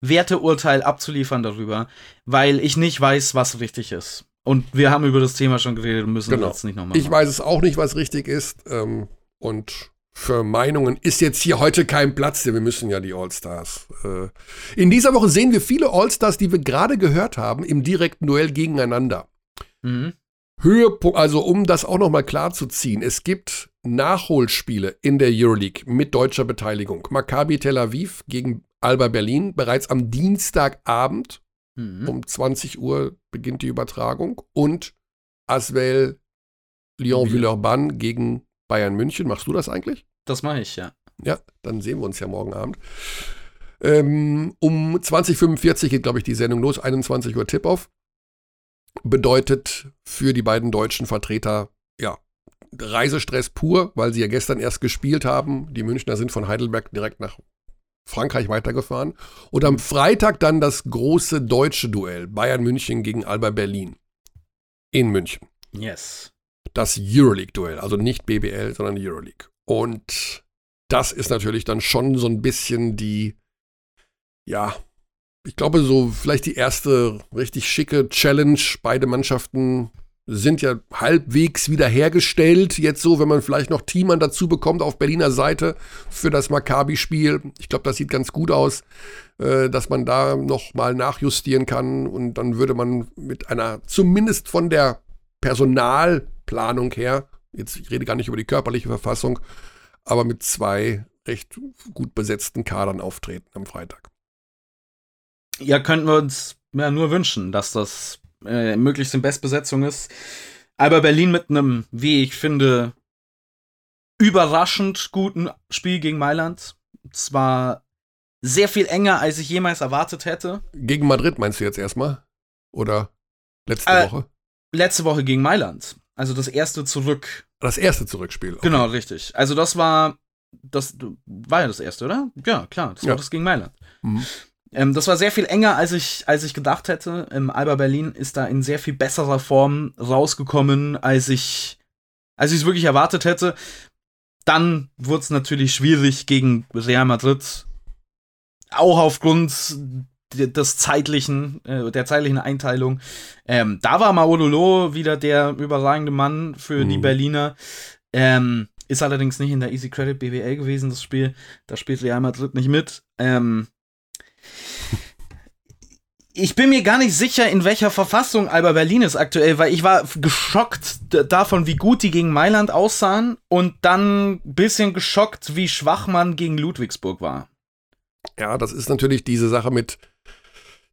Werteurteil 0.00 0.82
abzuliefern 0.82 1.42
darüber, 1.42 1.88
weil 2.24 2.60
ich 2.60 2.76
nicht 2.76 3.00
weiß, 3.00 3.34
was 3.34 3.60
richtig 3.60 3.92
ist. 3.92 4.24
Und 4.44 4.64
wir 4.72 4.90
haben 4.90 5.04
über 5.04 5.20
das 5.20 5.34
Thema 5.34 5.58
schon 5.58 5.76
geredet 5.76 6.04
und 6.04 6.12
müssen 6.12 6.30
Genau. 6.30 6.48
das 6.48 6.58
jetzt 6.58 6.64
nicht 6.64 6.76
nochmal 6.76 6.96
Ich 6.96 7.10
weiß 7.10 7.28
es 7.28 7.40
auch 7.40 7.60
nicht, 7.60 7.76
was 7.76 7.94
richtig 7.96 8.26
ist. 8.26 8.64
Ähm, 8.66 9.08
und 9.38 9.90
für 10.12 10.42
Meinungen 10.42 10.96
ist 11.00 11.20
jetzt 11.20 11.42
hier 11.42 11.58
heute 11.58 11.84
kein 11.84 12.14
Platz, 12.14 12.42
denn 12.42 12.54
wir 12.54 12.60
müssen 12.60 12.90
ja 12.90 13.00
die 13.00 13.12
All-Stars. 13.12 13.86
Äh, 14.04 14.28
in 14.80 14.90
dieser 14.90 15.14
Woche 15.14 15.28
sehen 15.28 15.52
wir 15.52 15.60
viele 15.60 15.90
All-Stars, 15.90 16.38
die 16.38 16.50
wir 16.50 16.58
gerade 16.58 16.96
gehört 16.98 17.36
haben, 17.36 17.62
im 17.64 17.82
direkten 17.84 18.26
Duell 18.26 18.50
gegeneinander. 18.50 19.28
Mhm. 19.82 20.14
Höhepunkt, 20.60 21.16
also 21.16 21.40
um 21.40 21.64
das 21.64 21.84
auch 21.84 21.98
nochmal 21.98 22.24
klar 22.24 22.52
zu 22.52 22.66
ziehen, 22.66 23.02
es 23.02 23.24
gibt 23.24 23.69
Nachholspiele 23.82 24.96
in 25.02 25.18
der 25.18 25.30
Euroleague 25.32 25.82
mit 25.86 26.14
deutscher 26.14 26.44
Beteiligung. 26.44 27.06
Maccabi 27.10 27.58
Tel 27.58 27.78
Aviv 27.78 28.24
gegen 28.28 28.64
Alba 28.80 29.08
Berlin 29.08 29.54
bereits 29.54 29.88
am 29.90 30.10
Dienstagabend 30.10 31.42
Mhm. 31.76 32.08
um 32.08 32.26
20 32.26 32.78
Uhr 32.78 33.16
beginnt 33.30 33.62
die 33.62 33.68
Übertragung 33.68 34.42
und 34.52 34.92
Aswell 35.46 36.18
Lyon 37.00 37.32
Villeurbanne 37.32 37.94
gegen 37.96 38.46
Bayern 38.68 38.94
München. 38.94 39.28
Machst 39.28 39.46
du 39.46 39.52
das 39.52 39.68
eigentlich? 39.68 40.04
Das 40.26 40.42
mache 40.42 40.60
ich, 40.60 40.76
ja. 40.76 40.92
Ja, 41.22 41.38
dann 41.62 41.80
sehen 41.80 42.00
wir 42.00 42.06
uns 42.06 42.18
ja 42.18 42.26
morgen 42.26 42.52
Abend. 42.54 42.76
Ähm, 43.80 44.56
um 44.58 44.96
20.45 44.96 45.88
geht, 45.88 46.02
glaube 46.02 46.18
ich, 46.18 46.24
die 46.24 46.34
Sendung 46.34 46.60
los. 46.60 46.78
21 46.78 47.36
Uhr 47.36 47.46
Tip-Off. 47.46 47.88
Bedeutet 49.04 49.88
für 50.04 50.32
die 50.34 50.42
beiden 50.42 50.70
deutschen 50.70 51.06
Vertreter, 51.06 51.70
ja, 52.00 52.18
Reisestress 52.78 53.50
pur, 53.50 53.92
weil 53.94 54.12
sie 54.12 54.20
ja 54.20 54.26
gestern 54.26 54.60
erst 54.60 54.80
gespielt 54.80 55.24
haben. 55.24 55.72
Die 55.74 55.82
Münchner 55.82 56.16
sind 56.16 56.32
von 56.32 56.48
Heidelberg 56.48 56.90
direkt 56.92 57.20
nach 57.20 57.38
Frankreich 58.08 58.48
weitergefahren. 58.48 59.14
Und 59.50 59.64
am 59.64 59.78
Freitag 59.78 60.40
dann 60.40 60.60
das 60.60 60.84
große 60.84 61.42
deutsche 61.42 61.88
Duell. 61.88 62.26
Bayern 62.26 62.62
München 62.62 63.02
gegen 63.02 63.24
Alba 63.24 63.50
Berlin. 63.50 63.96
In 64.92 65.10
München 65.10 65.46
Yes. 65.72 66.32
das 66.74 66.98
Euroleague-Duell, 67.00 67.78
also 67.78 67.96
nicht 67.96 68.26
BBL, 68.26 68.74
sondern 68.74 68.98
Euroleague. 68.98 69.48
Und 69.68 70.42
das 70.88 71.12
ist 71.12 71.30
natürlich 71.30 71.64
dann 71.64 71.80
schon 71.80 72.18
so 72.18 72.26
ein 72.26 72.42
bisschen 72.42 72.96
die, 72.96 73.36
ja, 74.48 74.74
ich 75.46 75.54
glaube, 75.54 75.82
so 75.82 76.08
vielleicht 76.08 76.46
die 76.46 76.54
erste 76.54 77.20
richtig 77.34 77.68
schicke 77.68 78.08
Challenge. 78.08 78.60
Beide 78.82 79.06
Mannschaften 79.06 79.90
sind 80.26 80.62
ja 80.62 80.78
halbwegs 80.92 81.70
wiederhergestellt. 81.70 82.78
Jetzt 82.78 83.02
so, 83.02 83.18
wenn 83.18 83.28
man 83.28 83.42
vielleicht 83.42 83.70
noch 83.70 83.80
Thiemann 83.80 84.20
dazu 84.20 84.48
bekommt 84.48 84.82
auf 84.82 84.98
Berliner 84.98 85.30
Seite 85.30 85.76
für 86.08 86.30
das 86.30 86.50
Maccabi-Spiel. 86.50 87.42
Ich 87.58 87.68
glaube, 87.68 87.84
das 87.84 87.96
sieht 87.96 88.10
ganz 88.10 88.32
gut 88.32 88.50
aus, 88.50 88.82
äh, 89.38 89.68
dass 89.68 89.88
man 89.88 90.04
da 90.04 90.36
noch 90.36 90.74
mal 90.74 90.94
nachjustieren 90.94 91.66
kann. 91.66 92.06
Und 92.06 92.34
dann 92.34 92.58
würde 92.58 92.74
man 92.74 93.08
mit 93.16 93.48
einer, 93.50 93.82
zumindest 93.86 94.48
von 94.48 94.70
der 94.70 95.00
Personalplanung 95.40 96.92
her, 96.92 97.28
jetzt 97.52 97.76
ich 97.76 97.90
rede 97.90 98.04
gar 98.04 98.14
nicht 98.14 98.28
über 98.28 98.36
die 98.36 98.44
körperliche 98.44 98.88
Verfassung, 98.88 99.40
aber 100.04 100.24
mit 100.24 100.42
zwei 100.42 101.04
recht 101.26 101.58
gut 101.92 102.14
besetzten 102.14 102.64
Kadern 102.64 103.00
auftreten 103.00 103.48
am 103.54 103.66
Freitag. 103.66 104.08
Ja, 105.58 105.78
könnten 105.80 106.06
wir 106.06 106.16
uns 106.16 106.56
ja 106.72 106.90
nur 106.90 107.10
wünschen, 107.10 107.52
dass 107.52 107.72
das 107.72 108.19
äh, 108.44 108.76
möglichst 108.76 109.14
in 109.14 109.22
Bestbesetzung 109.22 109.82
ist. 109.82 110.10
Aber 110.76 111.00
Berlin 111.02 111.30
mit 111.30 111.50
einem, 111.50 111.86
wie 111.90 112.22
ich 112.22 112.34
finde, 112.34 112.92
überraschend 114.18 115.10
guten 115.12 115.50
Spiel 115.70 116.00
gegen 116.00 116.18
Mailand. 116.18 116.76
Es 117.10 117.32
war 117.32 117.84
sehr 118.42 118.68
viel 118.68 118.86
enger, 118.86 119.20
als 119.20 119.38
ich 119.38 119.48
jemals 119.48 119.80
erwartet 119.80 120.24
hätte. 120.24 120.62
Gegen 120.72 121.06
Madrid 121.06 121.38
meinst 121.38 121.60
du 121.60 121.64
jetzt 121.64 121.78
erstmal? 121.78 122.22
Oder 122.72 123.10
letzte 123.68 123.90
Äh, 123.90 124.04
Woche? 124.10 124.26
Letzte 124.74 125.04
Woche 125.04 125.24
gegen 125.24 125.42
Mailand. 125.42 125.96
Also 126.16 126.34
das 126.34 126.48
erste 126.48 126.84
zurück. 126.84 127.48
Das 127.60 127.76
erste 127.78 128.06
Zurückspiel. 128.06 128.54
Okay. 128.54 128.62
Genau, 128.68 128.86
richtig. 128.86 129.34
Also 129.36 129.54
das 129.54 129.76
war, 129.76 130.18
das 130.62 130.96
war 131.26 131.62
ja 131.62 131.66
das 131.66 131.80
erste, 131.80 132.04
oder? 132.06 132.30
Ja, 132.46 132.66
klar, 132.66 132.94
das 132.94 133.02
Ja. 133.04 133.10
war 133.10 133.16
das 133.16 133.30
gegen 133.30 133.42
Mailand. 133.42 133.72
Mhm. 134.02 134.24
Ähm, 134.72 134.94
das 134.94 135.06
war 135.08 135.16
sehr 135.16 135.32
viel 135.32 135.46
enger, 135.46 135.76
als 135.76 135.92
ich, 135.92 136.24
als 136.26 136.44
ich 136.44 136.54
gedacht 136.54 136.88
hätte. 136.88 137.26
Ähm, 137.32 137.50
Alba 137.50 137.74
Berlin 137.76 138.12
ist 138.12 138.36
da 138.36 138.46
in 138.46 138.62
sehr 138.62 138.78
viel 138.78 138.94
besserer 138.94 139.38
Form 139.38 139.94
rausgekommen, 139.98 140.96
als 140.96 141.28
ich, 141.28 141.78
als 142.36 142.52
ich 142.52 142.58
es 142.60 142.64
wirklich 142.66 142.84
erwartet 142.84 143.24
hätte. 143.24 143.54
Dann 144.44 144.90
wurde 144.96 145.20
es 145.22 145.30
natürlich 145.30 145.74
schwierig 145.74 146.26
gegen 146.26 146.66
Real 146.74 147.04
Madrid. 147.04 147.66
Auch 148.70 148.98
aufgrund 148.98 149.52
de- 150.34 150.46
des 150.46 150.76
zeitlichen, 150.76 151.64
äh, 151.64 151.90
der 151.90 152.06
zeitlichen 152.06 152.38
Einteilung. 152.38 153.00
Ähm, 153.46 153.80
da 153.82 153.98
war 153.98 154.12
Maololo 154.12 154.94
wieder 154.94 155.16
der 155.16 155.50
überragende 155.58 156.12
Mann 156.12 156.54
für 156.54 156.84
die 156.84 156.98
Mhm. 156.98 157.02
Berliner. 157.02 157.56
Ähm, 158.12 158.68
ist 158.86 159.02
allerdings 159.02 159.38
nicht 159.40 159.50
in 159.50 159.60
der 159.60 159.72
Easy 159.72 159.90
Credit 159.90 160.18
BWL 160.18 160.56
gewesen, 160.56 160.90
das 160.90 161.02
Spiel. 161.02 161.34
Da 161.66 161.76
spielt 161.76 162.02
Real 162.02 162.20
Madrid 162.20 162.54
nicht 162.54 162.68
mit. 162.68 163.02
Ähm, 163.18 163.66
ich 166.32 166.54
bin 166.54 166.70
mir 166.70 166.82
gar 166.82 166.98
nicht 166.98 167.14
sicher, 167.14 167.48
in 167.48 167.64
welcher 167.64 167.90
Verfassung 167.90 168.48
Alba 168.48 168.72
Berlin 168.72 169.02
ist 169.02 169.16
aktuell, 169.16 169.58
weil 169.58 169.72
ich 169.72 169.82
war 169.82 170.04
geschockt 170.16 171.00
davon, 171.30 171.66
wie 171.66 171.76
gut 171.76 172.02
die 172.02 172.10
gegen 172.10 172.32
Mailand 172.32 172.70
aussahen 172.70 173.36
und 173.48 173.74
dann 173.82 174.32
ein 174.32 174.40
bisschen 174.44 174.94
geschockt, 174.94 175.56
wie 175.56 175.68
schwach 175.68 176.06
man 176.06 176.36
gegen 176.36 176.56
Ludwigsburg 176.56 177.20
war. 177.20 177.48
Ja, 178.38 178.58
das 178.58 178.72
ist 178.72 178.88
natürlich 178.88 179.24
diese 179.24 179.48
Sache 179.48 179.70
mit 179.70 179.98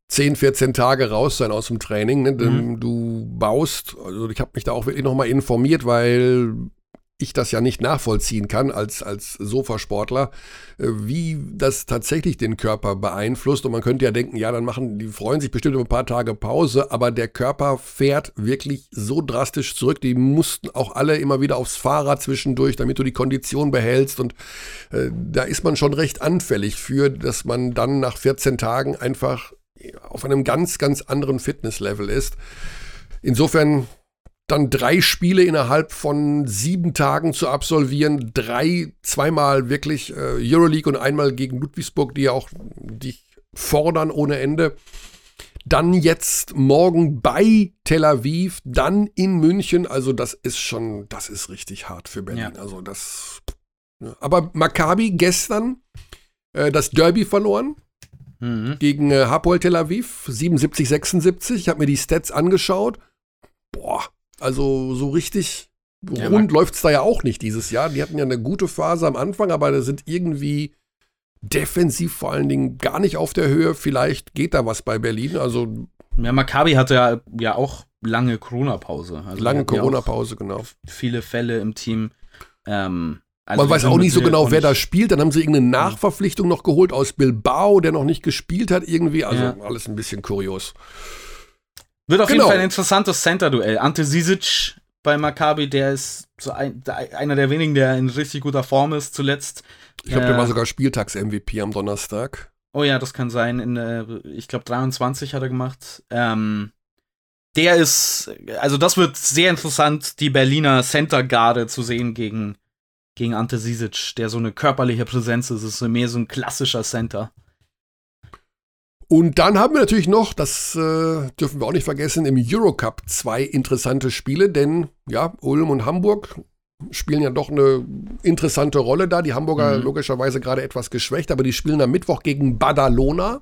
10, 0.10 0.38
14 0.38 0.74
Tage 0.74 1.10
raus 1.10 1.38
sein 1.38 1.52
aus 1.52 1.68
dem 1.68 1.80
Training. 1.80 2.24
Ne? 2.24 2.36
Denn 2.36 2.80
Du 2.80 3.28
baust, 3.38 3.96
also 4.04 4.30
ich 4.30 4.40
habe 4.40 4.52
mich 4.54 4.64
da 4.64 4.72
auch 4.72 4.86
wirklich 4.86 5.04
nochmal 5.04 5.28
informiert, 5.28 5.86
weil 5.86 6.54
ich 7.20 7.34
das 7.34 7.52
ja 7.52 7.62
nicht 7.62 7.82
nachvollziehen 7.82 8.48
kann 8.48 8.70
als, 8.70 9.02
als 9.02 9.34
Sofasportler, 9.34 10.30
äh, 10.78 10.86
wie 10.88 11.38
das 11.54 11.88
tatsächlich 11.88 12.38
den 12.38 12.58
Körper 12.58 12.96
beeinflusst. 12.96 13.66
Und 13.66 13.72
man 13.72 13.82
könnte 13.82 14.06
ja 14.06 14.12
denken, 14.12 14.38
ja, 14.38 14.52
dann 14.52 14.64
machen, 14.64 15.00
die 15.00 15.08
freuen 15.08 15.42
sich 15.42 15.50
bestimmt 15.50 15.74
über 15.74 15.84
ein 15.84 15.90
paar 15.90 16.06
Tage 16.06 16.36
Pause, 16.36 16.92
aber 16.92 17.10
der 17.12 17.28
Körper 17.28 17.80
fährt 17.80 18.34
wirklich 18.36 18.88
so 18.92 19.22
drastisch 19.22 19.76
zurück. 19.76 20.00
Die 20.02 20.14
mussten 20.14 20.70
auch 20.70 20.96
alle 20.96 21.18
immer 21.18 21.42
wieder 21.42 21.58
aufs 21.58 21.76
Fahrrad 21.76 22.22
zwischendurch, 22.22 22.76
damit 22.76 23.00
du 23.00 23.04
die 23.04 23.14
Kondition 23.14 23.72
behältst. 23.72 24.20
Und 24.20 24.34
äh, 24.92 25.10
da 25.12 25.44
ist 25.44 25.64
man 25.64 25.76
schon 25.76 25.94
recht 25.94 26.22
anfällig 26.22 26.76
für, 26.76 27.10
dass 27.10 27.46
man 27.46 27.74
dann 27.74 28.00
nach 28.00 28.18
14 28.18 28.60
Tagen 28.60 28.96
einfach 28.96 29.54
auf 30.02 30.26
einem 30.26 30.44
ganz, 30.44 30.78
ganz 30.78 31.02
anderen 31.02 31.40
Fitnesslevel 31.40 32.10
ist. 32.10 32.36
Insofern 33.22 33.88
dann 34.48 34.70
drei 34.70 35.02
Spiele 35.02 35.44
innerhalb 35.44 35.92
von 35.92 36.48
sieben 36.48 36.94
Tagen 36.94 37.34
zu 37.34 37.50
absolvieren, 37.50 38.32
drei, 38.34 38.94
zweimal 39.02 39.70
wirklich 39.70 40.16
äh, 40.16 40.38
Euroleague 40.40 40.92
und 40.92 40.98
einmal 40.98 41.34
gegen 41.34 41.60
Ludwigsburg, 41.60 42.16
die 42.16 42.24
ja 42.24 42.32
auch 42.32 42.50
dich 42.80 43.28
fordern 43.54 44.10
ohne 44.10 44.40
Ende. 44.40 44.78
Dann 45.66 45.94
jetzt 45.94 46.56
morgen 46.56 47.22
bei 47.22 47.74
Tel 47.84 48.06
Aviv, 48.06 48.60
dann 48.64 49.08
in 49.16 49.38
München. 49.38 49.86
Also 49.86 50.14
das 50.14 50.34
ist 50.34 50.58
schon, 50.58 51.10
das 51.10 51.28
ist 51.28 51.50
richtig 51.50 51.90
hart 51.90 52.08
für 52.08 52.24
Berlin. 52.24 52.54
Ja. 52.56 52.62
Also 52.62 52.80
das. 52.80 53.42
ja. 54.02 54.16
Aber 54.22 54.50
Maccabi 54.54 55.12
gestern 55.12 55.82
äh, 56.54 56.72
das 56.72 56.92
Derby 56.92 57.26
verloren. 57.26 57.76
mhm. 58.40 58.78
gegen 58.80 59.12
äh, 59.12 59.26
Hapoel 59.26 59.60
Tel 59.60 59.76
Aviv, 59.76 60.24
77, 60.30 60.88
76. 60.88 61.58
Ich 61.58 61.68
habe 61.68 61.80
mir 61.80 61.86
die 61.86 61.98
Stats 61.98 62.32
angeschaut. 62.32 62.98
Boah, 63.74 64.06
also 64.40 64.96
so 64.96 65.10
richtig 65.10 65.70
ja, 66.12 66.28
rund 66.28 66.52
läuft 66.52 66.76
es 66.76 66.82
da 66.82 66.92
ja 66.92 67.02
auch 67.02 67.24
nicht 67.24 67.42
dieses 67.42 67.72
Jahr. 67.72 67.90
Die 67.90 68.02
hatten 68.02 68.18
ja 68.18 68.24
eine 68.24 68.40
gute 68.40 68.68
Phase 68.68 69.08
am 69.08 69.16
Anfang, 69.16 69.52
aber 69.52 69.72
da 69.72 69.82
sind 69.82 70.04
irgendwie 70.06 70.76
defensiv 71.42 72.14
vor 72.14 72.32
allen 72.32 72.50
Dingen 72.50 72.78
gar 72.78 73.00
nicht 73.00 73.18
auf 73.18 73.34
der 73.34 73.48
Höhe. 73.48 73.74
Vielleicht 73.74 74.34
geht 74.34 74.54
da 74.54 74.66
was 74.66 74.82
bei 74.82 75.00
Berlin. 75.00 75.38
Also 75.38 75.88
ja, 76.18 76.32
Maccabi 76.32 76.74
hatte 76.74 76.94
ja, 76.94 77.22
ja 77.40 77.56
auch 77.56 77.86
lange 78.02 78.38
Corona-Pause. 78.38 79.24
Also 79.28 79.44
lange 79.44 79.66
Corona-Pause, 79.66 80.36
genau. 80.36 80.64
Viele 80.88 81.22
Fälle 81.22 81.60
im 81.60 81.76
Team. 81.76 82.12
Ähm, 82.66 83.22
also 83.46 83.64
Man 83.64 83.70
weiß 83.70 83.86
auch 83.86 83.98
nicht 83.98 84.14
so 84.14 84.22
genau, 84.22 84.52
wer 84.52 84.62
da 84.62 84.76
spielt. 84.76 85.12
Dann 85.12 85.22
haben 85.22 85.32
sie 85.32 85.40
irgendeine 85.40 85.68
Nachverpflichtung 85.68 86.48
noch 86.48 86.64
geholt 86.64 86.92
aus 86.92 87.14
Bilbao, 87.14 87.80
der 87.80 87.94
noch 87.94 88.04
nicht 88.04 88.24
gespielt 88.24 88.72
hat 88.72 88.84
irgendwie. 88.86 89.26
Also 89.26 89.44
ja. 89.44 89.58
alles 89.62 89.88
ein 89.88 89.96
bisschen 89.96 90.22
kurios. 90.22 90.74
Wird 92.08 92.22
auf 92.22 92.28
genau. 92.28 92.44
jeden 92.44 92.50
Fall 92.50 92.60
ein 92.60 92.64
interessantes 92.64 93.22
Center-Duell. 93.22 93.78
Ante 93.78 94.06
Sisic 94.06 94.76
bei 95.04 95.18
Maccabi, 95.18 95.70
der 95.70 95.92
ist 95.94 96.28
so 96.40 96.52
ein, 96.52 96.84
einer 96.88 97.36
der 97.36 97.50
wenigen, 97.50 97.76
der 97.76 97.98
in 97.98 98.10
richtig 98.10 98.42
guter 98.42 98.64
Form 98.64 98.94
ist 98.94 99.14
zuletzt. 99.14 99.64
Ich 100.04 100.12
glaube, 100.12 100.26
äh, 100.26 100.28
der 100.30 100.38
war 100.38 100.48
sogar 100.48 100.66
Spieltags-MVP 100.66 101.62
am 101.62 101.72
Donnerstag. 101.72 102.52
Oh 102.74 102.84
ja, 102.84 103.00
das 103.00 103.14
kann 103.14 103.30
sein. 103.30 103.60
In, 103.60 103.78
äh, 103.78 104.04
ich 104.24 104.48
glaube, 104.48 104.66
23 104.66 105.34
hat 105.34 105.42
er 105.42 105.50
gemacht. 105.50 106.04
Ähm, 106.10 106.72
der 107.56 107.76
ist, 107.76 108.32
also 108.60 108.78
das 108.78 108.98
wird 108.98 109.18
sehr 109.18 109.50
interessant, 109.50 110.20
die 110.20 110.30
Berliner 110.30 110.84
Center-Garde 110.84 111.68
zu 111.68 111.82
sehen 111.82 112.14
gegen, 112.14 112.56
gegen 113.16 113.34
Ante 113.34 113.58
Sisic, 113.58 114.16
der 114.16 114.30
so 114.30 114.38
eine 114.38 114.52
körperliche 114.52 115.06
Präsenz 115.06 115.50
ist. 115.50 115.64
ist 115.64 115.80
so 115.80 115.90
mehr 115.90 116.08
so 116.08 116.20
ein 116.20 116.28
klassischer 116.28 116.84
Center. 116.84 117.32
Und 119.10 119.40
dann 119.40 119.58
haben 119.58 119.74
wir 119.74 119.80
natürlich 119.80 120.08
noch, 120.08 120.34
das 120.34 120.76
äh, 120.76 121.30
dürfen 121.40 121.62
wir 121.62 121.66
auch 121.66 121.72
nicht 121.72 121.86
vergessen, 121.86 122.26
im 122.26 122.38
Eurocup 122.38 123.04
zwei 123.06 123.42
interessante 123.42 124.12
Spiele, 124.12 124.50
denn 124.50 124.88
ja, 125.08 125.34
Ulm 125.40 125.70
und 125.70 125.86
Hamburg 125.86 126.36
spielen 126.92 127.22
ja 127.22 127.30
doch 127.30 127.50
eine 127.50 127.86
interessante 128.22 128.80
Rolle 128.80 129.08
da. 129.08 129.22
Die 129.22 129.34
Hamburger 129.34 129.78
mhm. 129.78 129.84
logischerweise 129.84 130.42
gerade 130.42 130.62
etwas 130.62 130.90
geschwächt, 130.90 131.32
aber 131.32 131.44
die 131.44 131.54
spielen 131.54 131.82
am 131.82 131.92
Mittwoch 131.92 132.22
gegen 132.22 132.60
Badalona. 132.60 133.42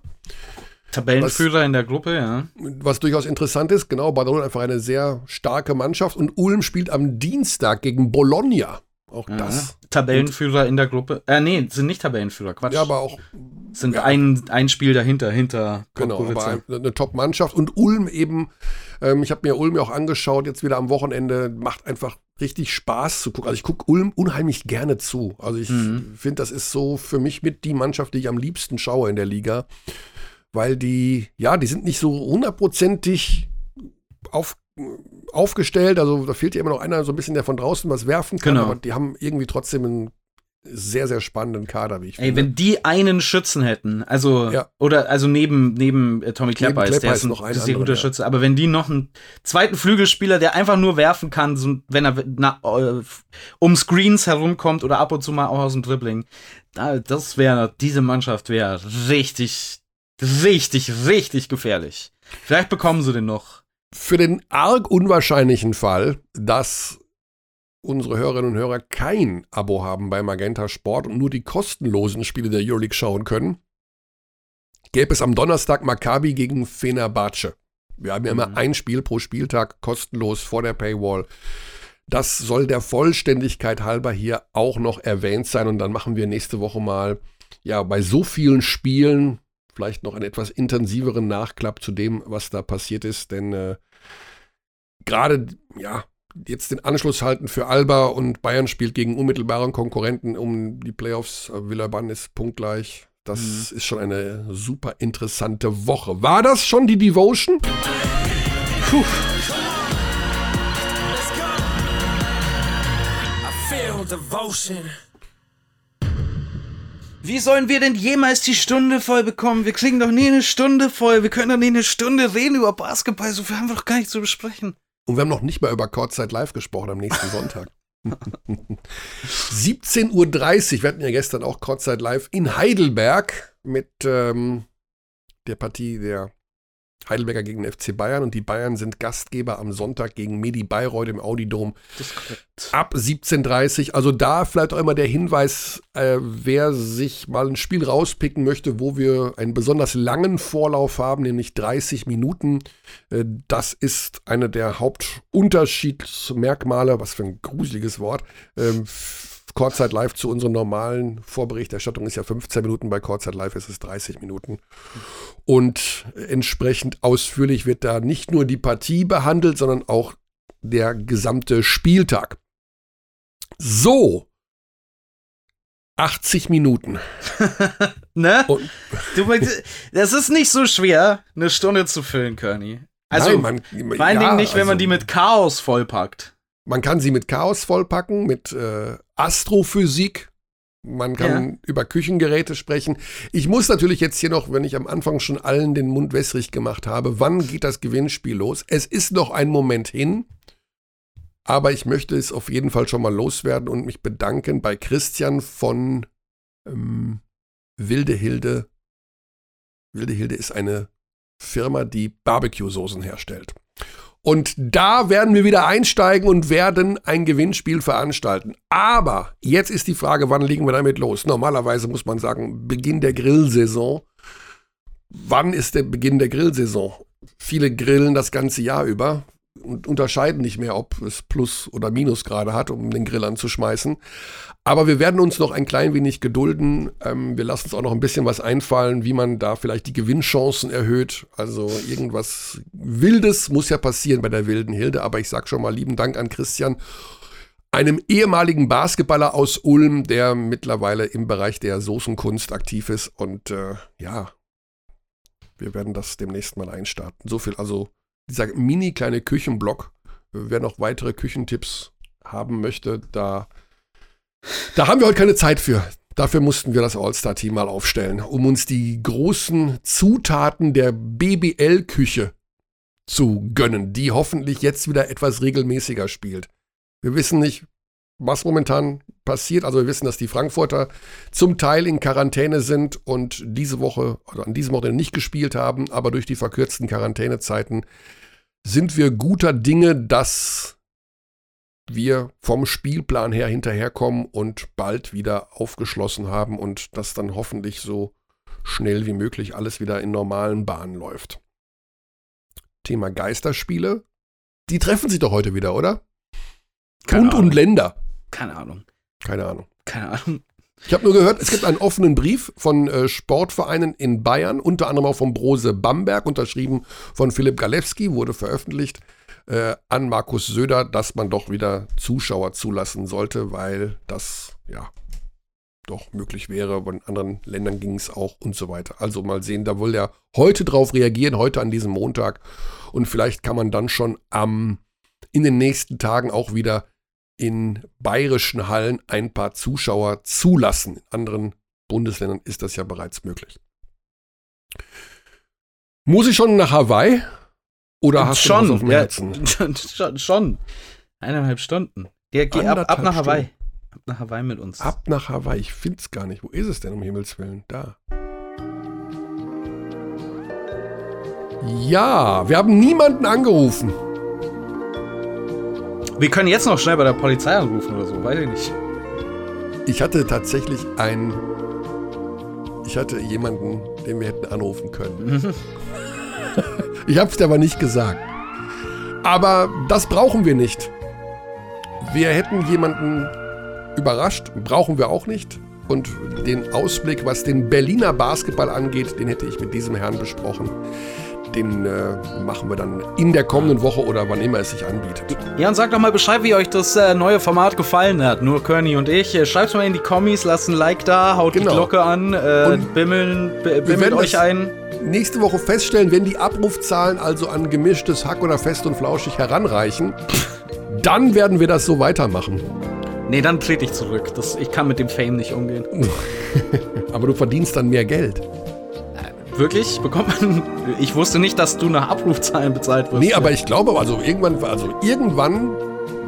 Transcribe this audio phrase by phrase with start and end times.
[0.92, 2.48] Tabellenführer was, in der Gruppe, ja.
[2.56, 7.18] Was durchaus interessant ist, genau, Badalona einfach eine sehr starke Mannschaft und Ulm spielt am
[7.18, 8.82] Dienstag gegen Bologna.
[9.12, 9.38] Auch ja.
[9.38, 9.78] das.
[9.90, 11.24] Tabellenführer in der Gruppe.
[11.28, 12.74] Äh, nee, sind nicht Tabellenführer, Quatsch.
[12.74, 13.18] Ja, aber auch.
[13.72, 15.86] Sind ja, ein, ein Spiel dahinter, hinter.
[15.96, 17.54] Genau, aber eine, eine Top-Mannschaft.
[17.54, 18.50] Und Ulm eben,
[19.02, 22.74] ähm, ich habe mir Ulm ja auch angeschaut, jetzt wieder am Wochenende, macht einfach richtig
[22.74, 23.50] Spaß zu gucken.
[23.50, 25.36] Also ich gucke Ulm unheimlich gerne zu.
[25.40, 26.14] Also ich mhm.
[26.18, 29.16] finde, das ist so für mich mit die Mannschaft, die ich am liebsten schaue in
[29.16, 29.68] der Liga.
[30.52, 33.50] Weil die, ja, die sind nicht so hundertprozentig
[34.32, 34.56] auf
[35.32, 36.00] aufgestellt.
[36.00, 38.40] Also da fehlt ja immer noch einer so ein bisschen, der von draußen was werfen
[38.40, 38.56] kann.
[38.56, 38.66] Genau.
[38.66, 40.12] Aber die haben irgendwie trotzdem einen
[40.68, 42.42] sehr, sehr spannenden Kader, wie ich Ey, finde.
[42.42, 44.70] wenn die einen Schützen hätten, also, ja.
[44.80, 48.00] oder, also neben, neben äh, Tommy Klepper, ist, der ist ein noch sehr guter ja.
[48.00, 49.12] Schütze, aber wenn die noch einen
[49.44, 53.04] zweiten Flügelspieler, der einfach nur werfen kann, so, wenn er na, uh,
[53.60, 56.26] um Screens herumkommt oder ab und zu mal auch aus dem Dribbling,
[56.74, 59.80] das wäre, diese Mannschaft wäre richtig,
[60.44, 62.12] richtig, richtig gefährlich.
[62.44, 63.65] Vielleicht bekommen sie den noch.
[63.98, 67.00] Für den arg unwahrscheinlichen Fall, dass
[67.82, 72.50] unsere Hörerinnen und Hörer kein Abo haben bei Magenta Sport und nur die kostenlosen Spiele
[72.50, 73.58] der Euroleague schauen können,
[74.92, 77.56] gäbe es am Donnerstag Maccabi gegen Fenerbahce.
[77.96, 78.58] Wir haben ja immer mhm.
[78.58, 81.26] ein Spiel pro Spieltag kostenlos vor der Paywall.
[82.06, 86.60] Das soll der Vollständigkeit halber hier auch noch erwähnt sein und dann machen wir nächste
[86.60, 87.20] Woche mal
[87.64, 89.40] ja bei so vielen Spielen
[89.76, 93.76] vielleicht noch einen etwas intensiveren Nachklapp zu dem, was da passiert ist, denn äh,
[95.06, 95.48] gerade,
[95.78, 96.06] ja,
[96.48, 101.52] jetzt den Anschluss halten für Alba und Bayern spielt gegen unmittelbaren Konkurrenten um die Playoffs.
[101.54, 103.08] Villeurbanne ist punktgleich.
[103.24, 103.40] Das
[103.72, 103.78] mhm.
[103.78, 106.22] ist schon eine super interessante Woche.
[106.22, 107.60] War das schon die Devotion?
[108.90, 109.04] Puh.
[114.06, 114.90] Devotion.
[117.28, 119.66] Wie sollen wir denn jemals die Stunde voll bekommen?
[119.66, 121.24] Wir kriegen doch nie eine Stunde voll.
[121.24, 123.32] Wir können doch nie eine Stunde reden über Basketball.
[123.32, 124.76] So viel haben wir doch gar nicht zu besprechen.
[125.08, 127.70] Und wir haben noch nicht mal über Kurzzeit live gesprochen am nächsten Sonntag.
[129.28, 134.66] 17.30 Uhr, wir hatten ja gestern auch Kurzzeit live in Heidelberg mit ähm,
[135.48, 136.30] der Partie der
[137.10, 141.08] Heidelberger gegen den FC Bayern und die Bayern sind Gastgeber am Sonntag gegen Medi Bayreuth
[141.08, 141.76] im Audidom.
[142.72, 147.84] Ab 17.30 Also da vielleicht auch immer der Hinweis, äh, wer sich mal ein Spiel
[147.84, 152.60] rauspicken möchte, wo wir einen besonders langen Vorlauf haben, nämlich 30 Minuten.
[153.10, 158.24] Äh, das ist eine der Hauptunterschiedsmerkmale, was für ein gruseliges Wort,
[158.56, 158.72] äh,
[159.56, 163.80] Kurzzeit live zu unserer normalen Vorberichterstattung ist ja 15 Minuten, bei Kurzzeit live ist es
[163.80, 164.60] 30 Minuten.
[165.46, 170.14] Und entsprechend ausführlich wird da nicht nur die Partie behandelt, sondern auch
[170.62, 172.38] der gesamte Spieltag.
[173.58, 174.28] So.
[175.98, 177.00] 80 Minuten.
[178.14, 178.44] ne?
[178.50, 178.70] Und
[179.16, 179.26] du,
[179.94, 182.82] das ist nicht so schwer, eine Stunde zu füllen, Kearney.
[183.08, 183.42] Also, Nein,
[183.72, 186.35] man, vor allen ja, Dingen nicht, wenn also, man die mit Chaos vollpackt.
[186.66, 190.32] Man kann sie mit Chaos vollpacken, mit äh, Astrophysik.
[190.82, 191.58] Man kann ja.
[191.68, 192.98] über Küchengeräte sprechen.
[193.32, 196.52] Ich muss natürlich jetzt hier noch, wenn ich am Anfang schon allen den Mund wässrig
[196.52, 198.64] gemacht habe, wann geht das Gewinnspiel los?
[198.68, 200.26] Es ist noch ein Moment hin,
[201.44, 205.42] aber ich möchte es auf jeden Fall schon mal loswerden und mich bedanken bei Christian
[205.42, 206.06] von
[206.68, 207.22] ähm,
[207.78, 208.70] Wilde Hilde.
[209.94, 210.90] Wilde Hilde ist eine
[211.42, 213.54] Firma, die Barbecue-Soßen herstellt.
[214.26, 218.56] Und da werden wir wieder einsteigen und werden ein Gewinnspiel veranstalten.
[218.70, 221.28] Aber jetzt ist die Frage, wann legen wir damit los?
[221.28, 224.02] Normalerweise muss man sagen, Beginn der Grillsaison.
[225.10, 226.94] wann ist der Beginn der Grillsaison?
[227.38, 229.26] Viele grillen das ganze Jahr über
[229.62, 233.98] und unterscheiden nicht mehr, ob es Plus- oder Minusgrade hat, um den Grill anzuschmeißen.
[234.64, 236.92] Aber wir werden uns noch ein klein wenig gedulden.
[237.04, 239.94] Ähm, wir lassen uns auch noch ein bisschen was einfallen, wie man da vielleicht die
[239.94, 241.28] Gewinnchancen erhöht.
[241.38, 245.04] Also irgendwas Wildes muss ja passieren bei der wilden Hilde.
[245.04, 246.78] Aber ich sage schon mal lieben Dank an Christian,
[247.72, 253.10] einem ehemaligen Basketballer aus Ulm, der mittlerweile im Bereich der Soßenkunst aktiv ist.
[253.16, 254.32] Und äh, ja,
[255.58, 257.30] wir werden das demnächst mal einstarten.
[257.30, 257.90] So viel also
[258.30, 259.92] dieser mini kleine Küchenblock.
[260.32, 261.92] Wer noch weitere Küchentipps
[262.24, 263.48] haben möchte, da,
[264.76, 265.88] da haben wir heute keine Zeit für.
[266.16, 272.34] Dafür mussten wir das All-Star-Team mal aufstellen, um uns die großen Zutaten der BBL-Küche
[273.06, 276.48] zu gönnen, die hoffentlich jetzt wieder etwas regelmäßiger spielt.
[277.02, 277.66] Wir wissen nicht,
[278.18, 279.66] was momentan passiert.
[279.66, 280.88] Also wir wissen, dass die Frankfurter
[281.32, 285.92] zum Teil in Quarantäne sind und diese Woche oder an diesem Wochenende nicht gespielt haben,
[285.92, 287.86] aber durch die verkürzten Quarantänezeiten
[288.66, 290.78] sind wir guter Dinge, dass
[291.92, 298.16] wir vom Spielplan her hinterherkommen und bald wieder aufgeschlossen haben und dass dann hoffentlich so
[298.64, 301.42] schnell wie möglich alles wieder in normalen Bahnen läuft.
[302.84, 304.04] Thema Geisterspiele.
[304.72, 306.02] Die treffen sich doch heute wieder, oder?
[307.06, 307.46] Keine Bund Ahnung.
[307.48, 308.05] und Länder.
[308.32, 308.84] Keine Ahnung.
[309.24, 309.68] Keine Ahnung.
[309.86, 310.44] Keine Ahnung.
[310.86, 314.88] Ich habe nur gehört, es gibt einen offenen Brief von äh, Sportvereinen in Bayern, unter
[314.88, 319.00] anderem auch vom Brose Bamberg, unterschrieben von Philipp Galewski, wurde veröffentlicht
[319.48, 324.90] äh, an Markus Söder, dass man doch wieder Zuschauer zulassen sollte, weil das ja
[325.88, 326.84] doch möglich wäre.
[326.84, 328.96] Von anderen Ländern ging es auch und so weiter.
[329.00, 332.40] Also mal sehen, da will er heute drauf reagieren, heute an diesem Montag.
[332.92, 334.80] Und vielleicht kann man dann schon am
[335.32, 336.86] in den nächsten Tagen auch wieder
[337.38, 340.98] in bayerischen Hallen ein paar Zuschauer zulassen.
[340.98, 341.56] In anderen
[341.88, 343.60] Bundesländern ist das ja bereits möglich.
[346.08, 347.22] Muss ich schon nach Hawaii?
[348.02, 349.48] Oder hast du was auf dem ja, Herzen?
[349.48, 350.58] schon, schon, schon.
[351.20, 352.08] Eineinhalb Stunden.
[352.34, 353.46] Der geht ab, ab nach Hawaii.
[353.46, 353.56] Stunden.
[353.92, 354.82] Ab nach Hawaii mit uns.
[354.82, 355.60] Ab nach Hawaii.
[355.60, 356.44] Ich finde es gar nicht.
[356.44, 357.64] Wo ist es denn, um Himmels Willen?
[357.68, 357.98] Da.
[361.88, 363.92] Ja, wir haben niemanden angerufen.
[366.18, 368.74] Wir können jetzt noch schnell bei der Polizei anrufen oder so, weiß ich nicht.
[369.86, 371.34] Ich hatte tatsächlich einen.
[372.86, 375.54] Ich hatte jemanden, den wir hätten anrufen können.
[377.08, 378.20] ich habe es dir aber nicht gesagt.
[379.24, 380.90] Aber das brauchen wir nicht.
[382.14, 383.28] Wir hätten jemanden
[383.98, 385.60] überrascht, brauchen wir auch nicht.
[385.88, 386.10] Und
[386.48, 390.70] den Ausblick, was den Berliner Basketball angeht, den hätte ich mit diesem Herrn besprochen.
[391.54, 391.92] Den äh,
[392.44, 395.38] machen wir dann in der kommenden Woche oder wann immer es sich anbietet.
[395.58, 398.42] Ja, und sagt doch mal Bescheid, wie euch das äh, neue Format gefallen hat.
[398.42, 399.34] Nur Körny und ich.
[399.36, 401.70] Äh, Schreibt's mal in die Kommis, lasst ein Like da, haut Genau.
[401.72, 404.70] die Glocke an, äh, bimmeln, bi- bimmelt werden euch ein.
[405.04, 410.14] nächste Woche feststellen, wenn die Abrufzahlen also an gemischtes Hack oder fest und flauschig heranreichen,
[411.04, 412.60] dann werden wir das so weitermachen.
[413.30, 414.34] Nee, dann trete ich zurück.
[414.36, 415.86] Das, ich kann mit dem Fame nicht umgehen.
[417.14, 418.42] Aber du verdienst dann mehr Geld.
[419.58, 420.00] Wirklich?
[420.02, 420.64] Bekommt man.
[421.00, 423.22] Ich wusste nicht, dass du nach Abrufzahlen bezahlt wirst.
[423.22, 425.72] Nee, aber ich glaube, also irgendwann, also irgendwann,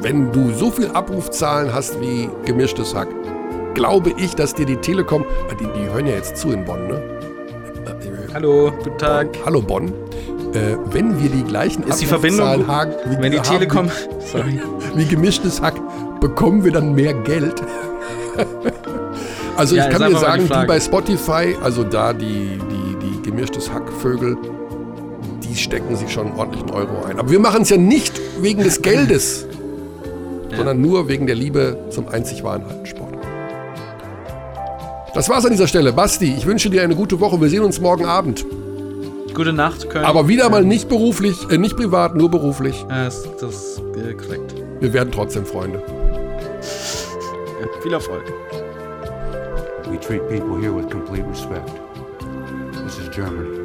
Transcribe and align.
wenn 0.02 0.32
du 0.32 0.52
so 0.54 0.72
viel 0.72 0.88
Abrufzahlen 0.88 1.74
hast 1.74 2.00
wie 2.00 2.30
gemischtes 2.46 2.96
Hack, 2.96 3.10
glaube 3.74 4.14
ich, 4.18 4.36
dass 4.36 4.54
dir 4.56 4.66
die 4.66 4.78
Telekom, 4.78 5.26
ah, 5.50 5.56
die, 5.56 5.66
die 5.66 5.90
hören 5.92 6.08
ja 6.08 6.14
jetzt 6.14 6.38
zu 6.38 6.52
in 6.52 6.64
Bonn, 6.66 6.88
ne? 6.88 7.02
Hallo, 8.34 8.72
guten 8.84 8.98
Tag. 8.98 9.30
Hallo 9.46 9.62
Bonn. 9.62 9.88
Äh, 10.54 10.78
wenn 10.92 11.22
wir 11.22 11.30
die 11.30 11.44
gleichen 11.44 11.84
Ist 11.84 12.02
die 12.02 12.06
Verbindung 12.06 12.68
haben, 12.68 12.92
wie, 13.06 13.22
Wenn 13.22 13.32
die 13.32 13.40
haben 13.40 13.46
Telekom. 13.46 13.90
Sorry. 14.32 14.62
wie, 14.96 15.06
gemischtes 15.06 15.62
Hack, 15.62 15.76
bekommen 16.20 16.64
wir 16.64 16.72
dann 16.72 16.94
mehr 16.94 17.14
Geld? 17.14 17.62
also 19.58 19.76
Ja, 19.76 19.86
ich 19.86 19.92
kann 19.92 20.12
dir 20.12 20.18
sagen, 20.18 20.48
die 20.48 20.66
bei 20.66 20.80
Spotify, 20.80 21.58
also 21.62 21.84
da 21.84 22.14
die, 22.14 22.60
die 22.72 22.77
gemischtes 23.28 23.72
Hackvögel, 23.72 24.38
die 25.44 25.56
stecken 25.56 25.96
sich 25.98 26.12
schon 26.12 26.32
ordentlich 26.38 26.64
einen 26.64 26.72
Euro 26.72 27.04
ein. 27.04 27.20
Aber 27.20 27.30
wir 27.30 27.40
machen 27.40 27.64
es 27.64 27.70
ja 27.70 27.78
nicht 27.78 28.20
wegen 28.40 28.64
des 28.64 28.82
Geldes, 28.82 29.46
sondern 30.56 30.80
nur 30.80 31.10
wegen 31.10 31.28
der 31.28 31.36
Liebe 31.36 31.78
zum 31.90 32.08
einzig 32.08 32.44
wahren 32.44 32.66
Hallensport. 32.66 33.14
Das 35.14 35.28
war's 35.30 35.46
an 35.46 35.52
dieser 35.52 35.68
Stelle. 35.68 35.92
Basti, 35.92 36.34
ich 36.38 36.46
wünsche 36.46 36.70
dir 36.70 36.84
eine 36.84 36.96
gute 36.96 37.20
Woche. 37.20 37.42
Wir 37.42 37.50
sehen 37.50 37.64
uns 37.64 37.82
morgen 37.82 38.06
Abend. 38.06 38.46
Gute 39.34 39.52
Nacht, 39.52 39.90
Körny. 39.90 40.08
Aber 40.08 40.28
wieder 40.28 40.50
mal 40.50 40.64
nicht 40.64 40.88
beruflich, 40.88 41.36
äh, 41.50 41.58
nicht 41.58 41.76
privat, 41.76 42.16
nur 42.16 42.32
beruflich. 42.32 42.86
Ja, 42.90 43.06
das, 43.06 43.28
das 43.42 43.56
ist 43.56 43.82
äh, 43.96 44.14
korrekt. 44.14 44.56
Wir 44.80 44.94
werden 44.94 45.12
trotzdem 45.12 45.46
Freunde. 45.46 45.84
Ja, 47.60 47.82
viel 47.84 47.94
Erfolg. 47.94 48.24
We 49.90 50.00
treat 50.00 50.28
people 50.30 50.60
here 50.60 50.74
with 50.74 50.90
complete 50.90 51.28
respect. 51.30 51.87
German. 53.18 53.57